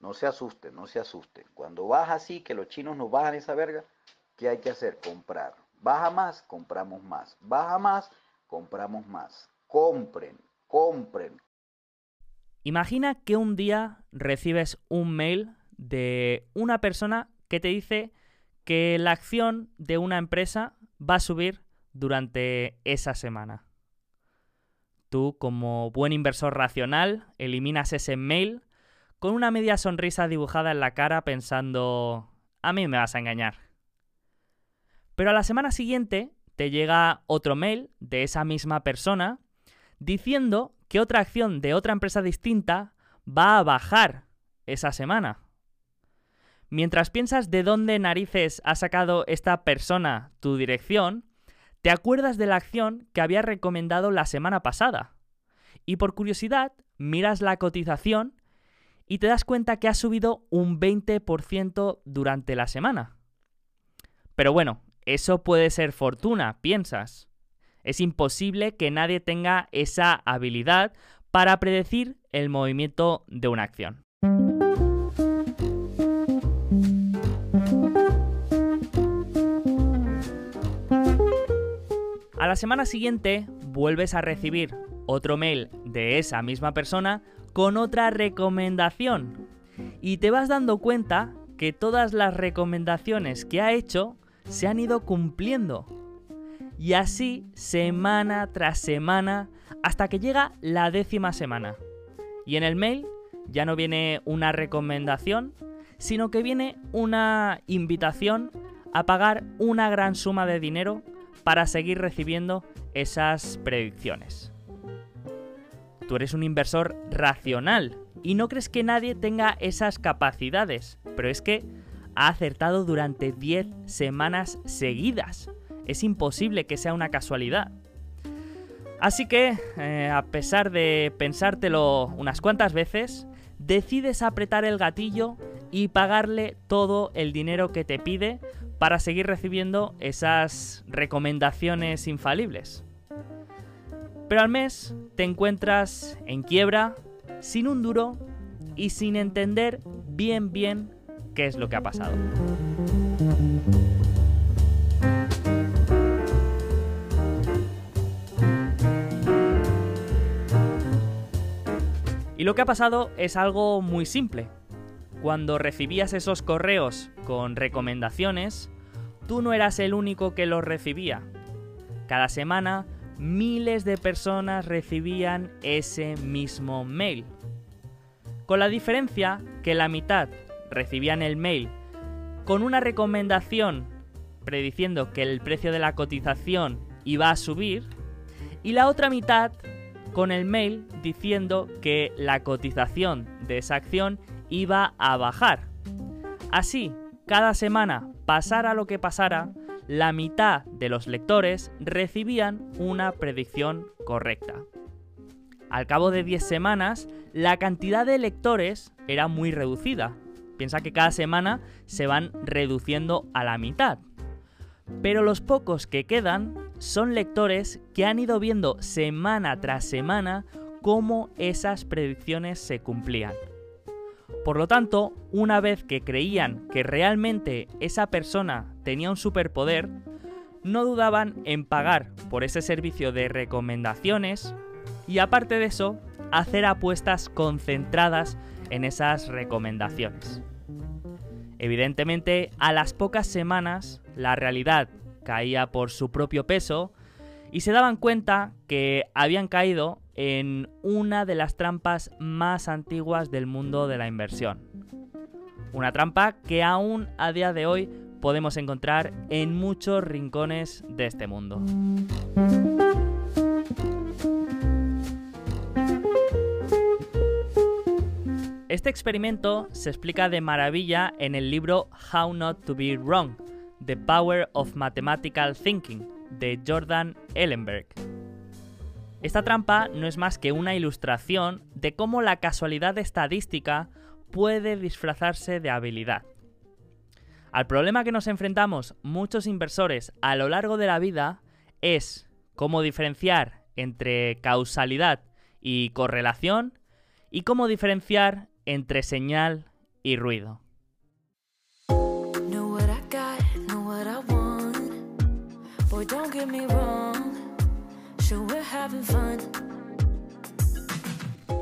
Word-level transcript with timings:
No 0.00 0.14
se 0.14 0.26
asusten, 0.26 0.74
no 0.74 0.86
se 0.86 1.00
asusten. 1.00 1.44
Cuando 1.54 1.88
baja 1.88 2.14
así, 2.14 2.40
que 2.40 2.54
los 2.54 2.68
chinos 2.68 2.96
nos 2.96 3.10
bajan 3.10 3.34
esa 3.34 3.54
verga, 3.54 3.84
¿qué 4.36 4.48
hay 4.48 4.58
que 4.58 4.70
hacer? 4.70 4.98
Comprar. 5.02 5.54
Baja 5.80 6.10
más, 6.10 6.42
compramos 6.42 7.02
más. 7.02 7.36
Baja 7.40 7.78
más, 7.78 8.10
compramos 8.46 9.06
más. 9.06 9.50
Compren, 9.66 10.38
compren. 10.66 11.40
Imagina 12.62 13.14
que 13.16 13.36
un 13.36 13.56
día 13.56 14.04
recibes 14.12 14.78
un 14.88 15.14
mail 15.14 15.56
de 15.76 16.48
una 16.54 16.80
persona 16.80 17.30
que 17.48 17.60
te 17.60 17.68
dice 17.68 18.12
que 18.64 18.98
la 18.98 19.12
acción 19.12 19.70
de 19.78 19.98
una 19.98 20.18
empresa 20.18 20.74
va 21.00 21.16
a 21.16 21.20
subir 21.20 21.62
durante 21.92 22.78
esa 22.84 23.14
semana. 23.14 23.64
Tú, 25.08 25.36
como 25.38 25.90
buen 25.90 26.12
inversor 26.12 26.56
racional, 26.56 27.32
eliminas 27.38 27.92
ese 27.92 28.16
mail 28.16 28.62
con 29.18 29.34
una 29.34 29.50
media 29.50 29.76
sonrisa 29.76 30.28
dibujada 30.28 30.70
en 30.70 30.80
la 30.80 30.92
cara 30.94 31.22
pensando, 31.22 32.30
a 32.62 32.72
mí 32.72 32.86
me 32.86 32.98
vas 32.98 33.14
a 33.14 33.18
engañar. 33.18 33.56
Pero 35.14 35.30
a 35.30 35.32
la 35.32 35.42
semana 35.42 35.72
siguiente 35.72 36.32
te 36.54 36.70
llega 36.70 37.22
otro 37.26 37.56
mail 37.56 37.90
de 37.98 38.22
esa 38.22 38.44
misma 38.44 38.84
persona 38.84 39.40
diciendo 39.98 40.74
que 40.88 41.00
otra 41.00 41.20
acción 41.20 41.60
de 41.60 41.74
otra 41.74 41.92
empresa 41.92 42.22
distinta 42.22 42.94
va 43.26 43.58
a 43.58 43.62
bajar 43.62 44.24
esa 44.66 44.92
semana. 44.92 45.40
Mientras 46.70 47.10
piensas 47.10 47.50
de 47.50 47.62
dónde 47.62 47.98
narices 47.98 48.60
ha 48.64 48.74
sacado 48.74 49.24
esta 49.26 49.64
persona 49.64 50.32
tu 50.40 50.56
dirección, 50.56 51.24
te 51.82 51.90
acuerdas 51.90 52.36
de 52.36 52.46
la 52.46 52.56
acción 52.56 53.08
que 53.12 53.20
había 53.20 53.42
recomendado 53.42 54.10
la 54.10 54.26
semana 54.26 54.62
pasada. 54.62 55.16
Y 55.86 55.96
por 55.96 56.14
curiosidad, 56.14 56.72
miras 56.98 57.40
la 57.40 57.56
cotización 57.56 58.37
y 59.08 59.18
te 59.18 59.26
das 59.26 59.44
cuenta 59.44 59.78
que 59.78 59.88
ha 59.88 59.94
subido 59.94 60.46
un 60.50 60.78
20% 60.78 62.00
durante 62.04 62.54
la 62.54 62.66
semana. 62.66 63.16
Pero 64.34 64.52
bueno, 64.52 64.82
eso 65.06 65.42
puede 65.42 65.70
ser 65.70 65.92
fortuna, 65.92 66.60
piensas. 66.60 67.28
Es 67.82 68.00
imposible 68.00 68.76
que 68.76 68.90
nadie 68.90 69.20
tenga 69.20 69.68
esa 69.72 70.12
habilidad 70.26 70.92
para 71.30 71.58
predecir 71.58 72.18
el 72.32 72.50
movimiento 72.50 73.24
de 73.28 73.48
una 73.48 73.62
acción. 73.62 74.04
A 82.38 82.46
la 82.46 82.56
semana 82.56 82.84
siguiente 82.84 83.46
vuelves 83.66 84.14
a 84.14 84.20
recibir 84.20 84.74
otro 85.06 85.36
mail 85.36 85.70
de 85.84 86.18
esa 86.18 86.42
misma 86.42 86.74
persona 86.74 87.22
con 87.58 87.76
otra 87.76 88.10
recomendación. 88.10 89.48
Y 90.00 90.18
te 90.18 90.30
vas 90.30 90.48
dando 90.48 90.78
cuenta 90.78 91.34
que 91.56 91.72
todas 91.72 92.12
las 92.12 92.32
recomendaciones 92.36 93.44
que 93.44 93.60
ha 93.60 93.72
hecho 93.72 94.16
se 94.44 94.68
han 94.68 94.78
ido 94.78 95.04
cumpliendo. 95.04 95.84
Y 96.78 96.92
así 96.92 97.48
semana 97.54 98.52
tras 98.52 98.78
semana 98.78 99.50
hasta 99.82 100.06
que 100.06 100.20
llega 100.20 100.52
la 100.60 100.92
décima 100.92 101.32
semana. 101.32 101.74
Y 102.46 102.54
en 102.54 102.62
el 102.62 102.76
mail 102.76 103.08
ya 103.48 103.64
no 103.64 103.74
viene 103.74 104.20
una 104.24 104.52
recomendación, 104.52 105.52
sino 105.96 106.30
que 106.30 106.44
viene 106.44 106.76
una 106.92 107.60
invitación 107.66 108.52
a 108.94 109.04
pagar 109.04 109.42
una 109.58 109.90
gran 109.90 110.14
suma 110.14 110.46
de 110.46 110.60
dinero 110.60 111.02
para 111.42 111.66
seguir 111.66 111.98
recibiendo 111.98 112.62
esas 112.94 113.58
predicciones. 113.64 114.52
Tú 116.08 116.16
eres 116.16 116.32
un 116.32 116.42
inversor 116.42 116.96
racional 117.10 117.98
y 118.22 118.34
no 118.34 118.48
crees 118.48 118.70
que 118.70 118.82
nadie 118.82 119.14
tenga 119.14 119.58
esas 119.60 119.98
capacidades, 119.98 120.98
pero 121.14 121.28
es 121.28 121.42
que 121.42 121.64
ha 122.14 122.28
acertado 122.28 122.86
durante 122.86 123.30
10 123.30 123.66
semanas 123.84 124.58
seguidas. 124.64 125.50
Es 125.86 126.02
imposible 126.02 126.66
que 126.66 126.78
sea 126.78 126.94
una 126.94 127.10
casualidad. 127.10 127.70
Así 129.00 129.28
que, 129.28 129.58
eh, 129.76 130.10
a 130.12 130.22
pesar 130.22 130.70
de 130.70 131.12
pensártelo 131.18 132.06
unas 132.16 132.40
cuantas 132.40 132.72
veces, 132.72 133.26
decides 133.58 134.22
apretar 134.22 134.64
el 134.64 134.78
gatillo 134.78 135.36
y 135.70 135.88
pagarle 135.88 136.56
todo 136.68 137.12
el 137.14 137.32
dinero 137.32 137.70
que 137.70 137.84
te 137.84 137.98
pide 137.98 138.40
para 138.78 138.98
seguir 138.98 139.26
recibiendo 139.26 139.94
esas 140.00 140.84
recomendaciones 140.88 142.08
infalibles. 142.08 142.84
Pero 144.28 144.42
al 144.42 144.48
mes 144.48 144.94
te 145.16 145.24
encuentras 145.24 146.18
en 146.26 146.42
quiebra, 146.42 146.94
sin 147.40 147.66
un 147.66 147.82
duro 147.82 148.18
y 148.76 148.90
sin 148.90 149.16
entender 149.16 149.80
bien 150.08 150.52
bien 150.52 150.90
qué 151.34 151.46
es 151.46 151.56
lo 151.56 151.68
que 151.68 151.76
ha 151.76 151.82
pasado. 151.82 152.14
Y 162.36 162.44
lo 162.44 162.54
que 162.54 162.62
ha 162.62 162.66
pasado 162.66 163.10
es 163.16 163.36
algo 163.36 163.82
muy 163.82 164.06
simple. 164.06 164.46
Cuando 165.22 165.58
recibías 165.58 166.12
esos 166.12 166.42
correos 166.42 167.10
con 167.24 167.56
recomendaciones, 167.56 168.70
tú 169.26 169.42
no 169.42 169.52
eras 169.52 169.78
el 169.80 169.94
único 169.94 170.34
que 170.34 170.46
los 170.46 170.62
recibía. 170.62 171.22
Cada 172.06 172.28
semana 172.28 172.86
miles 173.18 173.84
de 173.84 173.98
personas 173.98 174.66
recibían 174.66 175.50
ese 175.62 176.16
mismo 176.16 176.84
mail. 176.84 177.24
Con 178.46 178.60
la 178.60 178.68
diferencia 178.68 179.40
que 179.62 179.74
la 179.74 179.88
mitad 179.88 180.28
recibían 180.70 181.22
el 181.22 181.36
mail 181.36 181.68
con 182.44 182.62
una 182.62 182.80
recomendación 182.80 183.84
prediciendo 184.44 185.12
que 185.12 185.20
el 185.20 185.40
precio 185.40 185.70
de 185.70 185.78
la 185.78 185.94
cotización 185.94 186.80
iba 187.04 187.28
a 187.28 187.36
subir 187.36 187.84
y 188.62 188.72
la 188.72 188.88
otra 188.88 189.10
mitad 189.10 189.52
con 190.14 190.32
el 190.32 190.46
mail 190.46 190.86
diciendo 191.02 191.68
que 191.82 192.12
la 192.16 192.42
cotización 192.42 193.28
de 193.46 193.58
esa 193.58 193.74
acción 193.74 194.18
iba 194.48 194.94
a 194.96 195.18
bajar. 195.18 195.68
Así, 196.50 196.90
cada 197.26 197.52
semana, 197.52 198.10
pasara 198.24 198.72
lo 198.72 198.86
que 198.86 198.98
pasara, 198.98 199.50
la 199.88 200.12
mitad 200.12 200.64
de 200.66 200.90
los 200.90 201.06
lectores 201.06 201.72
recibían 201.80 202.70
una 202.78 203.10
predicción 203.12 203.86
correcta. 204.04 204.54
Al 205.70 205.86
cabo 205.86 206.10
de 206.10 206.24
10 206.24 206.42
semanas, 206.44 207.08
la 207.32 207.56
cantidad 207.56 208.04
de 208.04 208.18
lectores 208.18 208.92
era 209.06 209.28
muy 209.28 209.50
reducida. 209.50 210.14
Piensa 210.58 210.80
que 210.80 210.92
cada 210.92 211.10
semana 211.10 211.60
se 211.86 212.06
van 212.06 212.32
reduciendo 212.44 213.26
a 213.32 213.44
la 213.44 213.56
mitad. 213.56 213.98
Pero 215.02 215.22
los 215.22 215.40
pocos 215.40 215.86
que 215.86 216.04
quedan 216.04 216.54
son 216.78 217.14
lectores 217.14 217.80
que 217.94 218.04
han 218.04 218.18
ido 218.18 218.38
viendo 218.40 218.76
semana 218.80 219.58
tras 219.60 219.84
semana 219.84 220.44
cómo 220.82 221.30
esas 221.36 221.84
predicciones 221.84 222.58
se 222.58 222.80
cumplían. 222.80 223.32
Por 224.44 224.56
lo 224.56 224.66
tanto, 224.66 225.12
una 225.32 225.60
vez 225.60 225.84
que 225.84 226.00
creían 226.00 226.68
que 226.72 226.82
realmente 226.82 227.68
esa 227.80 228.06
persona 228.08 228.74
tenía 228.82 229.10
un 229.10 229.16
superpoder, 229.16 229.88
no 230.62 230.84
dudaban 230.84 231.34
en 231.44 231.64
pagar 231.64 232.10
por 232.30 232.44
ese 232.44 232.62
servicio 232.62 233.12
de 233.12 233.28
recomendaciones 233.28 234.54
y 235.06 235.18
aparte 235.18 235.58
de 235.58 235.66
eso, 235.66 235.98
hacer 236.30 236.64
apuestas 236.64 237.28
concentradas 237.28 238.38
en 238.70 238.84
esas 238.84 239.28
recomendaciones. 239.28 240.42
Evidentemente, 241.58 242.50
a 242.58 242.72
las 242.72 242.94
pocas 242.94 243.26
semanas, 243.26 244.00
la 244.14 244.36
realidad 244.36 244.88
caía 245.24 245.68
por 245.68 245.90
su 245.90 246.10
propio 246.10 246.46
peso 246.46 246.92
y 247.50 247.60
se 247.60 247.72
daban 247.72 247.96
cuenta 247.96 248.52
que 248.66 249.04
habían 249.14 249.48
caído 249.48 250.00
en 250.20 250.68
una 250.82 251.24
de 251.24 251.36
las 251.36 251.56
trampas 251.56 252.10
más 252.18 252.66
antiguas 252.66 253.30
del 253.30 253.46
mundo 253.46 253.86
de 253.86 253.98
la 253.98 254.08
inversión. 254.08 254.58
Una 255.72 255.92
trampa 255.92 256.32
que 256.32 256.64
aún 256.64 257.06
a 257.18 257.32
día 257.32 257.52
de 257.52 257.66
hoy 257.66 257.88
podemos 258.20 258.56
encontrar 258.56 259.12
en 259.30 259.54
muchos 259.54 260.02
rincones 260.02 260.82
de 260.88 261.06
este 261.06 261.28
mundo. 261.28 261.62
Este 268.68 268.90
experimento 268.90 269.68
se 269.70 269.90
explica 269.90 270.28
de 270.28 270.40
maravilla 270.40 271.14
en 271.20 271.36
el 271.36 271.48
libro 271.48 271.90
How 272.12 272.34
Not 272.34 272.64
to 272.64 272.74
Be 272.74 272.96
Wrong, 272.96 273.36
The 273.86 273.96
Power 273.96 274.50
of 274.52 274.74
Mathematical 274.74 275.54
Thinking, 275.54 276.08
de 276.40 276.58
Jordan 276.66 277.16
Ellenberg. 277.36 277.86
Esta 279.20 279.42
trampa 279.42 279.88
no 279.88 280.06
es 280.06 280.16
más 280.16 280.38
que 280.38 280.52
una 280.52 280.76
ilustración 280.76 281.64
de 281.74 281.94
cómo 281.94 282.22
la 282.22 282.36
casualidad 282.36 282.96
estadística 282.98 283.90
puede 284.30 284.76
disfrazarse 284.76 285.58
de 285.58 285.70
habilidad. 285.70 286.22
Al 287.50 287.66
problema 287.66 288.04
que 288.04 288.12
nos 288.12 288.28
enfrentamos 288.28 288.94
muchos 289.02 289.46
inversores 289.46 290.12
a 290.20 290.36
lo 290.36 290.48
largo 290.48 290.76
de 290.76 290.86
la 290.86 290.98
vida 290.98 291.42
es 291.80 292.28
cómo 292.54 292.82
diferenciar 292.82 293.64
entre 293.74 294.40
causalidad 294.40 295.20
y 295.60 295.90
correlación 295.90 296.78
y 297.30 297.42
cómo 297.42 297.66
diferenciar 297.66 298.48
entre 298.66 299.02
señal 299.02 299.66
y 300.02 300.16
ruido. 300.16 300.60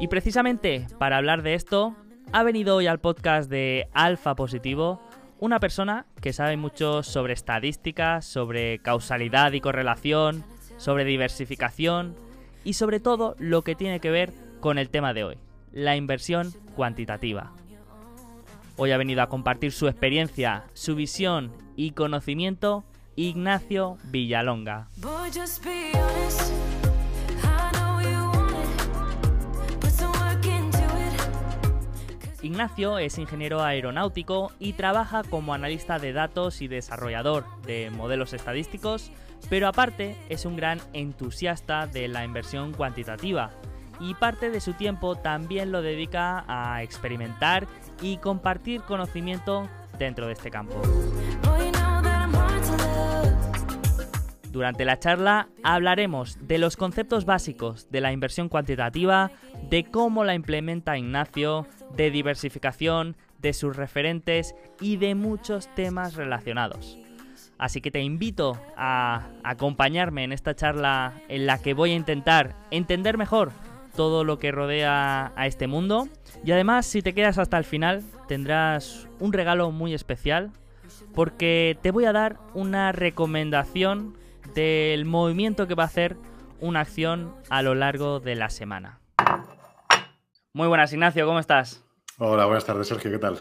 Y 0.00 0.08
precisamente 0.08 0.86
para 0.98 1.16
hablar 1.16 1.42
de 1.42 1.54
esto, 1.54 1.94
ha 2.32 2.42
venido 2.42 2.76
hoy 2.76 2.86
al 2.86 3.00
podcast 3.00 3.50
de 3.50 3.88
Alfa 3.92 4.34
Positivo 4.34 5.00
una 5.38 5.60
persona 5.60 6.06
que 6.20 6.32
sabe 6.32 6.56
mucho 6.56 7.02
sobre 7.02 7.34
estadísticas, 7.34 8.24
sobre 8.24 8.78
causalidad 8.78 9.52
y 9.52 9.60
correlación, 9.60 10.44
sobre 10.76 11.04
diversificación 11.04 12.14
y 12.64 12.74
sobre 12.74 13.00
todo 13.00 13.36
lo 13.38 13.62
que 13.62 13.74
tiene 13.74 14.00
que 14.00 14.10
ver 14.10 14.32
con 14.60 14.78
el 14.78 14.90
tema 14.90 15.14
de 15.14 15.24
hoy, 15.24 15.38
la 15.72 15.96
inversión 15.96 16.52
cuantitativa. 16.74 17.52
Hoy 18.76 18.92
ha 18.92 18.98
venido 18.98 19.22
a 19.22 19.28
compartir 19.28 19.72
su 19.72 19.88
experiencia, 19.88 20.64
su 20.74 20.94
visión 20.94 21.52
y 21.76 21.92
conocimiento 21.92 22.84
Ignacio 23.14 23.96
Villalonga. 24.04 24.88
Ignacio 32.46 32.98
es 32.98 33.18
ingeniero 33.18 33.62
aeronáutico 33.62 34.52
y 34.60 34.74
trabaja 34.74 35.24
como 35.24 35.52
analista 35.52 35.98
de 35.98 36.12
datos 36.12 36.62
y 36.62 36.68
desarrollador 36.68 37.44
de 37.62 37.90
modelos 37.90 38.32
estadísticos, 38.32 39.10
pero 39.50 39.66
aparte 39.66 40.16
es 40.28 40.44
un 40.44 40.56
gran 40.56 40.80
entusiasta 40.92 41.88
de 41.88 42.06
la 42.06 42.24
inversión 42.24 42.72
cuantitativa 42.72 43.50
y 43.98 44.14
parte 44.14 44.50
de 44.50 44.60
su 44.60 44.74
tiempo 44.74 45.16
también 45.16 45.72
lo 45.72 45.82
dedica 45.82 46.44
a 46.46 46.82
experimentar 46.82 47.66
y 48.00 48.18
compartir 48.18 48.82
conocimiento 48.82 49.68
dentro 49.98 50.26
de 50.26 50.34
este 50.34 50.50
campo. 50.50 50.80
Durante 54.56 54.86
la 54.86 54.98
charla 54.98 55.48
hablaremos 55.62 56.38
de 56.40 56.56
los 56.56 56.78
conceptos 56.78 57.26
básicos 57.26 57.90
de 57.90 58.00
la 58.00 58.12
inversión 58.12 58.48
cuantitativa, 58.48 59.30
de 59.68 59.84
cómo 59.84 60.24
la 60.24 60.34
implementa 60.34 60.96
Ignacio, 60.96 61.66
de 61.94 62.10
diversificación, 62.10 63.16
de 63.42 63.52
sus 63.52 63.76
referentes 63.76 64.54
y 64.80 64.96
de 64.96 65.14
muchos 65.14 65.68
temas 65.74 66.14
relacionados. 66.14 66.96
Así 67.58 67.82
que 67.82 67.90
te 67.90 68.00
invito 68.00 68.58
a 68.78 69.26
acompañarme 69.44 70.24
en 70.24 70.32
esta 70.32 70.56
charla 70.56 71.12
en 71.28 71.44
la 71.44 71.60
que 71.60 71.74
voy 71.74 71.90
a 71.90 71.96
intentar 71.96 72.56
entender 72.70 73.18
mejor 73.18 73.52
todo 73.94 74.24
lo 74.24 74.38
que 74.38 74.52
rodea 74.52 75.34
a 75.36 75.46
este 75.46 75.66
mundo. 75.66 76.08
Y 76.46 76.52
además, 76.52 76.86
si 76.86 77.02
te 77.02 77.12
quedas 77.12 77.36
hasta 77.36 77.58
el 77.58 77.64
final, 77.64 78.02
tendrás 78.26 79.06
un 79.20 79.34
regalo 79.34 79.70
muy 79.70 79.92
especial 79.92 80.50
porque 81.14 81.76
te 81.82 81.90
voy 81.90 82.06
a 82.06 82.12
dar 82.14 82.38
una 82.54 82.92
recomendación 82.92 84.14
del 84.56 85.04
movimiento 85.04 85.66
que 85.66 85.74
va 85.74 85.82
a 85.82 85.86
hacer 85.86 86.16
una 86.60 86.80
acción 86.80 87.34
a 87.50 87.60
lo 87.60 87.74
largo 87.74 88.20
de 88.20 88.34
la 88.36 88.48
semana. 88.48 89.00
Muy 90.54 90.66
buenas, 90.66 90.92
Ignacio, 90.94 91.26
¿cómo 91.26 91.38
estás? 91.38 91.84
Hola, 92.16 92.46
buenas 92.46 92.64
tardes, 92.64 92.88
Sergio, 92.88 93.10
¿qué 93.10 93.18
tal? 93.18 93.38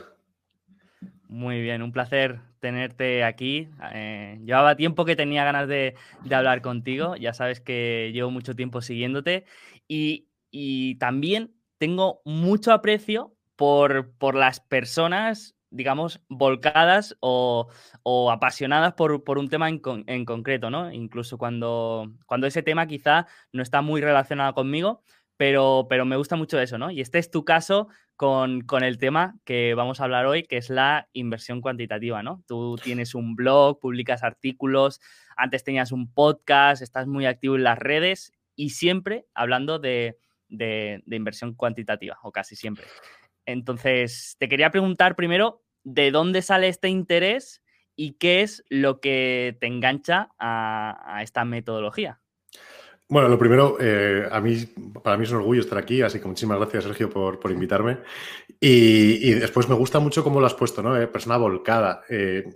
Muy 1.29 1.61
bien, 1.61 1.81
un 1.81 1.93
placer 1.93 2.41
tenerte 2.59 3.23
aquí. 3.23 3.69
Eh, 3.93 4.41
llevaba 4.43 4.75
tiempo 4.75 5.05
que 5.05 5.15
tenía 5.15 5.45
ganas 5.45 5.69
de, 5.69 5.95
hablar 6.29 6.61
contigo, 6.61 7.15
ya 7.15 7.33
sabes 7.33 7.61
que 7.61 8.11
llevo 8.13 8.29
mucho 8.29 8.53
tiempo 8.53 8.81
siguiéndote 8.81 9.45
y, 9.87 10.27
también 10.99 11.53
tengo 11.77 12.21
mucho 12.25 12.71
aprecio 12.71 13.33
por, 13.55 14.11
por 14.17 14.35
las 14.35 14.59
personas, 14.59 15.54
digamos, 15.75 16.21
volcadas 16.29 17.15
o, 17.19 17.67
apasionadas 18.31 18.93
por, 18.93 19.37
un 19.37 19.49
tema 19.49 19.69
en, 19.69 19.81
en, 20.07 20.25
concreto, 20.25 20.69
¿no? 20.69 20.91
Incluso 20.91 21.37
cuando, 21.37 22.11
cuando 22.25 22.47
ese 22.47 22.63
tema 22.63 22.87
quizá 22.87 23.27
no 23.51 23.61
está 23.61 23.81
muy 23.81 24.01
relacionado 24.01 24.53
conmigo, 24.53 25.01
pero, 25.37 25.87
pero 25.89 26.05
me 26.05 26.15
gusta 26.15 26.35
mucho 26.35 26.59
eso, 26.59 26.77
¿no? 26.77 26.91
Y 26.91 27.01
este 27.01 27.19
es 27.19 27.29
tu 27.29 27.43
caso 27.43 27.89
con, 28.15 28.63
el 28.81 28.97
tema 28.97 29.35
que 29.43 29.73
vamos 29.73 29.99
a 29.99 30.05
hablar 30.05 30.25
hoy, 30.25 30.43
que 30.43 30.57
es 30.57 30.69
la 30.69 31.09
inversión 31.13 31.61
cuantitativa, 31.61 32.23
¿no? 32.23 32.41
Tú 32.47 32.77
tienes 32.81 33.13
un 33.13 33.35
blog, 33.35 33.79
publicas 33.79 34.23
artículos, 34.23 35.01
antes 35.35 35.63
tenías 35.63 35.91
un 35.91 36.11
podcast, 36.13 36.81
estás 36.81 37.07
muy 37.07 37.25
activo 37.25 37.55
en 37.57 37.63
las 37.63 37.77
redes 37.77 38.31
y 38.55 38.69
siempre 38.69 39.25
hablando 39.33 39.79
de, 39.79 40.17
de, 40.47 41.03
inversión 41.07 41.53
cuantitativa, 41.53 42.17
o 42.23 42.31
casi 42.31 42.55
siempre. 42.55 42.85
Entonces, 43.45 44.37
te 44.39 44.47
quería 44.47 44.71
preguntar 44.71 45.15
primero, 45.15 45.64
¿de 45.85 46.11
dónde 46.11 46.41
sale 46.41 46.67
este 46.67 46.89
interés 46.89 47.61
y 47.95 48.17
qué 48.17 48.41
es 48.41 48.65
lo 48.67 48.99
que 48.99 49.55
te 49.61 49.67
engancha 49.67 50.31
a 50.37 51.19
esta 51.23 51.45
metodología? 51.45 52.19
Bueno, 53.07 53.29
lo 53.29 53.37
primero, 53.37 53.77
eh, 53.79 54.27
a 54.31 54.41
mí, 54.41 54.65
para 55.03 55.15
mí 55.15 55.25
es 55.25 55.31
un 55.31 55.37
orgullo 55.37 55.61
estar 55.61 55.77
aquí, 55.77 56.01
así 56.01 56.19
que 56.19 56.27
muchísimas 56.27 56.57
gracias, 56.57 56.85
Sergio, 56.85 57.09
por, 57.09 57.51
invitarme. 57.51 57.99
Y, 58.59 59.31
después 59.33 59.69
me 59.69 59.75
gusta 59.75 59.99
mucho 59.99 60.23
cómo 60.23 60.39
lo 60.39 60.47
has 60.47 60.55
puesto, 60.55 60.81
¿no? 60.81 60.99
Eh, 60.99 61.05
persona 61.05 61.37
volcada. 61.37 62.01
Eh, 62.09 62.55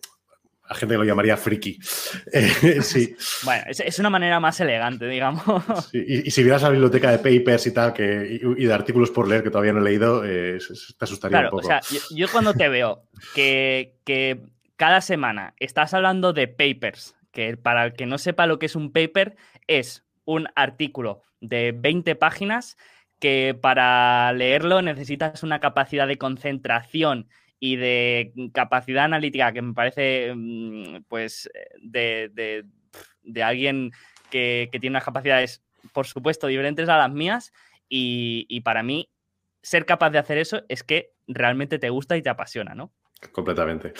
a 0.69 0.75
gente 0.75 0.93
que 0.93 0.99
lo 0.99 1.03
llamaría 1.03 1.35
friki. 1.35 1.79
sí. 2.81 3.15
Bueno, 3.43 3.63
es, 3.67 3.99
una 3.99 4.11
manera 4.11 4.39
más 4.39 4.59
elegante, 4.59 5.07
digamos. 5.07 5.63
Y, 5.91 6.29
si 6.29 6.43
vieras 6.43 6.61
la 6.61 6.69
biblioteca 6.69 7.11
de 7.11 7.17
papers 7.17 7.65
y 7.65 7.73
tal, 7.73 7.91
que, 7.91 8.39
y, 8.57 8.65
de 8.65 8.73
artículos 8.73 9.09
por 9.09 9.27
leer 9.27 9.41
que 9.41 9.49
todavía 9.49 9.73
no 9.73 9.79
he 9.79 9.83
leído, 9.83 10.21
te 10.21 10.59
asustaría 10.99 11.39
un 11.39 11.49
poco. 11.49 11.57
O 11.57 11.63
sea, 11.63 11.81
yo, 12.11 12.27
cuando 12.31 12.53
te 12.53 12.69
veo 12.69 13.01
que, 13.33 13.95
que 14.05 14.41
cada 14.75 15.01
semana 15.01 15.55
estás 15.57 15.95
hablando 15.95 16.33
de 16.33 16.47
papers, 16.47 17.15
que 17.31 17.57
para 17.57 17.85
el 17.85 17.93
que 17.93 18.05
no 18.05 18.19
sepa 18.19 18.45
lo 18.45 18.59
que 18.59 18.67
es 18.67 18.75
un 18.75 18.91
paper, 18.91 19.37
es 19.65 20.05
un 20.25 20.47
artículo 20.55 21.23
de 21.41 21.71
20 21.75 22.15
páginas 22.15 22.77
que 23.19 23.57
para 23.59 24.31
leerlo 24.33 24.83
necesitas 24.83 25.41
una 25.41 25.59
capacidad 25.59 26.07
de 26.07 26.19
concentración 26.19 27.27
y 27.59 27.75
de 27.75 28.33
capacidad 28.53 29.05
analítica 29.05 29.51
que 29.51 29.61
me 29.61 29.73
parece 29.73 30.33
mm, 30.35 31.03
pues 31.07 31.49
de, 31.81 32.63
alguien 33.43 33.91
que, 34.29 34.69
tiene 34.71 34.89
unas 34.89 35.03
capacidades 35.03 35.61
por 35.93 36.07
supuesto 36.07 36.47
diferentes 36.47 36.87
a 36.89 36.97
las 36.97 37.11
mías 37.11 37.51
y, 37.89 38.61
para 38.61 38.83
mí 38.83 39.09
ser 39.61 39.85
capaz 39.85 40.11
de 40.11 40.19
hacer 40.19 40.37
eso 40.37 40.63
es 40.69 40.83
que 40.83 41.11
realmente 41.27 41.79
te 41.79 41.89
gusta 41.89 42.15
y 42.15 42.21
te 42.21 42.29
apasiona, 42.29 42.75
¿no? 42.75 42.93
Completamente. 43.33 43.93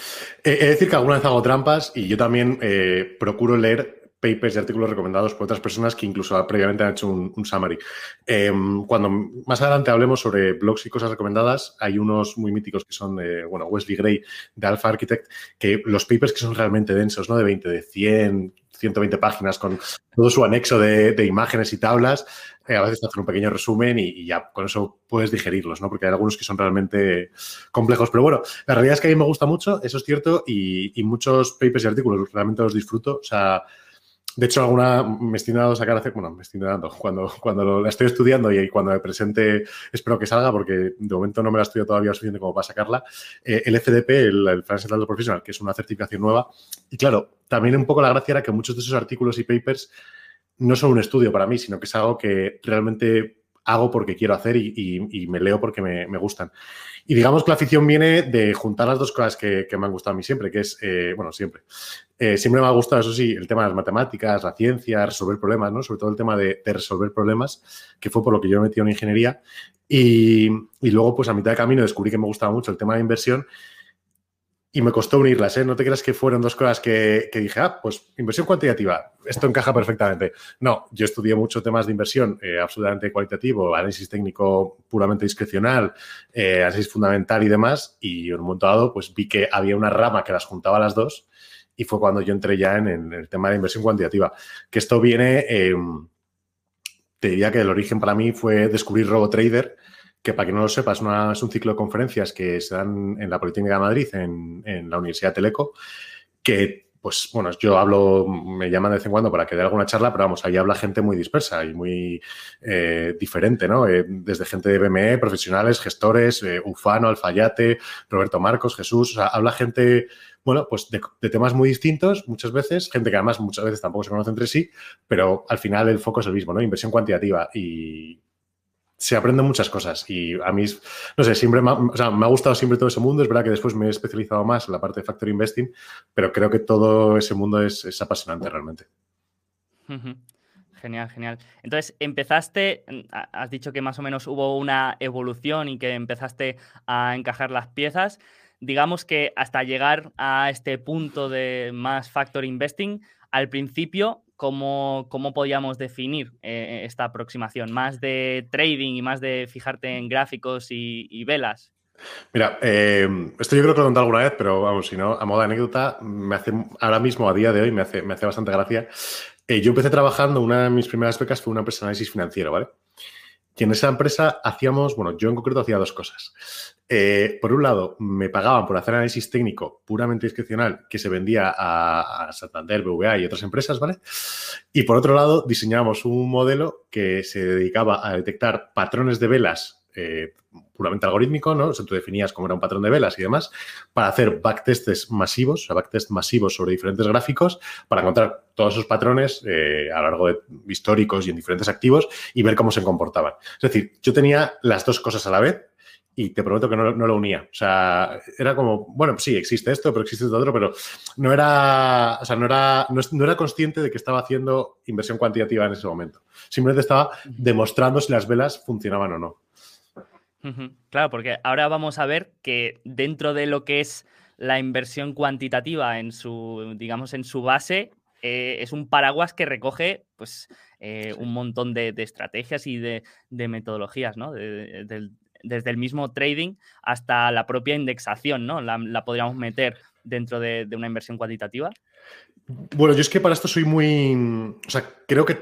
Es 0.44 0.60
decir 0.60 0.89
que 0.89 0.96
alguna 0.96 1.16
vez 1.16 1.25
hago 1.25 1.42
trampas 1.42 1.92
y 1.94 2.08
yo 2.08 2.16
también 2.16 2.58
eh, 2.62 3.18
procuro 3.20 3.58
leer 3.58 3.99
papers 4.20 4.56
y 4.56 4.60
artículos 4.60 4.90
recomendados 4.90 5.34
por 5.34 5.46
otras 5.46 5.60
personas 5.60 5.96
que 5.96 6.06
incluso 6.06 6.46
previamente 6.48 6.84
han 6.84 6.92
hecho 6.92 7.08
un, 7.08 7.46
summary. 7.46 7.78
Em, 8.26 8.86
cuando 8.86 9.10
más 9.46 9.62
adelante 9.62 9.92
hablemos 9.92 10.20
sobre 10.20 10.54
blogs 10.54 10.86
y 10.86 10.90
cosas 10.90 11.10
recomendadas, 11.10 11.76
hay 11.80 11.98
unos 11.98 12.38
muy 12.38 12.52
míticos 12.52 12.84
que 12.86 12.94
son, 12.94 13.16
de, 13.16 13.46
bueno, 13.46 13.66
Wesley 13.66 13.98
Gray 13.98 14.22
de 14.56 14.68
Alpha 14.68 14.90
Architect, 14.90 15.32
que 15.58 15.82
los 15.86 16.06
papers 16.06 16.34
que 16.34 16.40
son 16.40 16.56
realmente 16.56 16.94
densos, 16.94 17.30
¿no? 17.30 17.38
De 17.38 17.44
20, 17.44 17.70
de 17.70 17.82
100, 17.82 18.54
120 18.80 19.18
páginas 19.18 19.60
con 19.60 19.80
todo 20.16 20.30
su 20.30 20.44
anexo 20.44 20.80
de, 20.80 21.26
imágenes 21.26 21.74
y 21.74 21.78
tablas, 21.78 22.26
eh, 22.68 22.76
a 22.76 22.82
veces 22.82 23.02
te 23.02 23.08
hacen 23.08 23.22
un 23.22 23.26
pequeño 23.26 23.50
resumen 23.50 24.00
y, 24.00 24.26
ya 24.26 24.52
con 24.54 24.66
eso 24.66 25.00
puedes 25.08 25.32
digerirlos, 25.32 25.82
¿no? 25.82 25.90
Porque 25.90 26.06
hay 26.06 26.12
algunos 26.12 26.38
que 26.38 26.44
son 26.44 26.58
realmente 26.58 27.32
complejos. 27.72 28.10
Pero 28.10 28.24
bueno, 28.24 28.42
la 28.68 28.76
realidad 28.76 28.94
es 28.94 29.02
que 29.02 29.08
a 29.08 29.12
mí 29.12 29.16
me 29.16 29.26
gusta 29.26 29.46
mucho, 29.46 29.82
eso 29.84 29.98
es 29.98 30.04
cierto, 30.04 30.44
y, 30.48 31.00
y 31.00 31.04
muchos 31.04 31.54
papers 31.54 31.84
y 31.84 31.88
artículos 31.88 32.32
realmente 32.32 32.62
los 32.62 32.74
disfruto. 32.74 33.18
O 33.18 33.24
sea, 33.24 33.64
de 34.39 34.46
hecho, 34.46 34.62
alguna 34.62 35.03
me 35.03 35.36
estoy 35.36 35.53
dando 35.53 35.75
sacar 35.75 36.01
bueno, 36.13 36.31
me 36.31 36.43
estoy 36.43 36.62
dando 36.62 36.89
cuando, 36.89 37.29
cuando 37.41 37.81
la 37.81 37.89
estoy 37.89 38.08
estudiando 38.08 38.50
y 38.50 38.69
cuando 38.69 38.91
me 38.91 39.00
presente 39.01 39.65
espero 39.91 40.17
que 40.17 40.25
salga 40.25 40.50
porque 40.50 40.93
de 40.98 41.15
momento 41.15 41.43
no 41.43 41.51
me 41.51 41.58
la 41.58 41.63
estudio 41.63 41.86
todavía 41.86 42.13
suficiente 42.13 42.39
como 42.39 42.53
para 42.53 42.63
sacarla. 42.63 43.03
Eh, 43.43 43.63
el 43.65 43.77
FDP, 43.77 44.10
el, 44.10 44.48
el 44.48 44.63
Financial 44.63 44.91
Data 44.91 45.05
Professional, 45.05 45.43
que 45.43 45.51
es 45.51 45.60
una 45.60 45.74
certificación 45.74 46.22
nueva. 46.22 46.48
Y 46.89 46.96
claro, 46.96 47.29
también 47.50 47.75
un 47.75 47.86
poco 47.86 48.01
la 48.01 48.10
gracia 48.10 48.31
era 48.31 48.43
que 48.43 48.53
muchos 48.53 48.77
de 48.77 48.81
esos 48.81 48.93
artículos 48.93 49.38
y 49.39 49.43
papers 49.43 49.91
no 50.60 50.75
son 50.77 50.91
un 50.91 51.00
estudio 51.00 51.34
para 51.34 51.46
mí, 51.46 51.58
sino 51.58 51.77
que 51.77 51.86
es 51.86 51.96
algo 51.96 52.17
que 52.17 52.62
realmente 52.63 53.43
hago 53.65 53.91
porque 53.91 54.15
quiero 54.15 54.36
hacer 54.36 54.55
y, 54.55 55.27
me 55.27 55.39
leo 55.41 55.60
porque 55.60 55.81
me, 55.81 56.17
gustan. 56.17 56.50
Y 57.05 57.13
digamos 57.13 57.43
que 57.43 57.51
la 57.51 57.55
afición 57.55 57.86
viene 57.86 58.24
de 58.24 58.53
juntar 58.53 58.88
las 58.88 59.00
dos 59.00 59.12
cosas 59.12 59.36
que, 59.36 59.67
me 59.77 59.86
han 59.86 59.91
gustado 59.91 60.13
a 60.13 60.17
mí 60.17 60.24
siempre, 60.24 60.50
que 60.50 60.62
es, 60.62 60.77
eh, 60.81 61.13
bueno, 61.15 61.34
siempre. 61.34 61.63
Eh, 62.22 62.38
siempre 62.38 62.62
me 62.62 62.68
ha 62.68 62.72
gustado, 62.72 63.00
eso 63.00 63.14
sí, 63.14 63.32
el 63.32 63.48
tema 63.48 63.62
de 63.64 63.70
las 63.70 63.76
matemáticas, 63.78 64.44
la 64.44 64.54
ciencia, 64.54 65.06
resolver 65.06 65.40
problemas, 65.40 65.72
¿no? 65.72 65.82
Sobre 65.82 66.00
todo 66.00 66.10
el 66.10 66.18
tema 66.18 66.36
de, 66.36 66.62
resolver 66.66 67.14
problemas, 67.14 67.64
que 67.98 68.10
fue 68.10 68.22
por 68.22 68.34
lo 68.34 68.42
que 68.42 68.50
yo 68.50 68.60
me 68.60 68.68
metí 68.68 68.82
en 68.82 68.90
ingeniería. 68.90 69.42
Y, 69.88 70.50
luego, 70.82 71.16
pues 71.16 71.30
a 71.30 71.34
mitad 71.34 71.52
de 71.52 71.58
camino 71.58 71.82
descubrí 71.82 72.12
que 72.12 72.18
me 72.18 72.26
gustaba 72.26 72.52
mucho 72.52 72.72
el 72.72 72.78
tema 72.78 72.96
de 72.96 73.00
inversión 73.00 73.48
y 74.72 74.82
me 74.82 74.92
costó 74.92 75.18
unirlas, 75.18 75.56
¿eh? 75.58 75.66
No 75.66 75.78
te 75.78 75.84
creas 75.86 76.04
que 76.04 76.14
fueron 76.14 76.42
dos 76.42 76.58
cosas 76.58 76.82
que, 76.82 77.30
dije, 77.34 77.60
ah, 77.62 77.80
pues 77.82 78.12
inversión 78.18 78.46
cuantitativa, 78.46 79.14
esto 79.26 79.48
encaja 79.48 79.74
perfectamente. 79.74 80.34
No, 80.60 80.88
yo 80.92 81.06
estudié 81.06 81.36
mucho 81.36 81.64
temas 81.64 81.86
de 81.86 81.94
inversión 81.94 82.38
eh, 82.42 82.60
absolutamente 82.60 83.14
cualitativo, 83.14 83.74
análisis 83.74 84.10
técnico 84.10 84.78
puramente 84.90 85.24
discrecional, 85.26 85.94
eh, 86.34 86.64
análisis 86.64 86.92
fundamental 86.92 87.42
y 87.44 87.48
demás, 87.48 87.98
y 88.02 88.28
en 88.28 88.36
un 88.36 88.42
momento 88.42 88.68
dado, 88.68 88.94
pues 88.94 89.14
vi 89.14 89.28
que 89.28 89.48
había 89.50 89.78
una 89.78 89.90
rama 89.90 90.24
que 90.24 90.34
las 90.34 90.46
juntaba 90.46 90.78
las 90.78 90.94
dos, 90.94 91.29
y 91.80 91.86
fue 91.86 91.98
cuando 91.98 92.20
yo 92.20 92.34
entré 92.34 92.58
ya 92.58 92.76
en, 92.76 93.14
el 93.14 93.30
tema 93.30 93.50
de 93.50 93.56
inversión 93.56 93.82
cuantitativa. 93.82 94.34
Que 94.70 94.80
esto 94.80 95.00
viene, 95.00 95.46
em, 95.48 96.10
te 97.18 97.30
diría 97.30 97.54
que 97.54 97.62
el 97.62 97.70
origen 97.70 98.02
para 98.02 98.14
mí 98.14 98.34
fue 98.34 98.68
descubrir 98.68 99.08
RoboTrader, 99.08 99.78
que 100.22 100.34
para 100.34 100.46
quien 100.46 100.58
no 100.58 100.64
lo 100.64 100.68
sepa, 100.68 100.92
es, 100.92 101.02
un 101.02 101.50
ciclo 101.50 101.72
de 101.72 101.78
conferencias 101.78 102.34
que 102.34 102.60
se 102.60 102.76
dan 102.76 103.16
en 103.18 103.30
la 103.30 103.40
Politécnica 103.40 103.76
de 103.76 103.80
Madrid, 103.80 104.08
en, 104.12 104.90
la 104.90 104.98
Universidad 104.98 105.34
Teleco, 105.34 105.72
que, 106.44 106.88
pues, 107.01 107.29
bueno, 107.34 107.51
yo 107.60 107.77
hablo, 107.77 108.27
me 108.27 108.70
llaman 108.70 108.91
de 108.91 108.98
vez 108.98 109.06
en 109.06 109.12
cuando 109.12 109.32
para 109.32 109.46
que 109.46 109.56
dé 109.56 109.62
alguna 109.62 109.86
charla, 109.86 110.12
pero 110.12 110.25
vamos, 110.25 110.44
ahí 110.46 110.58
habla 110.58 110.75
gente 110.75 111.01
muy 111.01 111.15
dispersa 111.15 111.63
y 111.63 111.74
muy 111.74 112.22
eh, 112.62 113.15
diferente, 113.20 113.68
¿no? 113.68 113.88
Eh, 113.88 114.06
desde 114.08 114.46
gente 114.46 114.70
de 114.70 114.79
BME, 114.79 115.18
profesionales, 115.18 115.79
gestores, 115.79 116.44
eh, 116.44 116.62
Ufano, 116.63 117.08
Alfayate, 117.08 117.79
Roberto 118.10 118.39
Marcos, 118.39 118.75
Jesús, 118.75 119.12
o 119.12 119.13
sea, 119.15 119.27
habla 119.27 119.51
gente 119.51 120.08
bueno, 120.44 120.68
pues 120.70 120.89
de, 120.89 121.01
de, 121.22 121.29
temas 121.29 121.53
muy 121.53 121.70
distintos 121.70 122.27
muchas 122.27 122.51
veces, 122.51 122.89
gente 122.91 123.10
que 123.12 123.18
además 123.18 123.39
muchas 123.39 123.65
veces 123.65 123.82
tampoco 123.82 124.06
se 124.06 124.10
conoce 124.10 124.29
entre 124.29 124.48
sí, 124.48 124.70
pero 125.08 125.46
al 125.50 125.60
final 125.60 125.89
el 125.89 126.00
foco 126.00 126.22
es 126.22 126.27
el 126.27 126.34
mismo, 126.34 126.53
¿no? 126.53 126.62
Inversión 126.62 126.91
cuantitativa 126.91 127.50
y, 127.53 128.20
se 129.00 129.15
aprenden 129.15 129.46
muchas 129.46 129.70
cosas 129.70 130.08
y 130.10 130.34
a 130.41 130.51
mí, 130.51 130.65
no 131.15 131.24
sé, 131.24 131.34
siempre 131.34 131.62
me 131.62 131.72
ha, 131.72 131.74
o 131.74 131.96
sea, 131.96 132.12
me 132.12 132.25
ha 132.25 132.29
gustado 132.29 132.53
siempre 132.53 132.77
todo 132.77 132.89
ese 132.89 133.00
mundo. 133.00 133.24
Es 133.24 133.29
verdad 133.29 133.46
que 133.46 133.50
después 133.51 133.74
me 133.74 133.88
he 133.88 133.89
especializado 133.89 134.44
más 134.44 134.68
en 134.68 134.74
la 134.74 134.82
parte 134.82 135.00
de 135.00 135.06
Factor 135.06 135.29
Investing, 135.29 135.72
pero 136.13 136.34
creo 136.34 136.50
que 136.50 136.60
todo 136.60 137.18
ese 137.18 137.34
mundo 137.34 137.63
es, 137.63 138.01
apasionante 138.01 138.50
realmente. 138.50 138.88
Genial, 140.74 141.10
genial. 141.10 141.38
Entonces, 141.63 141.96
empezaste, 142.00 142.84
has 143.32 143.50
dicho 143.50 143.72
que 143.72 143.82
más 143.82 143.98
o 144.00 144.01
menos 144.01 144.27
hubo 144.27 144.58
una 144.58 144.98
evolución 145.00 145.70
y 145.70 145.79
que 145.79 145.94
empezaste 145.94 146.58
a 146.86 147.15
encajar 147.15 147.51
las 147.51 147.70
piezas. 147.70 148.20
Digamos 148.60 149.06
que 149.06 149.32
hasta 149.38 149.63
llegar 149.63 150.12
a 150.18 150.50
este 150.50 150.77
punto 150.77 151.29
de 151.29 151.72
más 151.74 152.12
Factor 152.12 152.44
Investing, 152.44 153.01
al 153.32 153.48
principio 153.48 154.24
¿cómo, 154.39 155.08
cómo 155.10 155.34
podíamos 155.34 155.77
definir 155.77 156.31
eh, 156.41 156.84
esta 156.86 157.03
aproximación? 157.03 157.74
¿Más 157.74 158.00
de 158.00 158.48
trading 158.50 158.96
y 158.96 159.01
más 159.01 159.19
de 159.19 159.48
fijarte 159.51 159.98
en 159.98 160.08
gráficos 160.08 160.67
y, 160.69 161.24
velas? 161.25 161.74
Mira, 162.34 162.58
eh, 162.62 163.05
esto 163.38 163.58
yo 163.58 163.62
creo 163.63 163.74
que 163.74 163.81
lo 163.81 163.84
he 163.84 163.88
contado 163.88 164.05
alguna 164.05 164.24
vez, 164.24 164.34
pero 164.38 164.62
vamos, 164.62 164.88
si 164.88 164.96
no, 164.96 165.12
a 165.12 165.25
modo 165.25 165.39
de 165.39 165.46
anécdota, 165.46 165.98
me 166.01 166.36
hace, 166.36 166.53
ahora 166.79 167.01
mismo, 167.01 167.27
a 167.27 167.34
día 167.34 167.51
de 167.51 167.60
hoy, 167.60 167.72
me 167.72 167.81
hace, 167.81 168.01
me 168.01 168.13
hace 168.13 168.25
bastante 168.25 168.53
gracia. 168.53 168.88
Eh, 169.46 169.60
yo 169.60 169.72
empecé 169.72 169.89
trabajando, 169.89 170.39
una 170.39 170.63
de 170.63 170.69
mis 170.69 170.88
primeras 170.88 171.19
becas 171.19 171.41
fue 171.41 171.51
una 171.51 171.60
empresa 171.60 171.81
de 171.81 171.88
análisis 171.89 172.10
financiero, 172.10 172.53
¿vale? 172.53 172.69
En 173.63 173.72
esa 173.72 173.89
empresa 173.89 174.42
hacíamos, 174.44 174.96
bueno, 174.96 175.18
yo 175.18 175.30
en 175.30 175.36
concreto 175.36 175.60
hacía 175.60 175.78
dos 175.78 175.94
cosas. 175.94 176.34
Eh, 176.92 177.38
por 177.39 177.54
un 177.54 177.62
lado, 177.62 177.96
me 178.00 178.30
pagaban 178.30 178.66
por 178.66 178.75
hacer 178.75 178.96
análisis 178.96 179.30
técnico 179.30 179.84
puramente 179.86 180.25
discrecional 180.25 180.88
que 180.89 180.98
se 180.98 181.08
vendía 181.08 181.54
a, 181.56 182.32
Santander, 182.32 182.82
BVA 182.82 183.20
y 183.20 183.25
otras 183.25 183.44
empresas, 183.44 183.80
¿vale? 183.80 184.00
Y 184.74 184.84
por 184.84 184.98
otro 184.98 185.13
lado, 185.13 185.46
diseñábamos 185.48 186.06
un 186.06 186.30
modelo 186.30 186.88
que 186.89 187.24
se 187.24 187.46
dedicaba 187.46 188.08
a 188.08 188.16
detectar 188.16 188.72
patrones 188.74 189.20
de 189.20 189.28
velas 189.28 189.79
eh, 189.96 190.34
puramente 190.75 191.05
algorítmico, 191.05 191.53
¿no? 191.55 191.67
O 191.67 191.74
sea, 191.74 191.86
tú 191.86 191.96
definías 191.96 192.34
cómo 192.34 192.48
era 192.48 192.53
un 192.53 192.60
patrón 192.60 192.81
de 192.81 192.89
velas 192.89 193.17
y 193.19 193.22
demás, 193.22 193.51
para 193.93 194.08
hacer 194.08 194.39
backtests 194.39 195.12
masivos, 195.12 195.63
o 195.63 195.65
sea, 195.67 195.75
backtests 195.75 196.12
masivos 196.12 196.55
sobre 196.55 196.72
diferentes 196.72 197.05
gráficos, 197.08 197.60
para 197.88 198.01
encontrar 198.01 198.46
todos 198.55 198.74
esos 198.74 198.86
patrones 198.86 199.43
eh, 199.48 199.89
a 199.93 200.01
lo 200.01 200.10
largo 200.10 200.27
de 200.27 200.39
históricos 200.67 201.27
y 201.27 201.29
en 201.29 201.36
diferentes 201.36 201.67
activos 201.67 202.08
y 202.34 202.43
ver 202.43 202.55
cómo 202.55 202.72
se 202.72 202.84
comportaban. 202.84 203.34
Es 203.62 203.72
decir, 203.72 203.93
yo 204.01 204.13
tenía 204.13 204.53
las 204.62 204.86
dos 204.86 205.00
cosas 205.00 205.25
a 205.27 205.31
la 205.31 205.39
vez 205.39 205.69
y 206.22 206.31
te 206.31 206.43
prometo 206.43 206.69
que 206.69 206.75
no, 206.75 206.91
lo 206.91 207.15
unía. 207.15 207.48
O 207.50 207.55
sea, 207.55 208.19
era 208.38 208.53
como, 208.53 208.88
bueno, 208.89 209.17
sí, 209.17 209.38
existe 209.38 209.72
esto, 209.72 209.93
pero 209.93 210.03
existe 210.03 210.25
esto 210.25 210.38
otro, 210.38 210.51
pero 210.51 210.74
no 211.15 211.31
era, 211.31 212.19
o 212.22 212.25
sea, 212.25 212.36
no 212.36 212.46
era, 212.46 212.88
no, 212.89 213.24
era 213.24 213.38
consciente 213.38 213.81
de 213.81 213.89
que 213.89 213.96
estaba 213.96 214.19
haciendo 214.19 214.79
inversión 214.88 215.17
cuantitativa 215.17 215.65
en 215.65 215.72
ese 215.72 215.88
momento. 215.88 216.24
Simplemente 216.50 216.81
estaba 216.81 217.12
demostrando 217.24 218.01
si 218.01 218.12
las 218.12 218.27
velas 218.27 218.62
funcionaban 218.65 219.13
o 219.13 219.17
no. 219.17 219.41
Claro, 220.89 221.10
porque 221.10 221.38
ahora 221.43 221.67
vamos 221.67 222.00
a 222.00 222.05
ver 222.05 222.31
que 222.41 222.79
dentro 222.84 223.34
de 223.34 223.46
lo 223.46 223.65
que 223.65 223.81
es 223.81 224.05
la 224.38 224.58
inversión 224.58 225.13
cuantitativa 225.13 226.00
en 226.00 226.12
su, 226.12 226.75
digamos, 226.77 227.13
en 227.13 227.24
su 227.24 227.41
base, 227.41 227.91
eh, 228.22 228.58
es 228.62 228.72
un 228.72 228.88
paraguas 228.88 229.34
que 229.34 229.46
recoge 229.46 230.05
pues, 230.15 230.48
eh, 230.79 231.13
un 231.17 231.34
montón 231.34 231.74
de, 231.74 231.93
estrategias 231.98 232.67
y 232.67 232.77
de, 232.77 233.03
metodologías, 233.29 234.15
¿no? 234.15 234.34
desde 235.43 235.69
el 235.69 235.77
mismo 235.77 236.12
trading 236.12 236.55
hasta 236.84 237.31
la 237.31 237.46
propia 237.46 237.75
indexación, 237.75 238.46
¿no? 238.46 238.62
La, 238.62 239.05
podríamos 239.05 239.36
meter 239.36 239.77
dentro 240.03 240.39
de, 240.39 240.67
una 240.74 240.88
inversión 240.88 241.17
cuantitativa. 241.17 241.72
Bueno, 242.48 242.93
yo 242.93 243.01
es 243.01 243.10
que 243.10 243.22
para 243.22 243.34
esto 243.34 243.48
soy 243.48 243.63
muy. 243.63 244.13
O 244.65 244.69
sea, 244.69 244.84
creo 245.08 245.25
que 245.25 245.38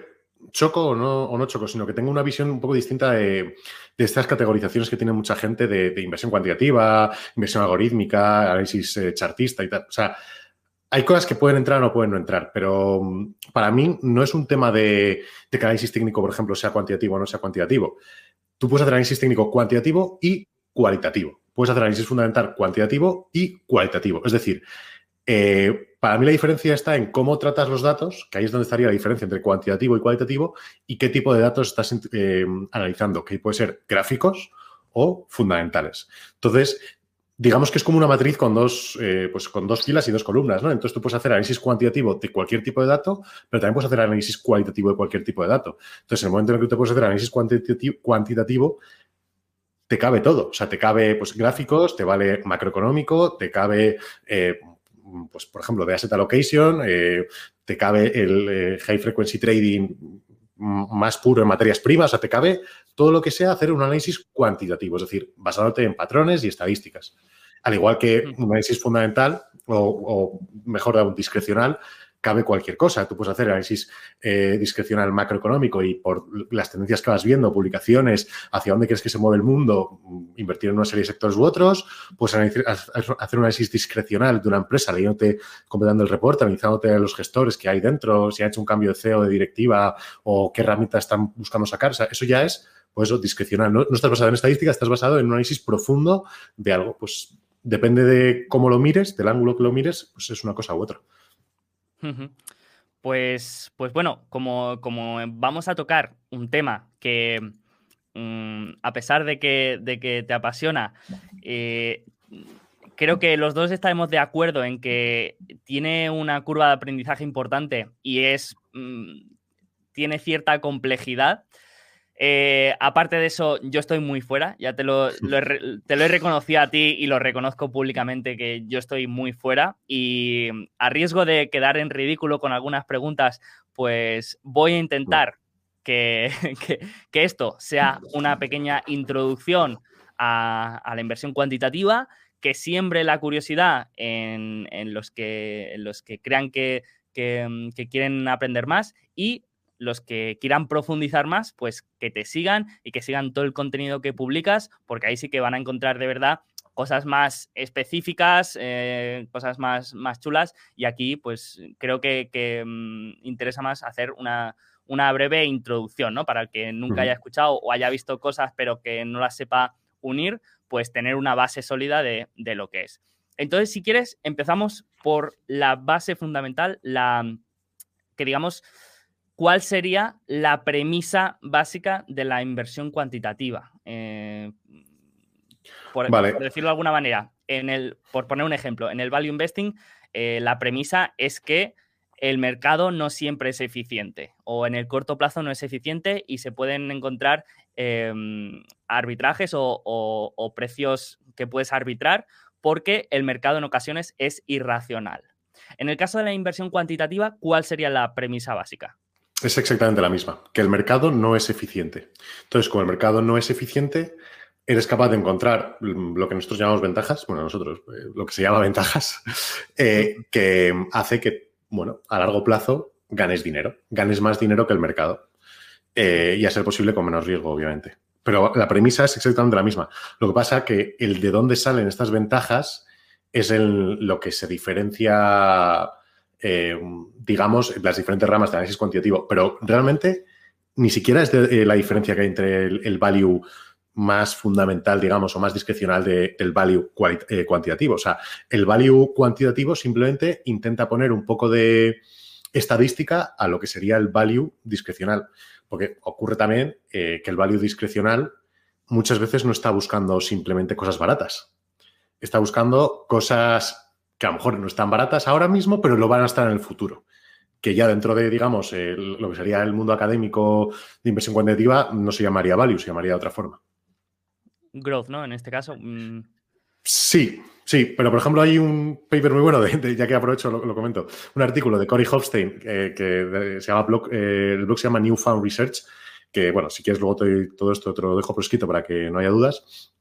choco 0.52 0.88
o 0.88 0.96
no, 0.96 1.26
o 1.26 1.38
no 1.38 1.46
choco, 1.46 1.68
sino 1.68 1.86
que 1.86 1.94
tengo 1.94 2.12
una 2.12 2.24
visión 2.24 2.50
un 2.50 2.60
poco 2.60 2.74
distinta 2.74 3.12
de, 3.12 3.56
estas 3.98 4.28
categorizaciones 4.28 4.90
que 4.90 4.98
tiene 4.98 5.12
mucha 5.12 5.36
gente 5.36 5.68
de, 5.68 6.02
inversión 6.02 6.30
cuantitativa, 6.30 7.12
inversión 7.36 7.64
algorítmica, 7.64 8.52
análisis 8.52 8.98
eh, 8.98 9.14
chartista 9.14 9.64
y 9.64 9.70
tal. 9.70 9.86
O 9.90 9.92
sea, 9.92 10.16
hay 10.90 11.04
cosas 11.04 11.26
que 11.26 11.36
pueden 11.36 11.58
entrar 11.58 11.80
o 11.80 11.82
no 11.82 11.94
pueden 11.94 12.12
no 12.12 12.18
entrar, 12.18 12.52
pero 12.54 13.02
mm, 13.04 13.34
para 13.52 13.72
mí 13.72 13.98
no 14.02 14.24
es 14.24 14.34
un 14.34 14.48
tema 14.48 14.72
de, 14.72 15.24
de 15.52 15.60
que 15.60 15.66
análisis 15.66 15.92
técnico, 15.92 16.22
por 16.22 16.32
ejemplo, 16.32 16.56
sea 16.56 16.72
cuantitativo 16.72 17.16
o 17.16 17.20
no 17.20 17.26
sea 17.26 17.40
cuantitativo 17.40 17.98
tú 18.58 18.70
puedes 18.70 18.84
hacer 18.84 18.94
análisis 18.94 19.20
técnico 19.20 19.52
cuantitativo 19.52 20.20
y 20.22 20.48
cualitativo. 20.74 21.42
Puedes 21.54 21.72
hacer 21.72 21.84
análisis 21.84 22.06
fundamental 22.06 22.54
cuantitativo 22.56 23.30
y 23.32 23.60
cualitativo. 23.60 24.22
Es 24.26 24.32
decir, 24.32 24.64
eh, 25.26 25.87
para 26.00 26.18
mí 26.18 26.26
la 26.26 26.32
diferencia 26.32 26.74
está 26.74 26.96
en 26.96 27.12
cómo 27.12 27.38
tratas 27.40 27.70
los 27.70 27.82
datos, 27.82 28.28
que 28.32 28.38
ahí 28.38 28.46
es 28.46 28.52
donde 28.52 28.64
estaría 28.64 28.88
la 28.88 28.94
diferencia 28.94 29.26
entre 29.26 29.42
cuantitativo 29.42 29.98
y 29.98 30.00
cualitativo, 30.00 30.56
y 30.86 30.98
qué 30.98 31.10
tipo 31.10 31.34
de 31.34 31.42
datos 31.42 31.70
estás 31.70 32.00
eh, 32.14 32.46
analizando, 32.72 33.26
que 33.26 33.40
puede 33.40 33.56
ser 33.56 33.84
gráficos 33.88 34.52
o 34.94 35.26
fundamentales. 35.30 36.08
Entonces, 36.36 36.80
digamos 37.38 37.70
que 37.70 37.78
es 37.78 37.84
como 37.84 37.98
una 37.98 38.08
matriz 38.08 38.36
con 38.36 38.54
dos, 38.54 38.98
eh, 39.00 39.30
pues 39.32 39.48
con 39.50 39.68
dos 39.68 39.84
filas 39.84 40.08
y 40.08 40.12
dos 40.12 40.24
columnas, 40.24 40.64
¿no? 40.64 40.72
Entonces 40.72 40.94
tú 40.94 41.02
puedes 41.02 41.16
hacer 41.16 41.32
análisis 41.32 41.60
cuantitativo 41.60 42.16
de 42.16 42.30
cualquier 42.30 42.64
tipo 42.64 42.82
de 42.82 42.88
dato, 42.88 43.22
pero 43.50 43.62
también 43.62 43.76
puedes 43.76 43.88
hacer 43.88 44.00
análisis 44.00 44.38
cualitativo 44.38 44.90
de 44.90 44.96
cualquier 44.96 45.24
tipo 45.24 45.44
de 45.44 45.50
dato. 45.50 45.78
Entonces, 46.02 46.24
en 46.24 46.28
el 46.28 46.32
momento 46.32 46.54
en 46.54 46.62
que 46.62 46.68
tú 46.68 46.78
puedes 46.78 46.92
hacer 46.92 47.04
análisis 47.04 47.30
cuantitativo, 47.30 48.80
te 49.88 49.98
cabe 49.98 50.20
todo. 50.20 50.50
O 50.50 50.54
sea, 50.54 50.68
te 50.68 50.78
cabe 50.78 51.16
pues, 51.16 51.36
gráficos, 51.36 51.96
te 51.96 52.04
vale 52.04 52.42
macroeconómico, 52.44 53.38
te 53.38 53.52
cabe, 53.52 53.98
eh, 54.26 54.60
pues, 55.32 55.46
por 55.46 55.62
ejemplo, 55.62 55.86
de 55.86 55.94
asset 55.94 56.12
allocation, 56.14 56.82
eh, 56.86 57.26
te 57.66 57.78
cabe 57.78 58.12
el 58.20 58.80
high 58.80 59.00
frequency 59.00 59.40
trading 59.40 59.90
más 60.58 61.18
puro 61.18 61.42
en 61.42 61.48
materias 61.48 61.80
primas, 61.80 62.08
o 62.08 62.10
sea, 62.12 62.20
te 62.20 62.30
cabe 62.30 62.62
todo 62.96 63.12
lo 63.12 63.22
que 63.22 63.32
sea 63.32 63.52
hacer 63.52 63.72
un 63.72 63.82
análisis 63.82 64.28
cuantitativo, 64.32 64.98
es 64.98 65.04
decir, 65.04 65.34
basándote 65.36 65.84
en 65.84 65.96
patrones 65.96 66.44
y 66.44 66.48
estadísticas. 66.48 67.16
Al 67.64 67.76
igual 67.76 67.98
que 67.98 68.24
un 68.38 68.46
análisis 68.46 68.82
fundamental 68.82 69.42
o, 69.66 69.78
o 69.78 70.40
mejor 70.66 70.98
aún 70.98 71.14
discrecional, 71.14 71.80
cabe 72.22 72.44
cualquier 72.44 72.78
cosa. 72.78 73.08
Tú 73.08 73.16
puedes 73.16 73.32
hacer 73.32 73.48
análisis 73.48 73.90
eh, 74.22 74.58
discrecional 74.60 75.12
macroeconómico 75.12 75.84
y 75.84 75.96
por 75.96 76.26
las 76.54 76.72
tendencias 76.72 77.02
que 77.02 77.12
vas 77.12 77.24
viendo, 77.24 77.54
publicaciones, 77.54 78.28
hacia 78.52 78.74
dónde 78.74 78.88
crees 78.88 79.02
que 79.02 79.10
se 79.10 79.18
mueve 79.18 79.38
el 79.38 79.44
mundo, 79.44 80.02
invertir 80.36 80.70
en 80.70 80.76
una 80.76 80.86
serie 80.86 81.02
de 81.02 81.08
sectores 81.08 81.38
u 81.38 81.44
otros. 81.44 81.86
Puedes 82.18 82.36
hacer 82.36 83.40
un 83.40 83.40
análisis 83.40 83.72
discrecional 83.72 84.42
de 84.42 84.48
una 84.48 84.58
empresa, 84.58 84.92
leyéndote, 84.92 85.40
completando 85.68 86.04
el 86.04 86.10
reporte, 86.10 86.44
analizándote 86.44 86.92
a 86.92 87.00
los 87.00 87.16
gestores 87.16 87.58
que 87.58 87.70
hay 87.70 87.80
dentro, 87.80 88.32
si 88.32 88.44
ha 88.44 88.48
hecho 88.48 88.60
un 88.60 88.66
cambio 88.66 88.90
de 88.90 88.96
CEO, 88.96 89.24
de 89.24 89.30
directiva 89.30 89.96
o 90.24 90.52
qué 90.52 90.62
herramientas 90.62 91.06
están 91.06 91.34
buscando 91.36 91.66
sacar. 91.66 91.92
eso 91.92 92.26
ya 92.26 92.44
es, 92.44 92.68
pues, 92.94 93.10
discrecional. 93.22 93.72
No, 93.72 93.86
no 93.90 93.96
estás 93.96 94.10
basado 94.10 94.30
en 94.30 94.36
estadística, 94.36 94.72
estás 94.72 94.90
basado 94.90 95.20
en 95.20 95.28
un 95.28 95.34
análisis 95.34 95.60
profundo 95.60 96.26
de 96.56 96.74
algo. 96.74 96.98
Pues 96.98 97.38
depende 97.64 98.04
de 98.04 98.48
cómo 98.48 98.70
lo 98.70 98.80
mires, 98.80 99.16
del 99.16 99.28
ángulo 99.28 99.56
que 99.56 99.64
lo 99.64 99.72
mires, 99.72 100.12
pues 100.14 100.30
es 100.30 100.44
una 100.44 100.54
cosa 100.54 100.74
u 100.74 100.82
otra. 100.82 101.02
Pues, 103.02 103.72
pues 103.76 103.94
bueno, 103.94 104.26
como, 104.30 104.80
como 104.82 105.20
vamos 105.28 105.68
a 105.68 105.76
tocar 105.76 106.16
un 106.30 106.50
tema 106.50 106.90
que, 107.00 107.40
mm, 108.14 108.72
a 108.82 108.94
pesar 108.94 109.24
de 109.24 109.40
que, 109.40 109.80
de 109.82 110.00
que 110.00 110.24
te 110.24 110.34
apasiona, 110.34 110.94
eh, 111.42 112.06
creo 112.96 113.20
que 113.20 113.38
los 113.38 113.54
dos 113.54 113.72
estaremos 113.72 114.10
de 114.10 114.20
acuerdo 114.20 114.64
en 114.64 114.82
que 114.82 115.38
tiene 115.64 116.10
una 116.10 116.42
curva 116.42 116.68
de 116.68 116.74
aprendizaje 116.74 117.24
importante 117.24 117.90
y 118.02 118.24
es 118.24 118.56
mm, 118.74 119.22
tiene 119.94 120.20
cierta 120.20 120.60
complejidad. 120.60 121.46
Eh, 122.20 122.74
aparte 122.80 123.16
de 123.18 123.28
eso, 123.28 123.60
yo 123.62 123.80
estoy 123.80 124.00
muy 124.00 124.22
fuera, 124.22 124.56
ya 124.58 124.76
te 124.76 124.84
lo, 124.84 125.10
te 125.86 125.96
lo 125.96 126.04
he 126.04 126.08
reconocido 126.08 126.62
a 126.62 126.68
ti 126.68 126.96
y 126.98 127.06
lo 127.06 127.20
reconozco 127.20 127.72
públicamente 127.72 128.36
que 128.36 128.64
yo 128.68 128.80
estoy 128.80 129.06
muy 129.06 129.34
fuera 129.34 129.78
y 129.88 130.50
a 130.80 130.90
riesgo 130.90 131.26
de 131.26 131.50
quedar 131.52 131.78
en 131.78 131.92
ridículo 131.92 132.40
con 132.40 132.54
algunas 132.54 132.86
preguntas, 132.86 133.40
pues 133.74 134.40
voy 134.42 134.74
a 134.74 134.80
intentar 134.80 135.36
que, 135.84 136.32
que, 137.12 137.24
esto 137.24 137.56
sea 137.60 138.02
una 138.14 138.40
pequeña 138.40 138.84
introducción 138.88 139.80
a, 140.18 140.82
la 140.94 141.00
inversión 141.00 141.34
cuantitativa, 141.34 142.10
que 142.42 142.54
siembre 142.54 143.04
la 143.04 143.20
curiosidad 143.20 143.90
en, 143.96 144.68
los, 144.94 145.12
que, 145.12 145.76
los 145.78 146.02
que 146.02 146.20
crean 146.20 146.52
que, 146.52 146.84
que, 147.14 147.88
quieren 147.90 148.28
aprender 148.28 148.68
más 148.68 148.96
y 149.16 149.46
los 149.78 150.02
que 150.02 150.38
quieran 150.40 150.68
profundizar 150.68 151.28
más, 151.28 151.54
pues 151.54 151.88
que 152.00 152.12
te 152.12 152.26
sigan 152.26 152.68
y 152.84 152.92
que 152.92 153.02
sigan 153.02 153.34
todo 153.34 153.46
el 153.46 153.54
contenido 153.54 154.02
que 154.02 154.14
publicas, 154.14 154.70
porque 154.86 155.08
ahí 155.08 155.18
sí 155.18 155.30
que 155.30 155.40
van 155.40 155.54
a 155.54 155.58
encontrar 155.58 156.00
de 156.00 156.08
verdad 156.08 156.42
cosas 156.78 157.06
más 157.06 157.50
específicas, 157.56 158.56
eh, 158.62 159.28
cosas 159.32 159.58
más, 159.58 159.96
más 159.96 160.20
chulas. 160.20 160.54
Y 160.76 160.86
aquí, 160.86 161.16
pues 161.16 161.60
creo 161.80 162.00
que, 162.02 162.64
mm, 162.64 163.26
interesa 163.26 163.64
más 163.64 163.82
hacer 163.82 164.12
una, 164.12 164.56
breve 165.12 165.46
introducción, 165.46 166.14
¿no? 166.14 166.24
Para 166.24 166.42
el 166.42 166.50
que 166.50 166.72
nunca 166.74 167.02
haya 167.02 167.14
escuchado 167.14 167.56
o 167.56 167.72
haya 167.72 167.90
visto 167.90 168.20
cosas, 168.20 168.54
pero 168.56 168.80
que 168.80 169.04
no 169.06 169.20
las 169.20 169.36
sepa 169.36 169.74
unir, 170.02 170.40
pues 170.68 170.92
tener 170.92 171.16
una 171.16 171.34
base 171.34 171.64
sólida 171.64 172.04
de, 172.04 172.28
de 172.36 172.54
lo 172.54 172.70
que 172.70 172.84
es. 172.84 173.02
Entonces, 173.38 173.72
si 173.72 173.82
quieres, 173.82 174.20
empezamos 174.22 174.86
por 175.02 175.34
la 175.48 175.78
base 175.78 176.16
fundamental, 176.16 176.78
la 176.84 177.26
que 178.16 178.26
digamos 178.26 178.64
¿cuál 179.38 179.62
sería 179.62 180.18
la 180.26 180.66
premisa 180.66 181.38
básica 181.42 182.04
de 182.10 182.26
la 182.26 182.42
inversión 182.42 182.92
cuantitativa? 182.92 183.72
Eh, 183.86 184.52
por, 185.94 186.10
decirlo 186.40 186.68
de 186.68 186.72
alguna 186.72 186.92
manera, 186.92 187.32
en 187.48 187.70
el, 187.70 187.98
por 188.12 188.28
poner 188.28 188.46
un 188.46 188.52
ejemplo, 188.52 188.92
en 188.92 189.00
el 189.00 189.10
value 189.10 189.30
investing, 189.30 189.76
eh, 190.12 190.40
la 190.42 190.60
premisa 190.60 191.14
es 191.18 191.40
que 191.40 191.76
el 192.18 192.40
mercado 192.40 192.90
no 192.90 193.12
siempre 193.12 193.52
es 193.52 193.62
eficiente 193.62 194.34
o 194.44 194.66
en 194.66 194.74
el 194.74 194.88
corto 194.88 195.20
plazo 195.20 195.44
no 195.44 195.52
es 195.52 195.62
eficiente 195.62 196.26
y 196.28 196.40
se 196.40 196.52
pueden 196.52 196.90
encontrar 196.90 197.46
em, 197.76 198.64
arbitrajes 198.88 199.52
o 199.54 200.54
precios 200.56 201.20
que 201.36 201.46
puedes 201.46 201.72
arbitrar 201.74 202.26
porque 202.60 203.08
el 203.12 203.22
mercado 203.22 203.60
en 203.60 203.66
ocasiones 203.66 204.16
es 204.18 204.42
irracional. 204.48 205.22
En 205.78 205.90
el 205.90 205.98
caso 205.98 206.18
de 206.18 206.24
la 206.24 206.34
inversión 206.34 206.72
cuantitativa, 206.72 207.38
¿cuál 207.40 207.64
sería 207.64 207.92
la 207.92 208.16
premisa 208.16 208.56
básica? 208.56 208.98
Es 209.44 209.58
exactamente 209.58 210.02
la 210.02 210.10
misma, 210.10 210.44
que 210.52 210.62
el 210.62 210.70
mercado 210.70 211.12
no 211.12 211.36
es 211.36 211.50
eficiente. 211.50 212.12
Entonces, 212.44 212.70
como 212.70 212.82
el 212.82 212.88
mercado 212.88 213.22
no 213.22 213.38
es 213.38 213.50
eficiente, 213.52 214.16
eres 214.66 214.88
capaz 214.88 215.10
de 215.10 215.18
encontrar 215.18 215.78
lo 215.80 216.28
que 216.28 216.36
nosotros 216.36 216.60
llamamos 216.60 216.82
ventajas, 216.82 217.26
bueno, 217.28 217.44
nosotros, 217.44 217.80
eh, 217.88 218.10
lo 218.16 218.26
que 218.26 218.34
se 218.34 218.42
llama 218.42 218.60
ventajas, 218.62 219.22
eh, 219.78 220.16
que 220.32 220.74
hace 220.92 221.20
que, 221.22 221.52
bueno, 221.70 222.02
a 222.10 222.20
largo 222.20 222.44
plazo 222.44 222.94
ganes 223.10 223.44
dinero, 223.44 223.78
ganes 223.90 224.22
más 224.22 224.40
dinero 224.40 224.68
que 224.68 224.74
el 224.74 224.80
mercado. 224.80 225.30
Eh, 225.96 226.38
y 226.40 226.46
a 226.46 226.52
ser 226.52 226.64
posible 226.64 226.94
con 226.94 227.06
menos 227.06 227.26
riesgo, 227.26 227.50
obviamente. 227.50 227.98
Pero 228.22 228.52
la 228.54 228.68
premisa 228.68 229.06
es 229.06 229.18
exactamente 229.18 229.56
la 229.56 229.64
misma. 229.64 229.90
Lo 230.20 230.28
que 230.28 230.34
pasa 230.34 230.60
es 230.60 230.64
que 230.64 230.96
el 231.00 231.20
de 231.20 231.32
dónde 231.32 231.56
salen 231.56 231.88
estas 231.88 232.12
ventajas 232.12 232.86
es 233.34 233.50
el, 233.50 233.96
lo 234.06 234.20
que 234.20 234.32
se 234.32 234.46
diferencia 234.46 235.90
eh, 236.40 236.80
digamos, 237.18 237.76
las 237.82 237.98
diferentes 237.98 238.30
ramas 238.30 238.52
de 238.52 238.58
análisis 238.58 238.78
cuantitativo, 238.78 239.28
pero 239.28 239.58
realmente 239.62 240.26
ni 240.76 240.90
siquiera 240.90 241.24
es 241.24 241.32
de, 241.32 241.62
eh, 241.62 241.66
la 241.66 241.74
diferencia 241.74 242.14
que 242.14 242.22
hay 242.22 242.28
entre 242.28 242.66
el, 242.66 242.98
value 243.00 243.42
más 243.96 244.36
fundamental, 244.36 245.02
digamos, 245.02 245.36
o 245.36 245.40
más 245.40 245.54
discrecional 245.54 246.04
del 246.04 246.52
value 246.52 246.92
eh, 247.30 247.46
cuantitativo. 247.46 247.96
O 247.96 247.98
sea, 247.98 248.20
el 248.48 248.66
value 248.66 249.14
cuantitativo 249.16 249.76
simplemente 249.76 250.44
intenta 250.46 250.88
poner 250.88 251.12
un 251.12 251.26
poco 251.26 251.50
de 251.50 252.02
estadística 252.54 253.34
a 253.38 253.48
lo 253.48 253.60
que 253.60 253.66
sería 253.66 253.98
el 253.98 254.10
value 254.10 254.54
discrecional. 254.64 255.28
Porque 255.68 255.98
ocurre 256.02 256.36
también 256.36 256.78
que 256.90 257.22
el 257.26 257.36
value 257.36 257.60
discrecional 257.60 258.32
muchas 258.88 259.20
veces 259.20 259.44
no 259.44 259.52
está 259.52 259.72
buscando 259.72 260.22
simplemente 260.22 260.76
cosas 260.76 261.00
baratas. 261.00 261.54
Está 262.22 262.40
buscando 262.40 263.06
cosas 263.10 263.87
que 264.18 264.26
a 264.26 264.30
lo 264.30 264.38
mejor 264.38 264.60
no 264.60 264.68
están 264.68 264.90
baratas 264.90 265.28
ahora 265.28 265.48
mismo, 265.48 265.82
pero 265.82 265.96
lo 265.96 266.08
van 266.08 266.24
a 266.24 266.26
estar 266.26 266.48
en 266.48 266.54
el 266.54 266.60
futuro. 266.60 267.06
Que 267.62 267.76
ya 267.76 267.88
dentro 267.88 268.14
de, 268.16 268.30
digamos, 268.30 268.72
lo 268.72 269.30
que 269.30 269.36
sería 269.36 269.64
el 269.64 269.74
mundo 269.74 269.94
académico 269.94 270.74
de 271.04 271.10
inversión 271.10 271.34
cuantitativa, 271.34 271.90
no 271.94 272.12
se 272.12 272.24
llamaría 272.24 272.56
value, 272.56 272.80
se 272.80 272.88
llamaría 272.88 273.12
de 273.12 273.18
otra 273.18 273.32
forma. 273.32 273.62
Growth, 274.74 275.10
¿no? 275.10 275.24
En 275.24 275.34
este 275.34 275.52
caso. 275.52 275.76
Mm. 275.78 276.24
Sí, 276.84 277.42
sí, 277.66 277.94
pero 277.98 278.10
por 278.10 278.20
ejemplo 278.20 278.42
hay 278.42 278.58
un 278.58 279.08
paper 279.10 279.34
muy 279.34 279.42
bueno, 279.42 279.60
de, 279.60 279.96
ya 279.96 280.08
que 280.08 280.16
aprovecho, 280.16 280.50
lo, 280.50 280.74
comento, 280.74 281.08
un 281.36 281.42
artículo 281.42 281.78
de 281.78 281.86
Cory 281.86 282.06
Hofstein 282.10 282.60
que 282.60 283.58
se 283.60 283.68
llama 283.68 283.84
blog, 283.84 284.08
eh, 284.10 284.54
el 284.54 284.66
blog 284.66 284.80
se 284.80 284.88
llama 284.88 285.02
Newfound 285.02 285.44
Research, 285.44 285.84
que 286.32 286.52
bueno, 286.52 286.70
si 286.70 286.84
quieres 286.84 287.02
luego 287.02 287.18
todo 287.58 287.72
esto 287.74 287.94
te 287.94 288.02
lo 288.02 288.16
dejo 288.16 288.34
por 288.34 288.42
escrito 288.42 288.68
para 288.68 288.84
que 288.84 289.12
no 289.12 289.20
haya 289.20 289.30
dudas, 289.30 289.92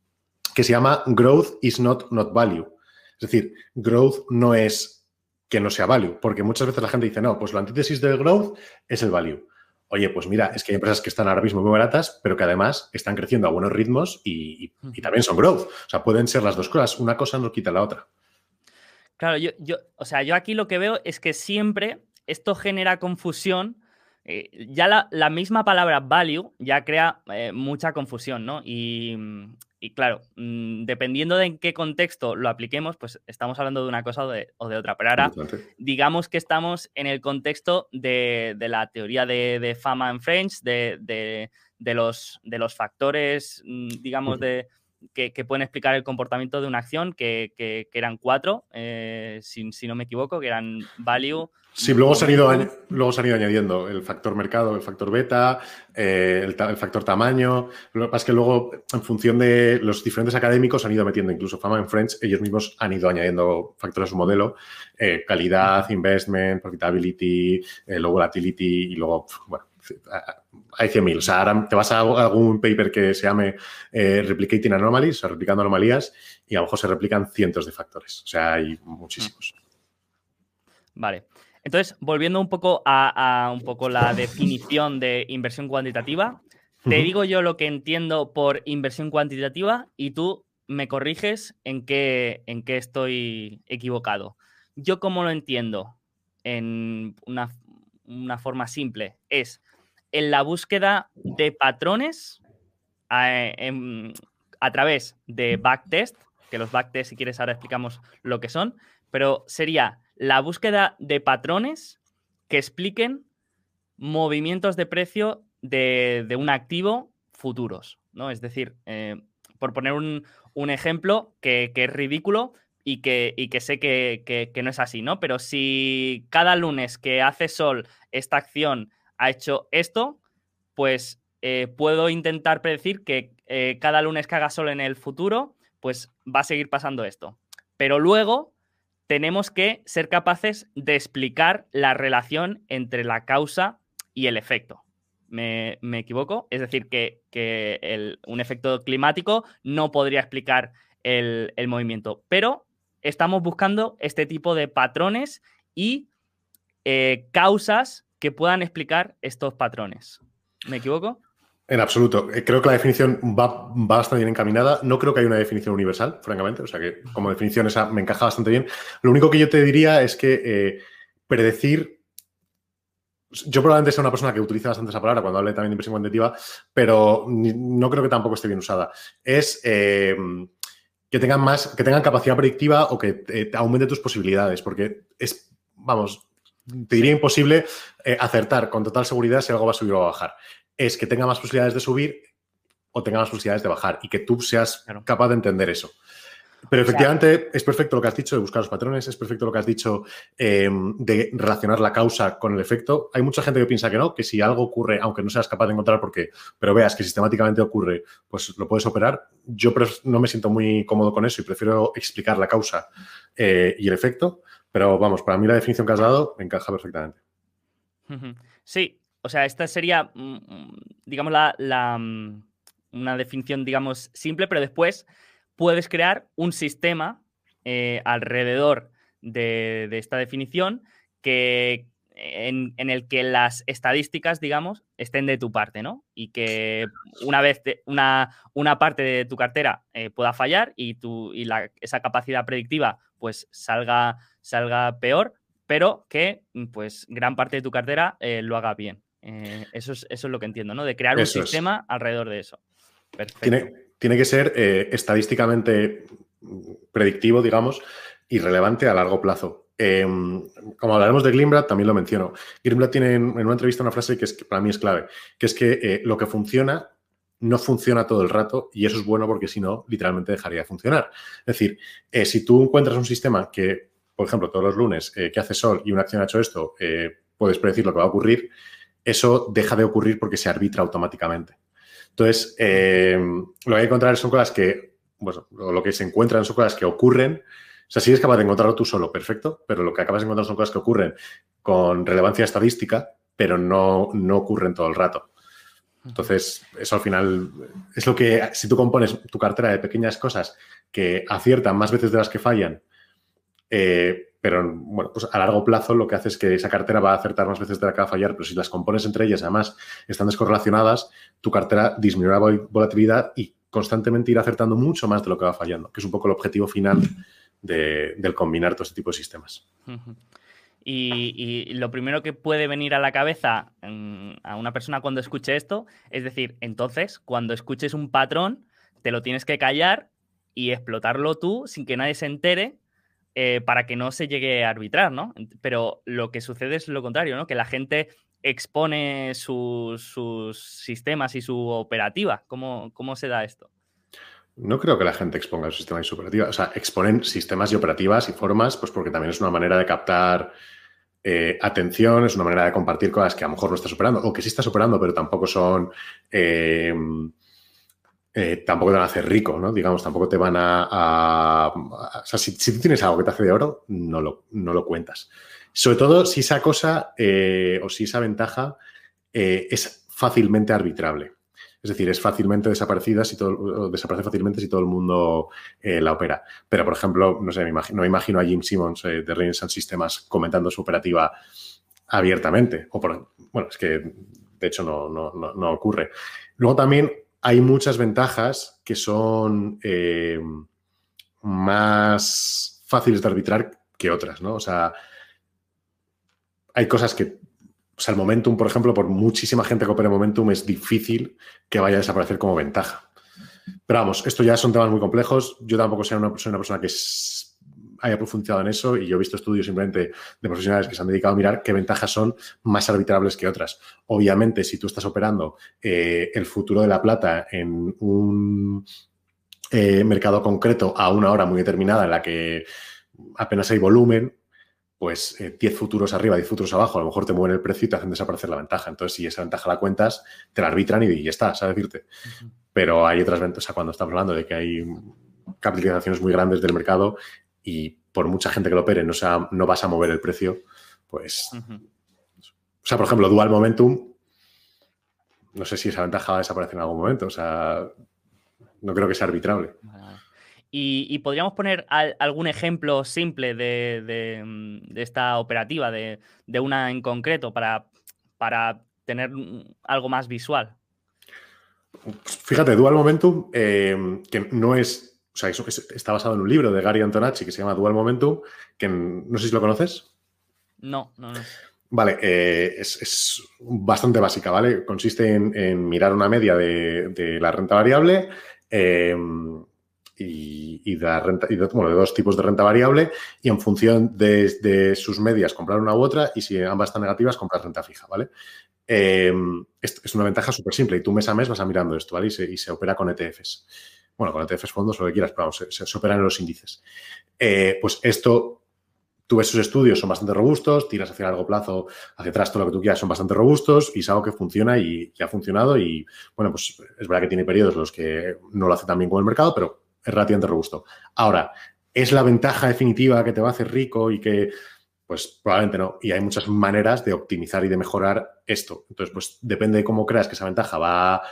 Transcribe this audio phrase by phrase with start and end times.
[0.54, 2.75] que se llama Growth is not not value.
[3.18, 5.06] Es decir, growth no es
[5.48, 8.18] que no sea value, porque muchas veces la gente dice, no, pues la antítesis del
[8.18, 9.46] growth es el value.
[9.88, 12.42] Oye, pues mira, es que hay empresas que están ahora mismo muy baratas, pero que
[12.42, 15.68] además están creciendo a buenos ritmos y, también son growth.
[15.68, 16.98] O sea, pueden ser las dos cosas.
[16.98, 18.08] Una cosa no quita la otra.
[19.16, 22.98] Claro, yo, yo, o sea, yo aquí lo que veo es que siempre esto genera
[22.98, 23.76] confusión.
[24.24, 28.62] Eh, ya la, misma palabra value ya crea eh, mucha confusión, ¿no?
[28.64, 29.16] Y,
[29.78, 34.02] y claro, mm, dependiendo de en qué contexto lo apliquemos, pues estamos hablando de una
[34.02, 34.96] cosa o de, otra.
[34.96, 35.32] Pero ahora,
[35.76, 42.40] digamos que estamos en el contexto de, la teoría de, Fama and Friends, de, los,
[42.42, 44.68] de los factores, mm, digamos, de,
[45.12, 50.04] que, pueden explicar el comportamiento de una acción, que, eran cuatro, eh, si, no me
[50.04, 51.50] equivoco, que eran value.
[51.72, 52.50] Sí, luego se, han ido,
[52.88, 55.58] luego se han ido añadiendo el factor mercado, el factor beta,
[55.94, 57.68] eh, el, factor tamaño.
[57.92, 61.32] Lo que pasa es que luego, en función de los diferentes académicos, han ido metiendo
[61.32, 64.56] incluso Fama en Friends, ellos mismos han ido añadiendo factores a su modelo,
[64.98, 69.66] eh, calidad, investment, profitability, low volatility y luego, bueno,
[70.78, 71.18] hay 100.000.
[71.18, 73.56] O sea, ahora te vas a algún paper que se llame
[73.92, 76.12] eh, Replicating Anomalies, o sea, replicando anomalías,
[76.46, 78.22] y a lo mejor se replican cientos de factores.
[78.22, 79.54] O sea, hay muchísimos.
[80.94, 81.26] Vale.
[81.62, 86.40] Entonces, volviendo un poco a, un poco la definición de inversión cuantitativa,
[86.84, 92.44] te digo yo lo que entiendo por inversión cuantitativa y tú me corriges en qué,
[92.46, 94.36] en qué estoy equivocado.
[94.76, 95.96] Yo como lo entiendo
[96.44, 97.50] en una,
[98.04, 99.60] una forma simple es
[100.18, 102.40] en la búsqueda de patrones
[103.10, 104.12] eh,
[104.60, 106.16] a, través de backtest,
[106.50, 108.76] que los backtest, si quieres, ahora explicamos lo que son,
[109.10, 112.00] pero sería la búsqueda de patrones
[112.48, 113.26] que expliquen
[113.98, 118.30] movimientos de precio de, un activo futuros, ¿no?
[118.30, 119.20] Es decir, eh,
[119.58, 120.24] por poner un,
[120.70, 124.22] ejemplo que, es ridículo y que, sé que,
[124.54, 125.20] que, no es así, ¿no?
[125.20, 130.20] Pero si cada lunes que hace sol esta acción ha hecho esto,
[130.74, 135.54] pues eh, puedo intentar predecir que eh, cada lunes que haga sol en el futuro,
[135.80, 137.38] pues va a seguir pasando esto.
[137.76, 138.52] Pero luego
[139.06, 143.78] tenemos que ser capaces de explicar la relación entre la causa
[144.14, 144.82] y el efecto.
[145.28, 146.46] ¿Me, equivoco?
[146.50, 147.20] Es decir, que,
[148.26, 152.66] un efecto climático no podría explicar el, movimiento, pero
[153.02, 155.42] estamos buscando este tipo de patrones
[155.74, 156.08] y
[156.84, 160.20] eh, causas que puedan explicar estos patrones.
[160.68, 161.20] ¿Me equivoco?
[161.68, 162.28] En absoluto.
[162.32, 164.78] Eh, creo que la definición va, bastante bien encaminada.
[164.82, 166.62] No creo que haya una definición universal, francamente.
[166.62, 168.66] O sea que como definición esa me encaja bastante bien.
[169.02, 170.78] Lo único que yo te diría es que eh,
[171.26, 171.96] predecir.
[173.30, 175.92] Yo probablemente sea una persona que utiliza bastante esa palabra cuando hable también de impresión
[175.92, 176.34] cuantitativa,
[176.72, 178.92] pero no creo que tampoco esté bien usada.
[179.22, 180.16] Es eh,
[181.10, 185.52] que tengan más, que tengan capacidad predictiva o que te aumente tus posibilidades, porque es,
[185.74, 186.25] vamos,
[186.66, 187.64] te diría imposible
[188.18, 190.34] acertar con total seguridad si algo va a subir o a bajar
[190.76, 192.22] es que tenga más posibilidades de subir
[192.92, 195.90] o tenga más posibilidades de bajar y que tú seas capaz de entender eso.
[196.70, 199.52] Pero efectivamente es perfecto lo que has dicho de buscar los patrones, es perfecto lo
[199.52, 200.04] que has dicho
[200.36, 203.10] eh, de relacionar la causa con el efecto.
[203.12, 205.66] Hay mucha gente que piensa que no, que si algo ocurre, aunque no seas capaz
[205.66, 209.28] de encontrar por qué, pero veas que sistemáticamente ocurre, pues lo puedes operar.
[209.44, 209.72] Yo
[210.04, 212.88] no me siento muy cómodo con eso y prefiero explicar la causa
[213.36, 214.42] eh, y el efecto,
[214.76, 217.18] pero vamos, para mí la definición que has dado encaja perfectamente.
[218.62, 222.42] Sí, o sea, esta sería, mm, mm, digamos, la, mm,
[222.92, 225.06] una definición, digamos, simple, pero después
[225.54, 227.22] puedes crear un sistema
[227.64, 228.90] eh, alrededor
[229.22, 230.82] de, esta definición
[231.22, 236.04] que, en, el que las estadísticas, digamos, estén de tu parte, ¿no?
[236.14, 236.84] Y que
[237.22, 238.28] una vez una,
[238.78, 241.48] parte de tu cartera eh, pueda fallar y, tu, y
[241.80, 245.34] esa capacidad predictiva pues salga, salga peor,
[245.66, 249.02] pero que pues gran parte de tu cartera eh, lo haga bien.
[249.22, 250.84] Eh, eso, es, eso es lo que entiendo, ¿no?
[250.84, 252.60] De crear un sistema alrededor de eso.
[253.40, 256.04] Tiene, tiene, que ser eh, estadísticamente
[256.92, 257.82] predictivo, digamos,
[258.28, 259.66] y relevante a largo plazo.
[259.78, 260.42] Em,
[260.78, 262.32] como hablaremos de Glimbrad, también lo menciono.
[262.62, 265.06] Glimbrad tiene en, una entrevista una frase que, es, que para mí es clave,
[265.38, 266.88] que es que eh, lo que funciona
[267.40, 270.64] no funciona todo el rato y eso es bueno porque si no, literalmente dejaría de
[270.64, 271.10] funcionar.
[271.40, 271.78] Es decir,
[272.24, 275.92] si tú encuentras un sistema que, por ejemplo, todos los lunes que hace sol y
[275.92, 276.74] una acción ha hecho esto,
[277.36, 278.50] puedes predecir lo que va a ocurrir,
[279.04, 281.56] eso deja de ocurrir porque se arbitra automáticamente.
[282.10, 286.44] Entonces, eh, lo que hay que encontrar son cosas que, bueno, lo que se encuentran
[286.44, 287.42] son cosas que ocurren.
[287.42, 290.24] O sea, si eres capaz de encontrarlo tú solo, perfecto, pero lo que acabas de
[290.24, 291.14] encontrar son cosas que ocurren
[291.62, 295.30] con relevancia estadística, pero no, no ocurren todo el rato.
[296.06, 297.50] Entonces, eso al final
[297.94, 300.56] es lo que, si tú compones tu cartera de pequeñas cosas
[300.90, 302.82] que aciertan más veces de las que fallan,
[303.68, 307.12] eh, pero bueno, pues a largo plazo lo que hace es que esa cartera va
[307.12, 309.24] a acertar más veces de la que va a fallar, pero si las compones entre
[309.24, 315.30] ellas, además están descorrelacionadas, tu cartera disminuirá volatilidad y constantemente irá acertando mucho más de
[315.30, 317.02] lo que va fallando, que es un poco el objetivo final
[317.60, 319.66] del combinar todo este tipo de sistemas.
[320.88, 325.56] Y, lo primero que puede venir a la cabeza mm, a una persona cuando escuche
[325.56, 328.64] esto es decir, entonces, cuando escuches un patrón,
[329.02, 330.10] te lo tienes que callar
[330.54, 332.78] y explotarlo tú sin que nadie se entere
[333.34, 335.34] eh, para que no se llegue a arbitrar, ¿no?
[335.60, 337.48] Pero lo que sucede es lo contrario, ¿no?
[337.48, 338.10] Que la gente
[338.44, 340.14] expone sus,
[340.56, 342.44] sistemas y su operativa.
[342.46, 343.70] ¿Cómo, ¿Cómo, se da esto?
[344.54, 346.48] No creo que la gente exponga su sistema y su operativa.
[346.48, 349.84] O sea, exponen sistemas y operativas y formas, pues porque también es una manera de
[349.84, 350.52] captar
[351.28, 354.20] eh, atención, es una manera de compartir cosas que a lo mejor no estás operando
[354.20, 355.90] o que sí estás operando, pero tampoco son...
[356.30, 356.94] Eh,
[358.32, 359.72] eh, tampoco te van a hacer rico, ¿no?
[359.72, 361.72] Digamos, tampoco te van a...
[361.74, 364.86] o sea, si, tú tienes algo que te hace de oro, no lo, no lo
[364.86, 365.28] cuentas.
[365.72, 368.76] Sobre todo si esa cosa eh, o si esa ventaja
[369.32, 371.32] es fácilmente arbitrable.
[371.86, 375.50] Es decir, es fácilmente desaparecida si todo, desaparece fácilmente si todo el mundo
[375.82, 376.42] la opera.
[376.68, 380.68] Pero, por ejemplo, no sé, me imagino, imagino a Jim Simmons de Renaissance Systems comentando
[380.68, 381.30] su operativa
[382.08, 382.88] abiertamente.
[382.90, 384.12] O por, bueno, es que
[384.58, 386.10] de hecho no ocurre.
[386.56, 390.40] Luego también hay muchas ventajas que son eh,
[391.42, 394.54] más fáciles de arbitrar que otras, ¿no?
[394.54, 394.92] O sea,
[396.74, 397.38] hay cosas que,
[397.96, 401.80] o sea, el momentum, por ejemplo, por muchísima gente que opera momentum, es difícil que
[401.80, 403.10] vaya a desaparecer como ventaja.
[403.86, 405.56] Pero vamos, esto ya son temas muy complejos.
[405.60, 406.88] Yo tampoco soy una, persona que
[408.02, 411.08] haya profundizado en eso y yo he visto estudios simplemente de profesionales que se han
[411.08, 413.78] dedicado a mirar qué ventajas son más arbitrables que otras.
[414.06, 418.84] Obviamente, si tú estás operando eh, el futuro de la plata en un
[419.70, 422.66] eh, mercado concreto a una hora muy determinada en la que
[423.36, 424.36] apenas hay volumen,
[424.98, 427.86] pues 10 eh, futuros arriba, 10 futuros abajo, a lo mejor te mueven el precio
[427.86, 428.90] y te hacen desaparecer la ventaja.
[428.90, 432.06] Entonces, si esa ventaja la cuentas, te la arbitran y, ya está, ¿sabes decirte?
[432.72, 434.86] Pero hay otras ventajas, cuando estamos hablando de que hay
[435.60, 437.16] capitalizaciones muy grandes del mercado
[437.62, 440.62] y por mucha gente que lo opere no, sea, no vas a mover el precio,
[441.08, 441.50] pues...
[441.52, 444.12] O sea, por ejemplo, Dual Momentum,
[445.54, 447.84] no sé si esa ventaja va a desaparecer en algún momento, o sea,
[448.82, 449.74] no creo que sea arbitrable.
[450.78, 456.20] Y, podríamos poner algún ejemplo simple de, esta operativa, de,
[456.60, 457.86] una en concreto, para,
[458.36, 459.30] para tener
[459.84, 460.74] algo más visual.
[462.26, 466.82] Fíjate, Dual Momentum, eh, que no es, o sea, está basado en un libro de
[466.82, 468.42] Gary Antonacci que se llama Dual Momentum,
[468.76, 470.14] que no sé si lo conoces.
[470.80, 471.40] No, no, no.
[471.88, 474.84] Vale, eh, es, bastante básica, ¿vale?
[474.84, 478.28] Consiste en, mirar una media de, la renta variable,
[478.68, 479.16] eh,
[480.16, 483.10] y, y de, dos tipos de renta variable
[483.42, 487.36] y en función de, sus medias comprar una u otra y si ambas están negativas
[487.36, 488.30] comprar renta fija, ¿vale?
[488.86, 492.14] Em, es, una ventaja súper simple y tú mes a mes vas a mirando esto,
[492.14, 492.28] ¿vale?
[492.28, 493.66] Y se, opera con ETFs.
[494.16, 496.82] Bueno, con ETFs fondos, lo que quieras, pero vamos, se, se, operan en los índices.
[497.38, 498.62] Eh, pues esto
[499.26, 502.70] tú ves sus estudios, son bastante robustos, tiras hacia largo plazo, hacia atrás, todo lo
[502.70, 505.76] que tú quieras, son bastante robustos y es algo que funciona y que ha funcionado
[505.76, 508.98] y, bueno, pues es verdad que tiene periodos en los que no lo hace tan
[508.98, 510.84] bien como el mercado, pero es relativamente robusto.
[511.16, 511.52] Ahora,
[511.92, 514.50] ¿es la ventaja definitiva que te va a hacer rico y que,
[515.06, 515.98] pues probablemente no.
[516.02, 518.86] Y hay muchas maneras de optimizar y de mejorar esto.
[518.90, 521.22] Entonces, pues depende de cómo creas que esa ventaja va...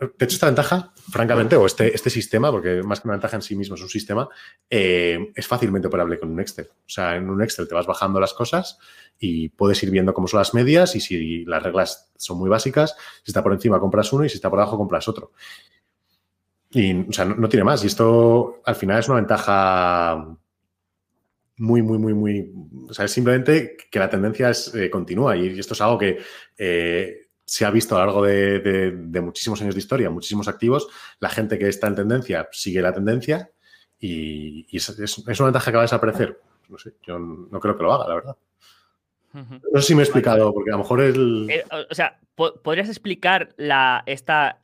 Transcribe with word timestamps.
De 0.00 0.24
hecho, 0.24 0.34
esta 0.34 0.46
ventaja, 0.46 0.92
francamente, 1.10 1.56
o 1.56 1.66
este, 1.66 1.94
este 1.94 2.08
sistema, 2.08 2.50
porque 2.50 2.82
más 2.82 3.00
que 3.00 3.08
una 3.08 3.14
ventaja 3.16 3.36
en 3.36 3.42
sí 3.42 3.56
mismo 3.56 3.74
es 3.74 3.82
un 3.82 3.88
sistema, 3.88 4.28
eh, 4.70 5.32
es 5.34 5.46
fácilmente 5.46 5.88
operable 5.88 6.18
con 6.18 6.30
un 6.30 6.40
Excel. 6.40 6.68
O 6.70 6.88
sea, 6.88 7.16
en 7.16 7.28
un 7.28 7.42
Excel 7.42 7.68
te 7.68 7.74
vas 7.74 7.86
bajando 7.86 8.18
las 8.18 8.32
cosas 8.32 8.78
y 9.18 9.50
puedes 9.50 9.82
ir 9.82 9.90
viendo 9.90 10.14
cómo 10.14 10.28
son 10.28 10.38
las 10.38 10.54
medias 10.54 10.96
y 10.96 11.00
si 11.00 11.44
las 11.44 11.62
reglas 11.62 12.10
son 12.16 12.38
muy 12.38 12.48
básicas, 12.48 12.96
si 13.22 13.30
está 13.30 13.42
por 13.42 13.52
encima 13.52 13.80
compras 13.80 14.12
uno 14.12 14.24
y 14.24 14.28
si 14.28 14.36
está 14.36 14.48
por 14.48 14.60
abajo 14.60 14.78
compras 14.78 15.08
otro. 15.08 15.32
Y, 16.72 17.08
o 17.08 17.12
sea, 17.12 17.26
no, 17.26 17.48
tiene 17.48 17.64
más. 17.64 17.84
Y 17.84 17.86
esto 17.86 18.62
al 18.64 18.74
final 18.74 18.98
es 18.98 19.08
una 19.08 19.16
ventaja 19.16 20.36
muy, 21.58 21.82
muy, 21.82 21.98
muy, 21.98 22.14
muy. 22.14 22.52
O 22.88 22.94
sea, 22.94 23.04
es 23.04 23.12
simplemente 23.12 23.76
que 23.90 23.98
la 23.98 24.08
tendencia 24.08 24.50
es, 24.50 24.74
eh, 24.74 24.90
continúa. 24.90 25.36
Y 25.36 25.58
esto 25.58 25.74
es 25.74 25.80
algo 25.82 25.98
que 25.98 26.18
eh, 26.56 27.28
se 27.44 27.64
ha 27.66 27.70
visto 27.70 27.96
a 27.96 28.00
lo 28.00 28.06
largo 28.06 28.24
de, 28.24 29.20
muchísimos 29.20 29.60
años 29.60 29.74
de 29.74 29.80
historia, 29.80 30.08
muchísimos 30.08 30.48
activos. 30.48 30.88
La 31.20 31.28
gente 31.28 31.58
que 31.58 31.68
está 31.68 31.88
en 31.88 31.96
tendencia 31.96 32.48
sigue 32.52 32.80
la 32.80 32.94
tendencia 32.94 33.50
y, 33.98 34.66
es, 34.74 35.18
una 35.18 35.46
ventaja 35.46 35.70
que 35.70 35.76
va 35.76 35.82
a 35.82 35.84
desaparecer. 35.84 36.40
No 36.68 36.78
sé, 36.78 36.94
yo 37.02 37.18
no 37.18 37.60
creo 37.60 37.76
que 37.76 37.82
lo 37.82 37.92
haga, 37.92 38.08
la 38.08 38.14
verdad. 38.14 38.36
No 39.34 39.80
sé 39.80 39.88
si 39.88 39.94
me 39.94 40.02
he 40.02 40.04
explicado, 40.04 40.52
porque 40.52 40.70
a 40.70 40.74
lo 40.74 40.78
mejor 40.78 41.00
el. 41.00 41.48
Eh, 41.50 41.64
o 41.90 41.94
sea, 41.94 42.18
¿podrías 42.34 42.88
explicar 42.88 43.50
la, 43.56 44.02
esta, 44.06 44.60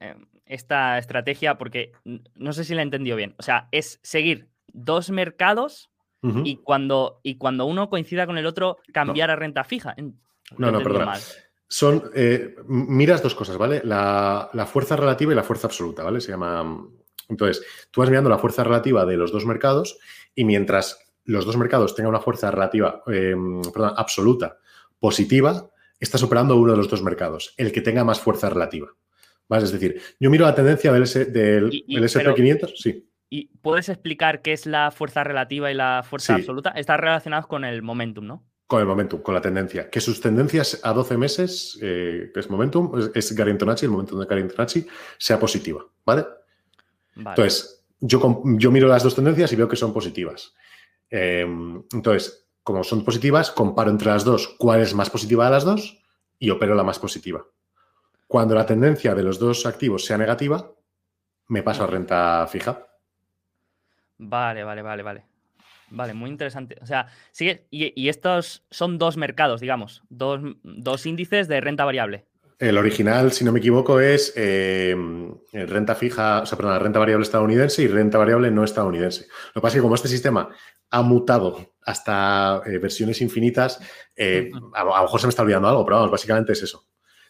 esta 0.48 0.98
estrategia 0.98 1.58
porque 1.58 1.92
no 2.34 2.52
sé 2.52 2.64
si 2.64 2.74
la 2.74 2.82
he 2.82 2.84
entendido 2.84 3.16
bien. 3.16 3.34
O 3.38 3.42
sea, 3.42 3.68
es 3.70 4.00
seguir 4.02 4.48
dos 4.72 5.10
mercados 5.10 5.90
y, 6.22 6.56
cuando, 6.56 7.20
y 7.22 7.36
cuando 7.36 7.64
uno 7.66 7.88
coincida 7.88 8.26
con 8.26 8.38
el 8.38 8.46
otro, 8.46 8.78
cambiar 8.92 9.30
a 9.30 9.36
renta 9.36 9.62
fija. 9.62 9.94
No, 10.56 10.72
no, 10.72 10.82
perdón. 10.82 11.08
Son, 11.68 12.10
eh, 12.14 12.56
miras 12.66 13.22
dos 13.22 13.34
cosas, 13.34 13.56
¿vale? 13.56 13.82
La, 13.84 14.68
fuerza 14.70 14.96
relativa 14.96 15.32
y 15.32 15.36
la 15.36 15.44
fuerza 15.44 15.68
absoluta, 15.68 16.02
¿vale? 16.02 16.20
Se 16.20 16.32
llama... 16.32 16.88
Entonces, 17.28 17.64
tú 17.90 18.00
vas 18.00 18.08
mirando 18.08 18.30
la 18.30 18.38
fuerza 18.38 18.64
relativa 18.64 19.04
de 19.04 19.18
los 19.18 19.30
dos 19.30 19.44
mercados 19.44 19.98
y 20.34 20.44
mientras 20.44 20.98
los 21.24 21.44
dos 21.44 21.58
mercados 21.58 21.94
tengan 21.94 22.10
una 22.10 22.20
fuerza 22.20 22.50
relativa, 22.50 23.02
em, 23.06 23.60
perdón, 23.60 23.92
absoluta 23.96 24.56
positiva, 24.98 25.68
estás 26.00 26.22
operando 26.22 26.56
uno 26.56 26.72
de 26.72 26.78
los 26.78 26.88
dos 26.88 27.02
mercados, 27.02 27.52
el 27.58 27.70
que 27.70 27.82
tenga 27.82 28.02
más 28.02 28.18
fuerza 28.18 28.48
relativa. 28.48 28.88
Es 29.50 29.72
decir, 29.72 30.00
yo 30.20 30.30
miro 30.30 30.44
la 30.44 30.54
tendencia 30.54 30.92
del, 30.92 31.04
SP500, 31.04 32.72
sí. 32.76 33.08
¿Y 33.30 33.48
puedes 33.60 33.88
explicar 33.88 34.40
qué 34.42 34.52
es 34.52 34.66
la 34.66 34.90
fuerza 34.90 35.22
relativa 35.24 35.70
y 35.70 35.74
la 35.74 36.02
fuerza 36.08 36.34
absoluta? 36.34 36.70
Están 36.70 36.98
relacionados 36.98 37.46
con 37.46 37.64
el 37.64 37.82
momentum, 37.82 38.26
¿no? 38.26 38.46
Con 38.66 38.80
el 38.80 38.86
momentum, 38.86 39.20
con 39.22 39.34
la 39.34 39.40
tendencia. 39.40 39.90
Que 39.90 40.00
sus 40.00 40.20
tendencias 40.20 40.80
a 40.82 40.92
12 40.92 41.16
meses, 41.16 41.78
eh, 41.82 42.30
que 42.32 42.40
es 42.40 42.50
momentum, 42.50 42.92
es, 42.98 43.30
es 43.30 43.38
el 43.82 43.90
momentum 43.90 44.20
de 44.20 44.26
Garintonacci, 44.26 44.86
sea 45.18 45.38
positiva, 45.38 45.84
¿vale? 46.04 46.24
Entonces, 47.16 47.86
yo, 48.00 48.42
yo 48.58 48.70
miro 48.70 48.88
las 48.88 49.02
dos 49.02 49.14
tendencias 49.14 49.52
y 49.52 49.56
veo 49.56 49.68
que 49.68 49.76
son 49.76 49.92
positivas. 49.92 50.54
Em, 51.10 51.82
entonces, 51.92 52.48
como 52.62 52.84
son 52.84 53.04
positivas, 53.04 53.50
comparo 53.50 53.90
entre 53.90 54.08
las 54.08 54.24
dos 54.24 54.54
cuál 54.58 54.80
es 54.80 54.94
más 54.94 55.10
positiva 55.10 55.46
de 55.46 55.50
las 55.50 55.64
dos 55.64 56.02
y 56.38 56.50
opero 56.50 56.74
la 56.74 56.84
más 56.84 56.98
positiva. 56.98 57.44
Cuando 58.28 58.54
la 58.54 58.66
tendencia 58.66 59.14
de 59.14 59.22
los 59.22 59.38
dos 59.38 59.66
activos 59.66 60.04
sea 60.04 60.18
negativa, 60.18 60.70
me 61.48 61.62
paso 61.62 61.82
a 61.82 61.86
renta 61.86 62.46
fija. 62.46 62.86
Vale, 64.18 64.62
vale, 64.64 64.82
vale, 64.82 65.02
vale. 65.02 65.24
Vale, 65.90 66.12
muy 66.12 66.28
interesante. 66.28 66.76
O 66.82 66.86
sea, 66.86 67.06
sigue. 67.32 67.66
Y, 67.70 68.08
estos 68.08 68.62
son 68.70 68.98
dos 68.98 69.16
mercados, 69.16 69.62
digamos, 69.62 70.02
dos, 70.10 71.06
índices 71.06 71.48
de 71.48 71.60
renta 71.62 71.86
variable. 71.86 72.26
El 72.58 72.76
original, 72.76 73.32
si 73.32 73.44
no 73.44 73.52
me 73.52 73.60
equivoco, 73.60 74.00
es 74.00 74.34
eh, 74.36 74.94
renta 75.52 75.94
fija, 75.94 76.42
o 76.42 76.46
sea, 76.46 76.58
perdón, 76.58 76.80
renta 76.80 76.98
variable 76.98 77.22
estadounidense 77.22 77.82
y 77.82 77.86
renta 77.86 78.18
variable 78.18 78.50
no 78.50 78.64
estadounidense. 78.64 79.28
Lo 79.54 79.60
que 79.60 79.60
pasa 79.60 79.68
es 79.68 79.74
que 79.76 79.82
como 79.82 79.94
este 79.94 80.08
sistema 80.08 80.50
ha 80.90 81.02
mutado 81.02 81.74
hasta 81.82 82.60
eh, 82.66 82.78
versiones 82.78 83.22
infinitas, 83.22 83.80
eh, 84.16 84.50
a, 84.74 84.84
lo 84.84 85.02
mejor 85.02 85.20
se 85.20 85.28
me 85.28 85.30
está 85.30 85.42
olvidando 85.42 85.68
algo, 85.68 85.84
pero 85.84 85.98
vamos, 85.98 86.10
básicamente 86.10 86.52
es 86.52 86.62
eso. 86.64 86.87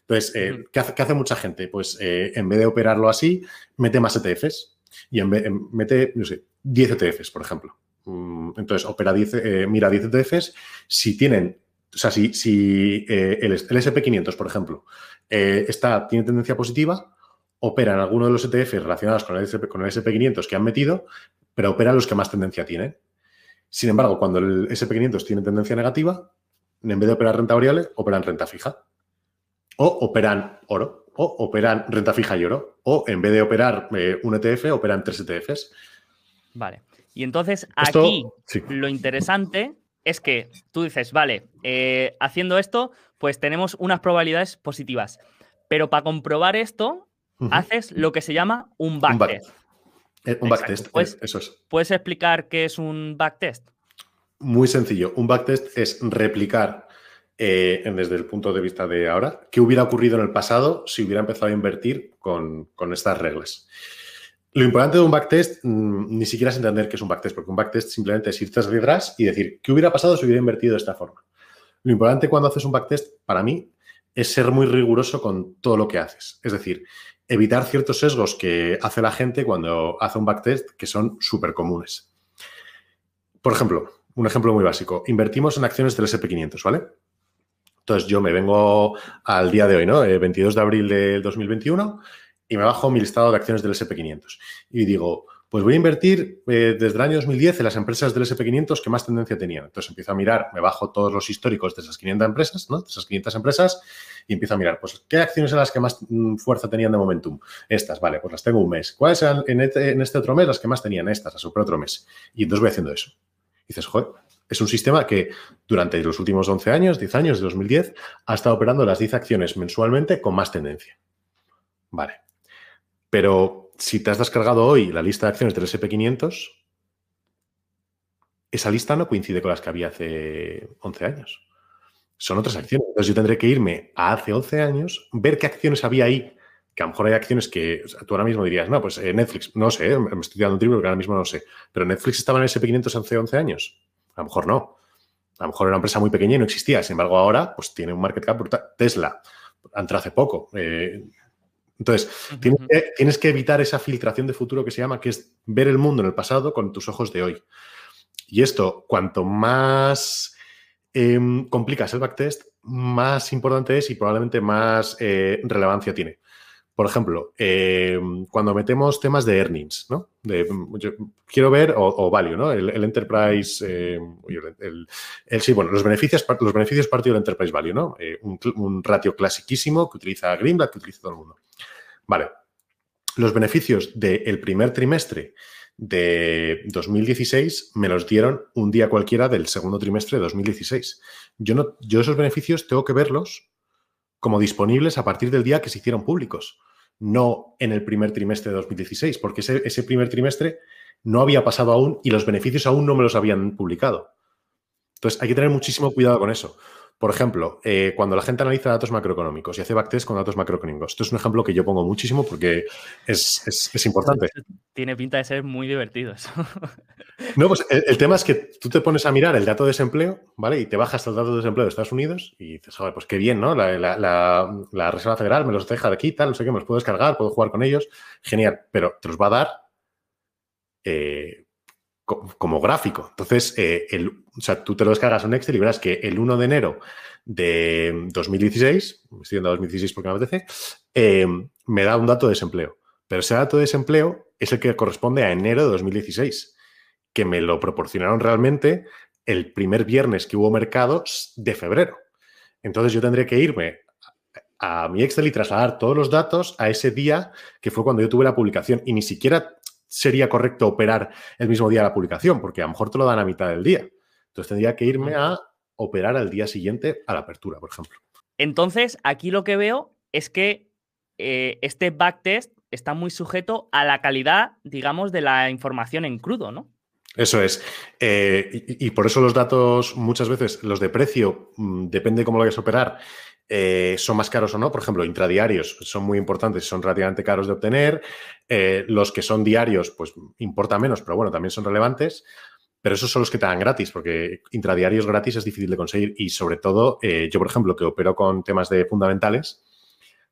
Entonces, 0.08 0.34
eh, 0.34 0.64
¿qué, 0.72 0.80
hace, 0.80 1.12
mucha 1.12 1.36
gente? 1.36 1.68
Pues 1.68 1.98
eh, 2.00 2.32
en 2.34 2.48
vez 2.48 2.58
de 2.58 2.66
operarlo 2.66 3.10
así, 3.10 3.44
mete 3.76 4.00
más 4.00 4.16
ETFs 4.16 4.78
y 5.10 5.20
en 5.20 5.28
vez, 5.28 5.44
mete, 5.70 6.12
no 6.14 6.24
sé, 6.24 6.44
10 6.62 6.92
ETFs, 6.92 7.30
por 7.30 7.42
ejemplo. 7.42 7.76
Mm, 8.06 8.52
entonces, 8.56 8.88
opera 8.88 9.12
10, 9.12 9.34
eh, 9.34 9.66
mira 9.68 9.90
10 9.90 10.04
ETFs. 10.04 10.54
Si 10.86 11.18
tienen, 11.18 11.58
o 11.94 11.98
sea, 11.98 12.10
si, 12.10 12.32
si 12.32 13.04
el, 13.06 13.52
SP500, 13.52 14.34
por 14.34 14.46
ejemplo, 14.46 14.86
está, 15.28 16.08
tiene 16.08 16.24
tendencia 16.24 16.56
positiva, 16.56 17.14
operan 17.60 18.00
alguno 18.00 18.26
de 18.26 18.32
los 18.32 18.44
ETFs 18.46 18.82
relacionados 18.82 19.24
con 19.24 19.36
el, 19.36 19.44
SP, 19.44 19.68
con 19.68 19.82
el 19.82 19.90
SP500 19.90 20.48
que 20.48 20.56
han 20.56 20.64
metido, 20.64 21.04
pero 21.54 21.72
operan 21.72 21.94
los 21.94 22.06
que 22.06 22.14
más 22.14 22.30
tendencia 22.30 22.64
tienen. 22.64 22.96
Sin 23.68 23.90
embargo, 23.90 24.18
cuando 24.18 24.38
el 24.38 24.68
SP500 24.68 25.26
tiene 25.26 25.42
tendencia 25.42 25.76
negativa, 25.76 26.32
en 26.82 26.98
vez 26.98 27.08
de 27.08 27.12
operar 27.12 27.36
renta 27.36 27.54
variable, 27.54 27.88
operan 27.96 28.22
renta 28.22 28.46
fija 28.46 28.88
o 29.78 29.86
operan 29.86 30.58
oro, 30.66 31.06
o 31.14 31.24
operan 31.38 31.86
renta 31.88 32.12
fija 32.12 32.36
y 32.36 32.44
oro, 32.44 32.78
o 32.82 33.04
en 33.06 33.22
vez 33.22 33.32
de 33.32 33.42
operar 33.42 33.88
eh, 33.96 34.18
un 34.22 34.34
ETF, 34.34 34.72
operan 34.72 35.04
tres 35.04 35.20
ETFs. 35.20 35.72
Vale. 36.54 36.82
Y 37.14 37.22
entonces 37.22 37.66
aquí 37.76 38.24
lo 38.68 38.88
interesante 38.88 39.74
es 40.04 40.20
que 40.20 40.50
tú 40.72 40.82
dices, 40.82 41.12
vale, 41.12 41.48
eh, 41.62 42.16
haciendo 42.20 42.58
esto, 42.58 42.92
pues 43.18 43.40
tenemos 43.40 43.76
unas 43.78 44.00
probabilidades 44.00 44.56
positivas. 44.56 45.18
Pero 45.68 45.90
para 45.90 46.04
comprobar 46.04 46.56
esto, 46.56 47.08
haces 47.50 47.92
lo 47.92 48.10
que 48.10 48.20
se 48.20 48.32
llama 48.32 48.70
un 48.78 49.00
backtest. 49.00 49.50
Un, 50.26 50.38
un 50.40 50.48
backtest, 50.48 50.88
pues, 50.90 51.18
eso 51.20 51.38
es. 51.38 51.56
¿Puedes 51.68 51.90
explicar 51.90 52.48
qué 52.48 52.64
es 52.64 52.78
un 52.78 53.16
backtest? 53.16 53.68
Muy 54.40 54.66
sencillo. 54.66 55.12
Un 55.16 55.26
backtest 55.26 55.76
es 55.76 55.98
replicar 56.00 56.87
eh, 57.38 57.82
desde 57.94 58.16
el 58.16 58.26
punto 58.26 58.52
de 58.52 58.60
vista 58.60 58.88
de 58.88 59.08
ahora, 59.08 59.48
¿qué 59.52 59.60
hubiera 59.60 59.84
ocurrido 59.84 60.16
en 60.16 60.22
el 60.22 60.32
pasado 60.32 60.82
si 60.86 61.04
hubiera 61.04 61.20
empezado 61.20 61.46
a 61.46 61.52
invertir 61.52 62.14
con, 62.18 62.68
estas 62.92 63.18
reglas? 63.18 63.68
Lo 64.52 64.64
importante 64.64 64.98
de 64.98 65.04
un 65.04 65.10
backtest 65.12 65.60
mm, 65.62 66.18
ni 66.18 66.26
siquiera 66.26 66.50
es 66.50 66.56
entender 66.56 66.88
qué 66.88 66.96
es 66.96 67.02
un 67.02 67.08
backtest, 67.08 67.36
porque 67.36 67.50
un 67.50 67.56
backtest 67.56 67.90
simplemente 67.90 68.30
es 68.30 68.42
irte 68.42 68.58
hacia 68.58 68.76
atrás 68.76 69.14
y 69.18 69.24
decir, 69.24 69.60
¿qué 69.62 69.70
hubiera 69.70 69.92
pasado 69.92 70.16
si 70.16 70.24
hubiera 70.24 70.40
invertido 70.40 70.72
de 70.72 70.78
esta 70.78 70.94
forma? 70.94 71.24
Lo 71.84 71.92
importante 71.92 72.28
cuando 72.28 72.48
haces 72.48 72.64
un 72.64 72.72
backtest, 72.72 73.18
para 73.24 73.44
mí, 73.44 73.72
es 74.14 74.32
ser 74.32 74.50
muy 74.50 74.66
riguroso 74.66 75.22
con 75.22 75.54
todo 75.60 75.76
lo 75.76 75.86
que 75.86 75.98
haces. 75.98 76.40
Es 76.42 76.50
decir, 76.50 76.84
evitar 77.28 77.64
ciertos 77.64 78.00
sesgos 78.00 78.34
que 78.34 78.80
hace 78.82 79.00
la 79.00 79.12
gente 79.12 79.44
cuando 79.44 79.96
hace 80.02 80.18
un 80.18 80.24
backtest 80.24 80.70
que 80.70 80.86
son 80.86 81.18
súper 81.20 81.54
comunes. 81.54 82.12
Por 83.40 83.52
ejemplo, 83.52 83.92
un 84.16 84.26
ejemplo 84.26 84.52
muy 84.52 84.64
básico. 84.64 85.04
Invertimos 85.06 85.56
en 85.56 85.64
acciones 85.64 85.96
del 85.96 86.06
SP500, 86.06 86.62
¿vale? 86.64 86.82
Entonces 87.88 88.06
yo 88.06 88.20
me 88.20 88.32
vengo 88.32 88.98
al 89.24 89.50
día 89.50 89.66
de 89.66 89.76
hoy, 89.76 89.86
¿no? 89.86 90.00
22 90.00 90.54
de 90.54 90.60
abril 90.60 90.88
de 90.88 91.22
2021 91.22 92.00
y 92.46 92.58
me 92.58 92.62
bajo 92.62 92.90
mi 92.90 93.00
listado 93.00 93.30
de 93.30 93.38
acciones 93.38 93.62
del 93.62 93.72
SP500 93.72 94.38
y 94.68 94.84
digo, 94.84 95.24
pues 95.48 95.64
voy 95.64 95.72
a 95.72 95.76
invertir 95.76 96.42
eh, 96.48 96.76
desde 96.78 96.96
el 96.96 97.00
año 97.00 97.16
2010 97.16 97.60
en 97.60 97.64
las 97.64 97.76
empresas 97.76 98.12
del 98.12 98.24
SP500 98.24 98.82
que 98.82 98.90
más 98.90 99.06
tendencia 99.06 99.38
tenían. 99.38 99.64
Entonces 99.64 99.88
empiezo 99.88 100.12
a 100.12 100.14
mirar, 100.14 100.48
me 100.52 100.60
bajo 100.60 100.90
todos 100.90 101.10
los 101.10 101.30
históricos 101.30 101.74
de 101.74 101.80
esas 101.80 101.96
500 101.96 102.26
empresas, 102.26 102.68
¿no? 102.68 102.82
De 102.82 102.88
esas 102.88 103.06
500 103.06 103.34
empresas 103.36 103.80
y 104.26 104.34
empiezo 104.34 104.52
a 104.52 104.58
mirar, 104.58 104.78
pues, 104.80 105.02
¿qué 105.08 105.16
acciones 105.16 105.50
eran 105.52 105.60
las 105.60 105.72
que 105.72 105.80
más 105.80 105.96
mm, 106.06 106.36
fuerza 106.36 106.68
tenían 106.68 106.92
de 106.92 106.98
momentum? 106.98 107.40
Estas, 107.70 107.98
vale, 108.00 108.20
pues 108.20 108.32
las 108.32 108.42
tengo 108.42 108.60
un 108.60 108.68
mes. 108.68 108.92
¿Cuáles 108.92 109.22
eran 109.22 109.44
en 109.46 109.62
este, 109.62 110.02
este 110.02 110.18
otro 110.18 110.34
mes 110.34 110.46
las 110.46 110.58
que 110.58 110.68
más 110.68 110.82
tenían? 110.82 111.08
Estas, 111.08 111.34
a 111.34 111.38
super 111.38 111.62
otro 111.62 111.78
mes. 111.78 112.06
Y 112.34 112.42
entonces 112.42 112.60
voy 112.60 112.68
haciendo 112.68 112.92
eso. 112.92 113.12
Dices, 113.66 113.86
joder, 113.86 114.08
es 114.48 114.60
un 114.60 114.68
sistema 114.68 115.06
que 115.06 115.30
durante 115.66 116.02
los 116.02 116.18
últimos 116.18 116.48
11 116.48 116.70
años, 116.70 116.98
10 116.98 117.14
años, 117.14 117.38
de 117.38 117.44
2010, 117.44 117.94
ha 118.26 118.34
estado 118.34 118.56
operando 118.56 118.86
las 118.86 118.98
10 118.98 119.14
acciones 119.14 119.56
mensualmente 119.56 120.20
con 120.20 120.34
más 120.34 120.50
tendencia. 120.50 120.98
Vale. 121.90 122.14
Pero 123.10 123.70
si 123.78 124.00
te 124.00 124.10
has 124.10 124.18
descargado 124.18 124.64
hoy 124.64 124.92
la 124.92 125.02
lista 125.02 125.26
de 125.26 125.30
acciones 125.30 125.54
del 125.54 125.64
SP500, 125.64 126.50
esa 128.50 128.70
lista 128.70 128.96
no 128.96 129.08
coincide 129.08 129.42
con 129.42 129.50
las 129.50 129.60
que 129.60 129.68
había 129.68 129.88
hace 129.88 130.68
11 130.80 131.04
años. 131.04 131.46
Son 132.16 132.38
otras 132.38 132.56
acciones. 132.56 132.86
Entonces 132.88 133.08
yo 133.08 133.14
tendré 133.14 133.38
que 133.38 133.46
irme 133.46 133.92
a 133.94 134.12
hace 134.12 134.32
11 134.32 134.62
años, 134.62 135.08
ver 135.12 135.38
qué 135.38 135.46
acciones 135.46 135.84
había 135.84 136.06
ahí, 136.06 136.36
que 136.74 136.82
a 136.82 136.86
lo 136.86 136.90
mejor 136.90 137.06
hay 137.08 137.12
acciones 137.12 137.48
que 137.48 137.82
tú 138.06 138.14
ahora 138.14 138.24
mismo 138.24 138.44
dirías, 138.44 138.68
no, 138.68 138.80
pues 138.80 138.98
eh, 138.98 139.12
Netflix, 139.12 139.54
no 139.54 139.70
sé, 139.70 139.98
me 139.98 140.20
estoy 140.20 140.40
dando 140.40 140.54
un 140.54 140.58
triple 140.58 140.76
porque 140.76 140.88
ahora 140.88 140.96
mismo 140.96 141.14
no 141.14 141.24
sé, 141.24 141.44
pero 141.72 141.84
Netflix 141.84 142.18
estaba 142.18 142.38
en 142.38 142.44
el 142.44 142.48
SP500 142.48 143.00
hace 143.00 143.18
11 143.18 143.36
años. 143.36 143.87
A 144.18 144.22
lo 144.22 144.24
mejor 144.24 144.46
no. 144.46 144.76
A 145.38 145.44
lo 145.44 145.48
mejor 145.48 145.66
era 145.66 145.70
una 145.70 145.76
empresa 145.76 146.00
muy 146.00 146.10
pequeña 146.10 146.34
y 146.34 146.38
no 146.38 146.44
existía. 146.44 146.82
Sin 146.82 146.94
embargo, 146.94 147.16
ahora 147.16 147.54
pues 147.54 147.72
tiene 147.72 147.92
un 147.92 148.00
market 148.00 148.24
cap 148.24 148.36
brutal. 148.36 148.64
Tesla, 148.76 149.22
entró 149.74 149.98
hace 149.98 150.10
poco. 150.10 150.48
Eh, 150.54 151.04
entonces, 151.78 152.10
tienes, 152.96 153.18
que, 153.18 153.28
evitar 153.28 153.60
esa 153.60 153.78
filtración 153.78 154.26
de 154.26 154.32
futuro 154.32 154.64
que 154.64 154.72
se 154.72 154.80
llama, 154.80 155.00
que 155.00 155.10
es 155.10 155.32
ver 155.46 155.68
el 155.68 155.78
mundo 155.78 156.02
en 156.02 156.08
el 156.08 156.14
pasado 156.14 156.52
con 156.52 156.72
tus 156.72 156.88
ojos 156.88 157.12
de 157.12 157.22
hoy. 157.22 157.42
Y 158.26 158.42
esto, 158.42 158.84
cuanto 158.88 159.24
más 159.24 160.34
em, 160.92 161.48
complicas 161.48 161.94
el 161.94 162.00
backtest, 162.00 162.42
más 162.62 163.32
importante 163.32 163.78
es 163.78 163.90
y 163.90 163.94
probablemente 163.94 164.40
más 164.40 164.96
eh, 164.98 165.40
relevancia 165.44 165.94
tiene. 165.94 166.18
Por 166.78 166.86
ejemplo, 166.86 167.34
em, 167.36 168.24
cuando 168.26 168.54
metemos 168.54 169.00
temas 169.00 169.24
de 169.24 169.36
earnings, 169.36 169.86
¿no? 169.90 170.10
quiero 171.26 171.50
ver, 171.50 171.74
o, 171.76 172.08
value, 172.08 172.36
¿no? 172.36 172.52
El, 172.52 172.84
enterprise, 172.84 173.66
em, 173.66 174.16
el, 175.26 175.40
sí, 175.40 175.54
bueno, 175.54 175.72
los 175.72 175.82
beneficios, 175.82 176.24
los 176.40 176.52
beneficios 176.52 176.86
partido 176.86 177.14
del 177.14 177.22
enterprise 177.22 177.50
value, 177.50 177.74
¿no? 177.74 177.96
Eh, 177.98 178.20
un, 178.22 178.38
un, 178.54 178.84
ratio 178.84 179.16
clasiquísimo 179.16 179.90
que 179.90 179.96
utiliza 179.96 180.36
Greenblatt, 180.36 180.70
que 180.70 180.78
utiliza 180.78 181.00
todo 181.00 181.10
el 181.10 181.18
mundo. 181.18 181.36
Vale. 182.06 182.30
Los 183.16 183.34
beneficios 183.34 183.98
del 183.98 184.38
primer 184.38 184.72
trimestre 184.72 185.34
de 185.76 186.62
2016 186.66 187.72
me 187.74 187.88
los 187.88 188.06
dieron 188.06 188.44
un 188.54 188.70
día 188.70 188.88
cualquiera 188.88 189.28
del 189.28 189.48
segundo 189.48 189.80
trimestre 189.80 190.18
de 190.18 190.22
2016. 190.22 191.00
Yo, 191.38 191.56
no, 191.56 191.76
yo 191.80 192.02
esos 192.02 192.16
beneficios 192.16 192.68
tengo 192.68 192.84
que 192.84 192.92
verlos 192.92 193.48
como 194.20 194.38
disponibles 194.38 194.98
a 194.98 195.04
partir 195.04 195.30
del 195.30 195.44
día 195.44 195.60
que 195.60 195.70
se 195.70 195.78
hicieron 195.78 196.04
públicos, 196.04 196.58
no 196.98 197.56
en 197.58 197.72
el 197.72 197.84
primer 197.84 198.12
trimestre 198.12 198.50
de 198.50 198.56
2016, 198.56 199.18
porque 199.18 199.40
ese, 199.40 199.62
ese 199.64 199.82
primer 199.82 200.08
trimestre 200.08 200.58
no 201.04 201.20
había 201.20 201.44
pasado 201.44 201.72
aún 201.72 202.00
y 202.02 202.10
los 202.10 202.26
beneficios 202.26 202.66
aún 202.66 202.86
no 202.86 202.94
me 202.94 203.02
los 203.02 203.14
habían 203.14 203.56
publicado. 203.56 204.10
Entonces 204.98 205.22
hay 205.22 205.28
que 205.28 205.34
tener 205.34 205.50
muchísimo 205.50 205.90
cuidado 205.92 206.18
con 206.18 206.30
eso. 206.30 206.56
Por 206.98 207.10
ejemplo, 207.10 207.60
eh, 207.62 207.92
cuando 207.96 208.16
la 208.16 208.22
gente 208.22 208.42
analiza 208.42 208.70
datos 208.70 208.90
macroeconómicos 208.90 209.56
y 209.56 209.60
hace 209.60 209.72
backtest 209.72 210.04
con 210.04 210.16
datos 210.16 210.36
macroeconómicos, 210.36 210.92
esto 210.92 211.04
es 211.04 211.12
un 211.12 211.18
ejemplo 211.18 211.44
que 211.44 211.54
yo 211.54 211.64
pongo 211.64 211.84
muchísimo 211.84 212.26
porque 212.26 212.64
es, 213.06 213.86
importante. 213.86 214.28
Tiene 214.72 214.96
pinta 214.96 215.18
de 215.18 215.24
ser 215.24 215.44
muy 215.44 215.66
divertido 215.68 216.12
eso. 216.12 216.30
No, 217.34 217.48
pues 217.48 217.66
el, 217.68 217.98
tema 217.98 218.14
es 218.14 218.22
que 218.22 218.52
tú 218.60 218.68
te 218.68 218.80
pones 218.80 219.04
a 219.04 219.10
mirar 219.10 219.34
el 219.34 219.44
dato 219.44 219.64
de 219.64 219.70
desempleo, 219.70 220.20
¿vale? 220.36 220.60
Y 220.60 220.66
te 220.66 220.76
bajas 220.76 221.04
el 221.08 221.16
dato 221.16 221.30
de 221.30 221.38
desempleo 221.38 221.64
de 221.64 221.70
Estados 221.70 221.90
Unidos 221.90 222.36
y 222.38 222.52
dices, 222.52 222.76
joder, 222.76 222.94
pues 222.94 223.06
qué 223.06 223.16
bien, 223.16 223.40
¿no? 223.40 223.56
La, 223.56 224.90
Reserva 224.92 225.16
Federal 225.16 225.44
me 225.44 225.52
los 225.52 225.66
deja 225.66 225.88
de 225.88 225.94
aquí, 225.94 226.12
tal, 226.12 226.28
no 226.28 226.34
sé 226.36 226.44
qué, 226.44 226.52
me 226.52 226.60
los 226.60 226.64
puedo 226.64 226.78
descargar, 226.78 227.16
puedo 227.16 227.30
jugar 227.30 227.50
con 227.50 227.64
ellos. 227.64 227.88
Genial, 228.22 228.60
pero 228.70 228.98
te 229.02 229.08
los 229.08 229.18
va 229.18 229.26
a 229.26 229.30
dar 229.30 229.48
eh, 230.84 231.47
como 232.08 232.60
gráfico. 232.60 233.06
Entonces, 233.10 233.54
eh, 233.58 233.86
el, 233.90 234.08
o 234.08 234.40
sea, 234.40 234.64
tú 234.64 234.74
te 234.74 234.84
lo 234.84 234.90
descargas 234.90 235.24
en 235.24 235.34
Excel 235.34 235.56
y 235.56 235.58
verás 235.58 235.78
que 235.78 236.00
el 236.02 236.18
1 236.18 236.36
de 236.38 236.44
enero 236.44 236.80
de 237.26 238.08
2016, 238.12 239.06
me 239.10 239.22
estoy 239.22 239.36
yendo 239.36 239.50
a 239.50 239.52
2016 239.52 239.92
porque 239.92 240.08
me 240.08 240.14
apetece, 240.16 240.46
eh, 240.94 241.26
me 241.66 241.84
da 241.84 241.96
un 241.96 242.06
dato 242.06 242.26
de 242.26 242.32
desempleo. 242.32 242.78
Pero 243.06 243.20
ese 243.20 243.34
dato 243.34 243.58
de 243.58 243.62
desempleo 243.62 244.32
es 244.38 244.52
el 244.52 244.60
que 244.60 244.74
corresponde 244.74 245.22
a 245.24 245.32
enero 245.32 245.64
de 245.64 245.70
2016, 245.70 246.56
que 247.12 247.24
me 247.24 247.40
lo 247.40 247.60
proporcionaron 247.60 248.20
realmente 248.20 248.86
el 249.26 249.52
primer 249.52 249.84
viernes 249.84 250.26
que 250.26 250.36
hubo 250.36 250.50
mercados 250.50 251.34
de 251.36 251.54
febrero. 251.54 251.98
Entonces 252.62 252.92
yo 252.92 253.00
tendré 253.00 253.26
que 253.26 253.38
irme 253.38 253.80
a 254.58 254.88
mi 254.88 255.02
Excel 255.02 255.26
y 255.26 255.30
trasladar 255.30 255.78
todos 255.78 255.96
los 255.96 256.10
datos 256.10 256.54
a 256.58 256.68
ese 256.68 256.90
día 256.90 257.32
que 257.60 257.70
fue 257.70 257.84
cuando 257.84 258.02
yo 258.02 258.08
tuve 258.08 258.24
la 258.24 258.34
publicación. 258.34 258.82
Y 258.86 258.92
ni 258.92 259.02
siquiera 259.02 259.58
sería 259.88 260.28
correcto 260.28 260.68
operar 260.68 261.10
el 261.38 261.48
mismo 261.48 261.68
día 261.68 261.80
de 261.80 261.88
la 261.88 261.94
publicación, 261.94 262.40
porque 262.40 262.62
a 262.62 262.66
lo 262.66 262.70
mejor 262.70 262.90
te 262.90 262.98
lo 262.98 263.04
dan 263.04 263.18
a 263.18 263.24
mitad 263.24 263.48
del 263.48 263.64
día. 263.64 263.88
Entonces 264.28 264.48
tendría 264.48 264.76
que 264.76 264.84
irme 264.84 265.14
a 265.14 265.38
operar 265.76 266.16
al 266.16 266.30
día 266.30 266.46
siguiente 266.46 267.02
a 267.06 267.14
la 267.14 267.20
apertura, 267.20 267.58
por 267.58 267.70
ejemplo. 267.70 267.98
Entonces, 268.36 268.98
aquí 269.02 269.30
lo 269.30 269.42
que 269.42 269.56
veo 269.56 269.96
es 270.12 270.30
que 270.30 270.70
eh, 271.18 271.58
este 271.62 271.90
backtest 271.90 272.52
está 272.70 272.94
muy 272.94 273.10
sujeto 273.10 273.68
a 273.72 273.84
la 273.84 274.00
calidad, 274.00 274.52
digamos, 274.62 275.10
de 275.10 275.22
la 275.22 275.50
información 275.50 276.04
en 276.04 276.18
crudo, 276.18 276.52
¿no? 276.52 276.68
Eso 277.16 277.42
es. 277.42 277.64
Eh, 277.98 278.64
y, 278.78 278.90
por 278.90 279.06
eso 279.06 279.20
los 279.20 279.34
datos, 279.34 279.96
muchas 279.96 280.28
veces, 280.28 280.62
los 280.62 280.78
de 280.78 280.88
precio, 280.88 281.52
mm, 281.56 281.88
depende 281.88 282.24
cómo 282.24 282.38
lo 282.38 282.42
vayas 282.42 282.58
a 282.58 282.60
operar, 282.60 282.98
eh, 283.48 283.96
son 283.98 284.16
más 284.16 284.28
caros 284.28 284.54
o 284.54 284.58
no. 284.58 284.70
Por 284.70 284.82
ejemplo, 284.82 285.04
intradiarios 285.04 285.78
son 285.80 286.04
muy 286.04 286.18
importantes, 286.18 286.68
son 286.68 286.82
relativamente 286.82 287.24
caros 287.24 287.46
de 287.46 287.54
obtener. 287.54 288.02
Eh, 288.48 288.84
los 288.88 289.10
que 289.10 289.22
son 289.22 289.42
diarios, 289.42 289.90
pues 289.90 290.12
importa 290.38 290.78
menos, 290.78 291.02
pero 291.02 291.16
bueno, 291.16 291.30
también 291.30 291.50
son 291.50 291.64
relevantes. 291.64 292.24
Pero 292.80 292.94
esos 292.94 293.10
son 293.10 293.20
los 293.20 293.30
que 293.30 293.38
te 293.38 293.46
dan 293.46 293.58
gratis, 293.58 293.90
porque 293.90 294.42
intradiarios 294.52 295.06
gratis 295.06 295.36
es 295.36 295.44
difícil 295.44 295.70
de 295.70 295.76
conseguir. 295.76 296.14
Y 296.16 296.28
sobre 296.30 296.58
todo, 296.58 296.98
eh, 297.02 297.28
yo, 297.32 297.40
por 297.40 297.48
ejemplo, 297.48 297.74
que 297.74 297.84
opero 297.84 298.14
con 298.14 298.44
temas 298.44 298.68
de 298.68 298.84
fundamentales, 298.84 299.64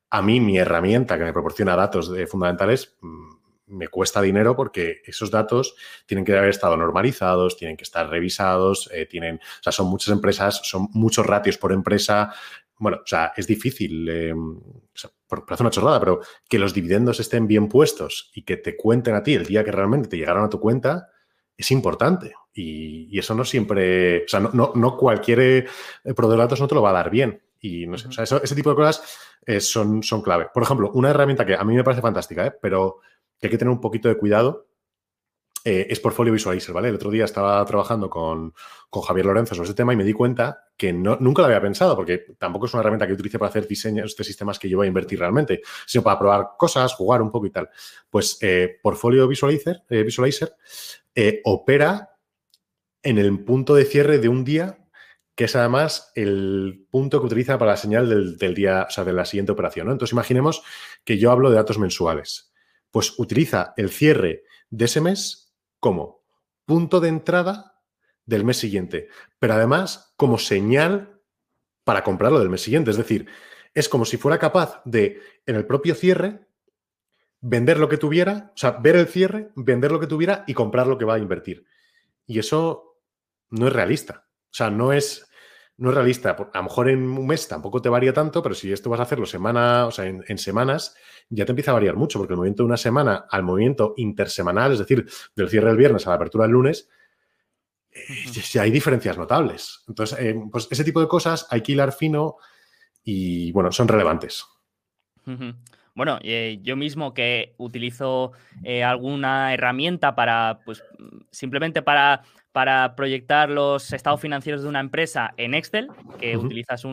a 0.09 0.21
mí 0.21 0.39
mi 0.39 0.57
herramienta 0.57 1.17
que 1.17 1.25
me 1.25 1.33
proporciona 1.33 1.75
datos 1.75 2.09
de 2.09 2.25
fundamentales 2.25 2.95
mm, 3.01 3.35
me 3.69 3.89
cuesta 3.89 4.21
dinero 4.21 4.55
porque 4.55 5.01
esos 5.05 5.29
datos 5.29 5.75
tienen 6.05 6.23
que 6.23 6.37
haber 6.37 6.51
estado 6.51 6.77
normalizados, 6.77 7.57
tienen 7.57 7.75
que 7.75 7.83
estar 7.83 8.09
revisados, 8.09 8.89
tienen, 9.09 9.35
o 9.35 9.63
sea, 9.63 9.73
son 9.73 9.87
muchas 9.87 10.13
empresas, 10.13 10.61
son 10.63 10.87
muchos 10.93 11.25
ratios 11.25 11.57
por 11.57 11.73
empresa, 11.73 12.33
bueno, 12.79 12.99
o 13.03 13.07
sea, 13.07 13.33
es 13.35 13.47
difícil, 13.47 14.07
eh, 14.09 14.33
por, 15.27 15.45
hacer 15.49 15.63
una 15.63 15.71
chorrada, 15.71 15.99
pero 15.99 16.19
que 16.47 16.59
los 16.59 16.73
dividendos 16.73 17.19
estén 17.19 17.47
bien 17.47 17.67
puestos 17.67 18.31
y 18.33 18.43
que 18.43 18.57
te 18.57 18.75
cuenten 18.75 19.15
a 19.15 19.23
ti 19.23 19.33
el 19.33 19.45
día 19.45 19.63
que 19.63 19.71
realmente 19.71 20.09
te 20.09 20.17
llegaron 20.17 20.43
a 20.43 20.49
tu 20.49 20.59
cuenta, 20.59 21.09
es 21.55 21.71
importante. 21.71 22.33
Y, 22.53 23.17
eso 23.17 23.33
no 23.33 23.43
siempre, 23.43 24.25
o 24.25 24.27
sea, 24.27 24.39
no, 24.39 24.71
no, 24.75 24.97
cualquier 24.97 25.39
eh, 25.39 25.67
proveedor 26.15 26.37
de 26.37 26.43
datos 26.43 26.61
no 26.61 26.67
te 26.67 26.75
lo 26.75 26.81
va 26.81 26.91
a 26.91 26.93
dar 26.93 27.09
bien. 27.09 27.41
Y 27.59 27.87
no 27.87 27.97
sé, 27.97 28.07
o 28.07 28.11
sea, 28.11 28.23
ese 28.23 28.55
tipo 28.55 28.69
de 28.69 28.75
cosas 28.75 29.19
eh, 29.45 29.59
son, 29.59 30.03
son 30.03 30.21
clave. 30.21 30.47
Por 30.53 30.63
ejemplo, 30.63 30.91
una 30.93 31.09
herramienta 31.09 31.45
que 31.45 31.55
a 31.55 31.63
mí 31.63 31.75
me 31.75 31.83
parece 31.83 32.01
fantástica, 32.01 32.55
pero 32.61 32.99
que 33.39 33.47
hay 33.47 33.51
que 33.51 33.57
tener 33.57 33.71
un 33.71 33.81
poquito 33.81 34.07
de 34.07 34.17
cuidado 34.17 34.66
eh, 35.69 35.85
es 35.89 35.99
Portfolio 35.99 36.31
Visualizer, 36.31 36.73
¿vale? 36.73 36.87
El 36.87 36.95
otro 36.95 37.11
día 37.11 37.25
estaba 37.25 37.65
trabajando 37.65 38.09
con, 38.09 38.53
Javier 39.05 39.25
Lorenzo 39.25 39.53
sobre 39.53 39.67
este 39.67 39.75
tema 39.75 39.91
y 39.91 39.97
me 39.97 40.05
di 40.05 40.13
cuenta 40.13 40.69
que 40.77 40.93
no, 40.93 41.17
nunca 41.19 41.41
lo 41.41 41.47
había 41.47 41.61
pensado, 41.61 41.93
porque 41.93 42.19
tampoco 42.39 42.67
es 42.67 42.73
una 42.73 42.79
herramienta 42.79 43.05
que 43.05 43.11
utilice 43.11 43.37
para 43.37 43.49
hacer 43.49 43.67
diseños 43.67 44.15
de 44.15 44.23
sistemas 44.23 44.59
que 44.59 44.69
yo 44.69 44.77
voy 44.77 44.85
a 44.85 44.87
invertir 44.87 45.19
realmente, 45.19 45.61
sino 45.85 46.05
para 46.05 46.17
probar 46.17 46.47
cosas, 46.57 46.93
jugar 46.93 47.21
un 47.21 47.29
poco 47.29 47.47
y 47.47 47.49
tal. 47.49 47.69
Pues 48.09 48.37
eh, 48.39 48.79
Portfolio 48.81 49.27
Visualizer, 49.27 49.83
eh, 49.89 50.03
Visualizer 50.03 50.55
opera 51.43 52.11
en 53.03 53.17
el 53.17 53.43
punto 53.43 53.75
de 53.75 53.83
cierre 53.83 54.19
de 54.19 54.29
un 54.29 54.45
día 54.45 54.87
que 55.35 55.43
es 55.43 55.55
además 55.57 56.13
el 56.15 56.87
punto 56.89 57.19
que 57.19 57.25
utiliza 57.25 57.57
para 57.57 57.71
la 57.71 57.77
señal 57.77 58.07
del, 58.07 58.37
del, 58.37 58.55
día, 58.55 58.85
o 58.87 58.91
sea, 58.91 59.03
de 59.03 59.11
la 59.11 59.25
siguiente 59.25 59.51
operación. 59.51 59.87
¿no? 59.87 59.91
Entonces, 59.91 60.13
imaginemos 60.13 60.63
que 61.03 61.17
yo 61.17 61.29
hablo 61.29 61.49
de 61.49 61.57
datos 61.57 61.77
mensuales 61.77 62.53
Pues 62.89 63.19
utiliza 63.19 63.73
el 63.75 63.89
cierre 63.89 64.43
de 64.69 64.85
ese 64.85 65.01
mes 65.01 65.46
como 65.79 66.23
punto 66.65 66.99
de 66.99 67.09
entrada 67.09 67.81
del 68.25 68.43
mes 68.43 68.57
siguiente, 68.57 69.07
pero 69.39 69.53
además 69.53 70.13
como 70.17 70.37
señal 70.37 71.21
para 71.83 72.03
comprarlo 72.03 72.39
del 72.39 72.49
mes 72.49 72.61
siguiente. 72.61 72.91
Es 72.91 72.97
decir, 72.97 73.27
es 73.73 73.87
como 73.87 74.05
si 74.05 74.17
fuera 74.17 74.37
capaz 74.37 74.81
de, 74.85 75.21
en 75.45 75.55
el 75.55 75.65
propio 75.65 75.95
cierre, 75.95 76.47
vender 77.39 77.79
lo 77.79 77.87
que 77.87 77.97
tuviera, 77.97 78.51
o 78.53 78.57
sea, 78.57 78.71
ver 78.71 78.95
el 78.95 79.07
cierre, 79.07 79.51
vender 79.55 79.91
lo 79.91 79.99
que 79.99 80.07
tuviera 80.07 80.43
y 80.47 80.53
comprar 80.53 80.87
lo 80.87 80.97
que 80.97 81.05
va 81.05 81.15
a 81.15 81.19
invertir. 81.19 81.65
Y 82.25 82.39
eso 82.39 82.99
no 83.49 83.67
es 83.67 83.73
realista. 83.73 84.27
O 84.45 84.53
sea, 84.53 84.69
no 84.69 84.91
es, 84.91 85.26
no 85.77 85.89
es 85.89 85.95
realista. 85.95 86.31
A 86.31 86.57
lo 86.57 86.63
mejor 86.63 86.89
en 86.89 87.03
un 87.03 87.27
mes 87.27 87.47
tampoco 87.47 87.81
te 87.81 87.89
varía 87.89 88.13
tanto, 88.13 88.41
pero 88.41 88.55
si 88.55 88.71
esto 88.71 88.89
vas 88.89 88.99
a 88.99 89.03
hacerlo 89.03 89.25
semana, 89.25 89.85
o 89.85 89.91
sea, 89.91 90.05
en, 90.05 90.37
semanas, 90.37 90.95
ya 91.29 91.45
te 91.45 91.51
empieza 91.51 91.71
a 91.71 91.75
variar 91.75 91.95
mucho, 91.95 92.19
porque 92.19 92.33
el 92.33 92.37
movimiento 92.37 92.63
de 92.63 92.67
una 92.67 92.77
semana 92.77 93.25
al 93.29 93.43
movimiento 93.43 93.93
intersemanal, 93.97 94.73
es 94.73 94.79
decir, 94.79 95.07
del 95.35 95.49
cierre 95.49 95.67
del 95.67 95.77
viernes 95.77 96.05
a 96.07 96.09
la 96.09 96.15
apertura 96.15 96.45
del 96.45 96.53
lunes, 96.53 96.89
eh, 97.91 98.59
hay 98.59 98.71
diferencias 98.71 99.17
notables. 99.17 99.83
Entonces, 99.87 100.19
eh, 100.19 100.35
pues 100.51 100.67
ese 100.71 100.83
tipo 100.83 100.99
de 100.99 101.07
cosas 101.07 101.47
hay 101.49 101.61
que 101.61 101.73
hilar 101.73 101.91
fino 101.93 102.37
y, 103.03 103.51
bueno, 103.51 103.71
son 103.71 103.87
relevantes. 103.87 104.45
Bueno, 105.97 106.19
eh, 106.21 106.59
yo 106.61 106.75
mismo 106.75 107.15
que 107.15 107.55
utilizo 107.57 108.31
eh, 108.63 108.83
alguna 108.83 109.51
herramienta 109.55 110.13
para, 110.13 110.59
pues, 110.63 110.83
simplemente 111.31 111.81
para, 111.81 112.21
para 112.57 112.95
proyectar 112.95 113.51
los 113.51 113.93
estados 113.93 114.19
financieros 114.19 114.63
de 114.63 114.67
una 114.67 114.79
empresa 114.79 115.31
en 115.37 115.53
Excel, 115.53 115.89
que 116.19 116.37
utilizas 116.37 116.85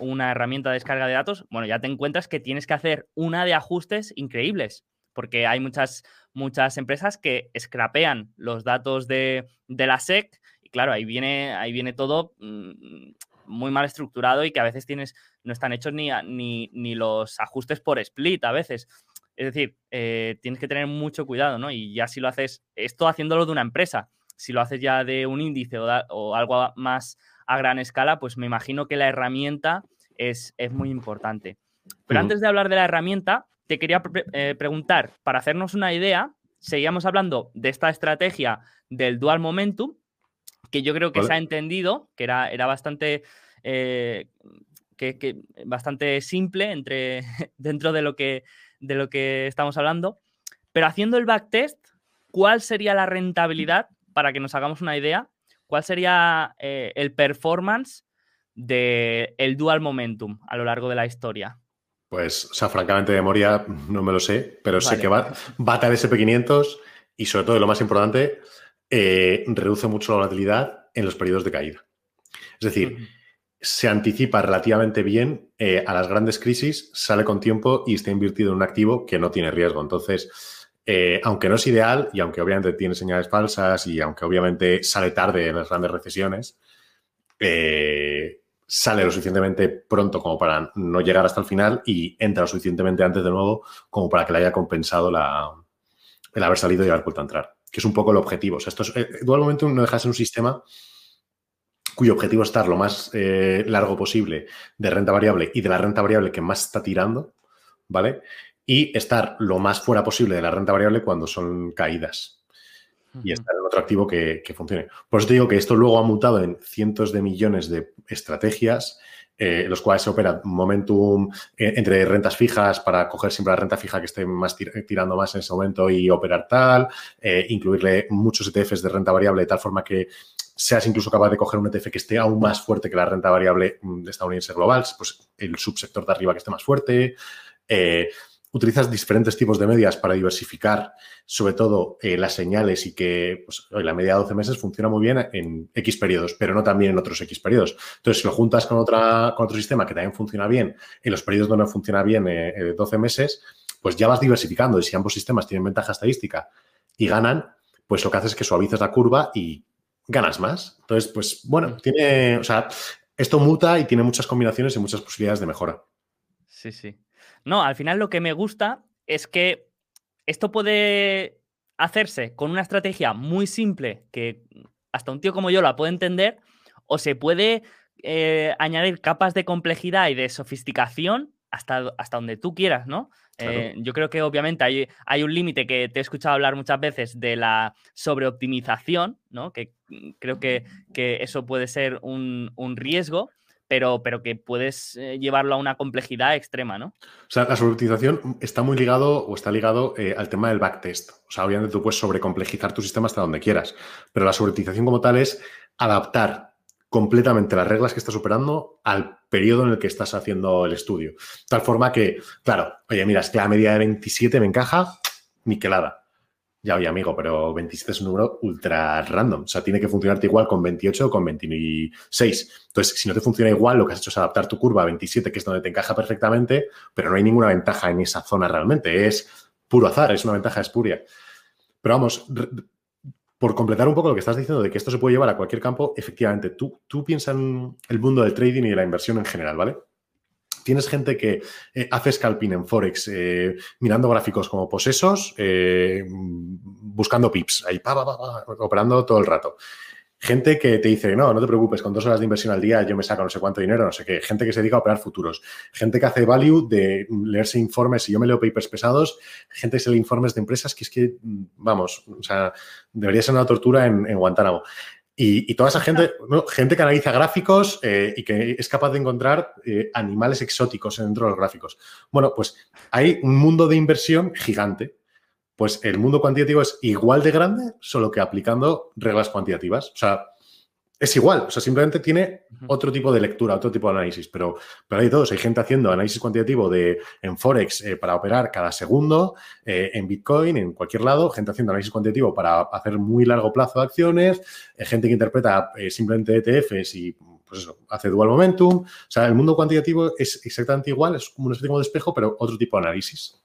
una 0.00 0.32
herramienta 0.32 0.70
de 0.70 0.74
descarga 0.74 1.06
de 1.06 1.12
datos, 1.12 1.46
bueno, 1.52 1.68
ya 1.68 1.78
te 1.78 1.86
encuentras 1.86 2.26
que 2.26 2.40
tienes 2.40 2.66
que 2.66 2.74
hacer 2.74 3.08
una 3.14 3.44
de 3.44 3.54
ajustes 3.54 4.12
increíbles, 4.16 4.84
porque 5.12 5.46
hay 5.46 5.60
muchas, 5.60 6.02
muchas 6.32 6.78
empresas 6.78 7.16
que 7.16 7.48
scrapean 7.56 8.32
los 8.36 8.64
datos 8.64 9.06
de, 9.06 9.46
de 9.68 9.86
la 9.86 10.00
SEC 10.00 10.36
y 10.60 10.70
claro, 10.70 10.90
ahí 10.90 11.04
viene, 11.04 11.54
ahí 11.54 11.70
viene 11.70 11.92
todo 11.92 12.34
mm, 12.40 13.12
muy 13.46 13.70
mal 13.70 13.84
estructurado 13.84 14.44
y 14.44 14.50
que 14.50 14.58
a 14.58 14.64
veces 14.64 14.84
tienes, 14.84 15.14
no 15.44 15.52
están 15.52 15.72
hechos 15.72 15.92
ni, 15.92 16.10
ni, 16.24 16.70
ni 16.72 16.96
los 16.96 17.38
ajustes 17.38 17.78
por 17.78 18.00
split 18.00 18.44
a 18.44 18.50
veces. 18.50 18.88
Es 19.36 19.46
decir, 19.46 19.76
eh, 19.92 20.40
tienes 20.42 20.58
que 20.58 20.66
tener 20.66 20.88
mucho 20.88 21.24
cuidado, 21.24 21.56
¿no? 21.60 21.70
Y 21.70 21.94
ya 21.94 22.08
si 22.08 22.18
lo 22.18 22.26
haces, 22.26 22.64
esto 22.74 23.06
haciéndolo 23.06 23.46
de 23.46 23.52
una 23.52 23.60
empresa, 23.60 24.10
si 24.36 24.52
lo 24.52 24.60
haces 24.60 24.80
ya 24.80 25.04
de 25.04 25.26
un 25.26 25.40
índice 25.40 25.78
o, 25.78 26.34
algo 26.34 26.72
más 26.76 27.18
a 27.46 27.58
gran 27.58 27.78
escala, 27.78 28.18
pues 28.18 28.36
me 28.36 28.46
imagino 28.46 28.86
que 28.86 28.96
la 28.96 29.08
herramienta 29.08 29.84
es, 30.16 30.54
es 30.56 30.72
muy 30.72 30.90
importante. 30.90 31.58
Pero 32.06 32.20
antes 32.20 32.40
de 32.40 32.46
hablar 32.46 32.68
de 32.68 32.76
la 32.76 32.84
herramienta, 32.84 33.46
te 33.66 33.78
quería 33.78 34.02
eh, 34.32 34.54
preguntar, 34.58 35.12
para 35.22 35.38
hacernos 35.38 35.74
una 35.74 35.92
idea, 35.92 36.32
seguíamos 36.58 37.06
hablando 37.06 37.50
de 37.54 37.68
esta 37.68 37.90
estrategia 37.90 38.60
del 38.88 39.18
dual 39.18 39.38
momentum, 39.38 39.94
que 40.70 40.82
yo 40.82 40.94
creo 40.94 41.12
que 41.12 41.22
se 41.22 41.32
ha 41.32 41.38
entendido, 41.38 42.10
que 42.16 42.24
era, 42.24 42.50
era 42.50 42.66
bastante, 42.66 43.22
eh, 43.62 44.28
que, 44.96 45.42
bastante 45.66 46.20
simple 46.20 46.72
entre, 46.72 47.20
dentro 47.58 47.92
de 47.92 48.02
lo, 48.02 48.16
que, 48.16 48.44
de 48.80 48.94
lo 48.94 49.08
que 49.08 49.46
estamos 49.46 49.76
hablando. 49.78 50.18
Pero 50.72 50.86
haciendo 50.86 51.16
el 51.16 51.26
backtest, 51.26 51.78
¿cuál 52.30 52.60
sería 52.60 52.94
la 52.94 53.06
rentabilidad, 53.06 53.88
para 54.14 54.32
que 54.32 54.40
nos 54.40 54.54
hagamos 54.54 54.80
una 54.80 54.96
idea, 54.96 55.28
cuál 55.66 55.84
sería 55.84 56.54
eh, 56.58 56.92
el 56.94 57.12
performance 57.12 58.04
del 58.54 59.34
el 59.36 59.56
dual 59.56 59.80
momentum 59.80 60.38
a 60.48 60.56
lo 60.56 60.64
largo 60.64 60.88
de 60.88 60.94
la 60.94 61.06
historia? 61.06 61.58
Pues, 62.08 62.44
o 62.46 62.54
sea, 62.54 62.68
francamente 62.68 63.12
de 63.12 63.18
memoria 63.18 63.64
no 63.88 64.02
me 64.02 64.12
lo 64.12 64.20
sé, 64.20 64.60
pero 64.62 64.80
sé 64.80 64.98
que 64.98 65.08
va, 65.08 65.32
bata 65.58 65.88
el 65.88 65.94
SP500 65.94 66.78
y 67.16 67.26
sobre 67.26 67.46
todo, 67.46 67.58
lo 67.58 67.66
más 67.66 67.80
importante, 67.80 68.40
eh, 68.90 69.44
reduce 69.48 69.86
mucho 69.86 70.12
la 70.12 70.18
volatilidad 70.18 70.86
en 70.94 71.04
los 71.04 71.14
periodos 71.14 71.44
de 71.44 71.50
caída. 71.50 71.86
Es 72.60 72.72
decir, 72.72 73.08
se 73.60 73.88
anticipa 73.88 74.42
relativamente 74.42 75.02
bien 75.02 75.50
eh, 75.58 75.82
a 75.86 75.94
las 75.94 76.08
grandes 76.08 76.38
crisis, 76.38 76.90
sale 76.92 77.24
con 77.24 77.40
tiempo 77.40 77.84
y 77.86 77.94
está 77.94 78.10
invertido 78.10 78.50
en 78.50 78.56
un 78.56 78.62
activo 78.62 79.06
que 79.06 79.18
no 79.18 79.30
tiene 79.30 79.50
riesgo. 79.50 79.80
Entonces, 79.80 80.63
eh, 80.86 81.20
aunque 81.24 81.48
no 81.48 81.54
es 81.54 81.66
ideal 81.66 82.10
y 82.12 82.20
aunque 82.20 82.40
obviamente 82.40 82.72
tiene 82.74 82.94
señales 82.94 83.28
falsas 83.28 83.86
y 83.86 84.00
aunque 84.00 84.24
obviamente 84.24 84.82
sale 84.82 85.10
tarde 85.10 85.48
en 85.48 85.56
las 85.56 85.68
grandes 85.68 85.90
recesiones, 85.90 86.58
sale 88.66 89.04
lo 89.04 89.10
suficientemente 89.10 89.68
pronto 89.68 90.20
como 90.20 90.38
para 90.38 90.72
no 90.76 91.00
llegar 91.00 91.26
hasta 91.26 91.40
el 91.40 91.46
final 91.46 91.82
y 91.84 92.16
entra 92.18 92.42
lo 92.42 92.46
suficientemente 92.46 93.04
antes 93.04 93.22
de 93.22 93.30
nuevo 93.30 93.64
como 93.90 94.08
para 94.08 94.24
que 94.24 94.32
le 94.32 94.38
haya 94.38 94.52
compensado 94.52 95.10
el 95.10 96.42
haber 96.42 96.58
salido 96.58 96.84
y 96.84 96.88
haber 96.88 97.04
vuelto 97.04 97.20
a 97.20 97.24
entrar 97.24 97.54
que 97.74 97.80
es 97.80 97.84
un 97.84 97.92
poco 97.92 98.12
el 98.12 98.18
objetivo. 98.18 98.58
O 98.58 98.60
sea, 98.60 98.68
esto 98.68 98.84
es, 98.84 98.92
eh, 98.94 99.08
no 99.26 99.82
deja 99.82 99.96
de 99.96 100.00
ser 100.00 100.08
un 100.08 100.14
sistema 100.14 100.62
cuyo 101.96 102.12
objetivo 102.12 102.44
es 102.44 102.48
estar 102.48 102.68
lo 102.68 102.76
más 102.76 103.10
eh, 103.14 103.64
largo 103.66 103.96
posible 103.96 104.46
de 104.78 104.90
renta 104.90 105.10
variable 105.10 105.50
y 105.52 105.60
de 105.60 105.68
la 105.68 105.78
renta 105.78 106.00
variable 106.00 106.30
que 106.30 106.40
más 106.40 106.66
está 106.66 106.84
tirando, 106.84 107.34
¿vale? 107.88 108.22
Y 108.66 108.96
estar 108.96 109.36
lo 109.40 109.58
más 109.58 109.80
fuera 109.80 110.02
posible 110.02 110.36
de 110.36 110.42
la 110.42 110.50
renta 110.50 110.72
variable 110.72 111.02
cuando 111.02 111.26
son 111.26 111.72
caídas. 111.72 112.42
Y 113.22 113.30
estar 113.30 113.54
en 113.54 113.64
otro 113.64 113.78
activo 113.78 114.06
que, 114.06 114.42
que, 114.44 114.54
funcione. 114.54 114.88
Por 115.08 115.20
eso 115.20 115.28
te 115.28 115.34
digo 115.34 115.46
que 115.46 115.56
esto 115.56 115.76
luego 115.76 115.98
ha 115.98 116.02
mutado 116.02 116.42
en 116.42 116.58
cientos 116.60 117.12
de 117.12 117.22
millones 117.22 117.68
de 117.68 117.94
estrategias 118.08 118.98
eh, 119.36 119.66
los 119.68 119.80
cuales 119.80 120.00
se 120.02 120.10
opera 120.10 120.40
momentum 120.44 121.28
eh, 121.56 121.72
entre 121.76 122.04
rentas 122.04 122.36
fijas 122.36 122.78
para 122.78 123.08
coger 123.08 123.32
siempre 123.32 123.50
la 123.50 123.56
renta 123.56 123.76
fija 123.76 123.98
que 123.98 124.06
esté 124.06 124.24
más 124.24 124.56
tirando 124.86 125.16
más 125.16 125.34
en 125.34 125.40
ese 125.40 125.52
momento 125.52 125.90
y 125.90 126.08
operar 126.08 126.46
tal, 126.48 126.86
eh, 127.20 127.44
incluirle 127.48 128.06
muchos 128.10 128.46
ETFs 128.54 128.80
de 128.80 128.88
renta 128.90 129.10
variable 129.10 129.42
de 129.42 129.46
tal 129.46 129.58
forma 129.58 129.82
que 129.82 130.06
seas 130.54 130.86
incluso 130.86 131.10
capaz 131.10 131.30
de 131.30 131.36
coger 131.36 131.58
un 131.58 131.66
ETF 131.66 131.90
que 131.90 131.98
esté 131.98 132.16
aún 132.16 132.38
más 132.38 132.62
fuerte 132.62 132.88
que 132.88 132.94
la 132.94 133.06
renta 133.06 133.28
variable 133.28 133.80
mm, 133.82 134.04
de 134.04 134.10
estadounidense 134.12 134.52
global, 134.52 134.84
pues 134.96 135.28
el 135.36 135.56
subsector 135.56 136.06
de 136.06 136.12
arriba 136.12 136.32
que 136.32 136.38
esté 136.38 136.52
más 136.52 136.62
fuerte 136.62 137.16
utilizas 138.54 138.88
diferentes 138.88 139.36
tipos 139.36 139.58
de 139.58 139.66
medias 139.66 139.96
para 139.96 140.14
diversificar, 140.14 140.92
sobre 141.26 141.54
todo 141.54 141.98
eh, 142.00 142.16
las 142.16 142.34
señales 142.34 142.86
y 142.86 142.94
que 142.94 143.42
pues, 143.44 143.66
la 143.70 143.92
media 143.92 144.14
de 144.14 144.20
12 144.20 144.34
meses 144.34 144.58
funciona 144.58 144.88
muy 144.88 145.02
bien 145.02 145.28
en 145.32 145.68
X 145.74 145.96
periodos, 145.96 146.36
pero 146.38 146.54
no 146.54 146.62
también 146.62 146.92
en 146.92 146.98
otros 146.98 147.20
X 147.20 147.40
periodos. 147.40 147.76
Entonces, 147.96 148.22
si 148.22 148.28
lo 148.28 148.32
juntas 148.32 148.66
con, 148.66 148.78
otra, 148.78 149.34
con 149.36 149.46
otro 149.46 149.56
sistema 149.56 149.84
que 149.84 149.92
también 149.92 150.14
funciona 150.14 150.46
bien 150.46 150.76
en 151.02 151.10
los 151.10 151.22
periodos 151.24 151.48
donde 151.48 151.64
no 151.64 151.70
funciona 151.70 152.04
bien 152.04 152.28
eh, 152.28 152.74
12 152.76 152.94
eh, 152.94 152.98
meses, 152.98 153.42
pues 153.82 153.96
ya 153.96 154.06
vas 154.06 154.20
diversificando 154.20 154.78
y 154.78 154.84
si 154.84 154.94
ambos 154.94 155.12
sistemas 155.12 155.48
tienen 155.48 155.64
ventaja 155.64 155.90
estadística 155.90 156.48
y 156.96 157.08
ganan, 157.08 157.52
pues 157.88 158.04
lo 158.04 158.10
que 158.10 158.18
haces 158.18 158.30
es 158.32 158.36
que 158.36 158.44
suavizas 158.44 158.78
la 158.78 158.92
curva 158.92 159.32
y 159.34 159.64
ganas 160.06 160.38
más. 160.38 160.76
Entonces, 160.82 161.10
pues 161.10 161.40
bueno, 161.44 161.76
tiene, 161.78 162.38
o 162.38 162.44
sea, 162.44 162.68
esto 163.16 163.40
muta 163.40 163.80
y 163.80 163.84
tiene 163.84 164.04
muchas 164.04 164.28
combinaciones 164.28 164.76
y 164.76 164.78
muchas 164.78 165.00
posibilidades 165.00 165.40
de 165.40 165.46
mejora. 165.46 165.82
Sí, 166.46 166.70
sí. 166.70 166.96
No, 167.44 167.62
al 167.62 167.76
final 167.76 167.98
lo 167.98 168.10
que 168.10 168.20
me 168.20 168.32
gusta 168.32 168.84
es 169.06 169.26
que 169.26 169.68
esto 170.26 170.50
puede 170.50 171.40
hacerse 171.76 172.34
con 172.34 172.50
una 172.50 172.62
estrategia 172.62 173.12
muy 173.12 173.46
simple 173.46 174.06
que 174.10 174.44
hasta 174.92 175.12
un 175.12 175.20
tío 175.20 175.32
como 175.32 175.50
yo 175.50 175.60
la 175.60 175.76
puede 175.76 175.92
entender, 175.92 176.38
o 176.86 176.98
se 176.98 177.16
puede 177.16 177.62
eh, 178.02 178.54
añadir 178.58 179.00
capas 179.00 179.34
de 179.34 179.44
complejidad 179.44 180.08
y 180.08 180.14
de 180.14 180.28
sofisticación 180.28 181.34
hasta, 181.50 181.92
hasta 181.98 182.16
donde 182.16 182.36
tú 182.36 182.54
quieras, 182.54 182.86
¿no? 182.86 183.10
Eh, 183.38 183.74
yo 183.78 183.92
creo 183.92 184.10
que 184.10 184.22
obviamente 184.22 184.62
hay, 184.62 184.88
hay 185.06 185.22
un 185.24 185.34
límite 185.34 185.66
que 185.66 185.88
te 185.88 185.98
he 185.98 186.02
escuchado 186.02 186.34
hablar 186.34 186.54
muchas 186.54 186.78
veces 186.78 187.18
de 187.18 187.34
la 187.34 187.74
sobreoptimización, 187.94 189.18
¿no? 189.30 189.52
Que 189.52 189.74
mm, 189.88 190.10
creo 190.20 190.38
que, 190.38 190.64
que 190.92 191.18
eso 191.22 191.44
puede 191.44 191.66
ser 191.66 191.98
un, 192.02 192.52
un 192.54 192.76
riesgo 192.76 193.30
pero, 193.68 194.02
pero 194.02 194.22
que 194.22 194.36
puedes 194.36 194.96
eh, 194.96 195.18
llevarlo 195.18 195.54
a 195.54 195.58
una 195.58 195.76
complejidad 195.76 196.34
extrema, 196.34 196.78
¿no? 196.78 196.86
O 196.86 197.30
sea, 197.30 197.44
la 197.44 197.56
sobreutilización 197.56 198.38
está 198.40 198.62
muy 198.62 198.76
ligado 198.76 199.26
o 199.26 199.34
está 199.34 199.50
ligado 199.50 199.94
eh, 199.96 200.14
al 200.16 200.28
tema 200.28 200.48
del 200.48 200.58
backtest. 200.58 201.10
O 201.10 201.30
sea, 201.30 201.44
obviamente 201.44 201.72
tú 201.72 201.82
puedes 201.82 201.98
sobrecomplejizar 201.98 202.72
tu 202.72 202.82
sistema 202.82 203.06
hasta 203.06 203.20
donde 203.20 203.40
quieras, 203.40 203.74
pero 204.12 204.26
la 204.26 204.32
sobreutilización 204.32 204.84
como 204.84 205.00
tal 205.00 205.16
es 205.16 205.42
adaptar 205.78 206.54
completamente 206.88 207.56
las 207.56 207.66
reglas 207.66 207.92
que 207.92 207.98
estás 207.98 208.14
operando 208.14 208.80
al 208.84 209.18
periodo 209.28 209.64
en 209.64 209.70
el 209.70 209.78
que 209.78 209.88
estás 209.88 210.14
haciendo 210.14 210.64
el 210.66 210.72
estudio. 210.72 211.14
Tal 211.48 211.60
forma 211.60 211.90
que, 211.90 212.20
claro, 212.44 212.72
oye, 212.88 213.04
mira, 213.04 213.20
es 213.20 213.30
que 213.30 213.38
la 213.38 213.48
media 213.48 213.72
de 213.72 213.78
27 213.78 214.38
me 214.38 214.46
encaja, 214.46 215.00
niquelada 215.44 216.03
ya, 216.64 216.76
oye, 216.76 216.88
amigo, 216.88 217.14
pero 217.14 217.52
27 217.52 217.92
es 217.92 218.00
un 218.00 218.06
número 218.06 218.38
ultra 218.40 219.02
random. 219.02 219.42
O 219.42 219.46
sea, 219.46 219.62
tiene 219.62 219.78
que 219.78 219.86
funcionarte 219.86 220.26
igual 220.26 220.48
con 220.48 220.62
28 220.62 221.06
o 221.06 221.10
con 221.10 221.22
26. 221.22 222.68
Entonces, 222.68 222.98
si 222.98 223.06
no 223.06 223.14
te 223.14 223.20
funciona 223.20 223.50
igual, 223.50 223.76
lo 223.76 223.86
que 223.86 223.92
has 223.92 223.98
hecho 223.98 224.08
es 224.08 224.16
adaptar 224.16 224.48
tu 224.48 224.58
curva 224.58 224.80
a 224.80 224.86
27, 224.86 225.30
que 225.30 225.38
es 225.38 225.44
donde 225.44 225.60
te 225.60 225.68
encaja 225.68 225.94
perfectamente, 225.94 226.68
pero 226.94 227.10
no 227.10 227.16
hay 227.16 227.22
ninguna 227.22 227.48
ventaja 227.48 227.90
en 227.90 228.00
esa 228.00 228.22
zona 228.22 228.48
realmente. 228.48 229.06
Es 229.06 229.52
puro 229.68 229.88
azar, 229.88 230.12
es 230.12 230.24
una 230.24 230.32
ventaja 230.32 230.62
espuria. 230.62 231.02
Pero 231.82 231.96
vamos, 231.96 232.26
por 233.36 233.54
completar 233.54 233.86
un 233.86 233.94
poco 233.94 234.08
lo 234.08 234.14
que 234.14 234.20
estás 234.20 234.36
diciendo 234.38 234.62
de 234.62 234.70
que 234.70 234.78
esto 234.78 234.90
se 234.90 234.96
puede 234.96 235.12
llevar 235.12 235.28
a 235.28 235.36
cualquier 235.36 235.60
campo, 235.60 235.92
efectivamente, 235.98 236.48
tú, 236.48 236.80
tú 236.86 237.04
piensas 237.04 237.34
en 237.34 237.76
el 237.90 237.98
mundo 237.98 238.22
del 238.22 238.32
trading 238.32 238.62
y 238.62 238.70
de 238.70 238.76
la 238.76 238.84
inversión 238.84 239.18
en 239.18 239.26
general, 239.26 239.58
¿vale? 239.58 239.76
Tienes 240.64 240.88
gente 240.88 241.16
que 241.16 241.42
eh, 241.74 241.88
hace 241.90 242.10
scalping 242.10 242.52
en 242.52 242.66
Forex, 242.66 243.08
eh, 243.12 243.54
mirando 243.80 244.08
gráficos 244.08 244.48
como 244.48 244.68
posesos, 244.68 245.34
eh, 245.36 246.04
buscando 246.08 247.30
pips, 247.30 247.64
ahí 247.68 247.78
pa, 247.78 247.94
operando 248.58 249.04
todo 249.04 249.18
el 249.18 249.26
rato. 249.26 249.56
Gente 250.18 250.58
que 250.58 250.78
te 250.78 250.88
dice, 250.88 251.14
no, 251.14 251.34
no 251.34 251.40
te 251.40 251.46
preocupes, 251.46 251.82
con 251.82 251.92
dos 251.92 252.06
horas 252.06 252.18
de 252.18 252.24
inversión 252.24 252.54
al 252.54 252.60
día 252.60 252.82
yo 252.82 252.96
me 252.96 253.02
saco 253.02 253.22
no 253.22 253.28
sé 253.28 253.38
cuánto 253.38 253.60
dinero, 253.60 253.84
no 253.84 253.92
sé 253.92 254.06
qué. 254.06 254.22
Gente 254.22 254.46
que 254.46 254.54
se 254.54 254.60
dedica 254.60 254.76
a 254.76 254.78
operar 254.78 254.96
futuros. 254.96 255.42
Gente 255.70 256.00
que 256.00 256.06
hace 256.06 256.24
value 256.24 256.66
de 256.66 257.06
leerse 257.26 257.58
informes. 257.58 258.04
Si 258.04 258.12
yo 258.12 258.18
me 258.18 258.26
leo 258.26 258.40
papers 258.40 258.68
pesados, 258.68 259.18
gente 259.50 259.76
que 259.76 259.82
se 259.82 259.90
lee 259.90 259.98
informes 259.98 260.34
de 260.34 260.40
empresas 260.40 260.74
que 260.74 260.84
es 260.84 260.88
que, 260.88 261.16
vamos, 261.20 262.06
o 262.08 262.22
sea, 262.22 262.54
debería 262.90 263.20
ser 263.20 263.34
una 263.34 263.44
tortura 263.44 263.84
en 263.84 264.16
Guantánamo. 264.16 264.62
Y, 265.16 265.54
toda 265.54 265.68
esa 265.68 265.80
gente, 265.80 266.12
gente 266.48 266.74
que 266.74 266.82
analiza 266.82 267.12
gráficos 267.12 267.78
eh, 267.82 268.14
y 268.16 268.24
que 268.24 268.56
es 268.58 268.68
capaz 268.68 268.90
de 268.90 268.98
encontrar 268.98 269.54
eh, 269.64 269.90
animales 269.94 270.42
exóticos 270.42 270.98
dentro 270.98 271.26
de 271.26 271.30
los 271.30 271.38
gráficos. 271.38 271.78
Bueno, 272.10 272.32
pues 272.34 272.56
hay 272.90 273.20
un 273.22 273.36
mundo 273.36 273.68
de 273.68 273.76
inversión 273.76 274.34
gigante. 274.34 274.96
Pues 275.54 275.78
el 275.84 275.98
mundo 275.98 276.20
cuantitativo 276.20 276.62
es 276.62 276.78
igual 276.82 277.22
de 277.22 277.30
grande, 277.30 277.74
solo 277.78 278.10
que 278.10 278.20
aplicando 278.20 278.90
reglas 278.96 279.28
cuantitativas. 279.28 279.90
O 279.90 279.96
sea, 279.96 280.26
es 280.98 281.16
igual, 281.16 281.44
o 281.48 281.50
sea, 281.50 281.60
simplemente 281.60 281.98
tiene 281.98 282.42
otro 282.68 282.92
tipo 282.92 283.12
de 283.12 283.20
lectura, 283.20 283.56
otro 283.56 283.70
tipo 283.70 283.88
de 283.88 283.98
análisis, 283.98 284.28
pero, 284.28 284.56
pero 284.86 285.02
hay 285.02 285.10
todos, 285.10 285.32
hay 285.32 285.38
gente 285.38 285.60
haciendo 285.60 285.90
análisis 285.90 286.20
cuantitativo 286.20 286.68
de, 286.68 286.98
en 287.20 287.36
Forex 287.36 287.82
eh, 287.82 287.96
para 287.96 288.14
operar 288.14 288.50
cada 288.52 288.70
segundo, 288.70 289.34
eh, 289.66 289.90
en 289.92 290.06
Bitcoin, 290.06 290.56
en 290.56 290.72
cualquier 290.72 291.02
lado, 291.02 291.28
gente 291.30 291.50
haciendo 291.50 291.72
análisis 291.72 291.90
cuantitativo 291.90 292.32
para 292.32 292.62
hacer 292.62 292.96
muy 292.98 293.24
largo 293.24 293.52
plazo 293.52 293.80
de 293.80 293.86
acciones, 293.86 294.40
eh, 294.76 294.84
gente 294.84 295.08
que 295.08 295.14
interpreta 295.14 295.72
simplemente 295.90 296.36
ETFs 296.36 296.94
y 296.94 297.12
pues 297.44 297.60
eso, 297.60 297.78
hace 297.88 298.08
dual 298.08 298.28
momentum, 298.28 298.84
o 298.84 298.86
sea, 299.08 299.26
el 299.26 299.34
mundo 299.34 299.56
cuantitativo 299.56 300.12
es 300.16 300.40
exactamente 300.46 300.90
igual, 300.90 301.16
es 301.16 301.28
como 301.30 301.48
un 301.48 301.52
especie 301.52 301.74
de 301.74 301.82
espejo, 301.82 302.14
pero 302.14 302.36
otro 302.38 302.56
tipo 302.56 302.78
de 302.78 302.86
análisis. 302.86 303.40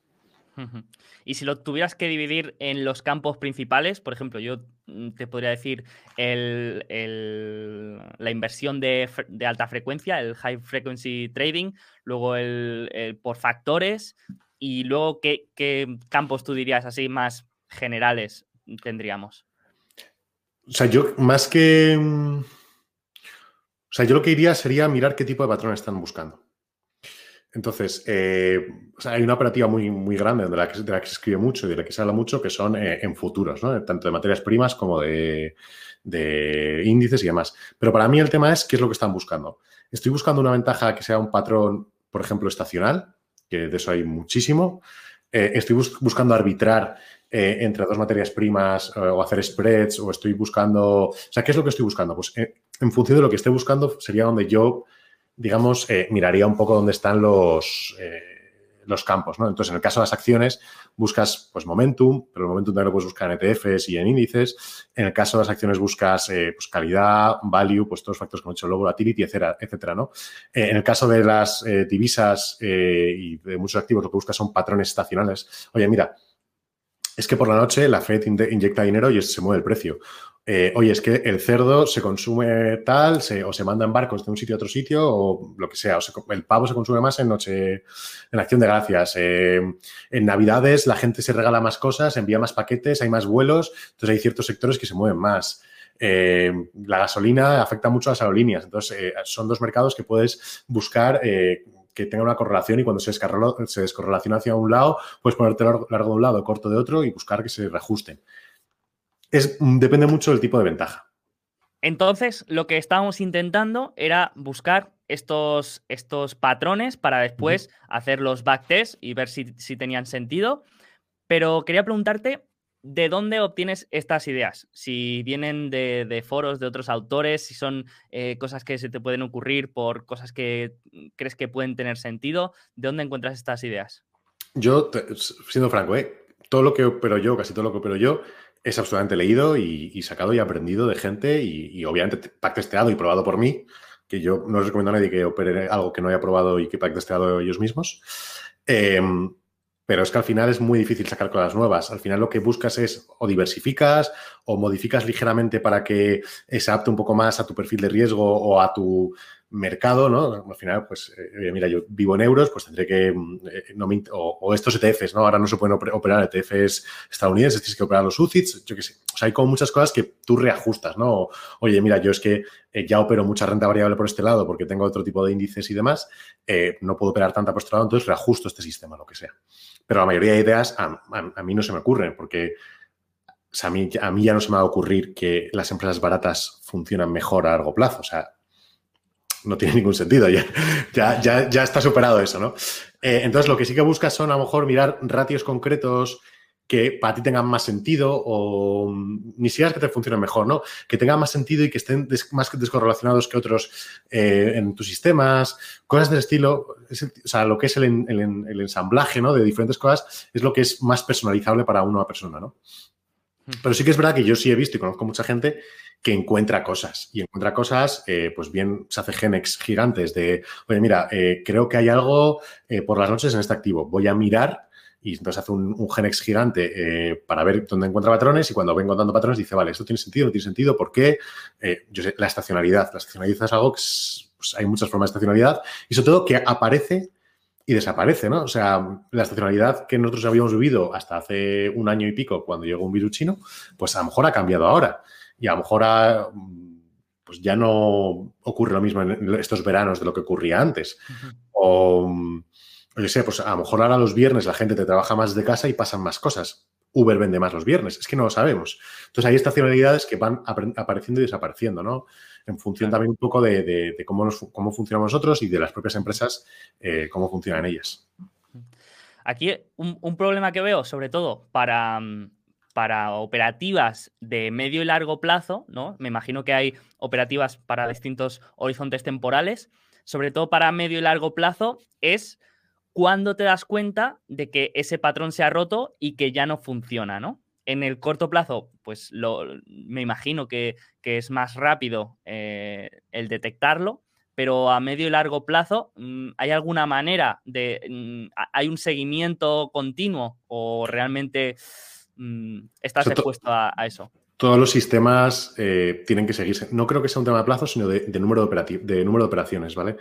Y 1.25 1.35
si 1.35 1.45
lo 1.45 1.59
tuvieras 1.59 1.95
que 1.95 2.07
dividir 2.07 2.55
en 2.59 2.83
los 2.83 3.01
campos 3.01 3.37
principales, 3.37 4.01
por 4.01 4.13
ejemplo, 4.13 4.39
yo 4.39 4.57
te 5.15 5.27
podría 5.27 5.49
decir 5.49 5.83
la 6.17 6.81
inversión 8.31 8.79
de, 8.79 9.09
alta 9.45 9.67
frecuencia, 9.67 10.19
el 10.19 10.35
high 10.35 10.59
frequency 10.59 11.29
trading, 11.33 11.71
luego 12.03 12.35
el, 12.35 13.19
por 13.21 13.37
factores 13.37 14.15
y 14.57 14.83
luego 14.83 15.19
¿qué, 15.21 15.97
campos 16.09 16.43
tú 16.43 16.53
dirías 16.53 16.85
así 16.85 17.09
más 17.09 17.47
generales 17.69 18.45
tendríamos. 18.77 19.45
O 20.67 20.71
sea, 20.71 20.87
yo 20.87 21.13
más 21.17 21.47
que... 21.47 21.97
Mm, 21.99 22.39
o 22.39 23.91
sea, 23.91 24.05
yo 24.05 24.13
lo 24.13 24.21
que 24.21 24.31
iría 24.31 24.53
sería 24.53 24.87
mirar 24.87 25.15
qué 25.15 25.25
tipo 25.25 25.43
de 25.43 25.49
patrón 25.49 25.73
están 25.73 25.99
buscando. 25.99 26.43
Entonces, 27.51 28.03
eh, 28.05 28.67
hay 29.05 29.23
una 29.23 29.33
operativa 29.33 29.67
muy, 29.67 29.89
muy 29.89 30.15
grande 30.15 30.47
de 30.47 30.55
la, 30.55 30.67
que, 30.67 30.75
se 31.07 31.13
escribe 31.13 31.37
mucho 31.37 31.65
y 31.65 31.69
de 31.71 31.77
la 31.77 31.83
que 31.83 31.91
se 31.91 32.01
habla 32.01 32.13
mucho, 32.13 32.41
que 32.41 32.49
son 32.49 32.75
eh, 32.75 32.99
en 33.01 33.15
futuros, 33.15 33.63
¿no? 33.63 33.83
tanto 33.83 34.07
de 34.07 34.11
materias 34.11 34.41
primas 34.41 34.75
como 34.75 35.01
de, 35.01 35.55
índices 36.85 37.23
y 37.23 37.25
demás. 37.25 37.55
Pero 37.77 37.91
para 37.91 38.07
mí 38.07 38.19
el 38.19 38.29
tema 38.29 38.53
es 38.53 38.65
qué 38.65 38.75
es 38.75 38.81
lo 38.81 38.87
que 38.87 38.93
están 38.93 39.13
buscando. 39.13 39.59
Estoy 39.91 40.11
buscando 40.11 40.41
una 40.41 40.51
ventaja 40.51 40.93
que 40.93 41.03
sea 41.03 41.17
un 41.17 41.31
patrón, 41.31 41.87
por 42.11 42.21
ejemplo, 42.21 42.47
estacional, 42.47 43.15
que 43.49 43.67
de 43.67 43.77
eso 43.77 43.91
hay 43.91 44.03
muchísimo. 44.03 44.81
Eh, 45.31 45.51
estoy 45.55 45.75
buscando 46.01 46.35
arbitrar 46.35 46.97
entre 47.31 47.85
dos 47.85 47.95
materias 47.95 48.31
primas 48.31 48.95
o 48.97 49.21
hacer 49.21 49.43
spreads 49.43 49.99
o 49.99 50.09
estoy 50.09 50.33
buscando... 50.33 51.09
O 51.09 51.15
sea, 51.29 51.43
¿qué 51.43 51.51
es 51.51 51.57
lo 51.57 51.63
que 51.63 51.69
estoy 51.69 51.83
buscando? 51.83 52.15
Pues 52.15 52.33
en 52.35 52.91
función 52.91 53.17
de 53.17 53.21
lo 53.21 53.29
que 53.29 53.35
esté 53.35 53.49
buscando 53.49 53.99
sería 53.99 54.23
donde 54.23 54.47
yo 54.47 54.85
digamos, 55.39 55.89
eh, 55.89 56.09
miraría 56.11 56.45
un 56.45 56.57
poco 56.57 56.75
dónde 56.75 56.91
están 56.91 57.21
los, 57.21 57.95
eh, 57.97 58.81
los 58.85 59.05
campos, 59.05 59.39
¿no? 59.39 59.47
Entonces, 59.47 59.69
en 59.69 59.77
el 59.77 59.81
caso 59.81 60.01
de 60.01 60.03
las 60.03 60.11
acciones, 60.11 60.59
buscas, 60.97 61.49
pues, 61.53 61.65
momentum, 61.65 62.25
pero 62.33 62.45
el 62.45 62.49
momentum 62.49 62.73
también 62.73 62.87
lo 62.87 62.91
puedes 62.91 63.05
buscar 63.05 63.31
en 63.31 63.37
ETFs 63.41 63.87
y 63.87 63.97
en 63.97 64.07
índices. 64.07 64.89
En 64.93 65.05
el 65.05 65.13
caso 65.13 65.37
de 65.37 65.43
las 65.43 65.49
acciones 65.49 65.79
buscas, 65.79 66.29
eh, 66.29 66.51
pues, 66.53 66.67
calidad, 66.67 67.37
value, 67.41 67.87
pues, 67.87 68.03
todos 68.03 68.15
los 68.15 68.19
factores 68.19 68.41
como 68.41 68.51
he 68.51 68.55
dicho, 68.55 68.67
low 68.67 68.79
volatility, 68.79 69.23
etcétera, 69.23 69.55
etcétera, 69.57 69.95
¿no? 69.95 70.11
en 70.53 70.75
el 70.75 70.83
caso 70.83 71.07
de 71.07 71.23
las 71.23 71.63
divisas 71.89 72.57
y 72.59 73.37
de 73.37 73.57
muchos 73.57 73.81
activos, 73.81 74.03
lo 74.03 74.09
que 74.09 74.17
buscas 74.17 74.35
son 74.35 74.51
patrones 74.51 74.89
estacionales. 74.89 75.69
Oye, 75.73 75.87
mira, 75.87 76.13
es 77.15 77.27
que 77.27 77.37
por 77.37 77.47
la 77.47 77.55
noche 77.55 77.87
la 77.87 78.01
Fed 78.01 78.25
inyecta 78.25 78.83
dinero 78.83 79.09
y 79.09 79.21
se 79.21 79.41
mueve 79.41 79.57
el 79.57 79.63
precio. 79.63 79.99
Eh, 80.51 80.73
oye, 80.75 80.91
es 80.91 80.99
que 80.99 81.21
el 81.25 81.39
cerdo 81.39 81.85
se 81.85 82.01
consume 82.01 82.77
tal, 82.77 83.21
o 83.45 83.53
se 83.53 83.63
manda 83.63 83.85
en 83.85 83.93
barcos 83.93 84.25
de 84.25 84.31
un 84.31 84.35
sitio 84.35 84.55
a 84.55 84.57
otro 84.57 84.67
sitio, 84.67 85.07
o 85.07 85.53
lo 85.55 85.69
que 85.69 85.75
sea. 85.75 85.99
O 85.99 86.31
el 86.31 86.43
pavo 86.43 86.65
se 86.65 86.73
consume 86.73 86.99
más 86.99 87.19
en 87.19 87.27
noche, 87.27 87.83
en 88.31 88.39
acción 88.39 88.59
de 88.59 88.65
gracias. 88.65 89.13
Eh, 89.15 89.61
en 90.09 90.25
Navidades 90.25 90.87
la 90.87 90.95
gente 90.95 91.21
se 91.21 91.33
regala 91.33 91.61
más 91.61 91.77
cosas, 91.77 92.17
envía 92.17 92.39
más 92.39 92.53
paquetes, 92.53 93.03
hay 93.03 93.09
más 93.09 93.27
vuelos, 93.27 93.71
entonces 93.91 94.09
hay 94.09 94.19
ciertos 94.19 94.47
sectores 94.47 94.79
que 94.79 94.87
se 94.87 94.95
mueven 94.95 95.19
más. 95.19 95.61
Eh, 95.99 96.51
la 96.87 96.97
gasolina 96.97 97.61
afecta 97.61 97.89
mucho 97.89 98.09
a 98.09 98.13
las 98.13 98.21
aerolíneas, 98.23 98.63
entonces 98.63 99.13
son 99.25 99.47
dos 99.47 99.61
mercados 99.61 99.93
que 99.93 100.03
puedes 100.03 100.63
buscar 100.67 101.21
que 101.21 102.05
tengan 102.07 102.25
una 102.25 102.35
correlación 102.35 102.79
y 102.79 102.83
cuando 102.83 102.99
se, 102.99 103.13
se 103.13 103.81
descorrelaciona 103.81 104.37
hacia 104.37 104.55
un 104.55 104.71
lado, 104.71 104.97
puedes 105.21 105.37
ponerte 105.37 105.63
largo 105.63 106.09
de 106.09 106.15
un 106.15 106.21
lado, 106.23 106.43
corto 106.43 106.71
de 106.71 106.77
otro 106.77 107.03
y 107.03 107.11
buscar 107.11 107.43
que 107.43 107.49
se 107.49 107.69
reajusten 107.69 108.19
es, 109.31 109.57
mm, 109.59 109.79
depende 109.79 110.07
mucho 110.07 110.31
del 110.31 110.39
tipo 110.39 110.57
de 110.57 110.63
ventaja. 110.63 111.09
Entonces, 111.81 112.45
lo 112.47 112.67
que 112.67 112.77
estábamos 112.77 113.21
intentando 113.21 113.93
era 113.95 114.33
buscar 114.35 114.91
estos, 115.07 115.83
estos 115.87 116.35
patrones 116.35 116.97
para 116.97 117.19
después 117.19 117.69
hacer 117.87 118.19
los 118.19 118.43
backtests 118.43 118.97
y 119.01 119.13
ver 119.13 119.29
si, 119.29 119.45
tenían 119.77 120.05
sentido. 120.05 120.63
Pero 121.27 121.63
quería 121.63 121.85
preguntarte, 121.85 122.45
¿de 122.83 123.07
dónde 123.07 123.39
obtienes 123.39 123.87
estas 123.91 124.27
ideas? 124.27 124.67
Si 124.71 125.23
vienen 125.23 125.69
de, 125.69 126.23
foros 126.27 126.59
de 126.59 126.67
otros 126.67 126.89
autores, 126.89 127.45
si 127.45 127.53
son 127.53 127.85
eh, 128.11 128.37
cosas 128.37 128.65
que 128.65 128.77
se 128.77 128.89
te 128.89 128.99
pueden 128.99 129.21
ocurrir 129.21 129.71
por 129.71 130.05
cosas 130.05 130.33
que 130.33 130.75
crees 131.15 131.35
que 131.35 131.47
pueden 131.47 131.77
tener 131.77 131.97
sentido, 131.97 132.53
¿de 132.75 132.89
dónde 132.89 133.03
encuentras 133.03 133.35
estas 133.35 133.63
ideas? 133.63 134.03
Yo, 134.53 134.91
siendo 135.47 135.69
franco, 135.69 135.95
¿eh? 135.95 136.25
todo 136.49 136.63
lo 136.63 136.73
que 136.73 136.83
opero 136.83 137.17
yo, 137.17 137.37
casi 137.37 137.53
todo 137.53 137.63
lo 137.63 137.71
que 137.71 137.77
opero 137.77 137.95
yo, 137.95 138.21
es 138.63 138.77
absolutamente 138.77 139.15
leído 139.15 139.57
y, 139.57 140.01
sacado 140.01 140.33
y 140.33 140.39
aprendido 140.39 140.87
de 140.87 140.95
gente 140.95 141.43
y, 141.43 141.83
obviamente 141.85 142.29
pack 142.29 142.55
testeado 142.55 142.89
y 142.89 142.95
probado 142.95 143.23
por 143.23 143.37
mí, 143.37 143.65
que 144.07 144.19
yo 144.21 144.45
no 144.47 144.59
les 144.59 144.67
recomiendo 144.67 144.89
a 144.91 144.93
nadie 144.93 145.09
que 145.09 145.25
opere 145.25 145.67
algo 145.67 145.93
que 145.93 146.01
no 146.01 146.09
haya 146.09 146.19
probado 146.19 146.59
y 146.59 146.67
que 146.67 146.77
pack 146.77 146.93
testeado 146.93 147.39
ellos 147.39 147.59
mismos. 147.59 148.01
Em, 148.65 149.33
pero 149.85 150.03
es 150.03 150.11
que 150.11 150.19
al 150.19 150.23
final 150.23 150.49
es 150.49 150.61
muy 150.61 150.77
difícil 150.77 151.07
sacar 151.07 151.31
cosas 151.31 151.55
nuevas. 151.55 151.89
Al 151.89 151.99
final 151.99 152.19
lo 152.19 152.29
que 152.29 152.37
buscas 152.37 152.77
es 152.77 153.07
o 153.17 153.25
diversificas 153.25 154.11
o 154.45 154.55
modificas 154.55 155.05
ligeramente 155.05 155.59
para 155.59 155.83
que 155.83 156.21
se 156.47 156.69
adapte 156.69 156.91
un 156.91 156.95
poco 156.95 157.15
más 157.15 157.39
a 157.39 157.47
tu 157.47 157.55
perfil 157.55 157.81
de 157.81 157.89
riesgo 157.89 158.23
o 158.23 158.61
a 158.61 158.71
tu 158.71 159.15
mercado, 159.51 160.09
¿no? 160.09 160.45
Al 160.47 160.55
final, 160.55 160.85
pues, 160.85 161.11
eh, 161.17 161.51
mira, 161.51 161.67
yo 161.67 161.83
vivo 161.89 162.15
en 162.15 162.21
euros, 162.21 162.49
pues 162.51 162.65
tendré 162.65 162.85
que, 162.85 163.11
mm, 163.11 163.39
eh, 163.47 164.03
o, 164.11 164.53
estos 164.53 164.75
ETFs, 164.75 165.15
¿no? 165.15 165.21
Ahora 165.21 165.39
no 165.39 165.47
se 165.47 165.57
pueden 165.57 165.77
operar 165.91 166.23
ETFs 166.23 166.85
estadounidenses, 167.09 167.61
tienes 167.61 167.75
que 167.75 167.83
operar 167.83 168.03
los 168.03 168.19
UCITS, 168.19 168.65
yo 168.65 168.75
qué 168.75 168.81
sé. 168.81 168.95
O 169.13 169.17
sea, 169.17 169.25
hay 169.25 169.31
como 169.31 169.47
muchas 169.47 169.71
cosas 169.71 169.91
que 169.91 170.03
tú 170.25 170.37
reajustas, 170.37 170.97
¿no? 170.97 171.29
Oye, 171.61 171.81
mira, 171.81 171.97
yo 171.97 172.11
es 172.11 172.19
que 172.19 172.43
eh, 172.71 172.85
ya 172.87 172.99
opero 172.99 173.23
mucha 173.23 173.45
renta 173.45 173.65
variable 173.65 173.95
por 173.95 174.05
este 174.05 174.21
lado 174.21 174.45
porque 174.45 174.65
tengo 174.65 174.85
otro 174.85 175.03
tipo 175.03 175.25
de 175.25 175.31
índices 175.31 175.69
y 175.71 175.73
demás, 175.73 176.07
no 176.81 176.97
puedo 176.97 177.11
operar 177.11 177.33
tanta 177.33 177.53
por 177.53 177.61
este 177.61 177.75
lado, 177.75 177.85
entonces 177.85 178.07
reajusto 178.07 178.47
este 178.47 178.61
sistema, 178.61 178.97
lo 178.97 179.05
que 179.05 179.15
sea. 179.15 179.33
Pero 179.85 180.01
la 180.01 180.05
mayoría 180.05 180.33
de 180.33 180.39
ideas 180.39 180.75
a, 180.77 181.01
a 181.35 181.43
mí 181.43 181.55
no 181.55 181.61
se 181.61 181.71
me 181.71 181.79
ocurren 181.79 182.15
porque 182.15 182.53
a, 183.63 183.69
mí, 183.69 183.89
a 183.99 184.11
mí 184.11 184.23
ya 184.23 184.33
no 184.33 184.41
se 184.41 184.49
me 184.49 184.55
va 184.55 184.61
a 184.61 184.65
ocurrir 184.65 185.13
que 185.13 185.49
las 185.53 185.71
empresas 185.71 185.99
baratas 185.99 186.59
funcionan 186.63 187.11
mejor 187.11 187.47
a 187.47 187.51
largo 187.51 187.73
plazo. 187.73 188.01
O 188.01 188.03
sea, 188.03 188.29
no 189.45 189.57
tiene 189.57 189.75
ningún 189.75 189.93
sentido, 189.93 190.29
ya, 190.29 190.45
ya, 190.93 191.49
ya, 191.49 191.63
está 191.63 191.81
superado 191.81 192.19
eso, 192.19 192.39
¿no? 192.39 192.53
Eh, 193.01 193.21
entonces, 193.23 193.47
lo 193.47 193.57
que 193.57 193.65
sí 193.65 193.73
que 193.73 193.81
buscas 193.81 194.13
son 194.13 194.31
a 194.31 194.37
lo 194.37 194.43
mejor 194.43 194.65
mirar 194.65 194.99
ratios 195.01 195.43
concretos 195.43 196.21
que 196.69 196.91
para 196.91 197.15
ti 197.15 197.23
tengan 197.23 197.47
más 197.47 197.63
sentido 197.63 198.21
o 198.23 198.93
ni 198.93 199.49
siquiera 199.49 199.73
que 199.73 199.79
te 199.79 199.89
funcionen 199.89 200.19
mejor, 200.19 200.45
¿no? 200.45 200.61
Que 200.87 200.97
tengan 200.97 201.19
más 201.19 201.31
sentido 201.31 201.63
y 201.63 201.69
que 201.71 201.79
estén 201.79 202.07
más 202.31 202.51
descorrelacionados 202.51 203.27
que 203.27 203.37
otros 203.39 203.71
eh, 204.11 204.51
en 204.53 204.75
tus 204.75 204.87
sistemas, 204.87 205.57
cosas 205.87 206.11
del 206.11 206.19
estilo, 206.19 206.67
o 206.77 207.27
sea, 207.27 207.43
lo 207.45 207.57
que 207.57 207.65
es 207.65 207.77
el, 207.77 208.05
el, 208.07 208.61
ensamblaje, 208.61 209.19
¿no? 209.19 209.33
De 209.33 209.43
diferentes 209.43 209.79
cosas 209.79 210.29
es 210.31 210.43
lo 210.43 210.53
que 210.53 210.61
es 210.61 210.83
más 210.83 211.01
personalizable 211.01 211.63
para 211.63 211.81
una 211.81 212.05
persona, 212.05 212.39
¿no? 212.39 212.57
Pero 213.63 213.73
sí 213.73 213.83
que 213.83 213.89
es 213.89 213.97
verdad 213.97 214.13
que 214.13 214.23
yo 214.23 214.35
sí 214.35 214.51
he 214.51 214.55
visto 214.55 214.77
y 214.77 214.79
conozco 214.79 215.05
mucha 215.05 215.23
gente 215.23 215.61
que 216.01 216.13
encuentra 216.13 216.63
cosas. 216.63 217.09
Y 217.13 217.21
encuentra 217.21 217.53
cosas, 217.53 218.03
eh, 218.07 218.31
pues 218.35 218.51
bien, 218.51 218.85
se 218.89 219.01
hace 219.01 219.13
genex 219.13 219.57
gigantes 219.57 220.13
de, 220.13 220.43
oye, 220.67 220.79
mira, 220.79 221.07
eh, 221.11 221.43
creo 221.45 221.67
que 221.67 221.77
hay 221.77 221.89
algo 221.89 222.41
eh, 222.67 222.81
por 222.81 222.97
las 222.97 223.09
noches 223.09 223.33
en 223.33 223.39
este 223.39 223.53
activo. 223.53 223.85
Voy 223.85 224.07
a 224.07 224.15
mirar 224.15 224.69
y 225.01 225.17
entonces 225.17 225.39
hace 225.39 225.51
un, 225.51 225.89
genex 225.89 226.21
gigante 226.21 227.23
para 227.25 227.45
ver 227.45 227.65
dónde 227.65 227.87
encuentra 227.87 228.11
patrones 228.11 228.51
y 228.51 228.53
cuando 228.53 228.75
vengo 228.75 228.95
dando 228.95 229.13
patrones 229.13 229.37
dice, 229.37 229.55
vale, 229.55 229.71
esto 229.71 229.85
tiene 229.85 229.97
sentido, 229.97 230.25
no 230.25 230.31
tiene 230.31 230.43
sentido, 230.43 230.75
¿por 230.75 230.91
qué? 230.91 231.19
yo 231.89 232.03
sé, 232.03 232.13
la 232.17 232.27
estacionalidad. 232.27 232.89
La 232.91 232.97
estacionalidad 232.97 233.45
es 233.45 233.53
algo 233.53 233.71
que 233.71 233.79
es 233.79 234.29
pues 234.39 234.55
hay 234.57 234.65
muchas 234.65 234.89
formas 234.89 235.09
de 235.09 235.11
estacionalidad 235.11 235.61
y 235.89 235.95
sobre 235.95 236.05
todo 236.05 236.25
que 236.25 236.37
aparece 236.37 237.09
y 237.65 237.73
desaparece, 237.73 238.29
¿no? 238.29 238.43
O 238.43 238.47
sea, 238.47 239.03
la 239.11 239.23
estacionalidad 239.23 239.85
que 239.85 239.99
nosotros 239.99 240.25
habíamos 240.25 240.53
vivido 240.53 240.95
hasta 240.95 241.17
hace 241.17 241.69
un 241.69 241.89
año 241.89 242.07
y 242.07 242.13
pico 242.13 242.45
cuando 242.45 242.65
llegó 242.65 242.85
un 242.85 242.93
virus 242.93 243.11
chino, 243.11 243.37
pues 243.77 243.95
a 243.95 243.99
lo 243.99 244.05
mejor 244.05 244.25
ha 244.25 244.31
cambiado 244.31 244.65
ahora. 244.65 245.03
Y 245.39 245.47
a 245.47 245.51
lo 245.51 245.57
mejor 245.59 246.33
pues 247.23 247.41
ya 247.41 247.55
no 247.55 248.33
ocurre 248.41 248.73
lo 248.73 248.81
mismo 248.81 249.01
en 249.01 249.35
estos 249.35 249.63
veranos 249.63 249.99
de 249.99 250.05
lo 250.05 250.13
que 250.13 250.21
ocurría 250.21 250.59
antes. 250.59 250.97
O, 251.51 252.11
yo 252.95 253.07
sé, 253.07 253.23
pues 253.23 253.39
a 253.39 253.51
lo 253.51 253.57
mejor 253.57 253.81
ahora 253.81 253.97
los 253.97 254.13
viernes 254.13 254.45
la 254.45 254.53
gente 254.53 254.75
te 254.75 254.85
trabaja 254.85 255.15
más 255.15 255.35
de 255.35 255.43
casa 255.43 255.67
y 255.67 255.73
pasan 255.73 256.01
más 256.01 256.19
cosas. 256.19 256.67
Uber 256.91 257.19
vende 257.19 257.39
más 257.39 257.53
los 257.53 257.65
viernes, 257.65 257.99
es 257.99 258.07
que 258.07 258.15
no 258.15 258.23
lo 258.23 258.29
sabemos. 258.31 258.79
Entonces 259.07 259.29
hay 259.29 259.35
estacionalidades 259.35 260.07
que 260.07 260.15
van 260.15 260.41
apareciendo 260.45 261.21
y 261.21 261.25
desapareciendo, 261.25 261.83
¿no? 261.83 262.05
en 262.49 262.57
función 262.57 262.89
también 262.89 263.11
un 263.11 263.15
poco 263.15 263.41
de, 263.41 263.95
cómo, 264.05 264.29
cómo 264.51 264.71
funcionamos 264.71 265.13
nosotros 265.13 265.41
y 265.41 265.47
de 265.47 265.59
las 265.59 265.71
propias 265.71 265.95
empresas, 265.95 266.45
eh, 266.79 267.07
cómo 267.11 267.29
funcionan 267.29 267.65
ellas. 267.65 268.07
Aquí 269.23 269.55
un, 269.75 270.17
problema 270.17 270.51
que 270.51 270.61
veo, 270.61 270.83
sobre 270.83 271.09
todo 271.09 271.47
para, 271.51 271.99
mm, 271.99 272.31
para 272.73 273.11
operativas 273.13 274.13
de 274.19 274.51
medio 274.51 274.81
y 274.81 274.85
largo 274.85 275.19
plazo, 275.19 275.65
¿no? 275.67 275.95
Me 275.99 276.07
imagino 276.07 276.43
que 276.43 276.53
hay 276.53 276.73
operativas 276.97 277.57
para 277.57 277.87
distintos 277.87 278.41
horizontes 278.55 279.03
temporales, 279.03 279.69
sobre 280.03 280.31
todo 280.31 280.49
para 280.49 280.71
medio 280.71 280.99
y 280.99 281.01
largo 281.01 281.35
plazo, 281.35 281.79
es 282.01 282.39
cuando 282.93 283.35
te 283.35 283.43
das 283.43 283.65
cuenta 283.65 284.19
de 284.27 284.49
que 284.49 284.71
ese 284.73 284.97
patrón 284.97 285.31
se 285.31 285.43
ha 285.43 285.49
roto 285.49 285.95
y 285.99 286.15
que 286.15 286.31
ya 286.31 286.45
no 286.45 286.57
funciona, 286.57 287.19
¿no? 287.19 287.41
En 287.65 287.83
el 287.83 287.99
corto 287.99 288.29
plazo, 288.29 288.71
pues 288.83 289.11
lo, 289.11 289.45
me 289.65 290.01
imagino 290.01 290.47
que, 290.47 290.75
es 291.03 291.31
más 291.31 291.55
rápido 291.55 292.17
eh, 292.25 292.89
el 293.11 293.27
detectarlo, 293.27 294.03
pero 294.35 294.69
a 294.71 294.79
medio 294.79 295.05
y 295.07 295.09
largo 295.09 295.45
plazo, 295.45 295.91
mm, 295.95 296.29
¿hay 296.37 296.51
alguna 296.51 296.85
manera 296.85 297.41
de... 297.45 297.81
Mm, 297.89 298.31
¿Hay 298.53 298.69
un 298.69 298.77
seguimiento 298.77 299.69
continuo 299.73 300.39
o 300.47 300.87
realmente 300.87 301.57
mm, 302.19 302.69
estás 302.81 303.07
expuesto 303.07 303.49
a, 303.51 303.73
eso? 303.85 304.11
todos 304.39 304.57
los 304.57 304.71
sistemas 304.71 305.53
eh, 305.57 306.05
tienen 306.07 306.25
que 306.25 306.31
seguirse. 306.31 306.69
No 306.71 306.87
creo 306.87 307.01
que 307.01 307.09
sea 307.09 307.19
un 307.19 307.25
tema 307.25 307.39
de 307.39 307.43
plazo, 307.43 307.67
sino 307.67 307.89
de, 307.89 308.07
número, 308.21 308.47
de, 308.47 308.77
de 308.77 309.03
número 309.03 309.25
de 309.25 309.27
operaciones, 309.27 309.75
¿vale? 309.75 309.97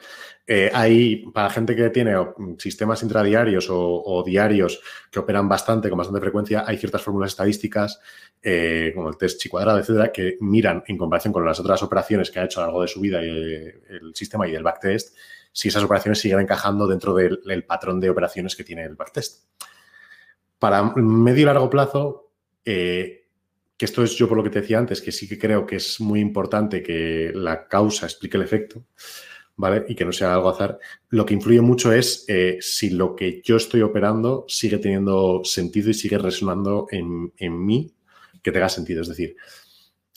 Eh, 0.47 0.71
hay, 0.73 1.27
para 1.33 1.51
gente 1.51 1.75
que 1.75 1.91
tiene 1.91 2.15
sistemas 2.57 3.03
intradiarios 3.03 3.67
o, 3.69 4.23
diarios 4.25 4.81
que 5.11 5.19
operan 5.19 5.49
bastante, 5.49 5.89
con 5.89 5.99
bastante 5.99 6.21
frecuencia, 6.21 6.63
hay 6.65 6.77
ciertas 6.77 7.03
fórmulas 7.03 7.33
estadísticas, 7.33 7.99
eh, 8.41 8.93
como 8.95 9.09
el 9.09 9.17
test 9.17 9.41
chi 9.41 9.49
cuadrado, 9.49 9.81
etcétera, 9.81 10.13
que 10.13 10.37
miran 10.39 10.85
en 10.87 10.97
comparación 10.97 11.33
con 11.33 11.45
las 11.45 11.59
otras 11.59 11.83
operaciones 11.83 12.31
que 12.31 12.39
ha 12.39 12.45
hecho 12.45 12.61
a 12.61 12.63
lo 12.63 12.67
largo 12.69 12.83
de 12.83 12.89
su 12.89 13.01
vida 13.01 13.19
el 13.19 14.13
sistema 14.15 14.47
y 14.47 14.53
del 14.53 14.63
backtest, 14.63 15.17
si 15.51 15.67
esas 15.67 15.83
operaciones 15.83 16.21
siguen 16.21 16.39
encajando 16.39 16.87
dentro 16.87 17.13
del, 17.13 17.41
del 17.45 17.65
patrón 17.65 17.99
de 17.99 18.09
operaciones 18.09 18.55
que 18.55 18.63
tiene 18.63 18.85
el 18.85 18.95
backtest. 18.95 19.49
Para 20.59 20.83
medio 20.97 21.43
y 21.43 21.47
largo 21.47 21.71
plazo, 21.71 22.33
que 23.79 23.85
esto 23.85 24.03
es 24.03 24.17
yo 24.17 24.29
por 24.29 24.37
lo 24.37 24.43
que 24.43 24.51
te 24.51 24.61
decía 24.61 24.79
antes, 24.79 25.01
que 25.01 25.13
sí 25.13 25.29
que 25.29 25.39
creo 25.39 25.65
que 25.65 25.77
es 25.77 26.01
muy 26.01 26.21
importante 26.21 26.83
que 26.83 27.31
la 27.33 27.69
causa 27.69 28.07
explique 28.07 28.37
el 28.37 28.43
efecto, 28.43 28.85
¿vale? 29.55 29.85
Y 29.89 29.95
que 29.95 30.05
no 30.05 30.13
sea 30.13 30.35
algo 30.35 30.49
azar. 30.49 30.81
Lo 31.11 31.25
que 31.25 31.35
influye 31.35 31.61
mucho 31.61 31.93
es 31.93 32.25
eh, 32.27 32.59
si 32.61 32.91
lo 32.91 33.15
que 33.15 33.41
yo 33.45 33.57
estoy 33.57 33.83
operando 33.83 34.45
sigue 34.49 34.79
teniendo 34.79 35.43
sentido 35.45 35.91
y 35.91 35.95
sigue 35.95 36.19
resonando 36.19 36.89
en, 36.91 37.65
mí, 37.65 37.95
que 38.43 38.51
tenga 38.51 38.69
sentido. 38.69 39.03
Es 39.03 39.09
decir, 39.09 39.37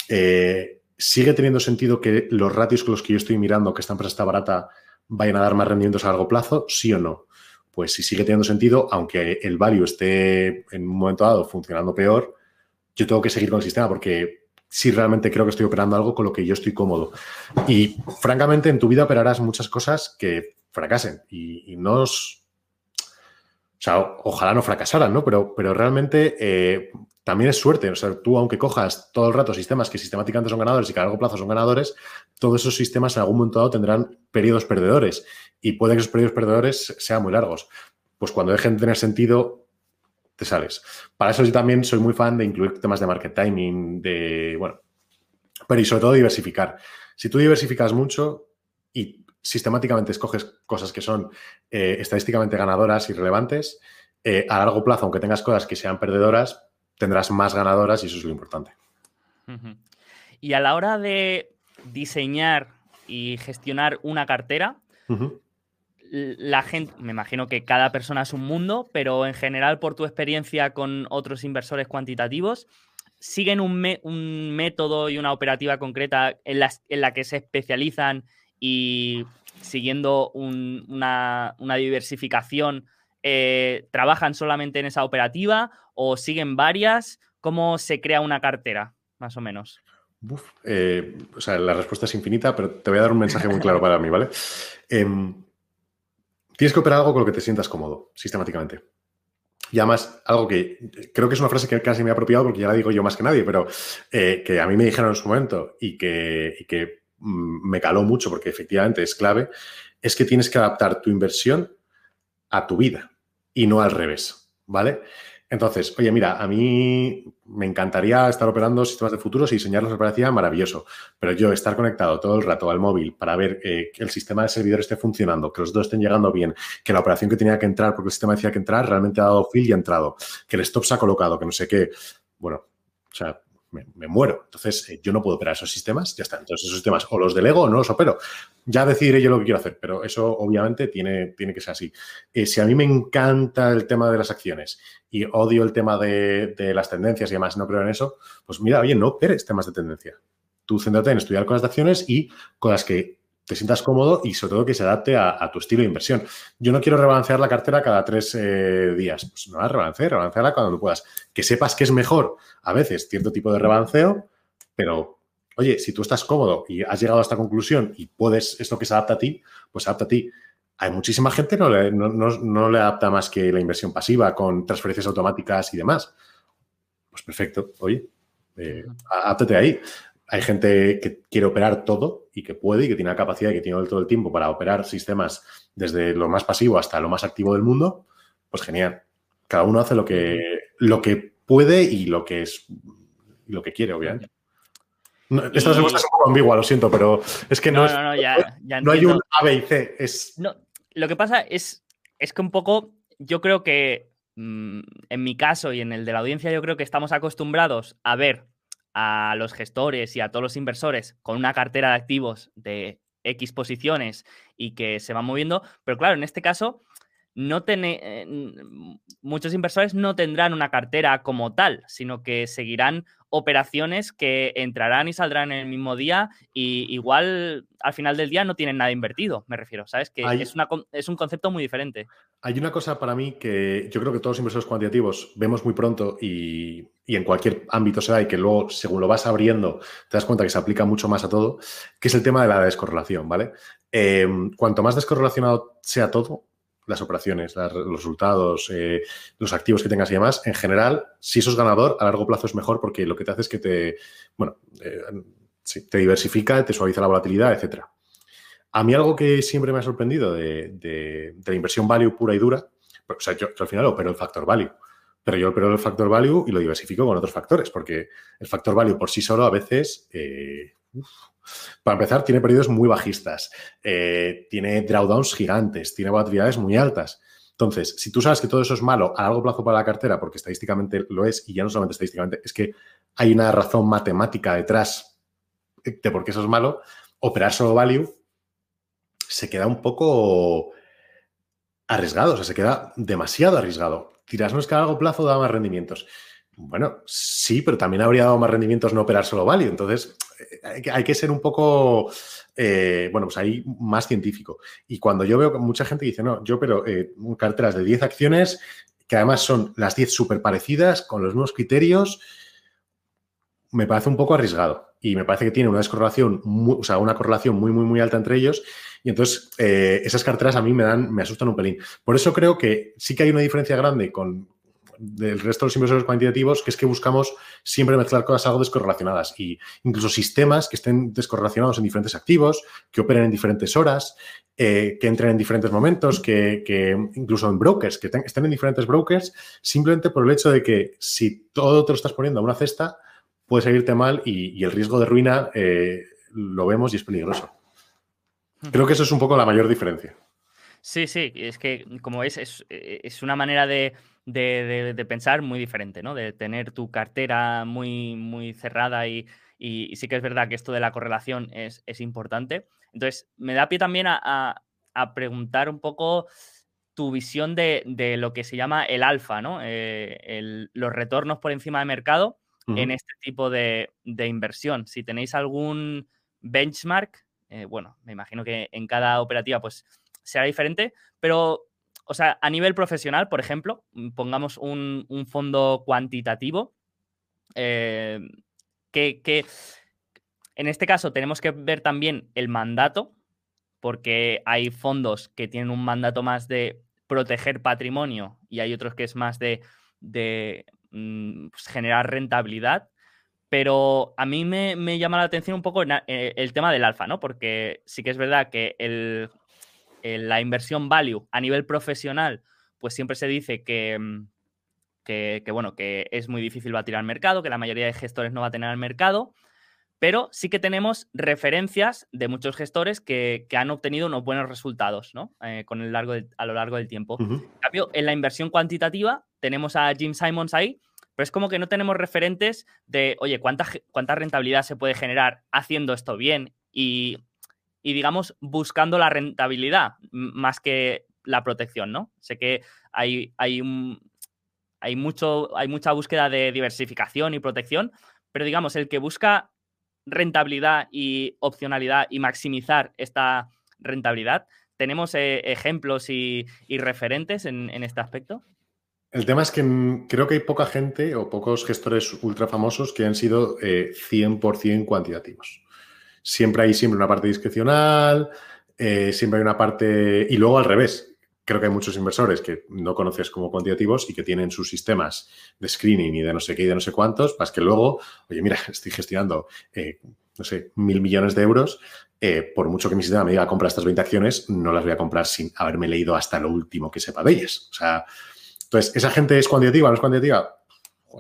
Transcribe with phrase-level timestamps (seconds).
[0.09, 3.93] eh, sigue teniendo sentido que los ratios con los que yo estoy mirando que esta
[3.93, 4.69] empresa está barata
[5.07, 7.27] vayan a dar más rendimientos a largo plazo, sí o no.
[7.71, 12.35] Pues si sigue teniendo sentido, aunque el value esté en un momento dado funcionando peor,
[12.95, 16.15] yo tengo que seguir con el sistema porque si realmente creo que estoy operando algo
[16.15, 17.11] con lo que yo estoy cómodo.
[17.67, 22.45] Y francamente, en tu vida operarás muchas cosas que fracasen y, no os...
[22.97, 25.25] O sea, ojalá no fracasaran, ¿no?
[25.25, 26.91] Pero, pero realmente eh,
[27.23, 27.89] también es suerte.
[27.89, 30.99] O sea, tú, aunque cojas todo el rato sistemas que sistemáticamente son ganadores y que
[30.99, 31.95] a largo plazo son ganadores,
[32.39, 35.25] todos esos sistemas en algún momento dado tendrán periodos perdedores.
[35.61, 37.69] Y puede que esos periodos perdedores sean muy largos.
[38.17, 39.67] Pues cuando dejen de tener sentido,
[40.35, 40.81] te sales.
[41.17, 44.81] Para eso yo también soy muy fan de incluir temas de market timing, de, bueno,
[45.67, 46.77] pero y sobre todo diversificar.
[47.15, 48.47] Si tú diversificas mucho
[48.91, 51.29] y sistemáticamente escoges cosas que son
[51.69, 53.79] eh, estadísticamente ganadoras y relevantes,
[54.23, 56.63] eh, a largo plazo, aunque tengas cosas que sean perdedoras,
[56.97, 58.73] tendrás más ganadoras y eso es lo importante.
[60.39, 61.53] Y a la hora de
[61.85, 62.69] diseñar
[63.07, 64.77] y gestionar una cartera,
[66.11, 70.03] la gente, me imagino que cada persona es un mundo, pero en general por tu
[70.03, 72.67] experiencia con otros inversores cuantitativos,
[73.17, 78.25] ¿siguen un, método y una operativa concreta en, la que se especializan
[78.59, 79.23] y
[79.61, 82.87] siguiendo una, diversificación,
[83.23, 87.21] eh, trabajan solamente en esa operativa o siguen varias?
[87.39, 89.81] ¿Cómo se crea una cartera, más o menos?
[90.65, 93.61] Eh, o sea, la respuesta es infinita, pero te voy a dar un mensaje muy
[93.61, 94.27] claro para mí, ¿vale?
[94.89, 95.45] Em,
[96.61, 98.83] Tienes que operar algo con lo que te sientas cómodo, sistemáticamente.
[99.71, 100.77] Y además, algo que
[101.11, 103.01] creo que es una frase que casi me ha apropiado porque ya la digo yo
[103.01, 103.65] más que nadie, pero
[104.11, 107.81] eh, que a mí me dijeron en su momento y que, y que mm, me
[107.81, 109.49] caló mucho porque efectivamente es clave,
[110.03, 111.75] es que tienes que adaptar tu inversión
[112.51, 113.09] a tu vida
[113.55, 115.01] y no al revés, ¿vale?
[115.51, 119.97] Entonces, oye, mira, a mí me encantaría estar operando sistemas de futuros y diseñarlos me
[119.97, 120.85] parecía maravilloso,
[121.19, 124.43] pero yo estar conectado todo el rato al móvil para ver eh, que el sistema
[124.43, 127.59] de servidor esté funcionando, que los dos estén llegando bien, que la operación que tenía
[127.59, 130.15] que entrar porque el sistema decía que entrar realmente ha dado fill y ha entrado,
[130.47, 131.89] que el stop se ha colocado, que no sé qué.
[132.39, 132.67] Bueno,
[133.11, 133.41] o sea,
[133.71, 134.41] me, muero.
[134.45, 136.37] Entonces, eh, yo no puedo operar esos sistemas, ya está.
[136.37, 138.17] Entonces, esos sistemas o los delego o no los opero.
[138.65, 141.91] Ya decidiré yo lo que quiero hacer, pero eso obviamente tiene, tiene que ser así.
[142.33, 145.97] Eh, si a mí me encanta el tema de las acciones y odio el tema
[145.97, 149.65] de, las tendencias y demás, no creo en eso, pues mira, oye, no operes temas
[149.65, 150.15] de tendencia.
[150.65, 153.20] Tú céntrate en estudiar cosas de acciones y con las que
[153.51, 156.23] te sientas cómodo y sobre todo que se adapte a, tu estilo de inversión.
[156.57, 159.25] Yo no quiero rebalancear la cartera cada tres eh, días.
[159.29, 161.03] Pues no la rebalancearla cuando puedas.
[161.33, 164.29] Que sepas que es mejor a veces cierto tipo de rebalanceo,
[164.73, 165.19] pero
[165.57, 168.79] oye, si tú estás cómodo y has llegado a esta conclusión y puedes, es lo
[168.79, 170.31] que se adapta a ti, pues adapta a ti.
[170.77, 175.07] Hay muchísima gente no le, no, le adapta más que la inversión pasiva con transferencias
[175.07, 176.15] automáticas y demás.
[177.09, 178.07] Pues perfecto, oye,
[178.55, 178.85] eh,
[179.57, 179.81] ahí
[180.31, 183.55] hay gente que quiere operar todo y que puede y que tiene la capacidad y
[183.55, 185.43] que tiene todo el tiempo para operar sistemas
[185.75, 188.07] desde lo más pasivo hasta lo más activo del mundo,
[188.49, 189.03] pues genial.
[189.49, 190.39] Cada uno hace lo que,
[190.77, 192.65] lo que puede y lo que es
[193.47, 194.29] lo que quiere, obviamente.
[195.53, 198.15] esta respuesta es un poco ambigua, lo siento, pero es que no, no,
[198.81, 199.95] no hay un A, B y C.
[199.99, 200.35] Es...
[200.37, 200.55] No,
[200.93, 201.83] lo que pasa es,
[202.19, 204.79] es que un poco, yo creo que mm,
[205.09, 208.15] en mi caso y en el de la audiencia, yo creo que estamos acostumbrados a
[208.15, 208.47] ver
[208.93, 213.53] a los gestores y a todos los inversores con una cartera de activos de X
[213.53, 214.25] posiciones
[214.57, 216.81] y que se van moviendo, pero claro, en este caso
[217.33, 218.27] no eh,
[219.21, 225.13] muchos inversores no tendrán una cartera como tal, sino que seguirán operaciones que entrarán y
[225.13, 229.45] saldrán en el mismo día y igual al final del día no tienen nada invertido,
[229.47, 230.09] me refiero, ¿sabes?
[230.09, 232.07] Que es, una, es un concepto muy diferente.
[232.41, 235.73] Hay una cosa para mí que yo creo que todos los inversores cuantitativos vemos muy
[235.73, 239.79] pronto y, en cualquier ámbito se da y que luego, según lo vas abriendo,
[240.09, 241.59] te das cuenta que se aplica mucho más a todo,
[241.99, 243.51] que es el tema de la descorrelación, ¿vale?
[243.91, 246.45] Eh, cuanto más descorrelacionado sea todo,
[246.87, 249.03] las operaciones, los resultados, eh,
[249.37, 252.47] los activos que tengas y demás, en general, si eso es ganador, a largo plazo
[252.47, 253.97] es mejor porque lo que te hace es que te,
[254.37, 255.01] bueno, eh,
[255.89, 257.89] te diversifica, te suaviza la volatilidad, etcétera.
[258.73, 262.65] A mí algo que siempre me ha sorprendido de, la inversión value pura y dura,
[263.07, 264.71] o sea, yo, al final opero el factor value,
[265.23, 268.09] pero yo opero el factor value y lo diversifico con otros factores, porque
[268.39, 270.75] el factor value por sí solo a veces eh,
[271.83, 273.51] para empezar, tiene periodos muy bajistas,
[273.83, 277.21] eh, tiene drawdowns gigantes, tiene volatilidades muy altas.
[277.51, 280.19] Entonces, si tú sabes que todo eso es malo a largo plazo para la cartera,
[280.19, 282.73] porque estadísticamente lo es, y ya no solamente estadísticamente, es que
[283.15, 285.19] hay una razón matemática detrás
[285.83, 286.81] de por qué eso es malo,
[287.19, 288.21] operar solo value
[289.31, 290.73] se queda un poco
[291.87, 294.11] arriesgado, o sea, se queda demasiado arriesgado.
[294.25, 296.05] Tiras, no es que a largo plazo da más rendimientos.
[296.57, 299.69] Bueno, sí, pero también habría dado más rendimientos no operar solo value.
[299.69, 300.17] Entonces,
[300.91, 302.11] hay que, ser un poco,
[302.55, 304.59] eh, bueno, pues ahí más científico.
[304.87, 308.59] Y cuando yo veo mucha gente dice, no, yo pero eh, carteras de 10 acciones,
[309.07, 312.19] que además son las 10 súper parecidas, con los mismos criterios,
[313.71, 314.87] me parece un poco arriesgado.
[315.01, 318.17] Y me parece que tiene una descorrelación, o sea, una correlación muy, muy, muy alta
[318.17, 318.61] entre ellos.
[319.03, 321.77] Y entonces eh, esas carteras a mí me dan, me asustan un pelín.
[322.03, 324.47] Por eso creo que sí que hay una diferencia grande con,
[325.03, 327.33] del resto de los inversores cuantitativos, que es que buscamos
[327.63, 333.01] siempre mezclar cosas algo descorrelacionadas y incluso sistemas que estén descorrelacionados en diferentes activos, que
[333.01, 334.15] operen en diferentes horas,
[334.55, 336.63] eh, que entren en diferentes momentos, que,
[337.15, 341.49] incluso en brokers, que estén en diferentes brokers, simplemente por el hecho de que si
[341.51, 342.97] todo te lo estás poniendo a una cesta,
[343.47, 347.49] puede salirte mal y, el riesgo de ruina eh, lo vemos y es peligroso.
[348.71, 350.15] Creo que eso es un poco la mayor diferencia.
[350.81, 352.37] Sí, sí, es que como es,
[352.69, 353.93] es una manera de,
[354.25, 356.13] de, pensar muy diferente, ¿no?
[356.13, 359.27] De tener tu cartera muy, muy cerrada y,
[359.59, 362.67] sí que es verdad que esto de la correlación es, importante.
[362.93, 364.63] Entonces, me da pie también a,
[365.15, 366.27] preguntar un poco
[366.93, 367.83] tu visión de,
[368.17, 369.59] lo que se llama el alfa, ¿no?
[369.61, 374.87] Eh, los retornos por encima de mercado en este tipo de, inversión.
[374.87, 376.07] Si tenéis algún
[376.41, 379.83] benchmark, eh, bueno, me imagino que en cada operativa pues
[380.23, 381.71] será diferente, pero
[382.11, 386.73] o sea, a nivel profesional, por ejemplo, mm, pongamos un, fondo cuantitativo,
[387.55, 388.19] eh,
[388.91, 389.45] que,
[390.55, 393.15] en este caso tenemos que ver también el mandato,
[393.79, 399.05] porque hay fondos que tienen un mandato más de proteger patrimonio y hay otros que
[399.05, 399.61] es más de,
[400.91, 402.89] mm, pues, generar rentabilidad.
[403.49, 407.19] Pero a mí me, llama la atención un poco eh, el tema del alfa, ¿no?
[407.21, 409.29] Porque sí que es verdad que el,
[410.03, 412.43] eh, la inversión value a nivel profesional,
[412.79, 413.63] pues siempre se dice
[413.99, 414.27] mm,
[415.03, 418.33] que, que, bueno, que es muy difícil batir al mercado, que la mayoría de gestores
[418.33, 419.33] no va a tener al mercado,
[420.01, 425.31] pero sí que tenemos referencias de muchos gestores que, han obtenido unos buenos resultados ¿no?
[425.43, 427.17] Eh, con el largo a lo largo del tiempo.
[427.19, 430.81] En cambio, en la inversión cuantitativa tenemos a Jim Simons ahí,
[431.15, 435.43] pero es como que no tenemos referentes de, oye, ¿cuánta, cuánta rentabilidad se puede generar
[435.51, 437.19] haciendo esto bien y
[437.81, 442.11] y digamos buscando la rentabilidad más que la protección, ¿no?
[442.19, 442.61] Sé que
[442.91, 443.61] hay, hay,
[444.79, 447.91] hay, mucho, hay mucha búsqueda de diversificación y protección,
[448.31, 449.51] pero digamos, el que busca
[450.05, 458.43] rentabilidad y opcionalidad y maximizar esta rentabilidad, ¿tenemos eh, ejemplos y, referentes en, este aspecto?
[459.11, 459.61] El tema es que
[460.07, 464.85] creo que hay poca gente o pocos gestores ultra famosos que han sido 100% eh,
[464.85, 465.60] cuantitativos
[466.21, 468.29] siempre hay siempre una parte discrecional,
[468.77, 470.27] eh, siempre hay una parte...
[470.29, 471.15] Y luego al revés.
[471.43, 475.29] Creo que hay muchos inversores que no conoces como cuantitativos y que tienen sus sistemas
[475.59, 477.99] de screening y de no sé qué y de no sé cuántos, para que luego,
[478.29, 479.99] oye, mira, estoy gestionando eh,
[480.37, 481.79] no sé, mil millones de euros,
[482.19, 484.91] eh, por mucho que mi sistema me diga compra estas 20 acciones, no las voy
[484.91, 487.67] a comprar sin haberme leído hasta lo último que sepa de ellas.
[487.71, 488.05] O sea,
[488.63, 490.57] entonces, ¿esa gente es cuantitativa no es cuantitativa?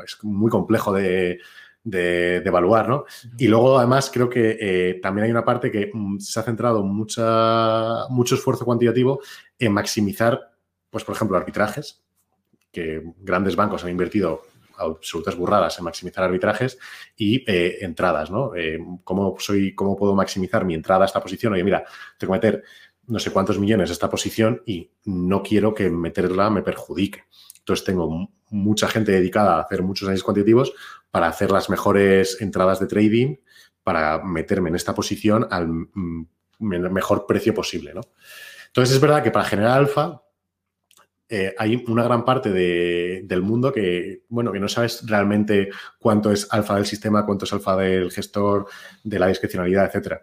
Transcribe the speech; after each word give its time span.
es 0.05 0.17
muy 0.23 0.49
complejo 0.49 0.93
de, 0.93 1.39
evaluar, 1.83 2.87
¿no? 2.87 3.05
Y 3.37 3.47
luego, 3.47 3.77
además, 3.77 4.11
creo 4.13 4.29
que 4.29 4.57
eh, 4.59 4.99
también 5.01 5.25
hay 5.25 5.31
una 5.31 5.45
parte 5.45 5.71
que 5.71 5.89
mm, 5.93 6.19
se 6.19 6.39
ha 6.39 6.43
centrado 6.43 6.83
mucha, 6.83 8.07
mucho 8.09 8.35
esfuerzo 8.35 8.65
cuantitativo 8.65 9.21
en 9.57 9.73
maximizar, 9.73 10.51
pues, 10.89 11.03
por 11.03 11.15
ejemplo, 11.15 11.37
arbitrajes, 11.37 12.03
que 12.71 13.01
grandes 13.17 13.55
bancos 13.55 13.83
han 13.83 13.89
invertido 13.89 14.43
absolutas 14.77 15.35
burradas 15.35 15.77
en 15.77 15.85
maximizar 15.85 16.23
arbitrajes 16.23 16.77
y 17.15 17.43
eh, 17.49 17.77
entradas, 17.81 18.31
¿no? 18.31 18.55
Eh, 18.55 18.79
¿cómo, 19.03 19.35
soy, 19.39 19.75
¿Cómo 19.75 19.95
puedo 19.95 20.15
maximizar 20.15 20.65
mi 20.65 20.73
entrada 20.73 21.03
a 21.03 21.05
esta 21.05 21.21
posición? 21.21 21.53
Oye, 21.53 21.63
mira, 21.63 21.83
tengo 22.17 22.33
que 22.33 22.37
meter 22.37 22.63
no 23.07 23.19
sé 23.19 23.31
cuántos 23.31 23.59
millones 23.59 23.89
a 23.89 23.93
esta 23.93 24.09
posición 24.09 24.61
y 24.65 24.89
no 25.05 25.43
quiero 25.43 25.73
que 25.73 25.89
meterla 25.89 26.49
me 26.49 26.61
perjudique. 26.61 27.25
Entonces 27.61 27.85
tengo 27.85 28.29
mucha 28.49 28.87
gente 28.87 29.11
dedicada 29.11 29.55
a 29.55 29.61
hacer 29.61 29.81
muchos 29.81 30.07
análisis 30.07 30.23
cuantitativos 30.23 30.73
para 31.09 31.27
hacer 31.27 31.51
las 31.51 31.69
mejores 31.69 32.41
entradas 32.41 32.79
de 32.79 32.87
trading, 32.87 33.37
para 33.83 34.23
meterme 34.23 34.69
en 34.69 34.75
esta 34.75 34.93
posición 34.93 35.47
al 35.49 35.87
mejor 36.59 37.25
precio 37.25 37.53
posible, 37.53 37.93
¿no? 37.93 38.01
Entonces 38.67 38.95
es 38.95 39.01
verdad 39.01 39.23
que 39.23 39.31
para 39.31 39.45
generar 39.45 39.77
alfa 39.77 40.21
eh, 41.33 41.55
hay 41.57 41.81
una 41.87 42.03
gran 42.03 42.25
parte 42.25 42.51
del 42.51 43.41
mundo 43.41 43.71
que, 43.71 44.23
bueno, 44.27 44.51
que 44.51 44.59
no 44.59 44.67
sabes 44.67 45.05
realmente 45.05 45.69
cuánto 45.97 46.29
es 46.29 46.45
alfa 46.51 46.75
del 46.75 46.85
sistema, 46.85 47.25
cuánto 47.25 47.45
es 47.45 47.53
alfa 47.53 47.77
del 47.77 48.11
gestor, 48.11 48.67
de 49.03 49.17
la 49.17 49.27
discrecionalidad, 49.27 49.89
etc. 49.95 50.21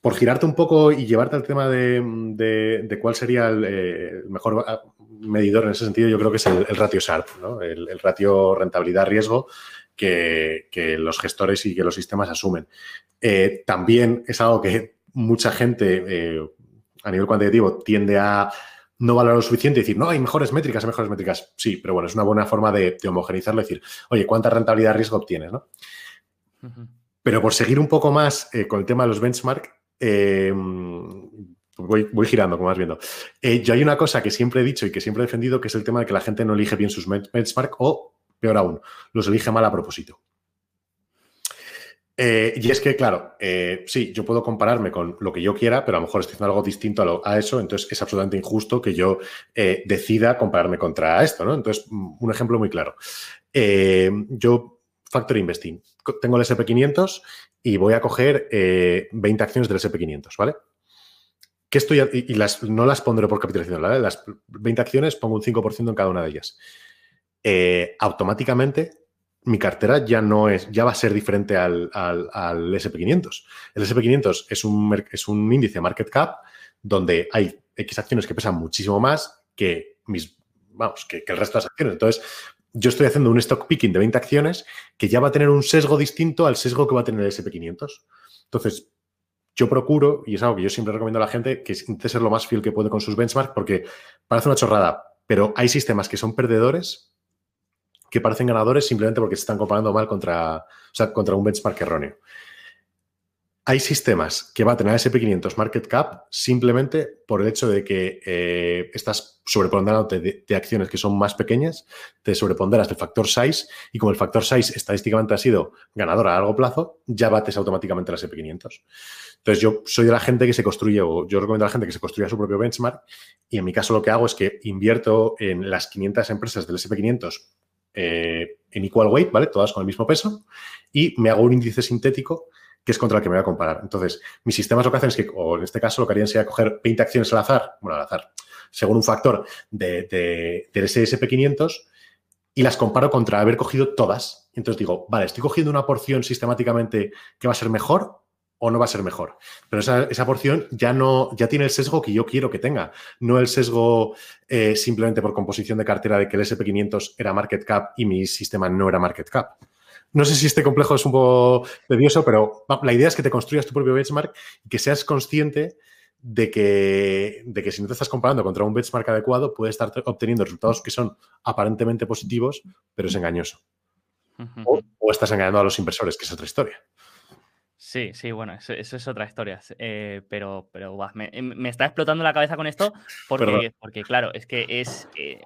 por 0.00 0.14
girarte 0.14 0.46
un 0.46 0.54
poco 0.54 0.92
y 0.92 1.06
llevarte 1.06 1.36
al 1.36 1.42
tema 1.42 1.68
de, 1.68 2.98
cuál 3.00 3.14
sería 3.14 3.50
eh, 3.50 4.22
el, 4.24 4.30
mejor 4.30 4.64
medidor 5.20 5.64
en 5.64 5.70
ese 5.70 5.84
sentido, 5.84 6.08
yo 6.08 6.18
creo 6.18 6.30
que 6.30 6.36
es 6.36 6.46
el, 6.46 6.64
ratio 6.76 7.00
SARP, 7.00 7.26
el, 7.62 7.98
ratio 7.98 8.54
rentabilidad-riesgo 8.54 9.48
que, 9.96 10.68
los 10.98 11.18
gestores 11.18 11.66
y 11.66 11.74
que 11.74 11.84
los 11.84 11.94
sistemas 11.94 12.28
asumen. 12.28 12.68
también 13.66 14.24
es 14.26 14.40
algo 14.40 14.60
que 14.60 14.98
mucha 15.14 15.50
gente 15.50 16.38
a 17.02 17.10
nivel 17.10 17.26
cuantitativo 17.26 17.78
tiende 17.78 18.18
a 18.18 18.50
no 18.98 19.14
valorar 19.14 19.36
lo 19.36 19.42
suficiente 19.42 19.80
y 19.80 19.82
decir, 19.82 19.96
no, 19.96 20.08
hay 20.08 20.18
mejores 20.18 20.52
métricas, 20.52 20.82
hay 20.82 20.88
mejores 20.88 21.10
métricas. 21.10 21.52
Sí, 21.56 21.76
pero 21.76 21.94
bueno, 21.94 22.08
es 22.08 22.14
una 22.14 22.24
buena 22.24 22.46
forma 22.46 22.72
de, 22.72 22.96
homogenizarlo 23.06 23.60
y 23.60 23.64
decir, 23.64 23.82
oye, 24.10 24.26
¿cuánta 24.26 24.50
rentabilidad 24.50 24.94
riesgo 24.94 25.16
obtienes? 25.16 25.52
¿no? 25.52 25.68
Pero 27.22 27.40
por 27.40 27.54
seguir 27.54 27.78
un 27.78 27.86
poco 27.86 28.10
más 28.10 28.52
eh, 28.52 28.66
con 28.66 28.80
el 28.80 28.86
tema 28.86 29.04
de 29.04 29.08
los 29.08 29.20
benchmark, 29.20 29.77
eh, 30.00 30.52
voy, 31.76 32.26
girando, 32.26 32.56
como 32.56 32.68
vas 32.68 32.78
viendo. 32.78 32.98
Eh, 33.40 33.62
yo 33.62 33.74
hay 33.74 33.82
una 33.82 33.96
cosa 33.96 34.22
que 34.22 34.30
siempre 34.30 34.60
he 34.60 34.64
dicho 34.64 34.86
y 34.86 34.92
que 34.92 35.00
siempre 35.00 35.22
he 35.22 35.26
defendido, 35.26 35.60
que 35.60 35.68
es 35.68 35.74
el 35.74 35.84
tema 35.84 36.00
de 36.00 36.06
que 36.06 36.12
la 36.12 36.20
gente 36.20 36.44
no 36.44 36.54
elige 36.54 36.76
bien 36.76 36.90
sus 36.90 37.06
benchmark 37.06 37.76
o, 37.78 38.14
peor 38.38 38.56
aún, 38.56 38.80
los 39.12 39.28
elige 39.28 39.50
mal 39.50 39.64
a 39.64 39.72
propósito. 39.72 40.20
Eh, 42.20 42.54
y 42.56 42.70
es 42.70 42.80
que, 42.80 42.96
claro, 42.96 43.36
sí, 43.86 44.12
yo 44.12 44.24
puedo 44.24 44.42
compararme 44.42 44.90
con 44.90 45.16
lo 45.20 45.32
que 45.32 45.40
yo 45.40 45.54
quiera, 45.54 45.84
pero 45.84 45.98
a 45.98 46.00
lo 46.00 46.06
mejor 46.08 46.20
estoy 46.20 46.34
haciendo 46.34 46.52
algo 46.52 46.64
distinto 46.64 47.22
a, 47.24 47.38
eso, 47.38 47.60
entonces 47.60 47.86
es 47.92 48.02
absolutamente 48.02 48.36
injusto 48.36 48.82
que 48.82 48.92
yo 48.92 49.18
decida 49.54 50.36
compararme 50.36 50.78
contra 50.78 51.22
esto, 51.22 51.44
¿no? 51.44 51.54
Entonces, 51.54 51.86
un 51.88 52.30
ejemplo 52.30 52.58
muy 52.58 52.70
claro. 52.70 52.96
yo, 53.52 54.80
Factor 55.08 55.36
Investing, 55.36 55.80
tengo 56.14 56.36
el 56.36 56.44
SP500 56.44 57.22
y 57.62 57.76
voy 57.76 57.94
a 57.94 58.00
coger 58.00 58.48
20 58.50 59.42
acciones 59.42 59.68
del 59.68 59.78
SP500, 59.78 60.28
¿vale? 60.38 60.54
¿Qué 61.70 61.78
estoy, 61.78 62.00
y, 62.12 62.34
las, 62.34 62.62
no 62.62 62.86
las 62.86 63.02
pondré 63.02 63.28
por 63.28 63.40
capitalización, 63.40 63.82
¿vale? 63.82 64.00
Las 64.00 64.24
20 64.46 64.80
acciones 64.80 65.16
pongo 65.16 65.34
un 65.34 65.42
5% 65.42 65.88
en 65.88 65.94
cada 65.94 66.08
una 66.08 66.22
de 66.22 66.28
ellas. 66.30 66.58
automáticamente 67.98 68.98
mi 69.48 69.58
cartera 69.58 70.04
ya 70.04 70.20
no 70.20 70.48
es, 70.48 70.70
ya 70.70 70.84
va 70.84 70.92
a 70.92 70.94
ser 70.94 71.12
diferente 71.12 71.56
al, 71.56 71.90
SP500. 71.90 73.44
El 73.74 73.82
SP500 73.84 74.46
es 74.48 74.64
un, 74.64 75.04
es 75.10 75.28
un 75.28 75.52
índice 75.52 75.80
market 75.80 76.10
cap 76.10 76.36
donde 76.82 77.28
hay 77.32 77.58
X 77.74 77.98
acciones 77.98 78.26
que 78.26 78.34
pesan 78.34 78.54
muchísimo 78.54 79.00
más 79.00 79.44
que 79.54 79.98
mis, 80.06 80.36
vamos, 80.70 81.06
que, 81.06 81.24
el 81.26 81.36
resto 81.36 81.58
de 81.58 81.64
las 81.64 81.70
acciones. 81.70 81.92
Entonces, 81.94 82.22
yo 82.78 82.90
estoy 82.90 83.06
haciendo 83.06 83.30
un 83.30 83.38
stock 83.38 83.66
picking 83.66 83.92
de 83.92 83.98
20 83.98 84.16
acciones 84.16 84.64
que 84.96 85.08
ya 85.08 85.20
va 85.20 85.28
a 85.28 85.32
tener 85.32 85.48
un 85.48 85.62
sesgo 85.62 85.96
distinto 85.96 86.46
al 86.46 86.56
sesgo 86.56 86.86
que 86.86 86.94
va 86.94 87.00
a 87.00 87.04
tener 87.04 87.20
el 87.20 87.32
SP500. 87.32 87.88
Entonces, 88.44 88.90
yo 89.56 89.68
procuro, 89.68 90.22
y 90.26 90.36
es 90.36 90.42
algo 90.42 90.56
que 90.56 90.62
yo 90.62 90.70
siempre 90.70 90.92
recomiendo 90.92 91.18
a 91.18 91.26
la 91.26 91.28
gente, 91.28 91.64
que 91.64 91.72
intente 91.72 92.08
ser 92.08 92.22
lo 92.22 92.30
más 92.30 92.46
fiel 92.46 92.62
que 92.62 92.70
puede 92.70 92.88
con 92.88 93.00
sus 93.00 93.16
benchmarks, 93.16 93.52
porque 93.52 93.84
parece 94.28 94.48
una 94.48 94.54
chorrada, 94.54 95.02
pero 95.26 95.52
hay 95.56 95.68
sistemas 95.68 96.08
que 96.08 96.16
son 96.16 96.36
perdedores 96.36 97.12
que 98.10 98.20
parecen 98.20 98.46
ganadores 98.46 98.86
simplemente 98.86 99.20
porque 99.20 99.36
se 99.36 99.40
están 99.40 99.58
comparando 99.58 99.92
mal 99.92 100.06
contra, 100.06 100.64
contra 101.12 101.34
un 101.34 101.44
benchmark 101.44 101.80
erróneo. 101.80 102.16
Hay 103.68 103.80
sistemas 103.80 104.50
que 104.54 104.64
baten 104.64 104.88
a 104.88 104.94
SP500 104.94 105.58
Market 105.58 105.86
Cap 105.88 106.22
simplemente 106.30 107.06
por 107.26 107.42
el 107.42 107.48
hecho 107.48 107.68
de 107.68 107.84
que 107.84 108.18
eh, 108.24 108.90
estás 108.94 109.42
sobreponderándote 109.44 110.20
de, 110.20 110.56
acciones 110.56 110.88
que 110.88 110.96
son 110.96 111.18
más 111.18 111.34
pequeñas, 111.34 111.84
te 112.22 112.34
sobreponderas 112.34 112.88
del 112.88 112.96
factor 112.96 113.26
size 113.26 113.66
y 113.92 113.98
como 113.98 114.10
el 114.10 114.16
factor 114.16 114.42
size 114.42 114.72
estadísticamente 114.74 115.34
ha 115.34 115.36
sido 115.36 115.72
ganador 115.94 116.28
a 116.28 116.36
largo 116.36 116.56
plazo, 116.56 117.00
ya 117.04 117.28
bates 117.28 117.58
automáticamente 117.58 118.10
las 118.10 118.24
SP500. 118.24 118.84
Entonces 119.36 119.60
yo 119.60 119.82
soy 119.84 120.06
de 120.06 120.12
la 120.12 120.20
gente 120.20 120.46
que 120.46 120.54
se 120.54 120.64
construye, 120.64 121.02
o 121.02 121.28
yo 121.28 121.38
recomiendo 121.38 121.66
a 121.66 121.68
la 121.68 121.72
gente 121.72 121.86
que 121.86 121.92
se 121.92 122.00
construya 122.00 122.30
su 122.30 122.38
propio 122.38 122.56
benchmark 122.56 123.02
y 123.50 123.58
en 123.58 123.66
mi 123.66 123.74
caso 123.74 123.92
lo 123.92 124.00
que 124.00 124.10
hago 124.10 124.24
es 124.24 124.34
que 124.34 124.60
invierto 124.62 125.34
en 125.38 125.68
las 125.68 125.88
500 125.88 126.30
empresas 126.30 126.66
del 126.66 126.76
SP500 126.76 127.38
eh, 127.92 128.60
en 128.70 128.84
equal 128.86 129.08
weight, 129.08 129.30
¿vale? 129.30 129.48
Todas 129.48 129.74
con 129.74 129.82
el 129.82 129.86
mismo 129.86 130.06
peso, 130.06 130.46
y 130.90 131.14
me 131.18 131.28
hago 131.28 131.42
un 131.42 131.52
índice 131.52 131.82
sintético 131.82 132.48
que 132.88 132.92
es 132.92 132.98
contra 132.98 133.18
el 133.18 133.22
que 133.22 133.28
me 133.28 133.34
voy 133.34 133.42
a 133.42 133.44
comparar. 133.44 133.80
Entonces, 133.82 134.18
mis 134.44 134.54
sistemas 134.54 134.82
lo 134.82 134.90
que 134.90 134.96
hacen 134.96 135.10
es 135.10 135.16
que, 135.16 135.28
o 135.34 135.58
en 135.58 135.64
este 135.64 135.78
caso, 135.78 136.00
lo 136.00 136.08
que 136.08 136.14
harían 136.14 136.26
sería 136.26 136.46
coger 136.46 136.80
20 136.82 137.02
acciones 137.02 137.30
al 137.34 137.40
azar, 137.40 137.76
bueno, 137.82 137.96
al 137.96 138.04
azar, 138.04 138.32
según 138.70 138.96
un 138.96 139.02
factor 139.02 139.44
de, 139.70 140.04
de, 140.04 140.70
del 140.72 140.84
SSP500, 140.84 141.82
y 142.54 142.62
las 142.62 142.78
comparo 142.78 143.10
contra 143.10 143.40
haber 143.40 143.58
cogido 143.58 143.94
todas. 143.94 144.48
Entonces 144.54 144.78
digo, 144.78 145.04
vale, 145.10 145.26
estoy 145.26 145.42
cogiendo 145.42 145.70
una 145.70 145.84
porción 145.84 146.24
sistemáticamente 146.24 147.12
que 147.38 147.46
va 147.46 147.52
a 147.52 147.54
ser 147.54 147.68
mejor 147.68 148.22
o 148.56 148.70
no 148.70 148.78
va 148.78 148.86
a 148.86 148.88
ser 148.88 149.02
mejor. 149.02 149.36
Pero 149.68 149.80
esa, 149.80 150.24
porción 150.24 150.66
ya 150.70 150.94
no, 150.94 151.36
ya 151.36 151.46
tiene 151.46 151.66
el 151.66 151.70
sesgo 151.70 152.00
que 152.00 152.14
yo 152.14 152.24
quiero 152.24 152.48
que 152.48 152.58
tenga, 152.58 152.92
no 153.20 153.38
el 153.38 153.48
sesgo 153.48 154.16
eh, 154.48 154.76
simplemente 154.76 155.20
por 155.20 155.34
composición 155.34 155.76
de 155.76 155.84
cartera 155.84 156.16
de 156.16 156.26
que 156.26 156.38
el 156.38 156.42
SP500 156.42 157.16
era 157.18 157.34
market 157.34 157.66
cap 157.66 157.90
y 157.98 158.06
mi 158.06 158.26
sistema 158.26 158.70
no 158.70 158.88
era 158.88 158.98
market 158.98 159.28
cap. 159.28 159.58
No 160.12 160.24
sé 160.24 160.34
si 160.34 160.46
este 160.46 160.62
complejo 160.62 160.94
es 160.94 161.04
un 161.04 161.12
poco 161.12 161.68
tedioso, 161.86 162.24
pero 162.24 162.64
la 162.82 162.92
idea 162.92 163.08
es 163.08 163.16
que 163.16 163.22
te 163.22 163.30
construyas 163.30 163.66
tu 163.66 163.74
propio 163.74 163.94
benchmark 163.94 164.34
y 164.64 164.68
que 164.68 164.78
seas 164.78 165.04
consciente 165.04 165.76
de 166.20 166.50
que, 166.50 167.42
de 167.44 167.62
que 167.62 167.70
si 167.70 167.82
no 167.82 167.88
te 167.88 167.92
estás 167.92 168.08
comparando 168.08 168.42
contra 168.42 168.64
un 168.64 168.74
benchmark 168.74 169.08
adecuado, 169.08 169.54
puedes 169.54 169.74
estar 169.74 169.92
obteniendo 170.06 170.44
resultados 170.44 170.82
que 170.82 170.90
son 170.90 171.16
aparentemente 171.44 172.06
positivos, 172.06 172.62
pero 172.94 173.08
es 173.08 173.14
engañoso. 173.14 173.60
o 174.64 174.82
estás 175.10 175.30
engañando 175.32 175.60
a 175.60 175.64
los 175.64 175.78
inversores, 175.78 176.16
que 176.16 176.24
es 176.24 176.32
otra 176.32 176.46
historia. 176.46 176.78
Sí, 177.80 178.10
sí, 178.12 178.32
bueno, 178.32 178.54
eso, 178.54 178.72
es 178.72 179.08
otra 179.08 179.24
historia. 179.24 179.60
Eh, 179.78 180.22
pero, 180.28 180.68
pero 180.72 180.98
em, 181.14 181.54
me, 181.56 181.68
está 181.68 181.84
explotando 181.84 182.24
la 182.24 182.32
cabeza 182.32 182.56
con 182.56 182.66
esto 182.66 182.92
porque, 183.28 183.72
porque 183.78 184.02
claro, 184.02 184.34
es 184.34 184.46
que 184.46 184.66
es, 184.68 185.08
eh, 185.16 185.40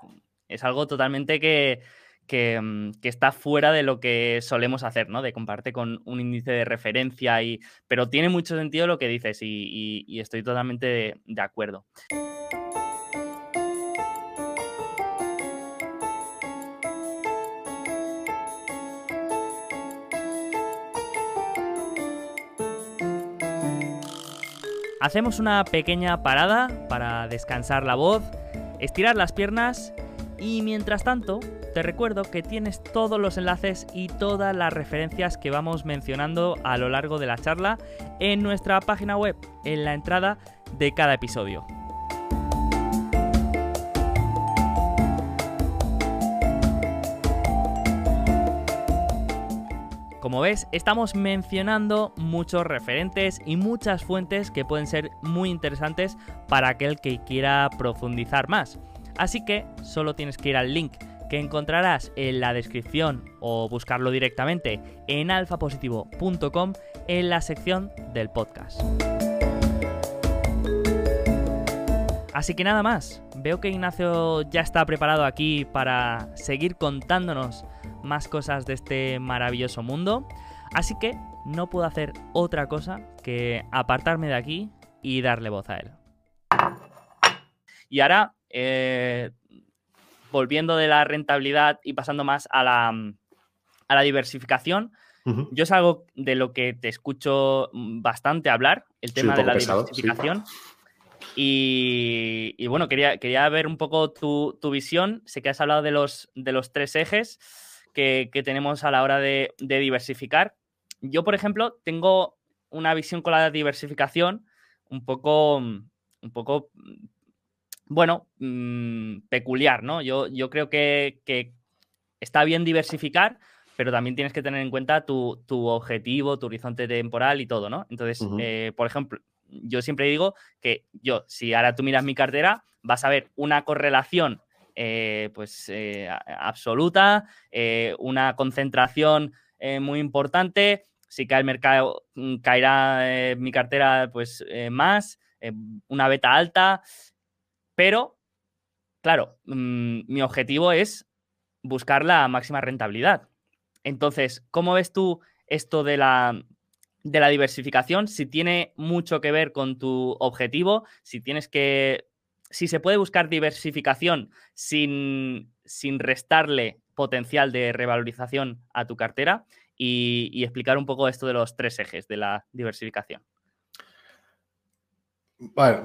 es 0.48 0.64
algo 0.64 0.86
totalmente 0.86 1.38
que, 1.38 1.82
mm, 2.31 2.93
que, 3.01 3.09
está 3.09 3.33
fuera 3.33 3.73
de 3.73 3.83
lo 3.83 4.01
que 4.01 4.41
solemos 4.43 4.83
hacer, 4.83 5.09
¿no? 5.09 5.23
De 5.23 5.33
compartir 5.33 5.73
con 5.73 6.01
un 6.05 6.20
índice 6.20 6.53
de 6.53 6.64
referencia, 6.64 7.43
y, 7.43 7.61
pero 7.89 8.09
tiene 8.09 8.29
mucho 8.29 8.57
sentido 8.57 8.87
lo 8.87 8.99
que 8.99 9.09
dices 9.09 9.39
y, 9.43 10.20
estoy 10.20 10.43
totalmente 10.43 11.20
de 11.25 11.43
acuerdo. 11.43 11.87
Hacemos 25.03 25.41
una 25.41 25.64
pequeña 25.64 26.23
parada 26.23 26.68
para 26.89 27.27
descansar 27.27 27.83
la 27.83 27.97
voz, 27.97 28.23
estirar 28.79 29.16
las 29.16 29.33
piernas 29.33 29.93
y 30.39 30.62
mientras 30.62 31.03
tanto 31.03 31.41
te 31.73 31.83
recuerdo 31.83 32.23
que 32.25 32.43
tienes 32.43 32.83
todos 32.83 33.18
los 33.18 33.39
enlaces 33.39 33.87
y 33.95 34.09
todas 34.09 34.55
las 34.55 34.73
referencias 34.73 35.39
que 35.39 35.51
vamos 35.51 35.85
mencionando 35.85 36.57
a 36.64 36.77
lo 36.77 36.89
largo 36.89 37.18
de 37.18 37.27
la 37.27 37.39
charla 37.39 37.79
en 38.20 38.43
nuestra 38.43 38.81
página 38.81 39.16
web, 39.16 39.37
en 39.64 39.85
la 39.85 39.95
entrada 39.95 40.39
de 40.79 40.93
cada 40.93 41.14
episodio. 41.14 41.64
Como 50.20 50.41
ves, 50.41 50.68
estamos 50.70 51.16
mencionando 51.16 52.12
muchos 52.16 52.64
referentes 52.64 53.41
y 53.45 53.57
muchas 53.57 54.05
fuentes 54.05 54.53
que 54.53 54.64
pueden 54.64 54.87
ser 54.87 55.11
muy 55.20 55.51
interesantes 55.51 56.16
para 56.47 56.68
aquel 56.68 57.01
que 57.01 57.18
quiera 57.25 57.68
profundizar 57.77 58.49
más. 58.49 58.79
Así 59.18 59.45
que 59.45 59.66
solo 59.83 60.14
tienes 60.14 60.37
que 60.37 60.51
ir 60.51 60.57
al 60.57 60.73
link 60.73 60.93
que 61.33 61.39
encontrarás 61.39 62.12
en 62.14 62.41
la 62.41 62.53
descripción 62.53 63.24
o 63.41 63.66
buscarlo 63.66 64.11
directamente 64.11 64.83
en 65.09 65.30
alfapositivo.com 65.30 66.74
en 67.09 67.30
la 67.30 67.41
sección 67.41 67.91
del 68.12 68.28
podcast. 68.28 68.83
Así 72.35 72.53
que 72.53 72.64
nada 72.64 72.83
más, 72.83 73.22
veo 73.39 73.62
que 73.62 73.70
Ignacio 73.70 74.43
ya 74.51 74.61
está 74.61 74.85
preparado 74.85 75.24
aquí 75.24 75.64
para 75.64 76.28
seguir 76.37 76.76
contándonos 76.76 77.64
más 78.03 78.28
cosas 78.28 78.66
de 78.66 78.74
este 78.74 79.18
maravilloso 79.18 79.83
mundo, 79.83 80.28
así 80.74 80.99
que 81.01 81.16
no 81.47 81.70
puedo 81.70 81.87
hacer 81.87 82.12
otra 82.35 82.68
cosa 82.68 83.01
que 83.22 83.64
apartarme 83.72 84.26
de 84.26 84.35
aquí 84.35 84.70
y 85.01 85.22
darle 85.22 85.49
voz 85.49 85.70
a 85.70 85.76
él. 85.76 85.93
Y 87.89 88.01
ahora, 88.01 88.35
eh, 88.51 89.30
volviendo 90.33 90.76
de 90.76 90.89
la 90.89 91.05
rentabilidad 91.05 91.78
y 91.85 91.93
pasando 91.93 92.24
más 92.24 92.49
a 92.51 92.64
la, 92.64 94.03
diversificación, 94.03 94.93
yo 95.53 95.62
es 95.62 95.70
algo 95.70 96.07
de 96.14 96.35
lo 96.35 96.53
que 96.53 96.72
te 96.72 96.89
escucho 96.89 97.70
bastante 97.72 98.51
hablar, 98.51 98.87
el 99.01 99.12
tema 99.12 99.37
de 99.37 99.45
la 99.45 99.55
diversificación. 99.55 100.45
Y, 101.37 102.66
bueno, 102.66 102.89
quería, 102.89 103.18
quería 103.18 103.49
ver 103.49 103.66
un 103.66 103.76
poco 103.76 104.11
tu, 104.11 104.70
visión. 104.70 105.22
Sé 105.26 105.43
que 105.43 105.51
has 105.51 105.61
hablado 105.61 105.83
de 105.83 105.91
los, 105.91 106.30
de 106.35 106.53
los 106.53 106.72
tres 106.72 106.97
ejes 106.97 107.39
que, 107.93 108.30
tenemos 108.45 108.85
a 108.85 108.91
la 108.91 109.03
hora 109.03 109.18
de, 109.18 109.55
diversificar. 109.59 110.57
Yo, 111.01 111.24
por 111.24 111.35
ejemplo, 111.35 111.78
tengo 111.85 112.39
una 112.70 112.95
visión 112.95 113.22
con 113.22 113.33
la 113.33 113.51
diversificación 113.51 114.47
un 114.89 115.05
poco, 115.05 115.57
un 115.57 115.91
poco 116.33 116.70
bueno, 117.93 118.26
mm, 118.38 119.28
peculiar, 119.28 119.82
¿no? 119.82 120.03
Yo, 120.03 120.26
yo 120.26 120.51
creo 120.51 120.70
que, 120.70 121.20
está 122.20 122.45
bien 122.45 122.64
diversificar, 122.64 123.38
pero 123.76 123.90
también 123.90 124.14
tienes 124.14 124.32
que 124.32 124.43
tener 124.43 124.61
en 124.61 124.70
cuenta 124.70 125.05
tu, 125.05 125.38
objetivo, 125.49 126.38
tu 126.38 126.47
horizonte 126.47 126.88
temporal 126.88 127.40
y 127.40 127.47
todo, 127.47 127.68
¿no? 127.68 127.86
Entonces, 127.90 128.26
eh, 128.38 128.72
por 128.76 128.86
ejemplo, 128.86 129.20
yo 129.49 129.82
siempre 129.82 130.07
digo 130.07 130.34
que 130.61 130.86
yo, 130.93 131.24
si 131.26 131.53
ahora 131.53 131.74
tú 131.74 131.82
miras 131.82 132.05
mi 132.05 132.14
cartera, 132.14 132.64
vas 132.82 133.05
a 133.05 133.09
ver 133.09 133.30
una 133.34 133.64
correlación 133.64 134.40
eh, 134.74 135.30
pues 135.34 135.68
eh, 135.68 136.09
absoluta, 136.38 137.26
una 137.99 138.36
concentración 138.36 139.32
muy 139.80 140.01
importante. 140.01 140.84
Si 141.09 141.26
cae 141.26 141.40
el 141.40 141.45
mercado, 141.45 142.05
mm, 142.14 142.36
caerá 142.36 143.34
mi 143.36 143.53
cartera 143.53 144.11
pues 144.12 144.45
más, 144.70 145.18
una 145.88 146.09
beta 146.09 146.32
alta. 146.32 146.82
Pero, 147.75 148.18
claro, 149.01 149.39
mm, 149.45 150.01
mi 150.07 150.23
objetivo 150.23 150.73
es 150.73 151.07
buscar 151.62 152.05
la 152.05 152.29
máxima 152.29 152.61
rentabilidad. 152.61 153.29
Entonces, 153.85 154.45
¿cómo 154.51 154.75
ves 154.75 154.93
tú 154.93 155.20
esto 155.47 155.83
de 155.85 155.97
la, 155.97 156.45
de 157.03 157.20
la 157.20 157.29
diversificación? 157.29 158.09
Si 158.09 158.27
tiene 158.27 158.73
mucho 158.77 159.20
que 159.20 159.33
ver 159.33 159.53
con 159.53 159.79
tu 159.79 160.16
objetivo, 160.20 160.87
si 161.03 161.20
tienes 161.20 161.49
que. 161.49 162.07
Si 162.51 162.68
se 162.68 162.81
puede 162.81 162.99
buscar 162.99 163.31
diversificación 163.31 164.31
sin, 164.53 165.55
sin 165.64 165.99
restarle 165.99 166.81
potencial 166.95 167.51
de 167.51 167.73
revalorización 167.73 168.61
a 168.75 168.87
tu 168.87 168.95
cartera 168.95 169.47
y, 169.75 170.29
y 170.35 170.45
explicar 170.45 170.77
un 170.77 170.85
poco 170.85 171.09
esto 171.09 171.27
de 171.27 171.33
los 171.33 171.57
tres 171.57 171.79
ejes 171.79 172.07
de 172.09 172.18
la 172.18 172.45
diversificación. 172.53 173.23
Vale, 175.39 175.83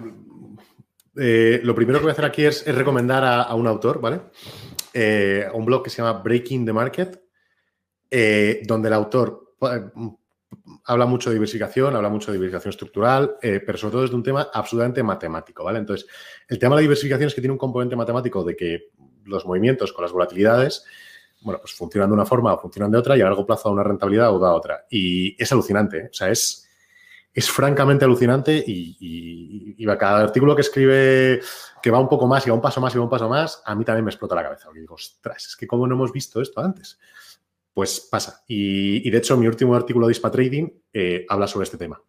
eh, 1.17 1.59
lo 1.63 1.73
primero 1.75 1.99
que 1.99 2.03
voy 2.03 2.11
a 2.11 2.13
hacer 2.13 2.25
aquí 2.25 2.45
es, 2.45 2.65
recomendar 2.65 3.23
a, 3.23 3.53
un 3.55 3.67
autor, 3.67 3.99
¿vale? 3.99 4.21
Eh, 4.93 5.47
un 5.53 5.65
blog 5.65 5.83
que 5.83 5.89
se 5.89 6.01
llama 6.01 6.21
Breaking 6.21 6.65
the 6.65 6.73
Market, 6.73 7.21
eh, 8.09 8.61
donde 8.65 8.87
el 8.87 8.93
autor 8.93 9.55
habla 10.85 11.05
mucho 11.05 11.29
de 11.29 11.35
diversificación, 11.35 11.95
habla 11.95 12.09
mucho 12.09 12.31
de 12.31 12.37
diversificación 12.37 12.69
estructural, 12.71 13.35
pero 13.41 13.77
sobre 13.77 13.91
todo 13.91 14.03
es 14.05 14.09
de 14.09 14.15
un 14.15 14.23
tema 14.23 14.49
absolutamente 14.53 15.03
matemático, 15.03 15.63
¿vale? 15.63 15.79
Entonces, 15.79 16.07
el 16.47 16.59
tema 16.59 16.75
de 16.75 16.77
la 16.77 16.81
diversificación 16.81 17.27
es 17.27 17.35
que 17.35 17.41
tiene 17.41 17.51
un 17.51 17.57
componente 17.57 17.95
matemático 17.95 18.43
de 18.43 18.55
que 18.55 18.91
los 19.25 19.45
movimientos 19.45 19.91
con 19.91 20.03
las 20.03 20.11
volatilidades, 20.11 20.85
bueno, 21.41 21.59
pues 21.59 21.73
funcionan 21.73 22.09
de 22.09 22.13
una 22.13 22.25
forma 22.25 22.53
o 22.53 22.59
funcionan 22.59 22.91
de 22.91 22.97
otra 22.97 23.17
y 23.17 23.21
a 23.21 23.25
largo 23.25 23.45
plazo 23.45 23.69
da 23.69 23.73
una 23.73 23.83
rentabilidad 23.83 24.33
o 24.33 24.39
da 24.39 24.53
otra. 24.53 24.85
Y 24.89 25.41
es 25.41 25.51
alucinante, 25.51 26.09
o 26.11 26.13
sea, 26.13 26.29
es 26.29 26.66
es 27.37 27.51
francamente 27.51 28.03
alucinante 28.03 28.63
y, 28.65 29.85
cada 29.99 30.23
artículo 30.23 30.55
que 30.55 30.61
escribe 30.61 31.39
que 31.81 31.91
va 31.91 31.99
un 31.99 32.09
poco 32.09 32.27
más 32.27 32.45
y 32.45 32.49
va 32.49 32.55
un 32.55 32.61
paso 32.61 32.81
más 32.81 32.93
y 32.93 32.97
va 32.97 33.03
un 33.03 33.09
paso 33.09 33.29
más, 33.29 33.61
a 33.63 33.75
mí 33.75 33.85
también 33.85 34.03
me 34.03 34.09
explota 34.09 34.33
la 34.33 34.43
cabeza. 34.43 34.65
Porque 34.65 34.81
digo, 34.81 34.95
ostras, 34.95 35.45
es 35.45 35.55
que 35.55 35.67
cómo 35.67 35.87
no 35.87 35.93
hemos 35.93 36.11
visto 36.11 36.41
esto 36.41 36.61
antes. 36.61 36.99
Pues 37.73 37.99
pasa. 38.11 38.43
Y, 38.47 39.07
de 39.09 39.17
hecho, 39.19 39.37
mi 39.37 39.45
último 39.47 39.75
artículo 39.75 40.07
de 40.07 40.13
ISPA 40.13 40.31
Trading 40.31 40.67
eh, 40.91 41.25
habla 41.29 41.47
sobre 41.47 41.65
este 41.65 41.77
tema. 41.77 42.01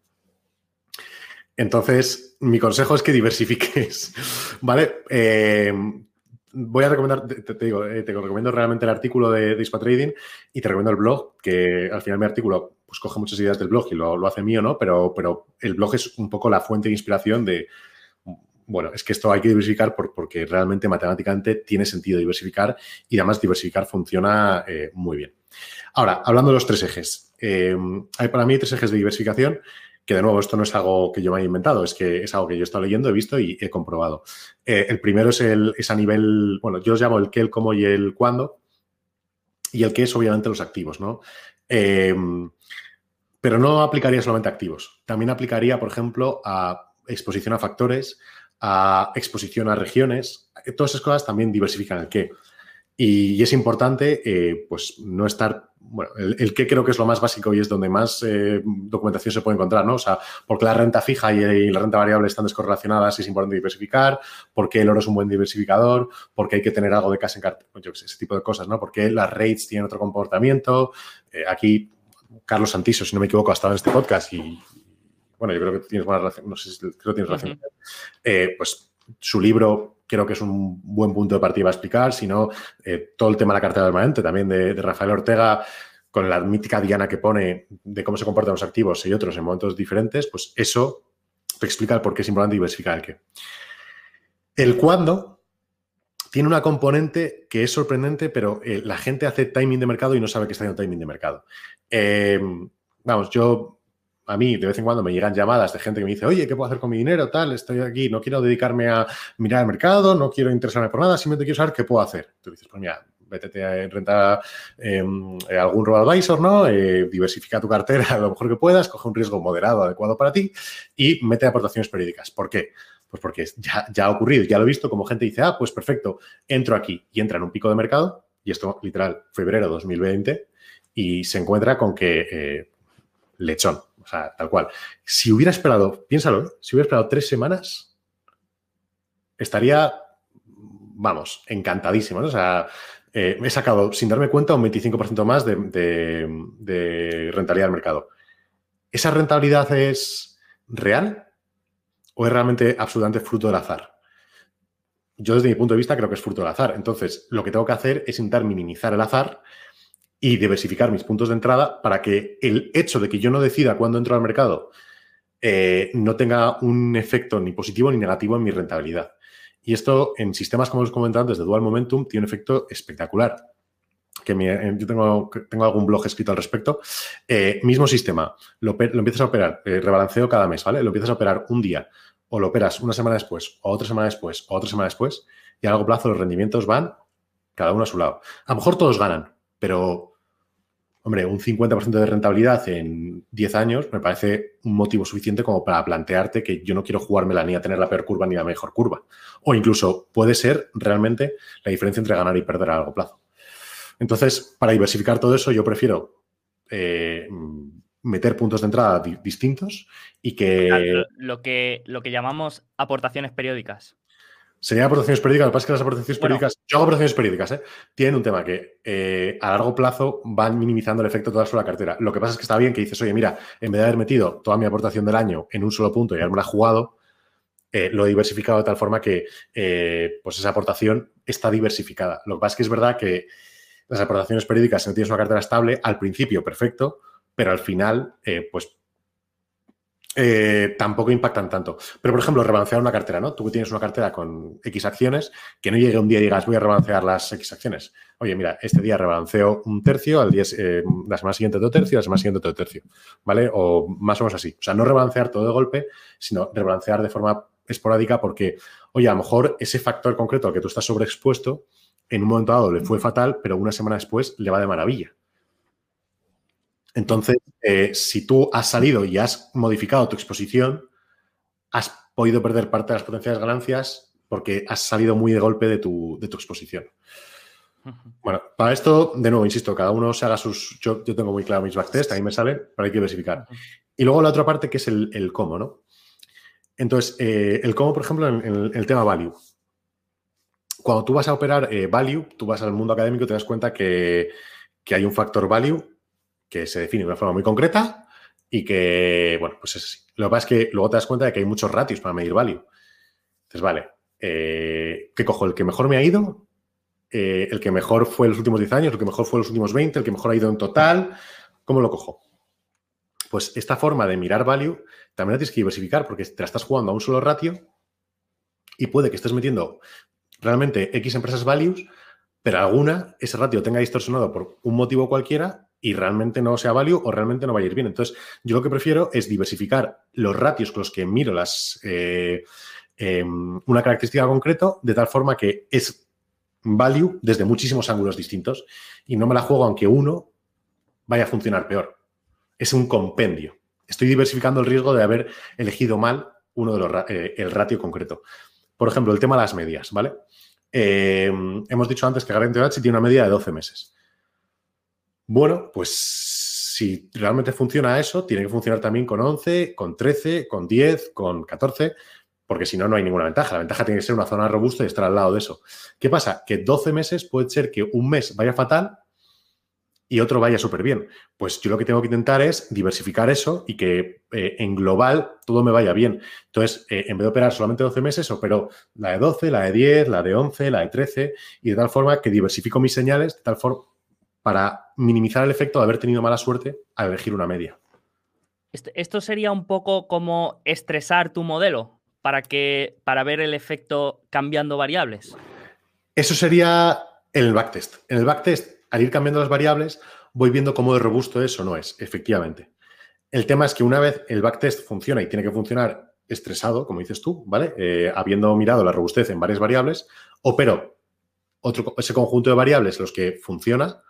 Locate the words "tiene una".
96.31-96.63, 352.81-353.07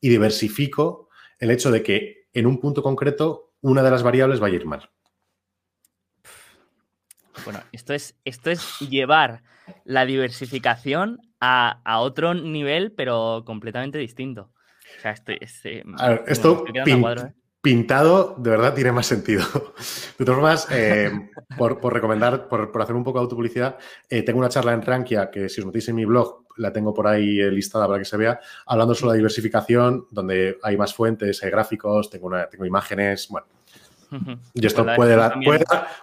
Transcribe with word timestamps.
y 0.00 0.08
diversifico 0.08 1.08
el 1.38 1.50
hecho 1.50 1.70
de 1.70 1.82
que 1.82 2.28
en 2.32 2.46
un 2.46 2.60
punto 2.60 2.82
concreto 2.82 3.54
una 3.60 3.82
de 3.82 3.90
las 3.90 4.02
variables 4.02 4.42
va 4.42 4.46
a 4.46 4.50
ir 4.50 4.66
mal. 4.66 4.90
Bueno, 7.44 7.60
esto 7.72 7.94
es, 7.94 8.18
esto 8.24 8.50
es 8.50 8.78
llevar 8.80 9.42
la 9.84 10.06
diversificación 10.06 11.20
a, 11.40 11.80
otro 12.00 12.34
nivel, 12.34 12.92
pero 12.92 13.44
completamente 13.44 13.98
distinto. 13.98 14.52
O 14.98 15.00
sea, 15.00 15.12
estoy, 15.12 15.38
esto 15.40 16.64
¿eh? 16.66 17.34
Pintado 17.66 18.36
de 18.38 18.50
verdad 18.50 18.74
tiene 18.74 18.92
más 18.92 19.06
sentido. 19.06 19.42
De 20.18 20.24
todas 20.24 20.36
formas, 20.36 20.68
eh, 20.70 21.10
por, 21.58 21.92
recomendar, 21.92 22.46
por, 22.46 22.70
hacer 22.80 22.94
un 22.94 23.02
poco 23.02 23.18
de 23.18 23.24
autopublicidad, 23.24 23.76
eh, 24.08 24.22
tengo 24.22 24.38
una 24.38 24.48
charla 24.48 24.72
en 24.72 24.82
Rankia 24.82 25.32
que 25.32 25.48
si 25.48 25.60
os 25.60 25.66
metéis 25.66 25.88
en 25.88 25.96
mi 25.96 26.04
blog, 26.04 26.44
la 26.58 26.72
tengo 26.72 26.94
por 26.94 27.08
ahí 27.08 27.42
listada 27.50 27.88
para 27.88 27.98
que 27.98 28.04
se 28.04 28.16
vea, 28.16 28.38
hablando 28.66 28.94
sobre 28.94 29.08
la 29.08 29.16
diversificación, 29.16 30.06
donde 30.12 30.58
hay 30.62 30.76
más 30.76 30.94
fuentes, 30.94 31.42
hay 31.42 31.50
gráficos, 31.50 32.08
tengo, 32.08 32.28
una, 32.28 32.48
tengo 32.48 32.66
imágenes, 32.66 33.26
bueno, 33.30 33.48
y 34.54 34.66
esto 34.66 34.86
puede 34.96 35.16
dar, 35.16 35.34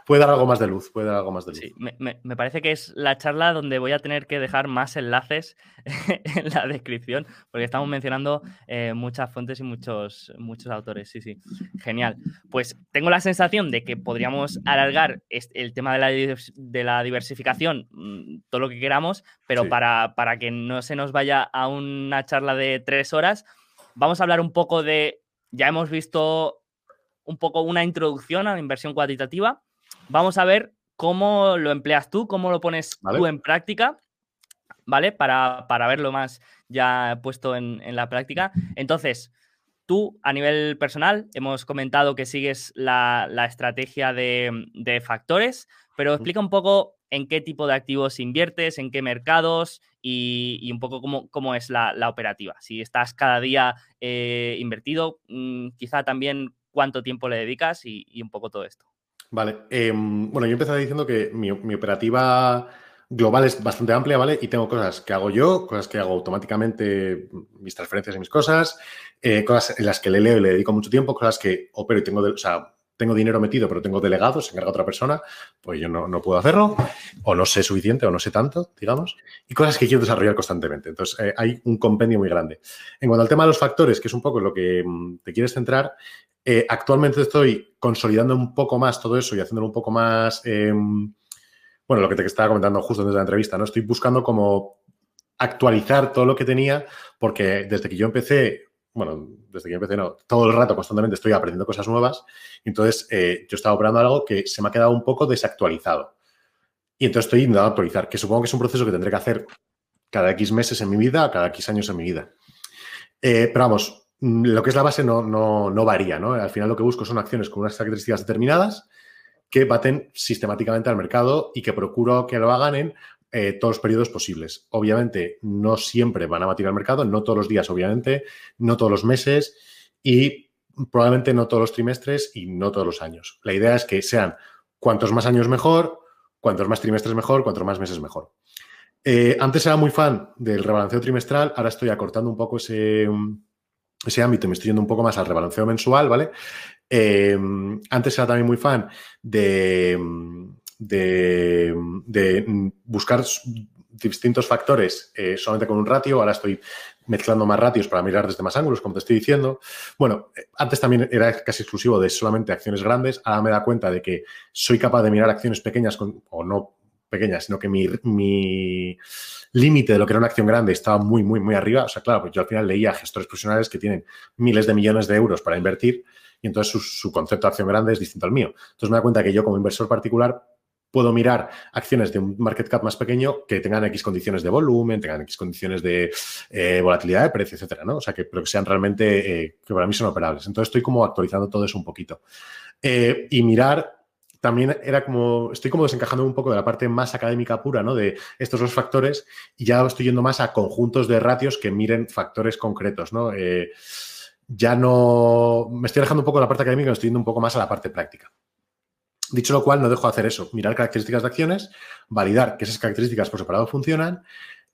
puede, 0.05 0.19
dar, 0.19 0.29
algo 0.29 0.45
más 0.45 0.59
de 0.59 0.67
luz, 0.67 0.91
puede 0.91 1.07
dar 1.07 1.17
algo 1.17 1.31
más 1.31 1.45
de 1.45 1.51
luz. 1.51 1.59
Sí, 1.59 1.73
me, 1.77 2.35
parece 2.35 2.61
que 2.61 2.71
es 2.71 2.93
la 2.95 3.17
charla 3.17 3.53
donde 3.53 3.79
voy 3.79 3.91
a 3.91 3.99
tener 3.99 4.27
que 4.27 4.39
dejar 4.39 4.67
más 4.67 4.95
enlaces 4.95 5.55
en 6.35 6.49
la 6.49 6.67
descripción, 6.67 7.25
porque 7.51 7.65
estamos 7.65 7.87
mencionando 7.87 8.41
eh, 8.67 8.93
muchas 8.93 9.31
fuentes 9.31 9.59
y 9.59 9.63
muchos, 9.63 10.33
muchos 10.37 10.71
autores. 10.71 11.09
Sí, 11.09 11.21
sí, 11.21 11.39
genial. 11.79 12.17
Pues 12.49 12.77
tengo 12.91 13.09
la 13.09 13.19
sensación 13.19 13.71
de 13.71 13.83
que 13.83 13.97
podríamos 13.97 14.59
alargar 14.65 15.21
el 15.29 15.73
tema 15.73 15.93
de 15.93 15.99
la, 15.99 16.35
de 16.55 16.83
la 16.83 17.03
diversificación 17.03 17.87
mm, 17.91 18.41
todo 18.49 18.59
lo 18.59 18.69
que 18.69 18.79
queramos, 18.79 19.23
pero 19.47 19.69
para, 19.69 20.13
para 20.15 20.37
que 20.37 20.51
no 20.51 20.81
se 20.81 20.95
nos 20.95 21.11
vaya 21.11 21.43
a 21.43 21.67
una 21.67 22.25
charla 22.25 22.55
de 22.55 22.79
tres 22.79 23.13
horas, 23.13 23.45
vamos 23.95 24.19
a 24.19 24.23
hablar 24.23 24.41
un 24.41 24.51
poco 24.51 24.83
de, 24.83 25.21
ya 25.51 25.67
hemos 25.67 25.89
visto 25.89 26.62
un 27.25 27.37
poco 27.37 27.61
una 27.61 27.83
introducción 27.83 28.47
a 28.47 28.53
la 28.53 28.59
inversión 28.59 28.93
cuantitativa. 28.93 29.61
Vamos 30.09 30.37
a 30.37 30.45
ver 30.45 30.73
cómo 30.95 31.57
lo 31.57 31.71
empleas 31.71 32.09
tú, 32.09 32.27
cómo 32.27 32.51
lo 32.51 32.61
pones 32.61 32.99
tú 32.99 33.25
en 33.25 33.39
práctica, 33.39 33.97
¿vale? 34.85 35.11
Para, 35.11 35.65
verlo 35.87 36.11
más 36.11 36.41
ya 36.67 37.19
puesto 37.21 37.55
en, 37.55 37.95
la 37.95 38.09
práctica. 38.09 38.51
Entonces, 38.75 39.31
tú 39.85 40.19
a 40.23 40.33
nivel 40.33 40.77
personal 40.77 41.27
hemos 41.33 41.65
comentado 41.65 42.15
que 42.15 42.25
sigues 42.25 42.71
la, 42.75 43.27
estrategia 43.47 44.13
de, 44.13 45.01
factores, 45.05 45.67
pero 45.97 46.13
explica 46.13 46.39
un 46.39 46.49
poco 46.49 46.95
en 47.09 47.27
qué 47.27 47.41
tipo 47.41 47.67
de 47.67 47.75
activos 47.75 48.19
inviertes, 48.19 48.79
en 48.79 48.89
qué 48.89 49.03
mercados 49.03 49.81
y, 50.01 50.71
un 50.71 50.79
poco 50.79 51.01
cómo, 51.29 51.55
es 51.55 51.69
la, 51.69 52.09
operativa. 52.09 52.55
Si 52.59 52.81
estás 52.81 53.13
cada 53.13 53.39
día 53.39 53.75
eh, 54.01 54.57
invertido, 54.59 55.19
mm, 55.27 55.69
quizá 55.77 56.03
también 56.03 56.55
cuánto 56.73 57.01
tiempo 57.03 57.29
le 57.29 57.37
dedicas 57.37 57.85
y, 57.85 58.21
un 58.21 58.29
poco 58.29 58.49
todo 58.49 58.65
esto. 58.65 58.85
Vale, 59.31 59.59
em, 59.69 60.29
bueno, 60.31 60.45
yo 60.47 60.53
empecé 60.53 60.75
diciendo 60.75 61.05
que 61.07 61.31
mi, 61.33 61.49
operativa 61.51 62.67
global 63.09 63.45
es 63.45 63.63
bastante 63.63 63.93
amplia, 63.93 64.17
¿vale? 64.17 64.37
Y 64.41 64.47
tengo 64.47 64.67
cosas 64.67 65.01
que 65.01 65.13
hago 65.13 65.29
yo, 65.29 65.65
cosas 65.67 65.87
que 65.87 65.99
hago 65.99 66.13
automáticamente, 66.13 67.29
mis 67.59 67.75
transferencias 67.75 68.15
y 68.15 68.19
mis 68.19 68.29
cosas, 68.29 68.77
eh, 69.21 69.45
cosas 69.45 69.79
en 69.79 69.85
las 69.85 69.99
que 69.99 70.09
le 70.09 70.19
leo 70.19 70.37
y 70.37 70.41
le 70.41 70.49
dedico 70.49 70.73
mucho 70.73 70.89
tiempo, 70.89 71.13
cosas 71.13 71.37
que 71.37 71.69
opero 71.73 71.99
y 71.99 72.03
tengo, 72.03 72.21
o 72.21 72.37
sea, 72.37 72.73
tengo 72.97 73.13
dinero 73.13 73.39
metido, 73.39 73.67
pero 73.67 73.81
tengo 73.81 73.99
delegados, 73.99 74.47
se 74.47 74.51
encarga 74.51 74.69
otra 74.69 74.85
persona, 74.85 75.21
pues 75.61 75.79
yo 75.79 75.89
no, 75.89 76.21
puedo 76.21 76.39
hacerlo, 76.39 76.75
o 77.23 77.35
no 77.35 77.45
sé 77.45 77.63
suficiente, 77.63 78.05
o 78.05 78.11
no 78.11 78.19
sé 78.19 78.31
tanto, 78.31 78.71
digamos, 78.79 79.15
y 79.47 79.53
cosas 79.53 79.77
que 79.77 79.87
quiero 79.87 80.01
desarrollar 80.01 80.35
constantemente. 80.35 80.89
Entonces, 80.89 81.19
eh, 81.19 81.33
hay 81.35 81.59
un 81.65 81.77
compendio 81.77 82.19
muy 82.19 82.29
grande. 82.29 82.59
En 82.99 83.09
cuanto 83.09 83.23
al 83.23 83.29
tema 83.29 83.43
de 83.43 83.47
los 83.47 83.57
factores, 83.57 83.99
que 83.99 84.07
es 84.07 84.13
un 84.13 84.21
poco 84.21 84.39
lo 84.39 84.53
que 84.53 84.83
mm, 84.85 85.19
te 85.23 85.33
quieres 85.33 85.53
centrar, 85.53 85.93
eh, 86.45 86.65
actualmente 86.67 87.21
estoy 87.21 87.75
consolidando 87.79 88.35
un 88.35 88.53
poco 88.53 88.77
más 88.77 89.01
todo 89.01 89.17
eso 89.17 89.35
y 89.35 89.39
haciéndolo 89.39 89.67
un 89.67 89.73
poco 89.73 89.91
más, 89.91 90.45
em, 90.45 91.13
bueno, 91.87 92.01
lo 92.01 92.09
que 92.09 92.15
te 92.15 92.25
estaba 92.25 92.49
comentando 92.49 92.81
justo 92.81 93.01
antes 93.01 93.13
de 93.13 93.17
la 93.17 93.23
entrevista, 93.23 93.57
¿no? 93.57 93.63
Estoy 93.63 93.81
buscando 93.83 94.23
como 94.23 94.83
actualizar 95.37 96.13
todo 96.13 96.25
lo 96.25 96.35
que 96.35 96.45
tenía 96.45 96.85
porque 97.19 97.65
desde 97.65 97.89
que 97.89 97.95
yo 97.95 98.05
empecé, 98.05 98.65
bueno, 98.93 99.27
desde 99.49 99.69
que 99.69 99.75
empecé, 99.75 99.97
no, 99.97 100.17
todo 100.27 100.45
el 100.45 100.53
rato 100.53 100.75
constantemente 100.75 101.15
estoy 101.15 101.31
aprendiendo 101.31 101.65
cosas 101.65 101.87
nuevas. 101.87 102.23
Entonces, 102.63 103.07
eh, 103.09 103.47
yo 103.49 103.55
estaba 103.55 103.75
operando 103.75 103.99
algo 103.99 104.25
que 104.25 104.45
se 104.45 104.61
me 104.61 104.67
ha 104.67 104.71
quedado 104.71 104.91
un 104.91 105.03
poco 105.03 105.25
desactualizado. 105.25 106.15
Y 106.97 107.05
entonces 107.07 107.25
estoy 107.25 107.41
intentando 107.41 107.69
actualizar, 107.69 108.07
que 108.07 108.17
supongo 108.17 108.41
que 108.41 108.47
es 108.47 108.53
un 108.53 108.59
proceso 108.59 108.85
que 108.85 108.91
tendré 108.91 109.09
que 109.09 109.15
hacer 109.15 109.45
cada 110.09 110.29
X 110.31 110.51
meses 110.51 110.79
en 110.81 110.89
mi 110.89 110.97
vida, 110.97 111.29
cada 111.31 111.47
X 111.47 111.69
años 111.69 111.89
en 111.89 111.97
mi 111.97 112.03
vida. 112.03 112.31
Eh, 113.21 113.49
pero 113.51 113.65
vamos, 113.65 114.07
lo 114.19 114.61
que 114.61 114.69
es 114.69 114.75
la 114.75 114.83
base 114.83 115.03
no, 115.03 115.21
no, 115.23 115.85
varía, 115.85 116.19
¿no? 116.19 116.33
Al 116.33 116.49
final 116.49 116.69
lo 116.69 116.75
que 116.75 116.83
busco 116.83 117.03
son 117.03 117.17
acciones 117.17 117.49
con 117.49 117.61
unas 117.61 117.75
características 117.75 118.21
determinadas 118.21 118.87
que 119.49 119.65
baten 119.65 120.11
sistemáticamente 120.13 120.89
al 120.89 120.95
mercado 120.95 121.51
y 121.53 121.61
que 121.61 121.73
procuro 121.73 122.25
que 122.25 122.39
lo 122.39 122.51
hagan 122.51 122.75
en 122.75 122.93
eh, 123.35 123.53
todos 123.53 123.77
los 123.77 123.81
periodos 123.81 124.09
posibles. 124.09 124.67
Obviamente, 124.69 125.39
no 125.41 125.75
siempre 125.75 126.27
van 126.27 126.43
a 126.43 126.45
batir 126.45 126.67
al 126.67 126.75
mercado, 126.75 127.03
no 127.03 127.23
todos 127.23 127.37
los 127.37 127.49
días, 127.49 127.67
obviamente, 127.71 128.25
no 128.59 128.77
todos 128.77 128.91
los 128.91 129.03
meses 129.03 129.57
y 130.03 130.51
probablemente 130.91 131.33
no 131.33 131.47
todos 131.47 131.61
los 131.61 131.73
trimestres 131.73 132.29
y 132.35 132.45
no 132.45 132.71
todos 132.71 132.85
los 132.85 133.01
años. 133.01 133.39
La 133.41 133.53
idea 133.53 133.75
es 133.75 133.85
que 133.85 134.03
sean 134.03 134.35
cuantos 134.77 135.11
más 135.11 135.25
años 135.25 135.47
mejor, 135.47 135.99
cuantos 136.39 136.67
más 136.67 136.79
trimestres 136.79 137.15
mejor, 137.15 137.41
cuantos 137.41 137.63
más 137.63 137.79
meses 137.79 137.99
mejor. 137.99 138.31
Eh, 139.03 139.35
antes 139.39 139.65
era 139.65 139.77
muy 139.77 139.89
fan 139.89 140.29
del 140.35 140.63
rebalanceo 140.63 141.01
trimestral, 141.01 141.53
ahora 141.55 141.69
estoy 141.69 141.89
acortando 141.89 142.29
un 142.29 142.37
poco 142.37 142.57
ese, 142.57 143.09
ese 144.05 144.21
ámbito, 144.21 144.47
me 144.47 144.53
estoy 144.53 144.67
yendo 144.67 144.81
un 144.81 144.87
poco 144.87 145.01
más 145.01 145.17
al 145.17 145.25
rebalanceo 145.25 145.65
mensual, 145.65 146.07
¿vale? 146.07 146.29
Eh, 146.87 147.35
antes 147.89 148.15
era 148.15 148.27
también 148.27 148.45
muy 148.45 148.57
fan 148.57 148.87
de, 149.23 149.97
de, 150.87 152.71
buscar 152.85 153.23
distintos 153.91 154.47
factores 154.47 155.11
eh, 155.15 155.37
solamente 155.37 155.67
con 155.67 155.77
un 155.77 155.85
ratio, 155.85 156.19
ahora 156.19 156.31
estoy 156.31 156.59
mezclando 157.05 157.45
más 157.45 157.59
ratios 157.59 157.87
para 157.87 158.01
mirar 158.01 158.27
desde 158.27 158.43
más 158.43 158.55
ángulos, 158.57 158.81
como 158.81 158.93
te 158.93 158.99
estoy 158.99 159.17
diciendo. 159.17 159.59
Bueno, 159.97 160.31
eh, 160.35 160.45
antes 160.57 160.79
también 160.79 161.07
era 161.11 161.43
casi 161.43 161.63
exclusivo 161.63 161.99
de 161.99 162.09
solamente 162.09 162.51
acciones 162.51 162.83
grandes, 162.83 163.21
ahora 163.23 163.41
me 163.41 163.49
da 163.51 163.63
cuenta 163.63 163.91
de 163.91 164.01
que 164.01 164.23
soy 164.51 164.79
capaz 164.79 165.03
de 165.03 165.11
mirar 165.11 165.29
acciones 165.29 165.61
pequeñas 165.61 165.97
o 166.01 166.43
no 166.43 166.77
pequeñas, 167.09 167.45
sino 167.45 167.59
que 167.59 167.69
mi, 167.69 167.87
mi 168.03 168.97
límite 169.51 169.93
de 169.93 169.99
lo 169.99 170.05
que 170.05 170.13
era 170.13 170.17
una 170.17 170.27
acción 170.27 170.47
grande 170.47 170.73
estaba 170.73 170.97
muy, 170.97 171.23
muy, 171.23 171.39
muy 171.39 171.53
arriba. 171.55 171.83
O 171.83 171.87
sea, 171.87 172.01
claro, 172.01 172.21
pues 172.21 172.33
yo 172.33 172.41
al 172.41 172.47
final 172.47 172.67
leía 172.67 172.93
gestores 172.93 173.27
profesionales 173.27 173.69
que 173.69 173.77
tienen 173.77 174.03
miles 174.37 174.65
de 174.65 174.73
millones 174.73 175.07
de 175.07 175.15
euros 175.15 175.41
para 175.41 175.57
invertir 175.57 176.03
y 176.41 176.47
entonces 176.47 176.99
su, 176.99 177.11
concepto 177.11 177.47
de 177.47 177.49
acción 177.49 177.67
grande 177.67 177.93
es 177.93 177.99
distinto 177.99 178.25
al 178.25 178.31
mío. 178.31 178.47
Entonces 178.71 178.89
me 178.89 178.97
da 178.97 179.01
cuenta 179.01 179.23
que 179.23 179.31
yo 179.31 179.43
como 179.43 179.55
inversor 179.55 179.87
particular 179.87 180.43
puedo 180.93 181.11
mirar 181.11 181.49
acciones 181.71 182.13
de 182.13 182.19
un 182.19 182.35
market 182.37 182.69
cap 182.69 182.83
más 182.83 182.95
pequeño 182.95 183.47
que 183.47 183.59
tengan 183.59 183.83
X 183.85 184.03
condiciones 184.03 184.43
de 184.43 184.49
volumen, 184.49 185.01
tengan 185.01 185.21
X 185.21 185.37
condiciones 185.37 185.81
de 185.81 186.13
eh, 186.51 186.81
volatilidad 186.83 187.23
de 187.23 187.31
precio, 187.31 187.55
etcétera, 187.55 187.83
¿no? 187.83 187.97
O 187.97 188.01
sea, 188.01 188.13
que, 188.13 188.25
pero 188.25 188.43
que 188.43 188.49
sean 188.49 188.63
realmente, 188.63 189.43
eh, 189.43 189.57
que 189.65 189.73
para 189.73 189.87
mí 189.87 189.93
son 189.95 190.05
operables. 190.05 190.45
Entonces 190.45 190.69
estoy 190.69 190.83
como 190.83 191.03
actualizando 191.03 191.49
todo 191.49 191.65
eso 191.65 191.79
un 191.79 191.83
poquito. 191.83 192.21
Eh, 192.79 193.27
y 193.31 193.41
mirar 193.41 194.03
también 194.39 194.77
era 194.83 195.03
como, 195.03 195.51
estoy 195.51 195.71
como 195.71 195.81
desencajando 195.81 196.23
un 196.25 196.35
poco 196.35 196.51
de 196.51 196.57
la 196.57 196.63
parte 196.63 196.87
más 196.87 197.15
académica 197.15 197.59
pura, 197.63 197.81
¿no? 197.81 197.95
De 197.95 198.15
estos 198.37 198.59
dos 198.59 198.71
factores 198.71 199.25
y 199.57 199.65
ya 199.65 199.83
estoy 199.87 200.05
yendo 200.05 200.21
más 200.21 200.41
a 200.41 200.53
conjuntos 200.53 201.07
de 201.07 201.19
ratios 201.19 201.57
que 201.57 201.71
miren 201.71 202.07
factores 202.07 202.55
concretos, 202.55 203.11
¿no? 203.13 203.31
Ya 204.47 204.75
no, 204.75 205.69
me 205.71 205.87
estoy 205.87 206.01
dejando 206.01 206.21
un 206.21 206.25
poco 206.25 206.37
de 206.37 206.43
la 206.43 206.47
parte 206.47 206.61
académica 206.61 206.89
me 206.89 206.93
estoy 206.93 207.07
yendo 207.07 207.19
un 207.19 207.25
poco 207.25 207.41
más 207.41 207.55
a 207.55 207.59
la 207.59 207.67
parte 207.67 207.89
práctica. 207.89 208.31
Dicho 209.33 209.53
lo 209.53 209.63
cual, 209.63 209.81
no 209.81 209.89
dejo 209.89 210.03
de 210.03 210.09
hacer 210.09 210.27
eso, 210.27 210.51
mirar 210.53 210.75
características 210.75 211.23
de 211.23 211.27
acciones, 211.27 211.71
validar 212.07 212.55
que 212.55 212.65
esas 212.65 212.77
características 212.77 213.31
por 213.31 213.39
separado 213.39 213.65
funcionan, 213.65 214.21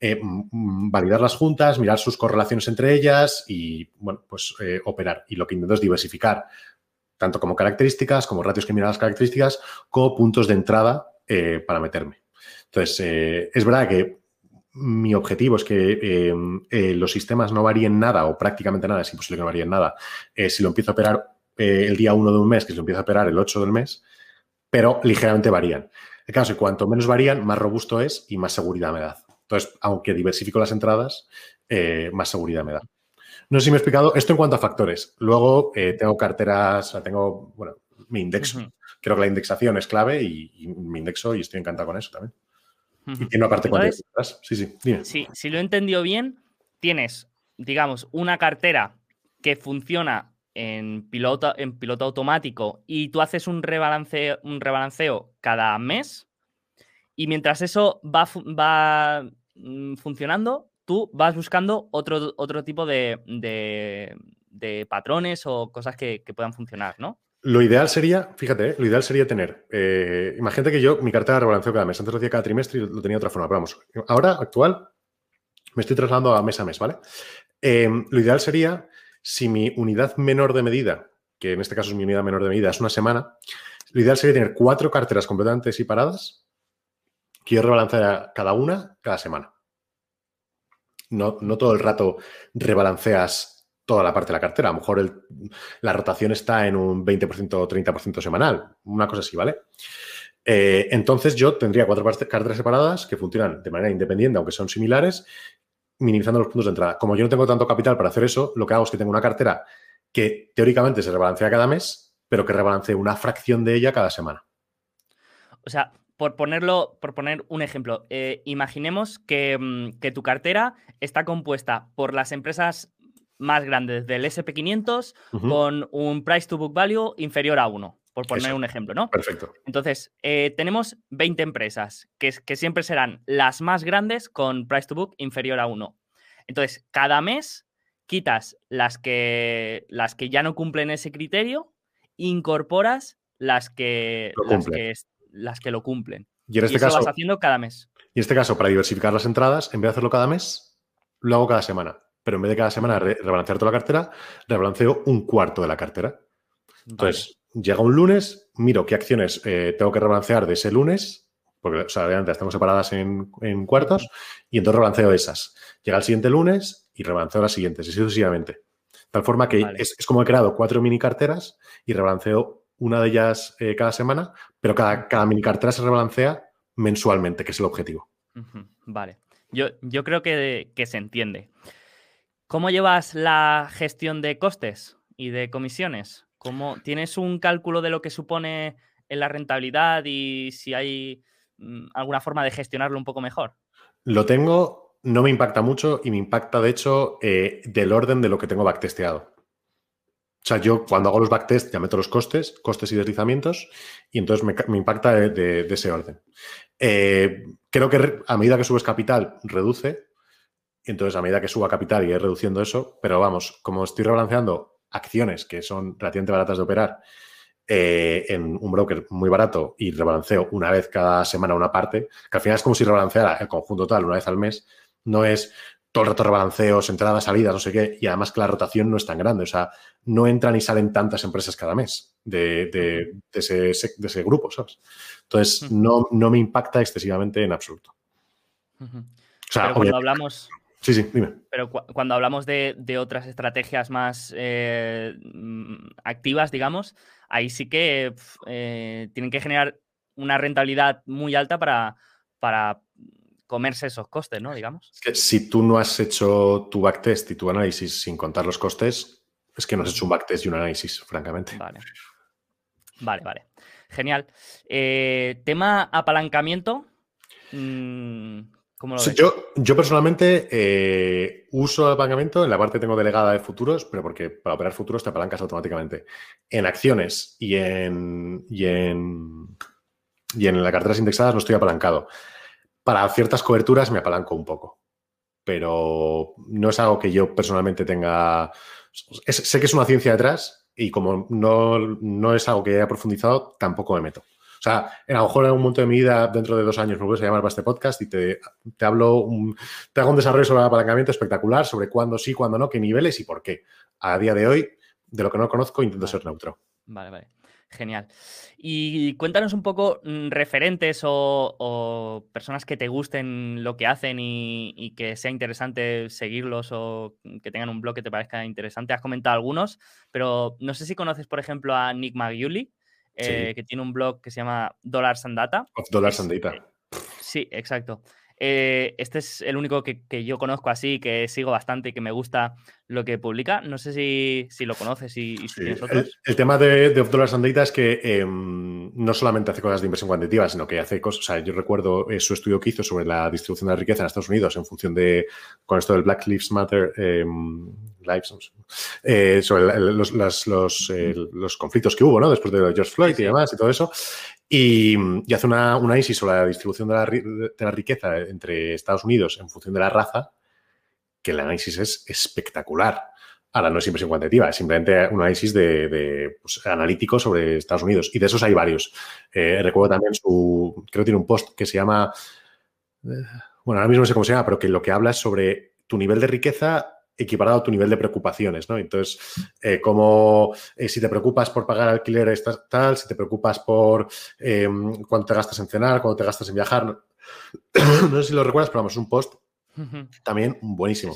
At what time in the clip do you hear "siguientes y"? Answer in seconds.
167.51-167.91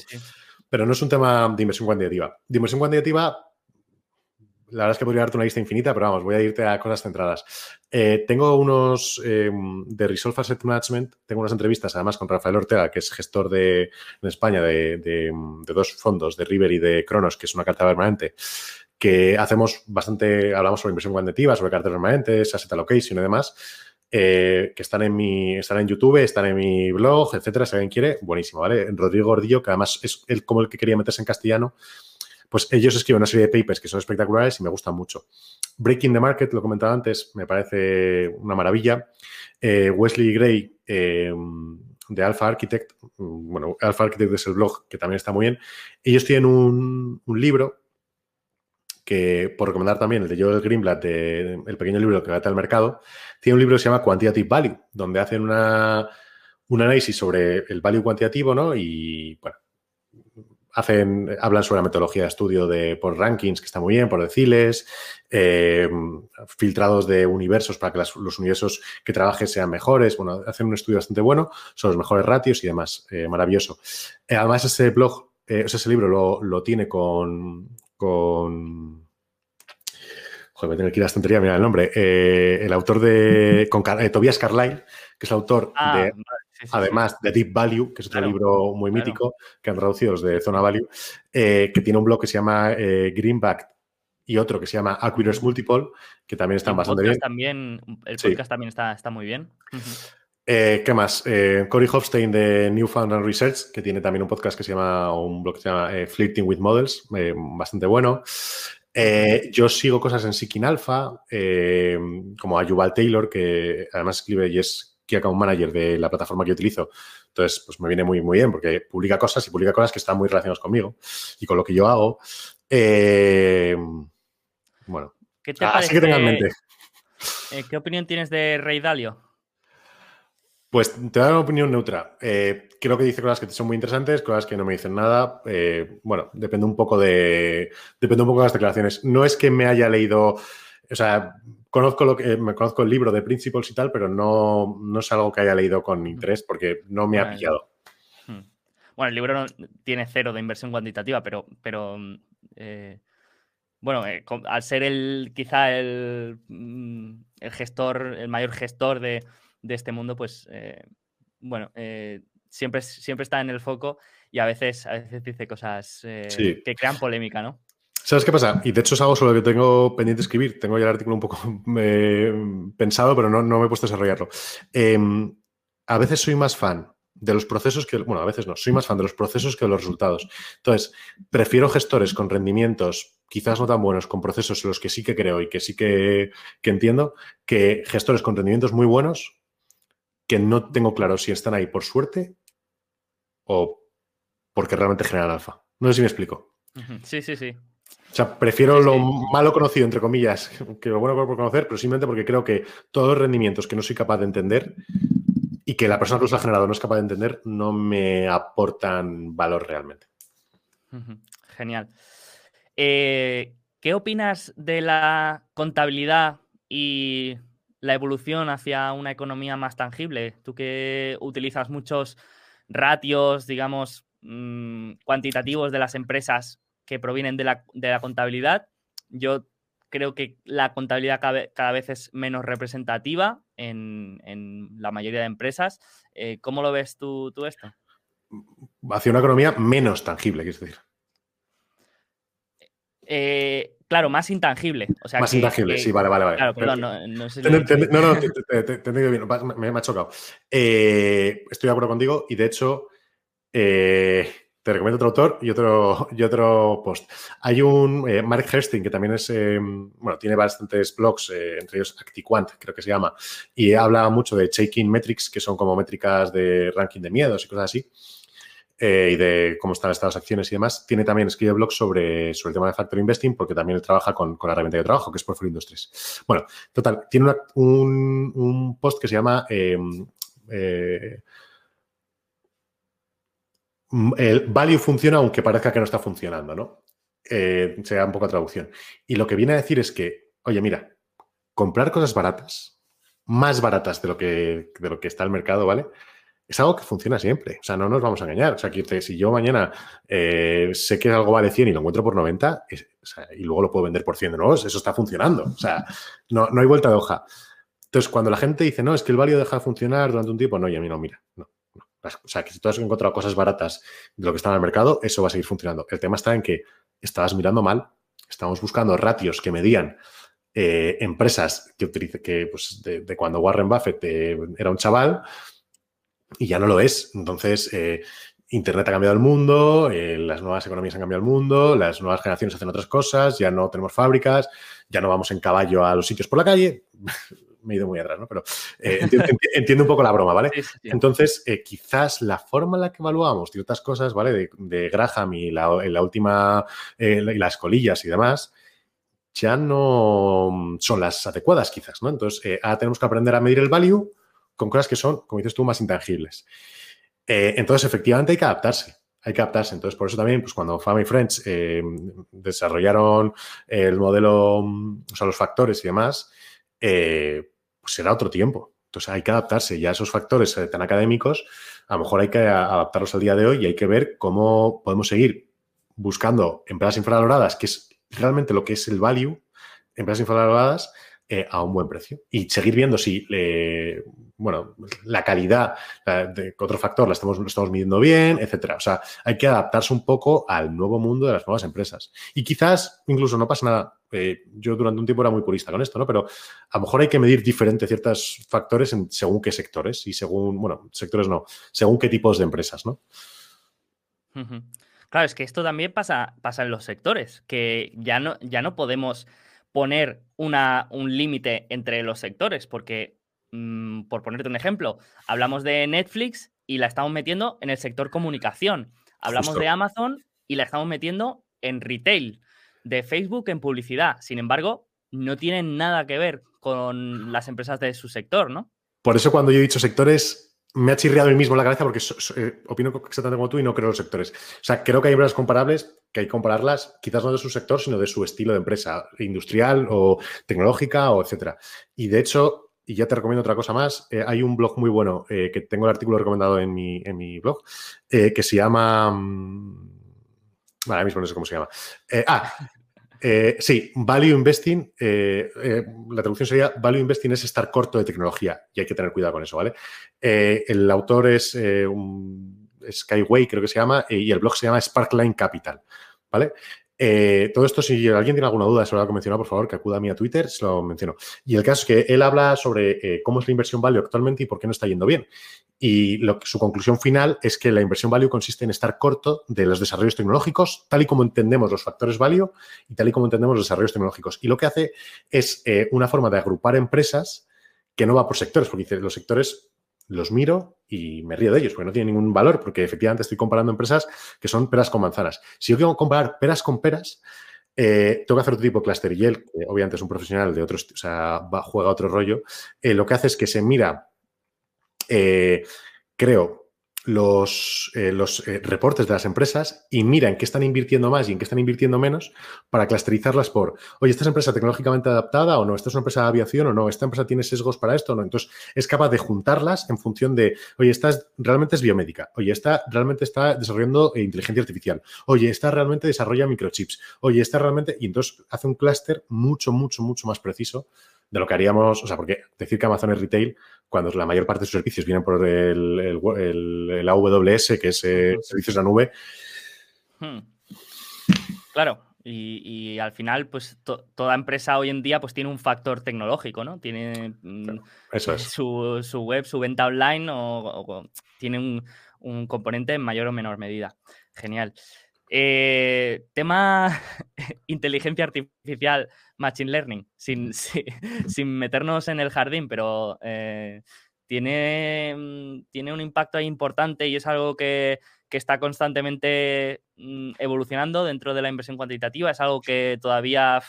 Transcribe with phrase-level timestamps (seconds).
[0.69, 2.37] Pero no es un tema de inversión cuantitativa.
[2.47, 3.37] De inversión cuantitativa,
[4.73, 6.79] la verdad es que podría darte una lista infinita, pero vamos, voy a irte a
[6.79, 7.45] cosas centradas.
[7.91, 12.89] Eh, tengo unos em, de Resolve Asset Management, tengo unas entrevistas además con Rafael Ortega,
[12.89, 15.31] que es gestor de, en España de,
[15.65, 18.33] dos fondos, de River y de Cronos, que es una carta permanente,
[18.97, 23.53] que hacemos bastante, hablamos sobre inversión cuantitativa, sobre cartas permanentes, asset allocation y demás.
[24.15, 27.89] Eh, que están en mi, están en YouTube, están en mi blog, etcétera, si alguien
[27.89, 28.85] quiere, buenísimo, ¿vale?
[28.91, 31.73] Rodrigo Gordillo, que además es el, como el que quería meterse en castellano,
[32.53, 35.25] pues ellos escriben una serie de papers que son espectaculares y me gustan mucho.
[35.75, 39.07] Breaking the Market, lo comentaba antes, me parece una maravilla.
[39.59, 41.33] Eh, Wesley Gray, eh,
[42.09, 45.59] de Alpha Architect, bueno, Alpha Architect es el blog que también está muy bien.
[46.03, 47.81] Ellos tienen un, libro
[49.03, 52.99] que por recomendar también el de Joel Greenblatt, el pequeño libro que va al mercado,
[53.41, 56.07] tiene un libro que se llama Quantitative Value, donde hacen una,
[56.67, 58.75] un análisis sobre el value cuantitativo, ¿no?
[58.75, 59.57] Y bueno,
[60.73, 64.21] hacen, hablan sobre la metodología de estudio de, por rankings, que está muy bien, por
[64.21, 64.87] deciles,
[65.29, 65.87] eh,
[66.47, 70.17] filtrados de universos para que los universos que trabajes sean mejores.
[70.17, 73.05] Bueno, hacen un estudio bastante bueno sobre los mejores ratios y demás.
[73.11, 73.79] Eh, maravilloso.
[74.27, 79.03] Eh, además, ese blog, o sea, ese libro lo, lo tiene con, con.
[80.53, 81.91] Joder, me tengo que ir a la estantería, mira el nombre.
[81.93, 83.67] El autor de.
[83.69, 84.83] Con, Tobias Carlyle,
[85.19, 86.13] que es el autor ah, de.
[86.71, 90.41] Además de Deep Value, que es otro libro muy mítico que han traducido los de
[90.41, 90.87] Zona Value,
[91.31, 93.67] eh, que tiene un blog que se llama Greenback
[94.25, 95.87] y otro que se llama Acquirers Multiple,
[96.25, 97.19] que también están bastante bien.
[97.19, 99.49] También, el podcast también está, está muy bien.
[100.45, 101.23] Eh, ¿Qué más?
[101.25, 105.41] Eh, Corey Hofstein de Newfoundland Research, que tiene también un podcast que se llama, un
[105.41, 107.07] blog que se llama eh, Flirting with Models,
[107.57, 108.23] bastante bueno.
[109.51, 111.23] yo sigo cosas en Seeking Alpha,
[112.39, 116.45] como a Yuval Taylor, que además escribe y es Key Account Manager de la plataforma
[116.45, 116.89] que utilizo.
[117.27, 120.17] Entonces, pues me viene muy, muy bien porque publica cosas y publica cosas que están
[120.17, 120.95] muy relacionadas conmigo
[121.39, 122.19] y con lo que yo hago.
[124.87, 125.13] bueno,
[125.43, 126.49] ¿Qué te así que tengan en mente.
[127.69, 129.17] ¿Qué opinión tienes de Rey Dalio?
[130.69, 132.17] Pues te voy a dar una opinión neutra.
[132.19, 135.41] Eh, creo que dice cosas que son muy interesantes, cosas que no me dicen nada.
[135.45, 137.71] Eh, bueno, depende un poco de.
[138.01, 139.05] Depende un poco de las declaraciones.
[139.05, 140.29] No es que me haya leído.
[140.89, 141.35] O sea,
[141.73, 145.11] conozco lo que me conozco el libro de Principles y tal, pero no, no es
[145.11, 147.71] algo que haya leído con interés porque no me ha pillado.
[148.27, 148.41] Hmm.
[148.95, 149.45] Bueno, el libro no,
[149.83, 151.97] tiene cero de inversión cuantitativa, pero, pero
[152.55, 152.99] eh,
[153.81, 154.03] bueno,
[154.45, 159.25] al ser el quizá el, mm, el gestor, el mayor gestor de,
[159.63, 160.79] de este mundo, pues, eh,
[161.39, 163.97] bueno, eh, siempre, siempre está en el foco
[164.29, 167.62] y a veces, a veces dice cosas eh, que crean polémica, ¿no?
[168.03, 168.61] ¿Sabes qué pasa?
[168.65, 170.59] Y de hecho es algo sobre lo que tengo pendiente de escribir.
[170.59, 171.37] Tengo ya el artículo un poco
[172.77, 174.27] pensado, pero no, no, me he puesto a desarrollarlo.
[174.73, 175.33] Em,
[175.87, 178.85] a veces soy más fan de los procesos que, bueno, a veces no, soy más
[178.85, 180.27] fan de los procesos que de los resultados.
[180.57, 180.91] Entonces,
[181.29, 185.15] prefiero gestores con rendimientos quizás no tan buenos, con procesos en los que sí que
[185.15, 186.31] creo y que sí que,
[186.61, 187.15] que entiendo,
[187.45, 189.39] que gestores con rendimientos muy buenos
[190.27, 192.35] que no tengo claro si están ahí por suerte
[193.45, 193.81] o
[194.53, 195.65] porque realmente generan alfa.
[195.79, 196.55] No sé si me explico.
[197.03, 197.55] Sí, sí, sí.
[198.11, 200.51] O sea, prefiero lo malo conocido, entre comillas,
[200.81, 203.81] que lo bueno por conocer, pero simplemente porque creo que todos los rendimientos que no
[203.81, 204.75] soy capaz de entender
[205.65, 208.27] y que la persona que los ha generado no es capaz de entender, no me
[208.27, 210.07] aportan valor realmente.
[211.57, 211.89] Genial.
[212.75, 216.39] Eh, ¿Qué opinas de la contabilidad
[216.69, 217.37] y
[217.79, 220.35] la evolución hacia una economía más tangible?
[220.43, 222.17] Tú que utilizas muchos
[222.69, 228.67] ratios, digamos, mm, cuantitativos de las empresas que provienen de la, contabilidad,
[229.09, 229.45] yo
[229.89, 234.19] creo que la contabilidad cada, vez es menos representativa en,
[234.77, 235.79] la mayoría de empresas.
[236.13, 237.71] Eh, ¿Cómo lo ves tú, tú esto?
[238.91, 240.77] Hacia una economía menos tangible, quieres decir.
[243.05, 244.87] Eh, claro, más intangible.
[245.19, 246.37] más intangible, sí, vale, vale, vale.
[246.37, 247.41] Claro, perdón, no, no sé.
[247.41, 247.75] No, no, te,
[248.91, 249.27] bien,
[249.57, 250.09] me, ha chocado.
[250.49, 252.87] Eh, estoy de acuerdo contigo y de hecho
[253.51, 257.09] eh, te recomiendo otro autor y otro, y otro post.
[257.41, 262.73] Hay un Mark Hersting que también es, bueno, tiene bastantes blogs, entre ellos ActiQuant, creo
[262.73, 263.13] que se llama,
[263.53, 267.47] y habla mucho de shaking metrics, que son como métricas de ranking de miedos y
[267.47, 267.91] cosas así.
[268.79, 272.51] eh, y de cómo están estas acciones y demás, tiene también, escribe blog sobre, sobre
[272.51, 275.17] el tema de Factor Investing porque también él trabaja con, la herramienta de trabajo, que
[275.17, 276.23] es Portfolio Industries.
[276.27, 279.77] Bueno, total, tiene un, post que se llama eh,
[284.17, 286.83] el value funciona aunque parezca que no está funcionando, ¿no?
[287.29, 288.69] Eh, sea un poco traducción.
[289.07, 290.95] Y lo que viene a decir es que, oye, mira,
[291.53, 292.81] comprar cosas baratas,
[293.25, 295.85] más baratas de lo que, de lo que está el mercado, ¿vale?
[296.47, 297.57] es algo que funciona siempre.
[297.59, 298.53] O sea, no nos vamos a engañar.
[298.53, 299.71] O sea, que si yo mañana
[300.07, 302.65] eh, sé que algo vale 100 y lo encuentro por 90
[303.37, 305.43] y luego lo puedo vender por 100 de nuevo, eso está funcionando.
[305.45, 305.85] O sea,
[306.29, 307.25] no, no hay vuelta de hoja.
[307.85, 310.37] Entonces, cuando la gente dice, no, es que el value deja de funcionar durante un
[310.37, 311.49] tiempo, no, y a mí no, mira, no.
[312.03, 313.81] O sea, que si tú has encontrado cosas baratas
[314.15, 315.85] de lo que está en el mercado, eso va a seguir funcionando.
[315.89, 316.63] El tema está en que
[317.01, 317.89] estabas mirando mal,
[318.29, 319.97] estamos buscando ratios que medían
[320.53, 325.23] eh, empresas que, que pues, de, cuando Warren Buffett eh, era un chaval
[326.37, 327.11] y ya no lo es.
[327.15, 328.01] Entonces, eh,
[328.49, 332.53] Internet ha cambiado el mundo, las nuevas economías han cambiado el mundo, las nuevas generaciones
[332.53, 334.47] hacen otras cosas, ya no tenemos fábricas,
[334.89, 336.85] ya no vamos en caballo a los sitios por la calle.
[337.63, 338.27] Me he ido muy atrás, ¿no?
[338.27, 338.43] Pero
[338.79, 338.99] eh,
[339.53, 340.51] entiendo, un poco la broma, ¿vale?
[340.83, 344.49] Entonces, quizás la forma en la que evaluamos ciertas cosas, ¿vale?
[344.57, 345.69] De, Graham y la,
[346.01, 346.65] última,
[346.97, 348.53] y las colillas y demás,
[349.33, 352.09] ya no son las adecuadas, quizás, ¿no?
[352.09, 354.11] Entonces, ahora tenemos que aprender a medir el value
[354.55, 356.45] con cosas que son, como dices tú, más intangibles.
[357.25, 358.95] Eh, entonces, efectivamente, hay que adaptarse.
[359.21, 359.75] Hay que adaptarse.
[359.75, 361.81] Entonces, por eso también, pues cuando Family Friends eh,
[362.31, 363.33] desarrollaron
[363.67, 366.31] el modelo, o sea, los factores y demás,
[366.79, 367.52] eh,
[367.83, 368.73] pues era otro tiempo.
[368.85, 369.79] Entonces, hay que adaptarse.
[369.79, 371.45] Ya esos factores tan académicos,
[371.87, 374.81] a lo mejor hay que adaptarlos al día de hoy y hay que ver cómo
[374.83, 375.51] podemos seguir
[375.95, 379.41] buscando empresas infravaloradas, que es realmente lo que es el value,
[379.95, 380.93] empresas infravaloradas,
[381.27, 382.21] eh, a un buen precio.
[382.29, 383.27] Y seguir viendo si,
[384.43, 384.75] bueno,
[385.05, 385.75] la calidad
[386.59, 388.75] otro factor la estamos, estamos midiendo bien, etcétera.
[388.75, 392.11] O sea, hay que adaptarse un poco al nuevo mundo de las nuevas empresas.
[392.33, 393.99] Y quizás incluso no pasa nada.
[394.11, 396.05] Eh, yo durante un tiempo era muy purista con esto, ¿no?
[396.05, 396.27] Pero
[396.69, 400.89] a lo mejor hay que medir diferente ciertos factores según qué sectores y según, bueno,
[400.91, 403.01] sectores no, según qué tipos de empresas, ¿no?
[405.09, 408.75] Claro, es que esto también pasa, pasa en los sectores, que ya no, ya no
[408.75, 409.25] podemos
[409.71, 413.17] poner una, un límite entre los sectores, porque,
[413.53, 414.97] mm, por ponerte un ejemplo,
[415.27, 418.91] hablamos de Netflix y la estamos metiendo en el sector comunicación.
[419.21, 422.41] Hablamos de Amazon y la estamos metiendo en retail,
[422.83, 424.17] de Facebook en publicidad.
[424.19, 428.69] Sin embargo, no tienen nada que ver con las empresas de su sector, ¿no?
[429.01, 431.99] Por eso cuando yo he dicho sectores, me ha chirriado el mismo la cabeza porque
[432.35, 434.31] eh, opino exactamente como tú y no creo los sectores.
[434.31, 437.49] O sea, creo que hay empresas comparables que hay que compararlas quizás no de su
[437.49, 441.57] sector, sino de su estilo de empresa, industrial o tecnológica o etcétera.
[441.95, 444.89] Y de hecho, y ya te recomiendo otra cosa más, eh, hay un blog muy
[444.89, 447.63] bueno eh, que tengo el artículo recomendado en mi, en mi blog
[448.09, 449.11] que se llama...
[449.11, 449.89] Mm,
[450.87, 451.69] ahora mismo no sé cómo se llama.
[452.27, 452.53] ah,
[453.25, 458.03] eh, sí, value investing, eh, eh, la traducción sería value investing es estar corto de
[458.03, 459.73] tecnología y hay que tener cuidado con eso, ¿vale?
[460.19, 461.57] el autor es
[462.91, 465.81] Skyway, creo que se llama, y el blog se llama Sparkline Capital,
[466.29, 466.51] ¿vale?
[466.97, 469.67] Eh, todo esto, si alguien tiene alguna duda sobre lo que he mencionado, por favor,
[469.67, 471.15] que acuda a mí a Twitter, se lo menciono.
[471.45, 474.43] Y el caso es que él habla sobre eh, cómo es la inversión value actualmente
[474.43, 475.27] y por qué no está yendo bien.
[475.79, 479.79] Y su conclusión final es que la inversión value consiste en estar corto de los
[479.79, 482.51] desarrollos tecnológicos, tal y como entendemos los factores value
[482.87, 484.39] y tal y como entendemos los desarrollos tecnológicos.
[484.41, 484.91] Y lo que hace
[485.29, 487.47] es eh, una forma de agrupar empresas
[487.95, 489.73] que no va por sectores, porque dice, los sectores
[490.07, 493.37] los miro y me río de ellos, porque no tienen ningún valor, porque efectivamente estoy
[493.37, 494.07] comparando empresas
[494.39, 495.41] que son peras con manzanas.
[495.57, 497.21] Si yo quiero comparar peras con peras,
[497.75, 500.53] eh, tengo que hacer otro tipo de cluster y él, que obviamente es un profesional
[500.53, 502.43] de otros, o sea, juega otro rollo,
[502.81, 504.09] eh, lo que hace es que se mira,
[505.09, 505.63] eh,
[506.15, 506.62] creo,
[507.05, 511.27] los, eh, los eh, reportes de las empresas y mira en qué están invirtiendo más
[511.27, 512.31] y en qué están invirtiendo menos
[512.69, 515.75] para clusterizarlas por, oye, ¿esta es empresa tecnológicamente adaptada o no?
[515.75, 516.87] ¿Esta es una empresa de aviación o no?
[516.87, 518.23] ¿Esta empresa tiene sesgos para esto o no?
[518.23, 522.83] Entonces, es capaz de juntarlas en función de, oye, esta realmente es biomédica, oye, esta
[522.89, 527.97] realmente está desarrollando eh, inteligencia artificial, oye, esta realmente desarrolla microchips, oye, esta realmente...
[527.99, 530.87] Y entonces hace un clúster mucho, mucho, mucho más preciso
[531.33, 533.57] de lo que haríamos, o sea, porque decir que Amazon es retail
[533.89, 538.37] cuando la mayor parte de sus servicios vienen por el, el, AWS, que es eh,
[538.39, 539.11] servicios de la nube.
[540.19, 540.37] Hmm.
[541.73, 546.63] Claro, y, al final, pues toda empresa hoy en día pues tiene un factor tecnológico,
[546.63, 546.79] ¿no?
[546.79, 547.79] Tiene mm,
[548.37, 551.81] su, web, su venta online o, tiene
[552.19, 553.95] un, componente en mayor o menor medida.
[554.35, 554.73] Genial.
[555.35, 557.01] Eh, tema
[557.65, 560.53] inteligencia artificial, machine learning, sin,
[561.27, 563.81] sin, meternos en el jardín, pero eh,
[564.27, 567.99] tiene, mm, tiene un impacto importante y es algo que,
[568.29, 572.29] que está constantemente mm, evolucionando dentro de la inversión cuantitativa?
[572.29, 573.59] ¿Es algo que todavía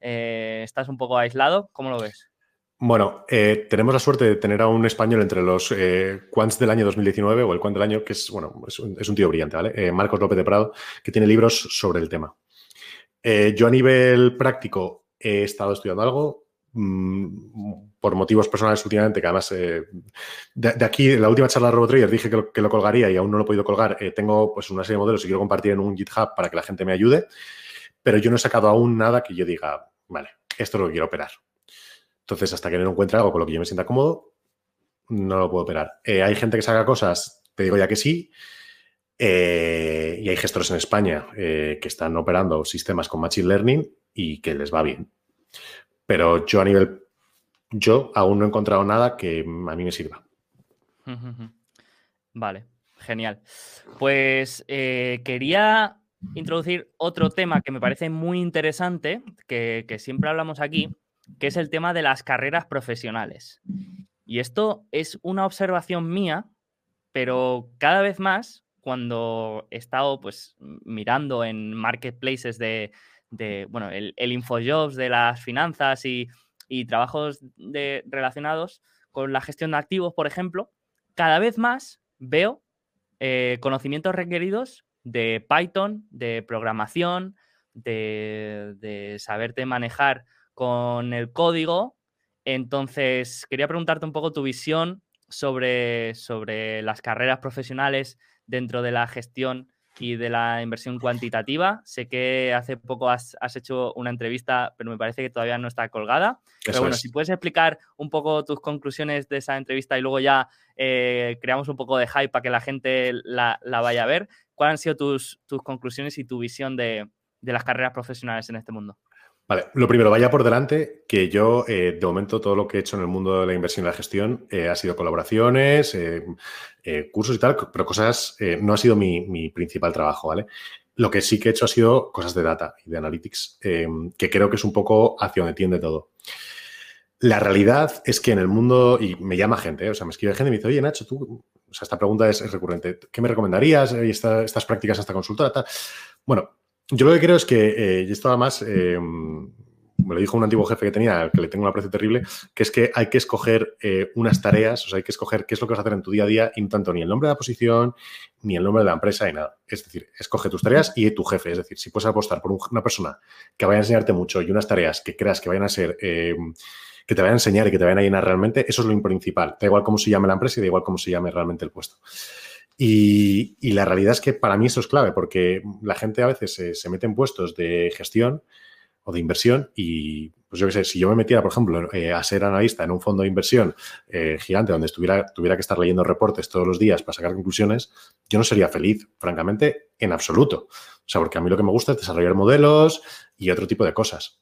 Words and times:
eh, 0.00 0.60
estás 0.62 0.88
un 0.88 0.98
poco 0.98 1.18
aislado? 1.18 1.68
¿Cómo 1.72 1.90
lo 1.90 1.98
ves? 1.98 2.31
Bueno, 2.84 3.24
eh, 3.28 3.68
tenemos 3.70 3.94
la 3.94 4.00
suerte 4.00 4.24
de 4.24 4.34
tener 4.34 4.60
a 4.60 4.66
un 4.66 4.84
español 4.84 5.22
entre 5.22 5.40
los 5.40 5.70
eh, 5.70 6.22
quants 6.32 6.58
del 6.58 6.68
año 6.68 6.84
2019 6.84 7.44
o 7.44 7.52
el 7.52 7.60
quant 7.60 7.74
del 7.74 7.82
año, 7.84 8.02
que 8.02 8.12
es, 8.12 8.28
bueno, 8.28 8.60
es 8.66 8.80
un, 8.80 9.14
tío 9.14 9.28
brillante, 9.28 9.54
¿vale? 9.54 9.72
Eh, 9.76 9.92
Marcos 9.92 10.18
López 10.18 10.36
de 10.36 10.42
Prado, 10.42 10.72
que 11.00 11.12
tiene 11.12 11.28
libros 11.28 11.68
sobre 11.70 12.00
el 12.00 12.08
tema. 12.08 12.34
yo 13.54 13.68
a 13.68 13.70
nivel 13.70 14.36
práctico 14.36 15.04
he 15.16 15.44
estado 15.44 15.74
estudiando 15.74 16.02
algo 16.02 16.46
mm, 16.72 17.90
por 18.00 18.16
motivos 18.16 18.48
personales 18.48 18.84
últimamente, 18.84 19.20
que 19.20 19.28
además 19.28 19.50
de, 19.50 20.84
aquí, 20.84 21.12
en 21.12 21.22
la 21.22 21.28
última 21.28 21.46
charla 21.46 21.68
de 21.68 21.74
RoboTrader 21.76 22.10
dije 22.10 22.28
que 22.28 22.36
lo, 22.36 22.52
que 22.52 22.62
colgaría 22.62 23.08
y 23.08 23.16
aún 23.16 23.30
no 23.30 23.38
lo 23.38 23.44
he 23.44 23.46
podido 23.46 23.62
colgar. 23.62 23.96
tengo 24.16 24.52
pues 24.52 24.70
una 24.70 24.82
serie 24.82 24.94
de 24.96 25.04
modelos 25.04 25.22
y 25.22 25.28
quiero 25.28 25.38
compartir 25.38 25.70
en 25.70 25.78
un 25.78 25.96
GitHub 25.96 26.34
para 26.34 26.50
que 26.50 26.56
la 26.56 26.64
gente 26.64 26.84
me 26.84 26.90
ayude, 26.90 27.28
pero 28.02 28.18
yo 28.18 28.28
no 28.28 28.34
he 28.38 28.40
sacado 28.40 28.66
aún 28.66 28.98
nada 28.98 29.22
que 29.22 29.36
yo 29.36 29.46
diga, 29.46 29.88
vale, 30.08 30.30
esto 30.58 30.78
es 30.78 30.80
lo 30.80 30.86
que 30.88 30.94
quiero 30.94 31.06
operar. 31.06 31.30
Entonces, 32.22 32.52
hasta 32.52 32.70
que 32.70 32.78
no 32.78 32.90
encuentre 32.90 33.18
algo 33.18 33.32
con 33.32 33.40
lo 33.40 33.46
que 33.46 33.52
yo 33.52 33.60
me 33.60 33.66
sienta 33.66 33.84
cómodo, 33.84 34.32
no 35.08 35.38
lo 35.38 35.50
puedo 35.50 35.64
operar. 35.64 36.00
Eh, 36.04 36.22
hay 36.22 36.34
gente 36.34 36.56
que 36.56 36.62
saca 36.62 36.84
cosas, 36.84 37.42
te 37.54 37.64
digo 37.64 37.76
ya 37.76 37.88
que 37.88 37.96
sí, 37.96 38.30
eh, 39.18 40.18
y 40.20 40.28
hay 40.28 40.36
gestores 40.36 40.70
en 40.70 40.76
España 40.76 41.26
eh, 41.36 41.78
que 41.80 41.88
están 41.88 42.16
operando 42.16 42.64
sistemas 42.64 43.08
con 43.08 43.20
Machine 43.20 43.48
Learning 43.48 43.88
y 44.14 44.40
que 44.40 44.54
les 44.54 44.72
va 44.72 44.82
bien. 44.82 45.10
Pero 46.06 46.46
yo 46.46 46.60
a 46.60 46.64
nivel, 46.64 47.02
yo 47.70 48.10
aún 48.14 48.38
no 48.38 48.44
he 48.44 48.48
encontrado 48.48 48.84
nada 48.84 49.16
que 49.16 49.40
a 49.40 49.76
mí 49.76 49.84
me 49.84 49.92
sirva. 49.92 50.24
Vale, 52.34 52.66
genial. 52.98 53.40
Pues 53.98 54.64
quería 54.66 55.98
introducir 56.34 56.90
otro 56.96 57.30
tema 57.30 57.60
que 57.60 57.72
me 57.72 57.80
parece 57.80 58.08
muy 58.08 58.40
interesante, 58.40 59.22
que 59.46 59.96
siempre 59.98 60.30
hablamos 60.30 60.60
aquí, 60.60 60.88
que 61.38 61.46
es 61.48 61.56
el 61.56 61.70
tema 61.70 61.92
de 61.94 62.02
las 62.02 62.22
carreras 62.22 62.66
profesionales. 62.66 63.60
Y 64.24 64.38
esto 64.38 64.86
es 64.92 65.18
una 65.22 65.46
observación 65.46 66.10
mía, 66.10 66.46
pero 67.12 67.70
cada 67.78 68.02
vez 68.02 68.18
más, 68.18 68.64
cuando 68.80 69.68
he 69.70 69.76
estado 69.76 70.20
pues, 70.20 70.56
mirando 70.58 71.44
en 71.44 71.74
marketplaces 71.74 72.58
de, 72.58 72.92
bueno, 73.68 73.90
el, 73.90 74.14
InfoJobs 74.16 74.96
de 74.96 75.08
las 75.08 75.42
finanzas 75.42 76.04
y, 76.04 76.28
trabajos 76.88 77.44
relacionados 78.06 78.80
con 79.10 79.30
la 79.30 79.42
gestión 79.42 79.72
de 79.72 79.76
activos, 79.76 80.14
por 80.14 80.26
ejemplo, 80.26 80.72
cada 81.14 81.38
vez 81.38 81.58
más 81.58 82.00
veo 82.18 82.62
eh, 83.20 83.58
conocimientos 83.60 84.14
requeridos 84.14 84.86
de 85.04 85.46
Python, 85.46 86.06
de 86.08 86.42
programación, 86.42 87.36
de, 87.74 88.72
de 88.78 89.18
saberte 89.18 89.66
manejar 89.66 90.24
con 90.54 91.12
el 91.12 91.32
código. 91.32 91.96
Entonces, 92.44 93.46
quería 93.48 93.68
preguntarte 93.68 94.06
un 94.06 94.12
poco 94.12 94.32
tu 94.32 94.42
visión 94.42 95.02
sobre, 95.28 96.14
sobre 96.14 96.82
las 96.82 97.00
carreras 97.00 97.38
profesionales 97.38 98.18
dentro 98.46 98.82
de 98.82 98.92
la 98.92 99.06
gestión 99.06 99.72
y 99.98 100.16
de 100.16 100.30
la 100.30 100.62
inversión 100.62 100.98
cuantitativa. 100.98 101.82
Sé 101.84 102.08
que 102.08 102.54
hace 102.54 102.76
poco 102.76 103.10
has, 103.10 103.36
hecho 103.54 103.92
una 103.94 104.10
entrevista, 104.10 104.74
pero 104.76 104.90
me 104.90 104.98
parece 104.98 105.22
que 105.22 105.30
todavía 105.30 105.58
no 105.58 105.68
está 105.68 105.88
colgada. 105.88 106.40
pero 106.64 106.80
bueno, 106.80 106.96
si 106.96 107.10
puedes 107.10 107.28
explicar 107.28 107.78
un 107.96 108.10
poco 108.10 108.44
tus 108.44 108.60
conclusiones 108.60 109.28
de 109.28 109.38
esa 109.38 109.56
entrevista 109.56 109.98
y 109.98 110.02
luego 110.02 110.18
ya 110.18 110.48
eh, 110.76 111.38
creamos 111.40 111.68
un 111.68 111.76
poco 111.76 111.98
de 111.98 112.06
hype 112.06 112.30
para 112.30 112.42
que 112.42 112.50
la 112.50 112.60
gente 112.60 113.12
la, 113.24 113.58
vaya 113.62 114.04
a 114.04 114.06
ver. 114.06 114.28
¿Cuáles 114.54 114.72
han 114.72 114.78
sido 114.78 114.96
tus, 114.96 115.40
tus 115.46 115.62
conclusiones 115.62 116.18
y 116.18 116.24
tu 116.24 116.38
visión 116.38 116.76
de 116.76 117.08
las 117.42 117.64
carreras 117.64 117.92
profesionales 117.92 118.48
en 118.48 118.56
este 118.56 118.72
mundo? 118.72 118.96
Vale, 119.48 119.66
lo 119.74 119.88
primero, 119.88 120.10
vaya 120.10 120.30
por 120.30 120.44
delante 120.44 121.04
que 121.06 121.28
yo, 121.28 121.64
eh, 121.68 121.98
de 122.00 122.06
momento, 122.06 122.40
todo 122.40 122.54
lo 122.54 122.66
que 122.66 122.78
he 122.78 122.80
hecho 122.80 122.96
en 122.96 123.02
el 123.02 123.08
mundo 123.08 123.40
de 123.40 123.46
la 123.46 123.54
inversión 123.54 123.84
y 123.84 123.88
la 123.88 123.92
gestión 123.92 124.46
eh, 124.50 124.68
ha 124.68 124.76
sido 124.76 124.96
colaboraciones, 124.96 125.94
eh, 125.94 126.24
cursos 127.12 127.36
y 127.36 127.38
tal, 127.38 127.56
pero 127.72 127.84
cosas, 127.84 128.36
no 128.60 128.72
ha 128.72 128.76
sido 128.76 128.96
mi, 128.96 129.50
principal 129.50 129.92
trabajo, 129.92 130.28
¿vale? 130.28 130.46
Lo 130.94 131.10
que 131.10 131.20
sí 131.20 131.38
que 131.38 131.48
he 131.48 131.52
hecho 131.52 131.64
ha 131.64 131.68
sido 131.68 132.12
cosas 132.12 132.34
de 132.34 132.42
data 132.42 132.74
y 132.84 132.90
de 132.90 132.98
analytics, 132.98 133.58
que 133.60 134.30
creo 134.30 134.50
que 134.50 134.56
es 134.56 134.64
un 134.64 134.72
poco 134.72 135.16
hacia 135.18 135.42
donde 135.42 135.54
tiende 135.54 135.78
todo. 135.78 136.10
La 137.20 137.38
realidad 137.38 138.02
es 138.04 138.20
que 138.20 138.32
en 138.32 138.40
el 138.40 138.48
mundo, 138.48 138.98
y 139.00 139.14
me 139.16 139.36
llama 139.36 139.56
gente, 139.56 139.88
o 139.88 139.94
sea, 139.94 140.06
me 140.06 140.10
escribe 140.10 140.34
gente 140.34 140.48
y 140.48 140.50
me 140.50 140.56
dice, 140.56 140.68
oye, 140.68 140.82
Nacho, 140.82 141.06
tú, 141.06 141.44
o 141.70 141.72
sea, 141.72 141.84
esta 141.84 141.96
pregunta 141.96 142.28
es, 142.28 142.50
recurrente, 142.50 142.98
¿qué 143.12 143.20
me 143.20 143.28
recomendarías? 143.28 143.92
Y 143.92 144.10
estas 144.10 144.66
prácticas 144.66 144.98
esta 144.98 145.12
consultora, 145.12 145.52
tal. 145.52 145.64
Bueno, 146.26 146.50
yo 146.92 147.06
lo 147.06 147.12
que 147.14 147.20
creo 147.20 147.36
es 147.36 147.46
que, 147.46 148.00
eh, 148.00 148.02
y 148.02 148.12
esto 148.12 148.28
además 148.28 148.62
eh, 148.68 148.98
me 149.00 150.14
lo 150.14 150.20
dijo 150.20 150.36
un 150.36 150.44
antiguo 150.44 150.64
jefe 150.66 150.86
que 150.86 150.92
tenía, 150.92 151.30
que 151.32 151.40
le 151.40 151.48
tengo 151.48 151.64
un 151.64 151.70
aprecio 151.70 151.90
terrible, 151.90 152.22
que 152.54 152.62
es 152.62 152.70
que 152.70 152.90
hay 152.94 153.06
que 153.06 153.18
escoger 153.18 153.76
eh, 153.80 154.10
unas 154.14 154.42
tareas, 154.42 154.84
o 154.84 154.90
sea, 154.90 154.98
hay 154.98 155.02
que 155.02 155.12
escoger 155.12 155.46
qué 155.46 155.54
es 155.54 155.60
lo 155.60 155.66
que 155.66 155.72
vas 155.72 155.78
a 155.78 155.82
hacer 155.82 155.94
en 155.94 156.02
tu 156.02 156.10
día 156.10 156.24
a 156.24 156.26
día, 156.26 156.52
y 156.54 156.60
no 156.60 156.68
tanto 156.68 156.92
ni 156.92 157.00
el 157.00 157.08
nombre 157.08 157.28
de 157.28 157.32
la 157.32 157.38
posición, 157.38 157.94
ni 158.42 158.56
el 158.56 158.64
nombre 158.64 158.82
de 158.82 158.86
la 158.86 158.92
empresa, 158.92 159.26
ni 159.26 159.32
nada. 159.32 159.56
Es 159.66 159.84
decir, 159.84 160.08
escoge 160.18 160.50
tus 160.50 160.60
tareas 160.60 160.92
y 160.94 161.10
tu 161.12 161.24
jefe. 161.24 161.52
Es 161.52 161.58
decir, 161.58 161.78
si 161.78 161.90
puedes 161.90 162.06
apostar 162.06 162.42
por 162.42 162.52
una 162.52 162.82
persona 162.82 163.18
que 163.56 163.64
vaya 163.64 163.78
a 163.78 163.82
enseñarte 163.82 164.12
mucho 164.12 164.42
y 164.42 164.50
unas 164.50 164.68
tareas 164.68 165.00
que 165.00 165.16
creas 165.16 165.40
que 165.40 165.48
vayan 165.48 165.64
a 165.64 165.68
ser 165.68 165.96
que 167.06 167.14
te 167.14 167.22
vayan 167.22 167.34
a 167.34 167.36
enseñar 167.36 167.66
y 167.66 167.70
que 167.70 167.78
te 167.78 167.84
vayan 167.84 167.98
a 167.98 168.02
llenar 168.02 168.24
realmente, 168.24 168.64
eso 168.68 168.82
es 168.82 168.88
lo 168.88 169.02
principal. 169.02 169.56
Da 169.60 169.66
igual 169.66 169.82
cómo 169.82 169.98
se 169.98 170.10
llame 170.10 170.28
la 170.28 170.34
empresa 170.34 170.60
y 170.60 170.62
da 170.62 170.66
igual 170.66 170.82
cómo 170.82 170.98
se 170.98 171.10
llame 171.10 171.30
realmente 171.30 171.64
el 171.64 171.70
puesto. 171.70 171.96
Y, 172.76 173.72
la 173.72 173.84
realidad 173.84 174.12
es 174.12 174.20
que 174.20 174.32
para 174.32 174.56
mí 174.56 174.66
eso 174.66 174.80
es 174.80 174.86
clave, 174.86 175.12
porque 175.12 175.62
la 175.82 175.94
gente 175.94 176.22
a 176.22 176.26
veces 176.26 176.80
se, 176.80 176.90
mete 176.90 177.06
en 177.06 177.14
puestos 177.14 177.54
de 177.54 177.92
gestión 177.96 178.42
o 179.04 179.12
de 179.12 179.20
inversión 179.20 179.70
y, 179.74 180.30
pues 180.48 180.60
yo 180.60 180.66
qué 180.66 180.72
sé, 180.72 180.84
si 180.84 180.98
yo 180.98 181.08
me 181.08 181.16
metiera, 181.16 181.42
por 181.42 181.50
ejemplo, 181.50 181.92
eh, 181.92 182.12
a 182.12 182.22
ser 182.22 182.44
analista 182.44 182.84
en 182.84 182.90
un 182.90 183.00
fondo 183.00 183.22
de 183.22 183.28
inversión 183.28 183.74
eh, 184.08 184.36
gigante 184.40 184.72
donde 184.72 184.86
estuviera, 184.86 185.26
tuviera 185.26 185.56
que 185.56 185.60
estar 185.60 185.78
leyendo 185.78 186.04
reportes 186.04 186.48
todos 186.48 186.66
los 186.66 186.78
días 186.78 187.02
para 187.02 187.14
sacar 187.14 187.34
conclusiones, 187.34 187.92
yo 188.28 188.38
no 188.38 188.44
sería 188.44 188.68
feliz, 188.68 189.08
francamente, 189.18 189.88
en 189.98 190.12
absoluto. 190.12 190.68
O 190.68 191.06
sea, 191.06 191.20
porque 191.20 191.38
a 191.38 191.40
mí 191.40 191.50
lo 191.50 191.56
que 191.56 191.62
me 191.62 191.70
gusta 191.70 191.92
es 191.92 191.98
desarrollar 191.98 192.34
modelos 192.34 193.02
y 193.36 193.50
otro 193.50 193.66
tipo 193.66 193.84
de 193.84 193.94
cosas. 193.94 194.40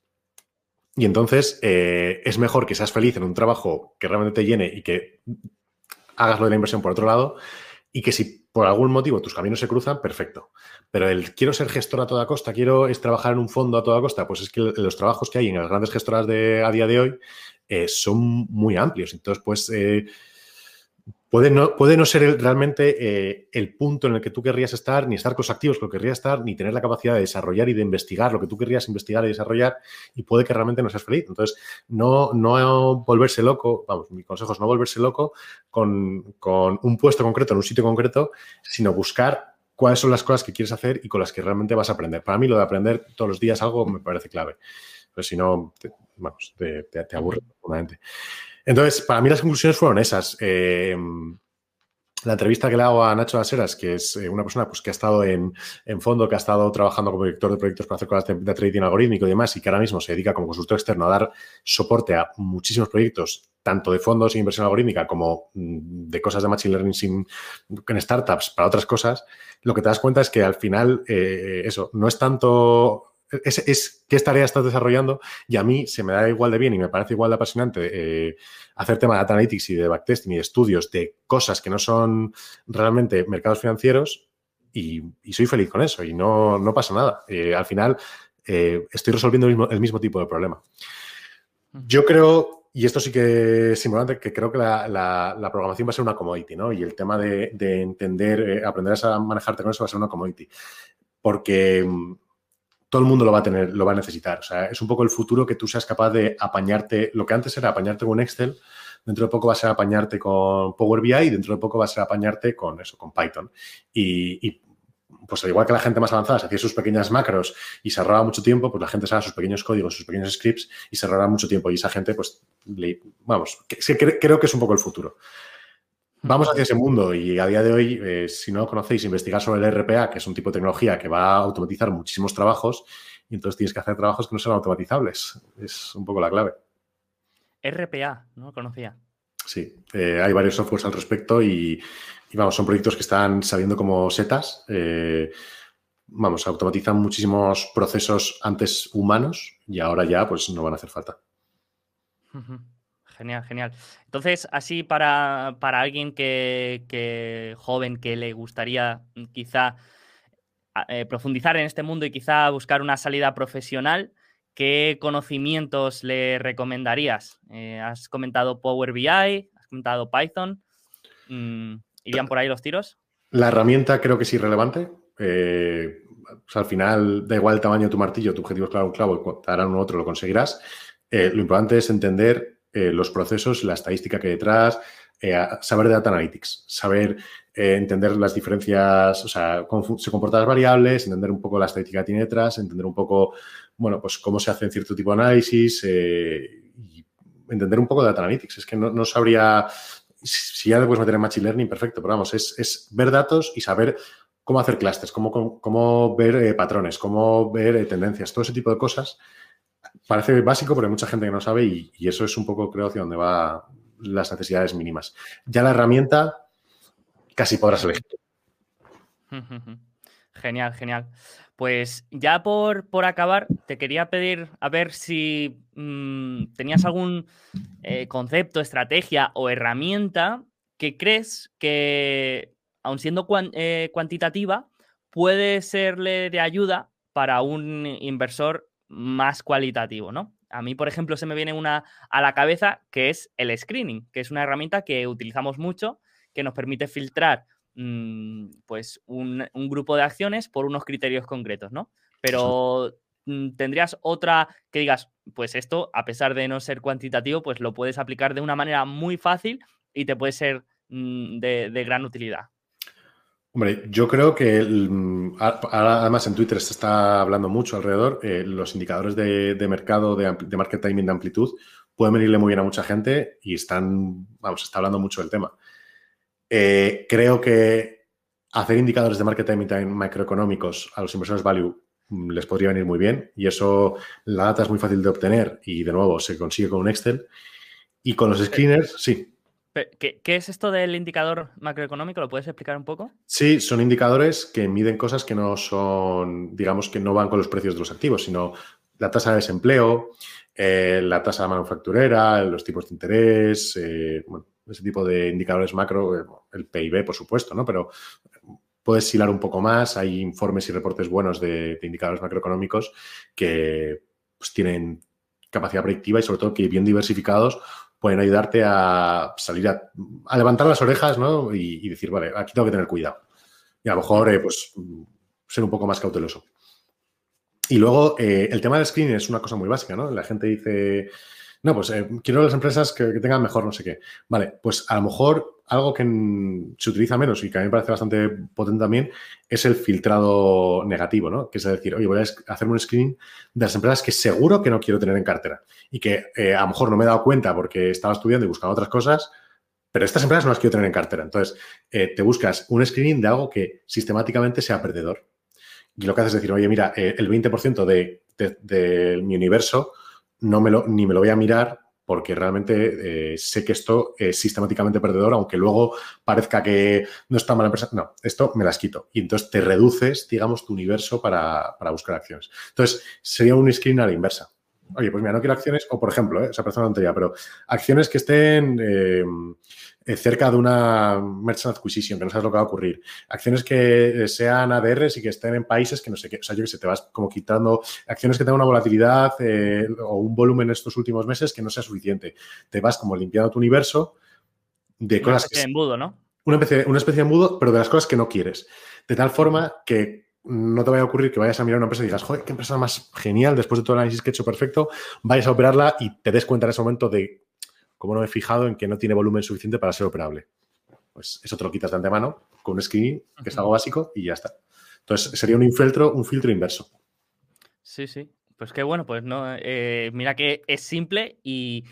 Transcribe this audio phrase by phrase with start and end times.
[0.96, 4.66] Y entonces eh, es mejor que seas feliz en un trabajo que realmente te llene
[4.74, 5.22] y que
[6.16, 7.36] hagas lo de la inversión por otro lado
[7.92, 10.50] y que si por algún motivo tus caminos se cruzan, perfecto.
[10.90, 13.82] Pero el quiero ser gestor a toda costa, quiero es trabajar en un fondo a
[13.82, 16.70] toda costa, pues es que los trabajos que hay en las grandes gestoras de, a
[16.70, 17.18] día de hoy
[17.68, 18.18] eh, son
[18.50, 19.12] muy amplios.
[19.14, 20.06] Entonces, pues eh,
[21.30, 25.06] Puede no, puede no ser realmente eh, el punto en el que tú querrías estar,
[25.06, 27.72] ni estar con los activos que querrías estar, ni tener la capacidad de desarrollar y
[27.72, 29.76] de investigar lo que tú querrías investigar y desarrollar,
[30.16, 31.26] y puede que realmente no seas feliz.
[31.28, 31.56] Entonces,
[31.86, 35.32] no, no volverse loco, vamos, mi consejo es no volverse loco
[35.70, 36.34] con,
[36.82, 38.32] un puesto concreto, en un sitio concreto,
[38.64, 41.90] sino buscar cuáles son las cosas que quieres hacer y con las que realmente vas
[41.90, 42.24] a aprender.
[42.24, 44.56] Para mí, lo de aprender todos los días algo me parece clave.
[45.14, 45.74] Pues si no,
[46.16, 48.00] vamos, te, te, te aburre profundamente.
[48.70, 50.36] Entonces, para mí las conclusiones fueron esas.
[50.38, 50.96] Eh,
[52.22, 54.90] la entrevista que le hago a Nacho Aseras, que es eh, una persona pues, que
[54.90, 55.52] ha estado en,
[55.98, 59.26] fondo, que ha estado trabajando como director de proyectos para hacer cosas de, trading algorítmico
[59.26, 61.32] y demás, y que ahora mismo se dedica como consultor externo a dar
[61.64, 66.48] soporte a muchísimos proyectos, tanto de fondos e inversión algorítmica como mm, de cosas de
[66.48, 67.26] machine learning sin,
[67.88, 69.24] en startups para otras cosas,
[69.62, 73.09] lo que te das cuenta es que al final eh, eso no es tanto
[73.44, 76.78] es, qué tarea estás desarrollando y a mí se me da igual de bien y
[76.78, 78.36] me parece igual de apasionante eh,
[78.74, 81.78] hacer tema de data analytics y de backtesting y de estudios de cosas que no
[81.78, 82.34] son
[82.66, 84.28] realmente mercados financieros
[84.72, 85.02] y,
[85.32, 87.24] soy feliz con eso y no, no pasa nada.
[87.28, 87.96] Eh, al final
[88.46, 90.60] eh, estoy resolviendo el mismo, tipo de problema.
[91.72, 95.92] Yo creo y esto sí que es importante, que creo que la, programación va a
[95.92, 96.72] ser una commodity, ¿no?
[96.72, 100.08] Y el tema de, entender, eh, aprender a manejarte con eso va a ser una
[100.08, 100.48] commodity.
[101.20, 101.84] Porque
[102.90, 104.40] todo el mundo lo va a tener, lo va a necesitar.
[104.40, 107.10] O sea, es un poco el futuro que tú seas capaz de apañarte.
[107.14, 108.58] Lo que antes era apañarte con Excel,
[109.06, 111.86] dentro de poco va a ser apañarte con Power BI y dentro de poco va
[111.86, 113.50] a ser apañarte con eso, con Python.
[113.94, 114.60] y
[115.30, 118.00] pues al igual que la gente más avanzada se hacía sus pequeñas macros y se
[118.00, 121.06] ahorraba mucho tiempo, pues la gente se sus pequeños códigos, sus pequeños scripts y se
[121.06, 121.70] ahorraba mucho tiempo.
[121.70, 122.42] Y esa gente, pues,
[123.24, 123.58] vamos,
[124.20, 125.16] creo que es un poco el futuro.
[126.22, 129.40] Vamos hacia ese mundo y a día de hoy, eh, si no lo conocéis, investigar
[129.40, 132.84] sobre el RPA, que es un tipo de tecnología que va a automatizar muchísimos trabajos,
[133.28, 135.40] y entonces tienes que hacer trabajos que no sean automatizables.
[135.58, 136.52] Es un poco la clave.
[137.62, 138.96] RPA, no conocía.
[139.46, 141.80] Sí, eh, hay varios softwares al respecto y
[142.30, 144.64] y vamos, son proyectos que están saliendo como setas.
[144.68, 145.32] Eh,
[146.06, 151.18] vamos, automatizan muchísimos procesos antes humanos y ahora ya pues no van a hacer falta.
[153.20, 153.72] Genial, genial.
[154.06, 159.76] Entonces, así para, alguien que, joven que le gustaría mm, quizá
[160.88, 164.14] eh, profundizar en este mundo y quizá buscar una salida profesional,
[164.54, 167.40] ¿qué conocimientos le recomendarías?
[167.50, 170.62] Eh, has comentado Power BI, has comentado Python.
[171.28, 171.74] Mm,
[172.04, 172.96] ¿Irían por ahí los tiros?
[173.32, 174.88] La herramienta creo que es irrelevante.
[175.18, 176.04] Eh,
[176.54, 179.42] al final, da igual el tamaño de tu martillo, tu objetivo es clavar un clavo,
[179.44, 180.58] te harán otro, lo conseguirás.
[181.10, 184.78] Lo importante es entender eh, los procesos, la estadística que hay detrás,
[185.60, 187.18] saber de data analytics, saber
[187.52, 192.00] entender las diferencias, o sea, cómo se comportan las variables, entender un poco la estadística
[192.00, 193.34] que tiene detrás, entender un poco,
[193.76, 195.84] bueno, pues cómo se hacen cierto tipo de análisis
[197.50, 198.58] entender un poco de data analytics.
[198.58, 199.66] Es que no, no sabría
[200.22, 203.96] si ya puedes meter en Machine Learning, perfecto, pero vamos, es, ver datos y saber
[204.44, 208.70] cómo hacer clusters, cómo, cómo, ver eh, patrones, cómo ver eh, tendencias, todo ese tipo
[208.70, 209.18] de cosas.
[210.06, 212.88] Parece básico, pero hay mucha gente que no sabe y, eso es un poco, creo,
[212.88, 213.60] hacia donde van
[214.00, 215.14] las necesidades mínimas.
[215.46, 216.46] Ya la herramienta
[217.34, 218.04] casi podrás elegir.
[220.32, 221.06] Genial, genial.
[221.56, 227.26] Pues ya por, por, acabar, te quería pedir a ver si mm, tenías algún
[227.82, 230.42] eh, concepto, estrategia o herramienta
[230.78, 234.70] que crees que, aun siendo eh, cuantitativa,
[235.10, 240.34] puede serle de ayuda para un inversor más cualitativo, ¿no?
[240.50, 244.06] A mí, por ejemplo, se me viene una a la cabeza que es el screening,
[244.12, 246.00] que es una herramienta que utilizamos mucho,
[246.34, 251.90] que nos permite filtrar Mm, pues un, grupo de acciones por unos criterios concretos, ¿no?
[252.20, 252.94] Pero
[253.26, 257.72] mm, tendrías otra que digas, pues esto, a pesar de no ser cuantitativo, pues lo
[257.72, 259.60] puedes aplicar de una manera muy fácil
[259.94, 262.46] y te puede ser mm, de, gran utilidad.
[263.52, 264.58] Hombre, yo creo que
[265.40, 270.56] además en Twitter se está hablando mucho alrededor, eh, los indicadores de, mercado, de, de,
[270.56, 271.50] market timing de amplitud,
[271.96, 275.30] pueden venirle muy bien a mucha gente y están, vamos, se está hablando mucho del
[275.30, 275.52] tema.
[276.48, 278.06] Eh, creo que
[278.52, 281.76] hacer indicadores de market timing macroeconómicos a los inversores value
[282.08, 285.60] mm, les podría venir muy bien y eso, la data es muy fácil de obtener
[285.64, 287.26] y de nuevo se consigue con un Excel.
[288.02, 289.34] Y con los screeners, sí.
[289.72, 292.20] ¿Qué, es esto del indicador macroeconómico?
[292.20, 293.12] ¿Lo puedes explicar un poco?
[293.26, 297.48] Sí, son indicadores que miden cosas que no son, digamos, que no van con los
[297.48, 298.52] precios de los activos, sino
[298.98, 300.10] la tasa de desempleo,
[300.54, 306.18] eh, la tasa manufacturera, los tipos de interés, eh, bueno, ese tipo de indicadores macro,
[306.18, 307.64] eh, el PIB, por supuesto, ¿no?
[307.64, 307.90] Pero
[308.82, 309.96] puedes hilar un poco más.
[309.96, 312.92] Hay informes y reportes buenos de, indicadores macroeconómicos
[313.34, 314.02] que
[314.36, 315.00] pues, tienen
[315.48, 317.60] capacidad predictiva y sobre todo que bien diversificados
[318.00, 321.54] pueden ayudarte a salir a, levantar las orejas ¿no?
[321.54, 323.18] y, decir, vale, aquí tengo que tener cuidado.
[323.84, 324.72] Y a lo mejor, eh, pues,
[325.46, 326.44] ser un poco más cauteloso.
[327.68, 330.10] Y luego, eh, el tema del screening es una cosa muy básica, ¿no?
[330.10, 331.10] La gente dice,
[331.62, 334.00] no, pues eh, quiero las empresas que, tengan mejor no sé qué.
[334.28, 336.02] Vale, pues a lo mejor algo que
[336.78, 339.10] se utiliza menos y que a mí me parece bastante potente también
[339.48, 341.50] es el filtrado negativo, ¿no?
[341.50, 343.16] Que es decir, oye, voy a hacerme un screening
[343.54, 346.62] de las empresas que seguro que no quiero tener en cartera y que eh, a
[346.62, 349.30] lo mejor no me he dado cuenta porque estaba estudiando y buscando otras cosas,
[349.92, 351.24] pero estas empresas no las quiero tener en cartera.
[351.24, 351.56] Entonces,
[351.90, 355.26] eh, te buscas un screening de algo que sistemáticamente sea perdedor.
[355.94, 359.92] Y lo que haces es decir, oye, mira, el 20% de, de mi universo
[360.40, 361.80] no me lo, ni me lo voy a mirar
[362.10, 365.94] porque realmente eh, sé que esto es sistemáticamente perdedor, aunque luego
[366.24, 367.88] parezca que no está mala empresa.
[367.92, 369.10] No, esto me las quito.
[369.12, 372.50] Y entonces te reduces, digamos, tu universo para, buscar acciones.
[372.70, 374.50] Entonces, sería un screen a la inversa.
[374.96, 376.48] Oye, pues mira, no quiero acciones, o por ejemplo, ¿eh?
[376.50, 377.32] esa persona tontería, pero
[377.68, 379.22] acciones que estén, eh,
[380.06, 383.02] eh, cerca de una merchant acquisition, que no sabes lo que va a ocurrir.
[383.28, 386.36] Acciones que eh, sean ADRs y que estén en países que no sé qué.
[386.36, 389.86] O sea, yo que sé, te vas como quitando acciones que tengan una volatilidad eh,
[390.02, 392.34] o un volumen en estos últimos meses que no sea suficiente.
[392.70, 394.14] Te vas como limpiando tu universo
[394.98, 395.60] de cosas que...
[395.60, 396.16] embudo, ¿no?
[396.44, 398.66] Una especie, una especie de embudo, pero de las cosas que no quieres.
[399.06, 402.02] De tal forma que no te vaya a ocurrir que vayas a mirar una empresa
[402.02, 404.44] y digas, joder, qué empresa más genial, después de todo el análisis que he hecho
[404.44, 404.88] perfecto,
[405.22, 407.44] vayas a operarla y te des cuenta en ese momento de
[408.00, 410.46] cómo no me he fijado en que no tiene volumen suficiente para ser operable.
[411.12, 414.24] Pues eso te lo quitas de antemano con un screening, que es algo básico, y
[414.24, 414.54] ya está.
[415.00, 416.88] Entonces, sería un filtro, un filtro inverso.
[417.82, 418.30] Sí, sí.
[418.56, 419.54] Pues qué bueno, pues no.
[419.54, 421.84] Eh, mira que es simple y,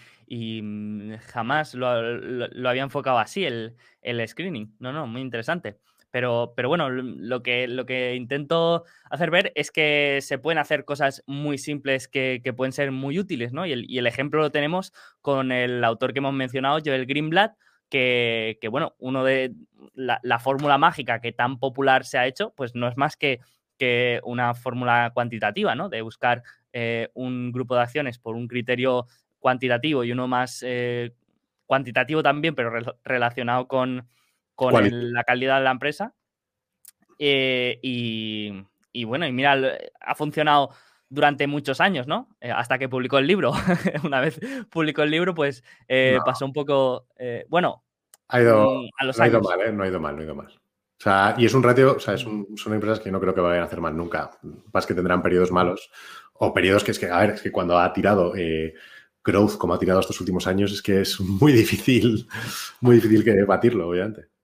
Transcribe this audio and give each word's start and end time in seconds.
mm, 0.62 1.16
jamás 1.26 1.74
lo, 1.74 1.86
había 1.86 2.82
enfocado 2.84 3.18
así 3.18 3.44
el, 3.44 3.76
el 4.00 4.26
screening. 4.26 4.76
No, 4.78 4.94
no, 4.94 5.06
muy 5.06 5.20
interesante. 5.20 5.78
Pero, 6.10 6.54
pero 6.56 6.68
bueno, 6.68 6.88
lo 6.88 7.42
que, 7.42 7.68
lo 7.68 7.84
que 7.84 8.14
intento 8.14 8.84
hacer 9.10 9.30
ver 9.30 9.52
es 9.54 9.70
que 9.70 10.18
se 10.22 10.38
pueden 10.38 10.58
hacer 10.58 10.84
cosas 10.84 11.22
muy 11.26 11.58
simples 11.58 12.08
que, 12.08 12.40
pueden 12.56 12.72
ser 12.72 12.92
muy 12.92 13.18
útiles, 13.18 13.52
¿no? 13.52 13.66
Y 13.66 13.98
el, 13.98 14.06
ejemplo 14.06 14.40
lo 14.40 14.50
tenemos 14.50 14.92
con 15.20 15.52
el 15.52 15.84
autor 15.84 16.12
que 16.12 16.20
hemos 16.20 16.32
mencionado, 16.32 16.78
Joel 16.84 17.06
Greenblatt, 17.06 17.56
que, 17.90 18.58
que 18.60 18.68
bueno, 18.68 18.94
uno 18.98 19.24
de 19.24 19.54
la, 19.94 20.38
fórmula 20.38 20.78
mágica 20.78 21.20
que 21.20 21.32
tan 21.32 21.58
popular 21.58 22.04
se 22.04 22.18
ha 22.18 22.26
hecho, 22.26 22.52
pues 22.56 22.74
no 22.74 22.88
es 22.88 22.96
más 22.96 23.16
que, 23.16 23.40
que 23.76 24.20
una 24.24 24.54
fórmula 24.54 25.10
cuantitativa, 25.14 25.74
¿no? 25.74 25.88
De 25.88 26.02
buscar 26.02 26.42
eh, 26.72 27.08
un 27.14 27.52
grupo 27.52 27.74
de 27.74 27.82
acciones 27.82 28.18
por 28.18 28.34
un 28.34 28.48
criterio 28.48 29.06
cuantitativo 29.38 30.04
y 30.04 30.12
uno 30.12 30.26
más 30.26 30.62
eh, 30.66 31.12
cuantitativo 31.66 32.22
también, 32.22 32.54
pero 32.54 32.96
relacionado 33.04 33.68
con, 33.68 34.08
con 34.58 35.12
la 35.12 35.22
calidad 35.22 35.58
de 35.58 35.64
la 35.64 35.70
empresa. 35.70 36.14
Eh, 37.16 37.78
y, 37.80 39.04
bueno, 39.04 39.24
y 39.24 39.30
mira, 39.30 39.56
ha 40.00 40.14
funcionado 40.16 40.70
durante 41.08 41.46
muchos 41.46 41.80
años, 41.80 42.08
¿no? 42.08 42.28
Eh, 42.40 42.50
hasta 42.50 42.76
que 42.76 42.88
publicó 42.88 43.18
el 43.18 43.28
libro. 43.28 43.52
Una 44.04 44.20
vez 44.20 44.40
publicó 44.68 45.02
el 45.02 45.12
libro, 45.12 45.32
pues 45.32 45.62
eh, 45.86 46.18
pasó 46.24 46.44
un 46.44 46.52
poco, 46.52 47.06
bueno, 47.48 47.84
ha 48.26 48.42
ido, 48.42 48.82
mm, 48.82 48.88
a 48.98 49.04
los 49.04 49.16
no 49.16 49.24
ha 49.24 49.28
ido 49.28 49.40
mal, 49.40 49.60
¿eh? 49.60 49.72
No 49.72 49.84
ha 49.84 49.88
ido 49.88 50.00
mal, 50.00 50.16
no 50.16 50.22
ha 50.22 50.24
ido 50.24 50.34
mal. 50.34 50.48
O 50.48 51.00
sea, 51.00 51.36
y 51.38 51.46
es 51.46 51.54
un 51.54 51.62
ratio, 51.62 51.94
o 51.94 52.00
sea, 52.00 52.14
es 52.14 52.22
son 52.22 52.74
empresas 52.74 52.98
que 52.98 53.12
no 53.12 53.20
creo 53.20 53.32
que 53.32 53.40
vayan 53.40 53.62
a 53.62 53.66
hacer 53.66 53.80
mal 53.80 53.96
nunca. 53.96 54.32
Más 54.72 54.86
que 54.86 54.94
tendrán 54.94 55.22
periodos 55.22 55.52
malos 55.52 55.88
o 56.32 56.52
periodos 56.52 56.82
que 56.82 56.90
es 56.90 56.98
que, 56.98 57.08
a 57.08 57.20
ver, 57.20 57.30
es 57.30 57.42
que 57.42 57.52
cuando 57.52 57.78
ha 57.78 57.92
tirado 57.92 58.32
growth 59.22 59.56
como 59.56 59.74
ha 59.74 59.78
tirado 59.78 60.00
estos 60.00 60.20
últimos 60.20 60.48
años, 60.48 60.72
es 60.72 60.82
que 60.82 61.02
es 61.02 61.20
muy 61.20 61.52
difícil, 61.52 62.26
muy 62.80 62.96
difícil 62.96 63.22
que 63.22 63.44
batirlo, 63.44 63.88
obviamente. 63.88 64.37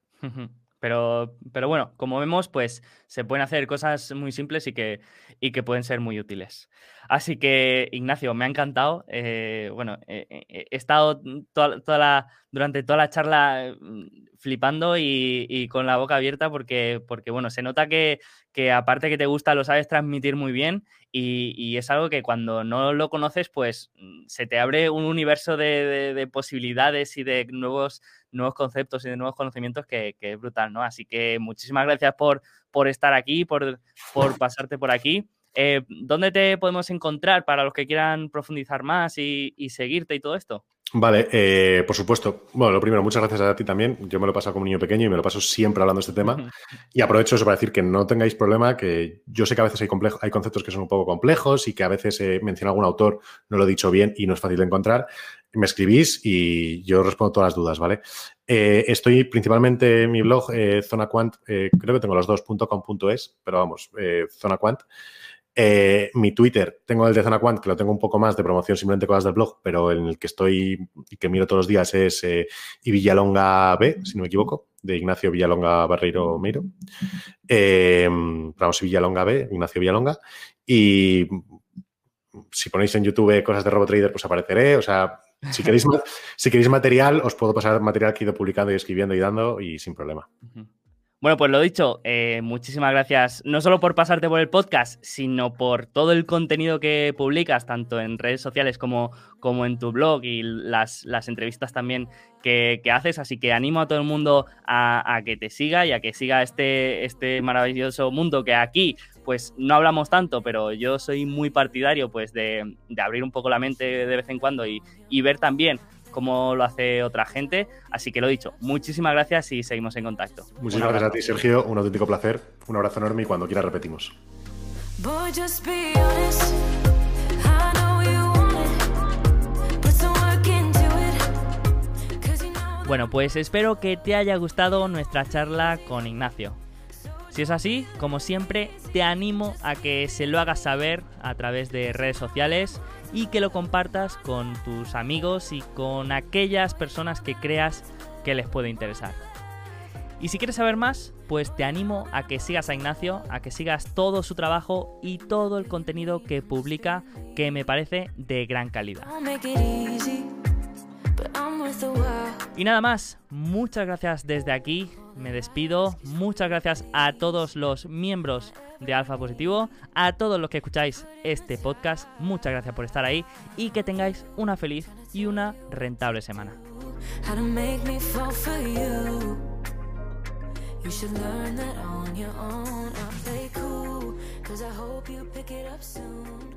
Pero, 0.84 1.38
pero 1.52 1.66
bueno, 1.66 1.94
como 1.96 2.20
vemos, 2.20 2.48
pues 2.48 2.82
se 3.06 3.24
pueden 3.24 3.42
hacer 3.42 3.66
cosas 3.66 4.12
muy 4.12 4.32
simples 4.32 4.66
y 4.66 4.74
que, 4.74 5.00
y 5.40 5.50
que 5.50 5.62
pueden 5.62 5.82
ser 5.82 6.00
muy 6.00 6.20
útiles. 6.20 6.68
Así 7.08 7.38
que, 7.38 7.88
Ignacio, 7.90 8.34
me 8.34 8.44
ha 8.44 8.48
encantado. 8.48 9.04
Eh, 9.08 9.70
bueno, 9.72 9.98
eh, 10.06 10.26
eh, 10.28 10.66
he 10.70 10.76
estado 10.76 11.22
toda, 11.54 11.98
la, 11.98 12.26
durante 12.50 12.82
toda 12.82 12.98
la 12.98 13.08
charla 13.08 13.74
mm, 13.80 14.04
flipando 14.36 14.98
y, 14.98 15.68
con 15.70 15.86
la 15.86 15.96
boca 15.96 16.16
abierta 16.16 16.50
porque, 16.50 17.02
porque 17.08 17.30
bueno, 17.30 17.48
se 17.48 17.62
nota 17.62 17.88
que, 17.88 18.20
que, 18.54 18.72
aparte 18.72 19.10
que 19.10 19.18
te 19.18 19.26
gusta, 19.26 19.54
lo 19.54 19.64
sabes 19.64 19.88
transmitir 19.88 20.36
muy 20.36 20.52
bien 20.52 20.84
y, 21.12 21.76
es 21.76 21.90
algo 21.90 22.08
que 22.08 22.22
cuando 22.22 22.64
no 22.64 22.92
lo 22.92 23.10
conoces, 23.10 23.48
pues 23.48 23.92
mm, 23.96 24.24
se 24.28 24.46
te 24.46 24.58
abre 24.58 24.90
un 24.90 25.04
universo 25.04 25.56
de, 25.56 26.28
posibilidades 26.32 27.16
y 27.16 27.24
de 27.24 27.46
nuevos, 27.50 28.00
nuevos 28.32 28.54
conceptos 28.54 29.04
y 29.04 29.10
de 29.10 29.16
nuevos 29.16 29.36
conocimientos 29.36 29.86
que, 29.86 30.16
es 30.18 30.40
brutal, 30.40 30.72
¿no? 30.72 30.82
Así 30.82 31.04
que 31.04 31.38
muchísimas 31.38 31.84
gracias 31.84 32.14
por, 32.16 32.42
por 32.70 32.88
estar 32.88 33.12
aquí, 33.12 33.44
por, 33.44 33.80
por 34.14 34.38
pasarte 34.38 34.78
por 34.78 34.90
aquí. 34.90 35.28
Eh, 35.54 35.82
¿Dónde 35.88 36.32
te 36.32 36.58
podemos 36.58 36.90
encontrar 36.90 37.44
para 37.44 37.64
los 37.64 37.72
que 37.72 37.86
quieran 37.86 38.28
profundizar 38.30 38.82
más 38.82 39.18
y, 39.18 39.54
seguirte 39.68 40.14
y 40.14 40.20
todo 40.20 40.36
esto? 40.36 40.64
Vale, 40.96 41.28
eh, 41.32 41.82
por 41.84 41.96
supuesto. 41.96 42.44
Bueno, 42.52 42.72
lo 42.72 42.80
primero, 42.80 43.02
muchas 43.02 43.20
gracias 43.20 43.40
a 43.40 43.56
ti 43.56 43.64
también. 43.64 43.98
Yo 44.08 44.20
me 44.20 44.26
lo 44.26 44.30
he 44.30 44.34
pasado 44.34 44.52
como 44.52 44.62
un 44.62 44.66
niño 44.66 44.78
pequeño 44.78 45.06
y 45.06 45.08
me 45.08 45.16
lo 45.16 45.22
paso 45.22 45.40
siempre 45.40 45.82
hablando 45.82 45.98
de 45.98 46.02
este 46.02 46.12
tema. 46.12 46.52
Y 46.92 47.00
aprovecho 47.00 47.34
eso 47.34 47.44
para 47.44 47.56
decir 47.56 47.72
que 47.72 47.82
no 47.82 48.06
tengáis 48.06 48.36
problema, 48.36 48.76
que 48.76 49.22
yo 49.26 49.44
sé 49.44 49.56
que 49.56 49.60
a 49.60 49.64
veces 49.64 49.82
hay, 49.82 49.88
hay 50.20 50.30
conceptos 50.30 50.62
que 50.62 50.70
son 50.70 50.82
un 50.82 50.88
poco 50.88 51.04
complejos 51.04 51.66
y 51.66 51.72
que 51.72 51.82
a 51.82 51.88
veces 51.88 52.20
eh, 52.20 52.38
menciona 52.44 52.70
algún 52.70 52.84
autor, 52.84 53.18
no 53.48 53.58
lo 53.58 53.64
he 53.64 53.66
dicho 53.66 53.90
bien 53.90 54.14
y 54.16 54.28
no 54.28 54.34
es 54.34 54.40
fácil 54.40 54.58
de 54.58 54.64
encontrar. 54.66 55.08
Me 55.54 55.66
escribís 55.66 56.20
y 56.22 56.84
yo 56.84 57.02
respondo 57.02 57.32
todas 57.32 57.48
las 57.48 57.56
dudas, 57.56 57.78
¿vale? 57.80 58.00
estoy 58.46 59.24
principalmente 59.24 60.02
en 60.02 60.12
mi 60.12 60.20
blog, 60.20 60.52
Zona 60.82 61.08
Quant, 61.08 61.36
creo 61.44 61.70
que 61.70 62.00
tengo 62.00 62.14
los 62.14 62.26
dos, 62.26 62.42
.com.es, 62.42 63.38
pero 63.42 63.58
vamos, 63.58 63.90
Zona 64.38 64.58
Quant. 64.58 64.80
Eh, 65.56 66.10
mi 66.14 66.32
Twitter, 66.32 66.82
tengo 66.84 67.06
el 67.06 67.14
de 67.14 67.22
Zona 67.22 67.38
Quant, 67.38 67.60
que 67.60 67.68
lo 67.68 67.76
tengo 67.76 67.92
un 67.92 67.98
poco 67.98 68.18
más 68.18 68.36
de 68.36 68.42
promoción, 68.42 68.76
simplemente 68.76 69.06
cosas 69.06 69.24
del 69.24 69.34
blog, 69.34 69.60
pero 69.62 69.92
en 69.92 70.06
el 70.06 70.18
que 70.18 70.26
estoy 70.26 70.88
y 71.08 71.16
que 71.16 71.28
miro 71.28 71.46
todos 71.46 71.60
los 71.60 71.68
días 71.68 71.94
es 71.94 72.24
eh, 72.24 72.48
y 72.82 72.90
Villalonga 72.90 73.76
B, 73.76 74.00
si 74.04 74.16
no 74.16 74.22
me 74.22 74.26
equivoco, 74.26 74.68
de 74.82 74.96
Ignacio 74.96 75.30
Villalonga 75.30 75.86
Barreiro 75.86 76.38
Meiro. 76.38 76.64
Eh, 77.46 78.08
vamos, 78.10 78.80
Villalonga 78.80 79.24
B, 79.24 79.48
Ignacio 79.52 79.80
Villalonga. 79.80 80.18
Y 80.66 81.28
si 82.50 82.70
ponéis 82.70 82.94
en 82.96 83.04
YouTube 83.04 83.42
cosas 83.44 83.62
de 83.62 83.70
RoboTrader, 83.70 84.10
pues 84.10 84.24
apareceré. 84.24 84.76
O 84.76 84.82
sea, 84.82 85.20
si 85.50 85.62
queréis, 85.62 85.86
si 86.36 86.50
queréis 86.50 86.68
material, 86.68 87.20
os 87.22 87.34
puedo 87.34 87.54
pasar 87.54 87.80
material 87.80 88.12
que 88.12 88.24
he 88.24 88.26
ido 88.26 88.34
publicando 88.34 88.72
y 88.72 88.76
escribiendo 88.76 89.14
y 89.14 89.18
dando 89.18 89.60
y 89.60 89.78
sin 89.78 89.94
problema. 89.94 90.28
Bueno, 91.20 91.38
pues 91.38 91.50
lo 91.50 91.60
dicho, 91.60 92.02
eh, 92.04 92.40
muchísimas 92.42 92.90
gracias 92.90 93.40
no 93.46 93.62
solo 93.62 93.80
por 93.80 93.94
pasarte 93.94 94.28
por 94.28 94.40
el 94.40 94.50
podcast, 94.50 95.02
sino 95.02 95.54
por 95.54 95.86
todo 95.86 96.12
el 96.12 96.26
contenido 96.26 96.80
que 96.80 97.14
publicas, 97.16 97.64
tanto 97.64 97.98
en 97.98 98.18
redes 98.18 98.42
sociales 98.42 98.76
como, 98.76 99.10
como 99.40 99.64
en 99.64 99.78
tu 99.78 99.90
blog 99.90 100.22
y 100.22 100.42
las, 100.42 101.06
las 101.06 101.28
entrevistas 101.28 101.72
también 101.72 102.08
que, 102.42 102.82
haces. 102.92 103.18
Así 103.18 103.38
que 103.38 103.54
animo 103.54 103.80
a 103.80 103.88
todo 103.88 103.98
el 103.98 104.04
mundo 104.04 104.44
a, 104.66 105.22
que 105.24 105.38
te 105.38 105.48
siga 105.48 105.86
y 105.86 105.92
a 105.92 106.00
que 106.00 106.12
siga 106.12 106.42
este, 106.42 107.06
este 107.06 107.40
maravilloso 107.40 108.10
mundo 108.10 108.44
que 108.44 108.54
aquí 108.54 108.96
pues 109.24 109.54
no 109.56 109.76
hablamos 109.76 110.10
tanto, 110.10 110.42
pero 110.42 110.72
yo 110.72 110.98
soy 110.98 111.24
muy 111.24 111.48
partidario 111.48 112.10
pues 112.10 112.34
de, 112.34 112.76
abrir 112.98 113.24
un 113.24 113.32
poco 113.32 113.48
la 113.48 113.58
mente 113.58 113.84
de 113.84 114.16
vez 114.16 114.28
en 114.28 114.38
cuando 114.38 114.66
y, 114.66 114.82
y 115.08 115.22
ver 115.22 115.38
también 115.38 115.80
como 116.14 116.54
lo 116.54 116.64
hace 116.64 117.02
otra 117.02 117.26
gente. 117.26 117.68
Así 117.90 118.12
que 118.12 118.20
lo 118.20 118.28
dicho, 118.28 118.54
muchísimas 118.60 119.12
gracias 119.12 119.52
y 119.52 119.62
seguimos 119.62 119.96
en 119.96 120.04
contacto. 120.04 120.46
Muchísimas 120.60 120.90
gracias 120.90 121.10
a 121.10 121.12
ti, 121.12 121.22
Sergio. 121.22 121.64
Un 121.64 121.76
auténtico 121.76 122.06
placer. 122.06 122.40
Un 122.68 122.76
abrazo 122.76 123.00
enorme 123.00 123.22
y 123.22 123.24
cuando 123.26 123.46
quiera 123.46 123.60
repetimos. 123.60 124.14
Bueno, 132.86 133.08
pues 133.10 133.34
espero 133.36 133.80
que 133.80 133.96
te 133.96 134.14
haya 134.14 134.36
gustado 134.36 134.86
nuestra 134.88 135.24
charla 135.24 135.78
con 135.88 136.06
Ignacio. 136.06 136.54
Si 137.30 137.42
es 137.42 137.50
así, 137.50 137.86
como 137.98 138.20
siempre, 138.20 138.70
te 138.92 139.02
animo 139.02 139.56
a 139.62 139.74
que 139.74 140.06
se 140.08 140.28
lo 140.28 140.38
hagas 140.38 140.60
saber 140.60 141.02
a 141.20 141.34
través 141.34 141.72
de 141.72 141.92
redes 141.92 142.16
sociales 142.16 142.80
y 143.12 143.26
que 143.26 143.40
lo 143.40 143.50
compartas 143.50 144.16
con 144.16 144.52
tus 144.64 144.94
amigos 144.94 145.52
y 145.52 145.60
con 145.60 146.12
aquellas 146.12 146.74
personas 146.74 147.20
que 147.20 147.34
creas 147.34 147.84
que 148.24 148.34
les 148.34 148.48
puede 148.48 148.68
interesar. 148.68 149.12
Y 150.20 150.28
si 150.28 150.38
quieres 150.38 150.56
saber 150.56 150.76
más, 150.76 151.12
pues 151.28 151.54
te 151.54 151.64
animo 151.64 152.04
a 152.12 152.26
que 152.26 152.38
sigas 152.38 152.70
a 152.70 152.74
Ignacio, 152.74 153.22
a 153.28 153.40
que 153.40 153.50
sigas 153.50 153.94
todo 153.94 154.22
su 154.22 154.34
trabajo 154.34 154.98
y 155.02 155.18
todo 155.18 155.58
el 155.58 155.66
contenido 155.68 156.22
que 156.22 156.40
publica 156.40 157.02
que 157.36 157.50
me 157.50 157.64
parece 157.64 158.10
de 158.16 158.46
gran 158.46 158.70
calidad. 158.70 159.06
Y 162.56 162.64
nada 162.64 162.80
más, 162.80 163.18
muchas 163.30 163.86
gracias 163.86 164.26
desde 164.26 164.52
aquí, 164.52 164.90
me 165.16 165.32
despido, 165.32 165.96
muchas 166.04 166.48
gracias 166.48 166.84
a 166.92 167.12
todos 167.12 167.56
los 167.56 167.86
miembros 167.86 168.52
de 168.80 168.94
Alfa 168.94 169.18
Positivo. 169.18 169.68
A 169.94 170.12
todos 170.12 170.40
los 170.40 170.50
que 170.50 170.58
escucháis 170.58 171.06
este 171.24 171.58
podcast, 171.58 172.08
muchas 172.18 172.52
gracias 172.52 172.74
por 172.74 172.84
estar 172.84 173.04
ahí 173.04 173.24
y 173.56 173.70
que 173.70 173.82
tengáis 173.82 174.24
una 174.36 174.56
feliz 174.56 174.88
y 175.12 175.26
una 175.26 175.54
rentable 175.70 176.22
semana. 176.22 176.52
Cause 184.44 184.62
I 184.62 184.68
hope 184.68 185.08
you 185.08 185.24
pick 185.34 185.50
it 185.50 185.66
up 185.66 185.82
soon. 185.82 186.53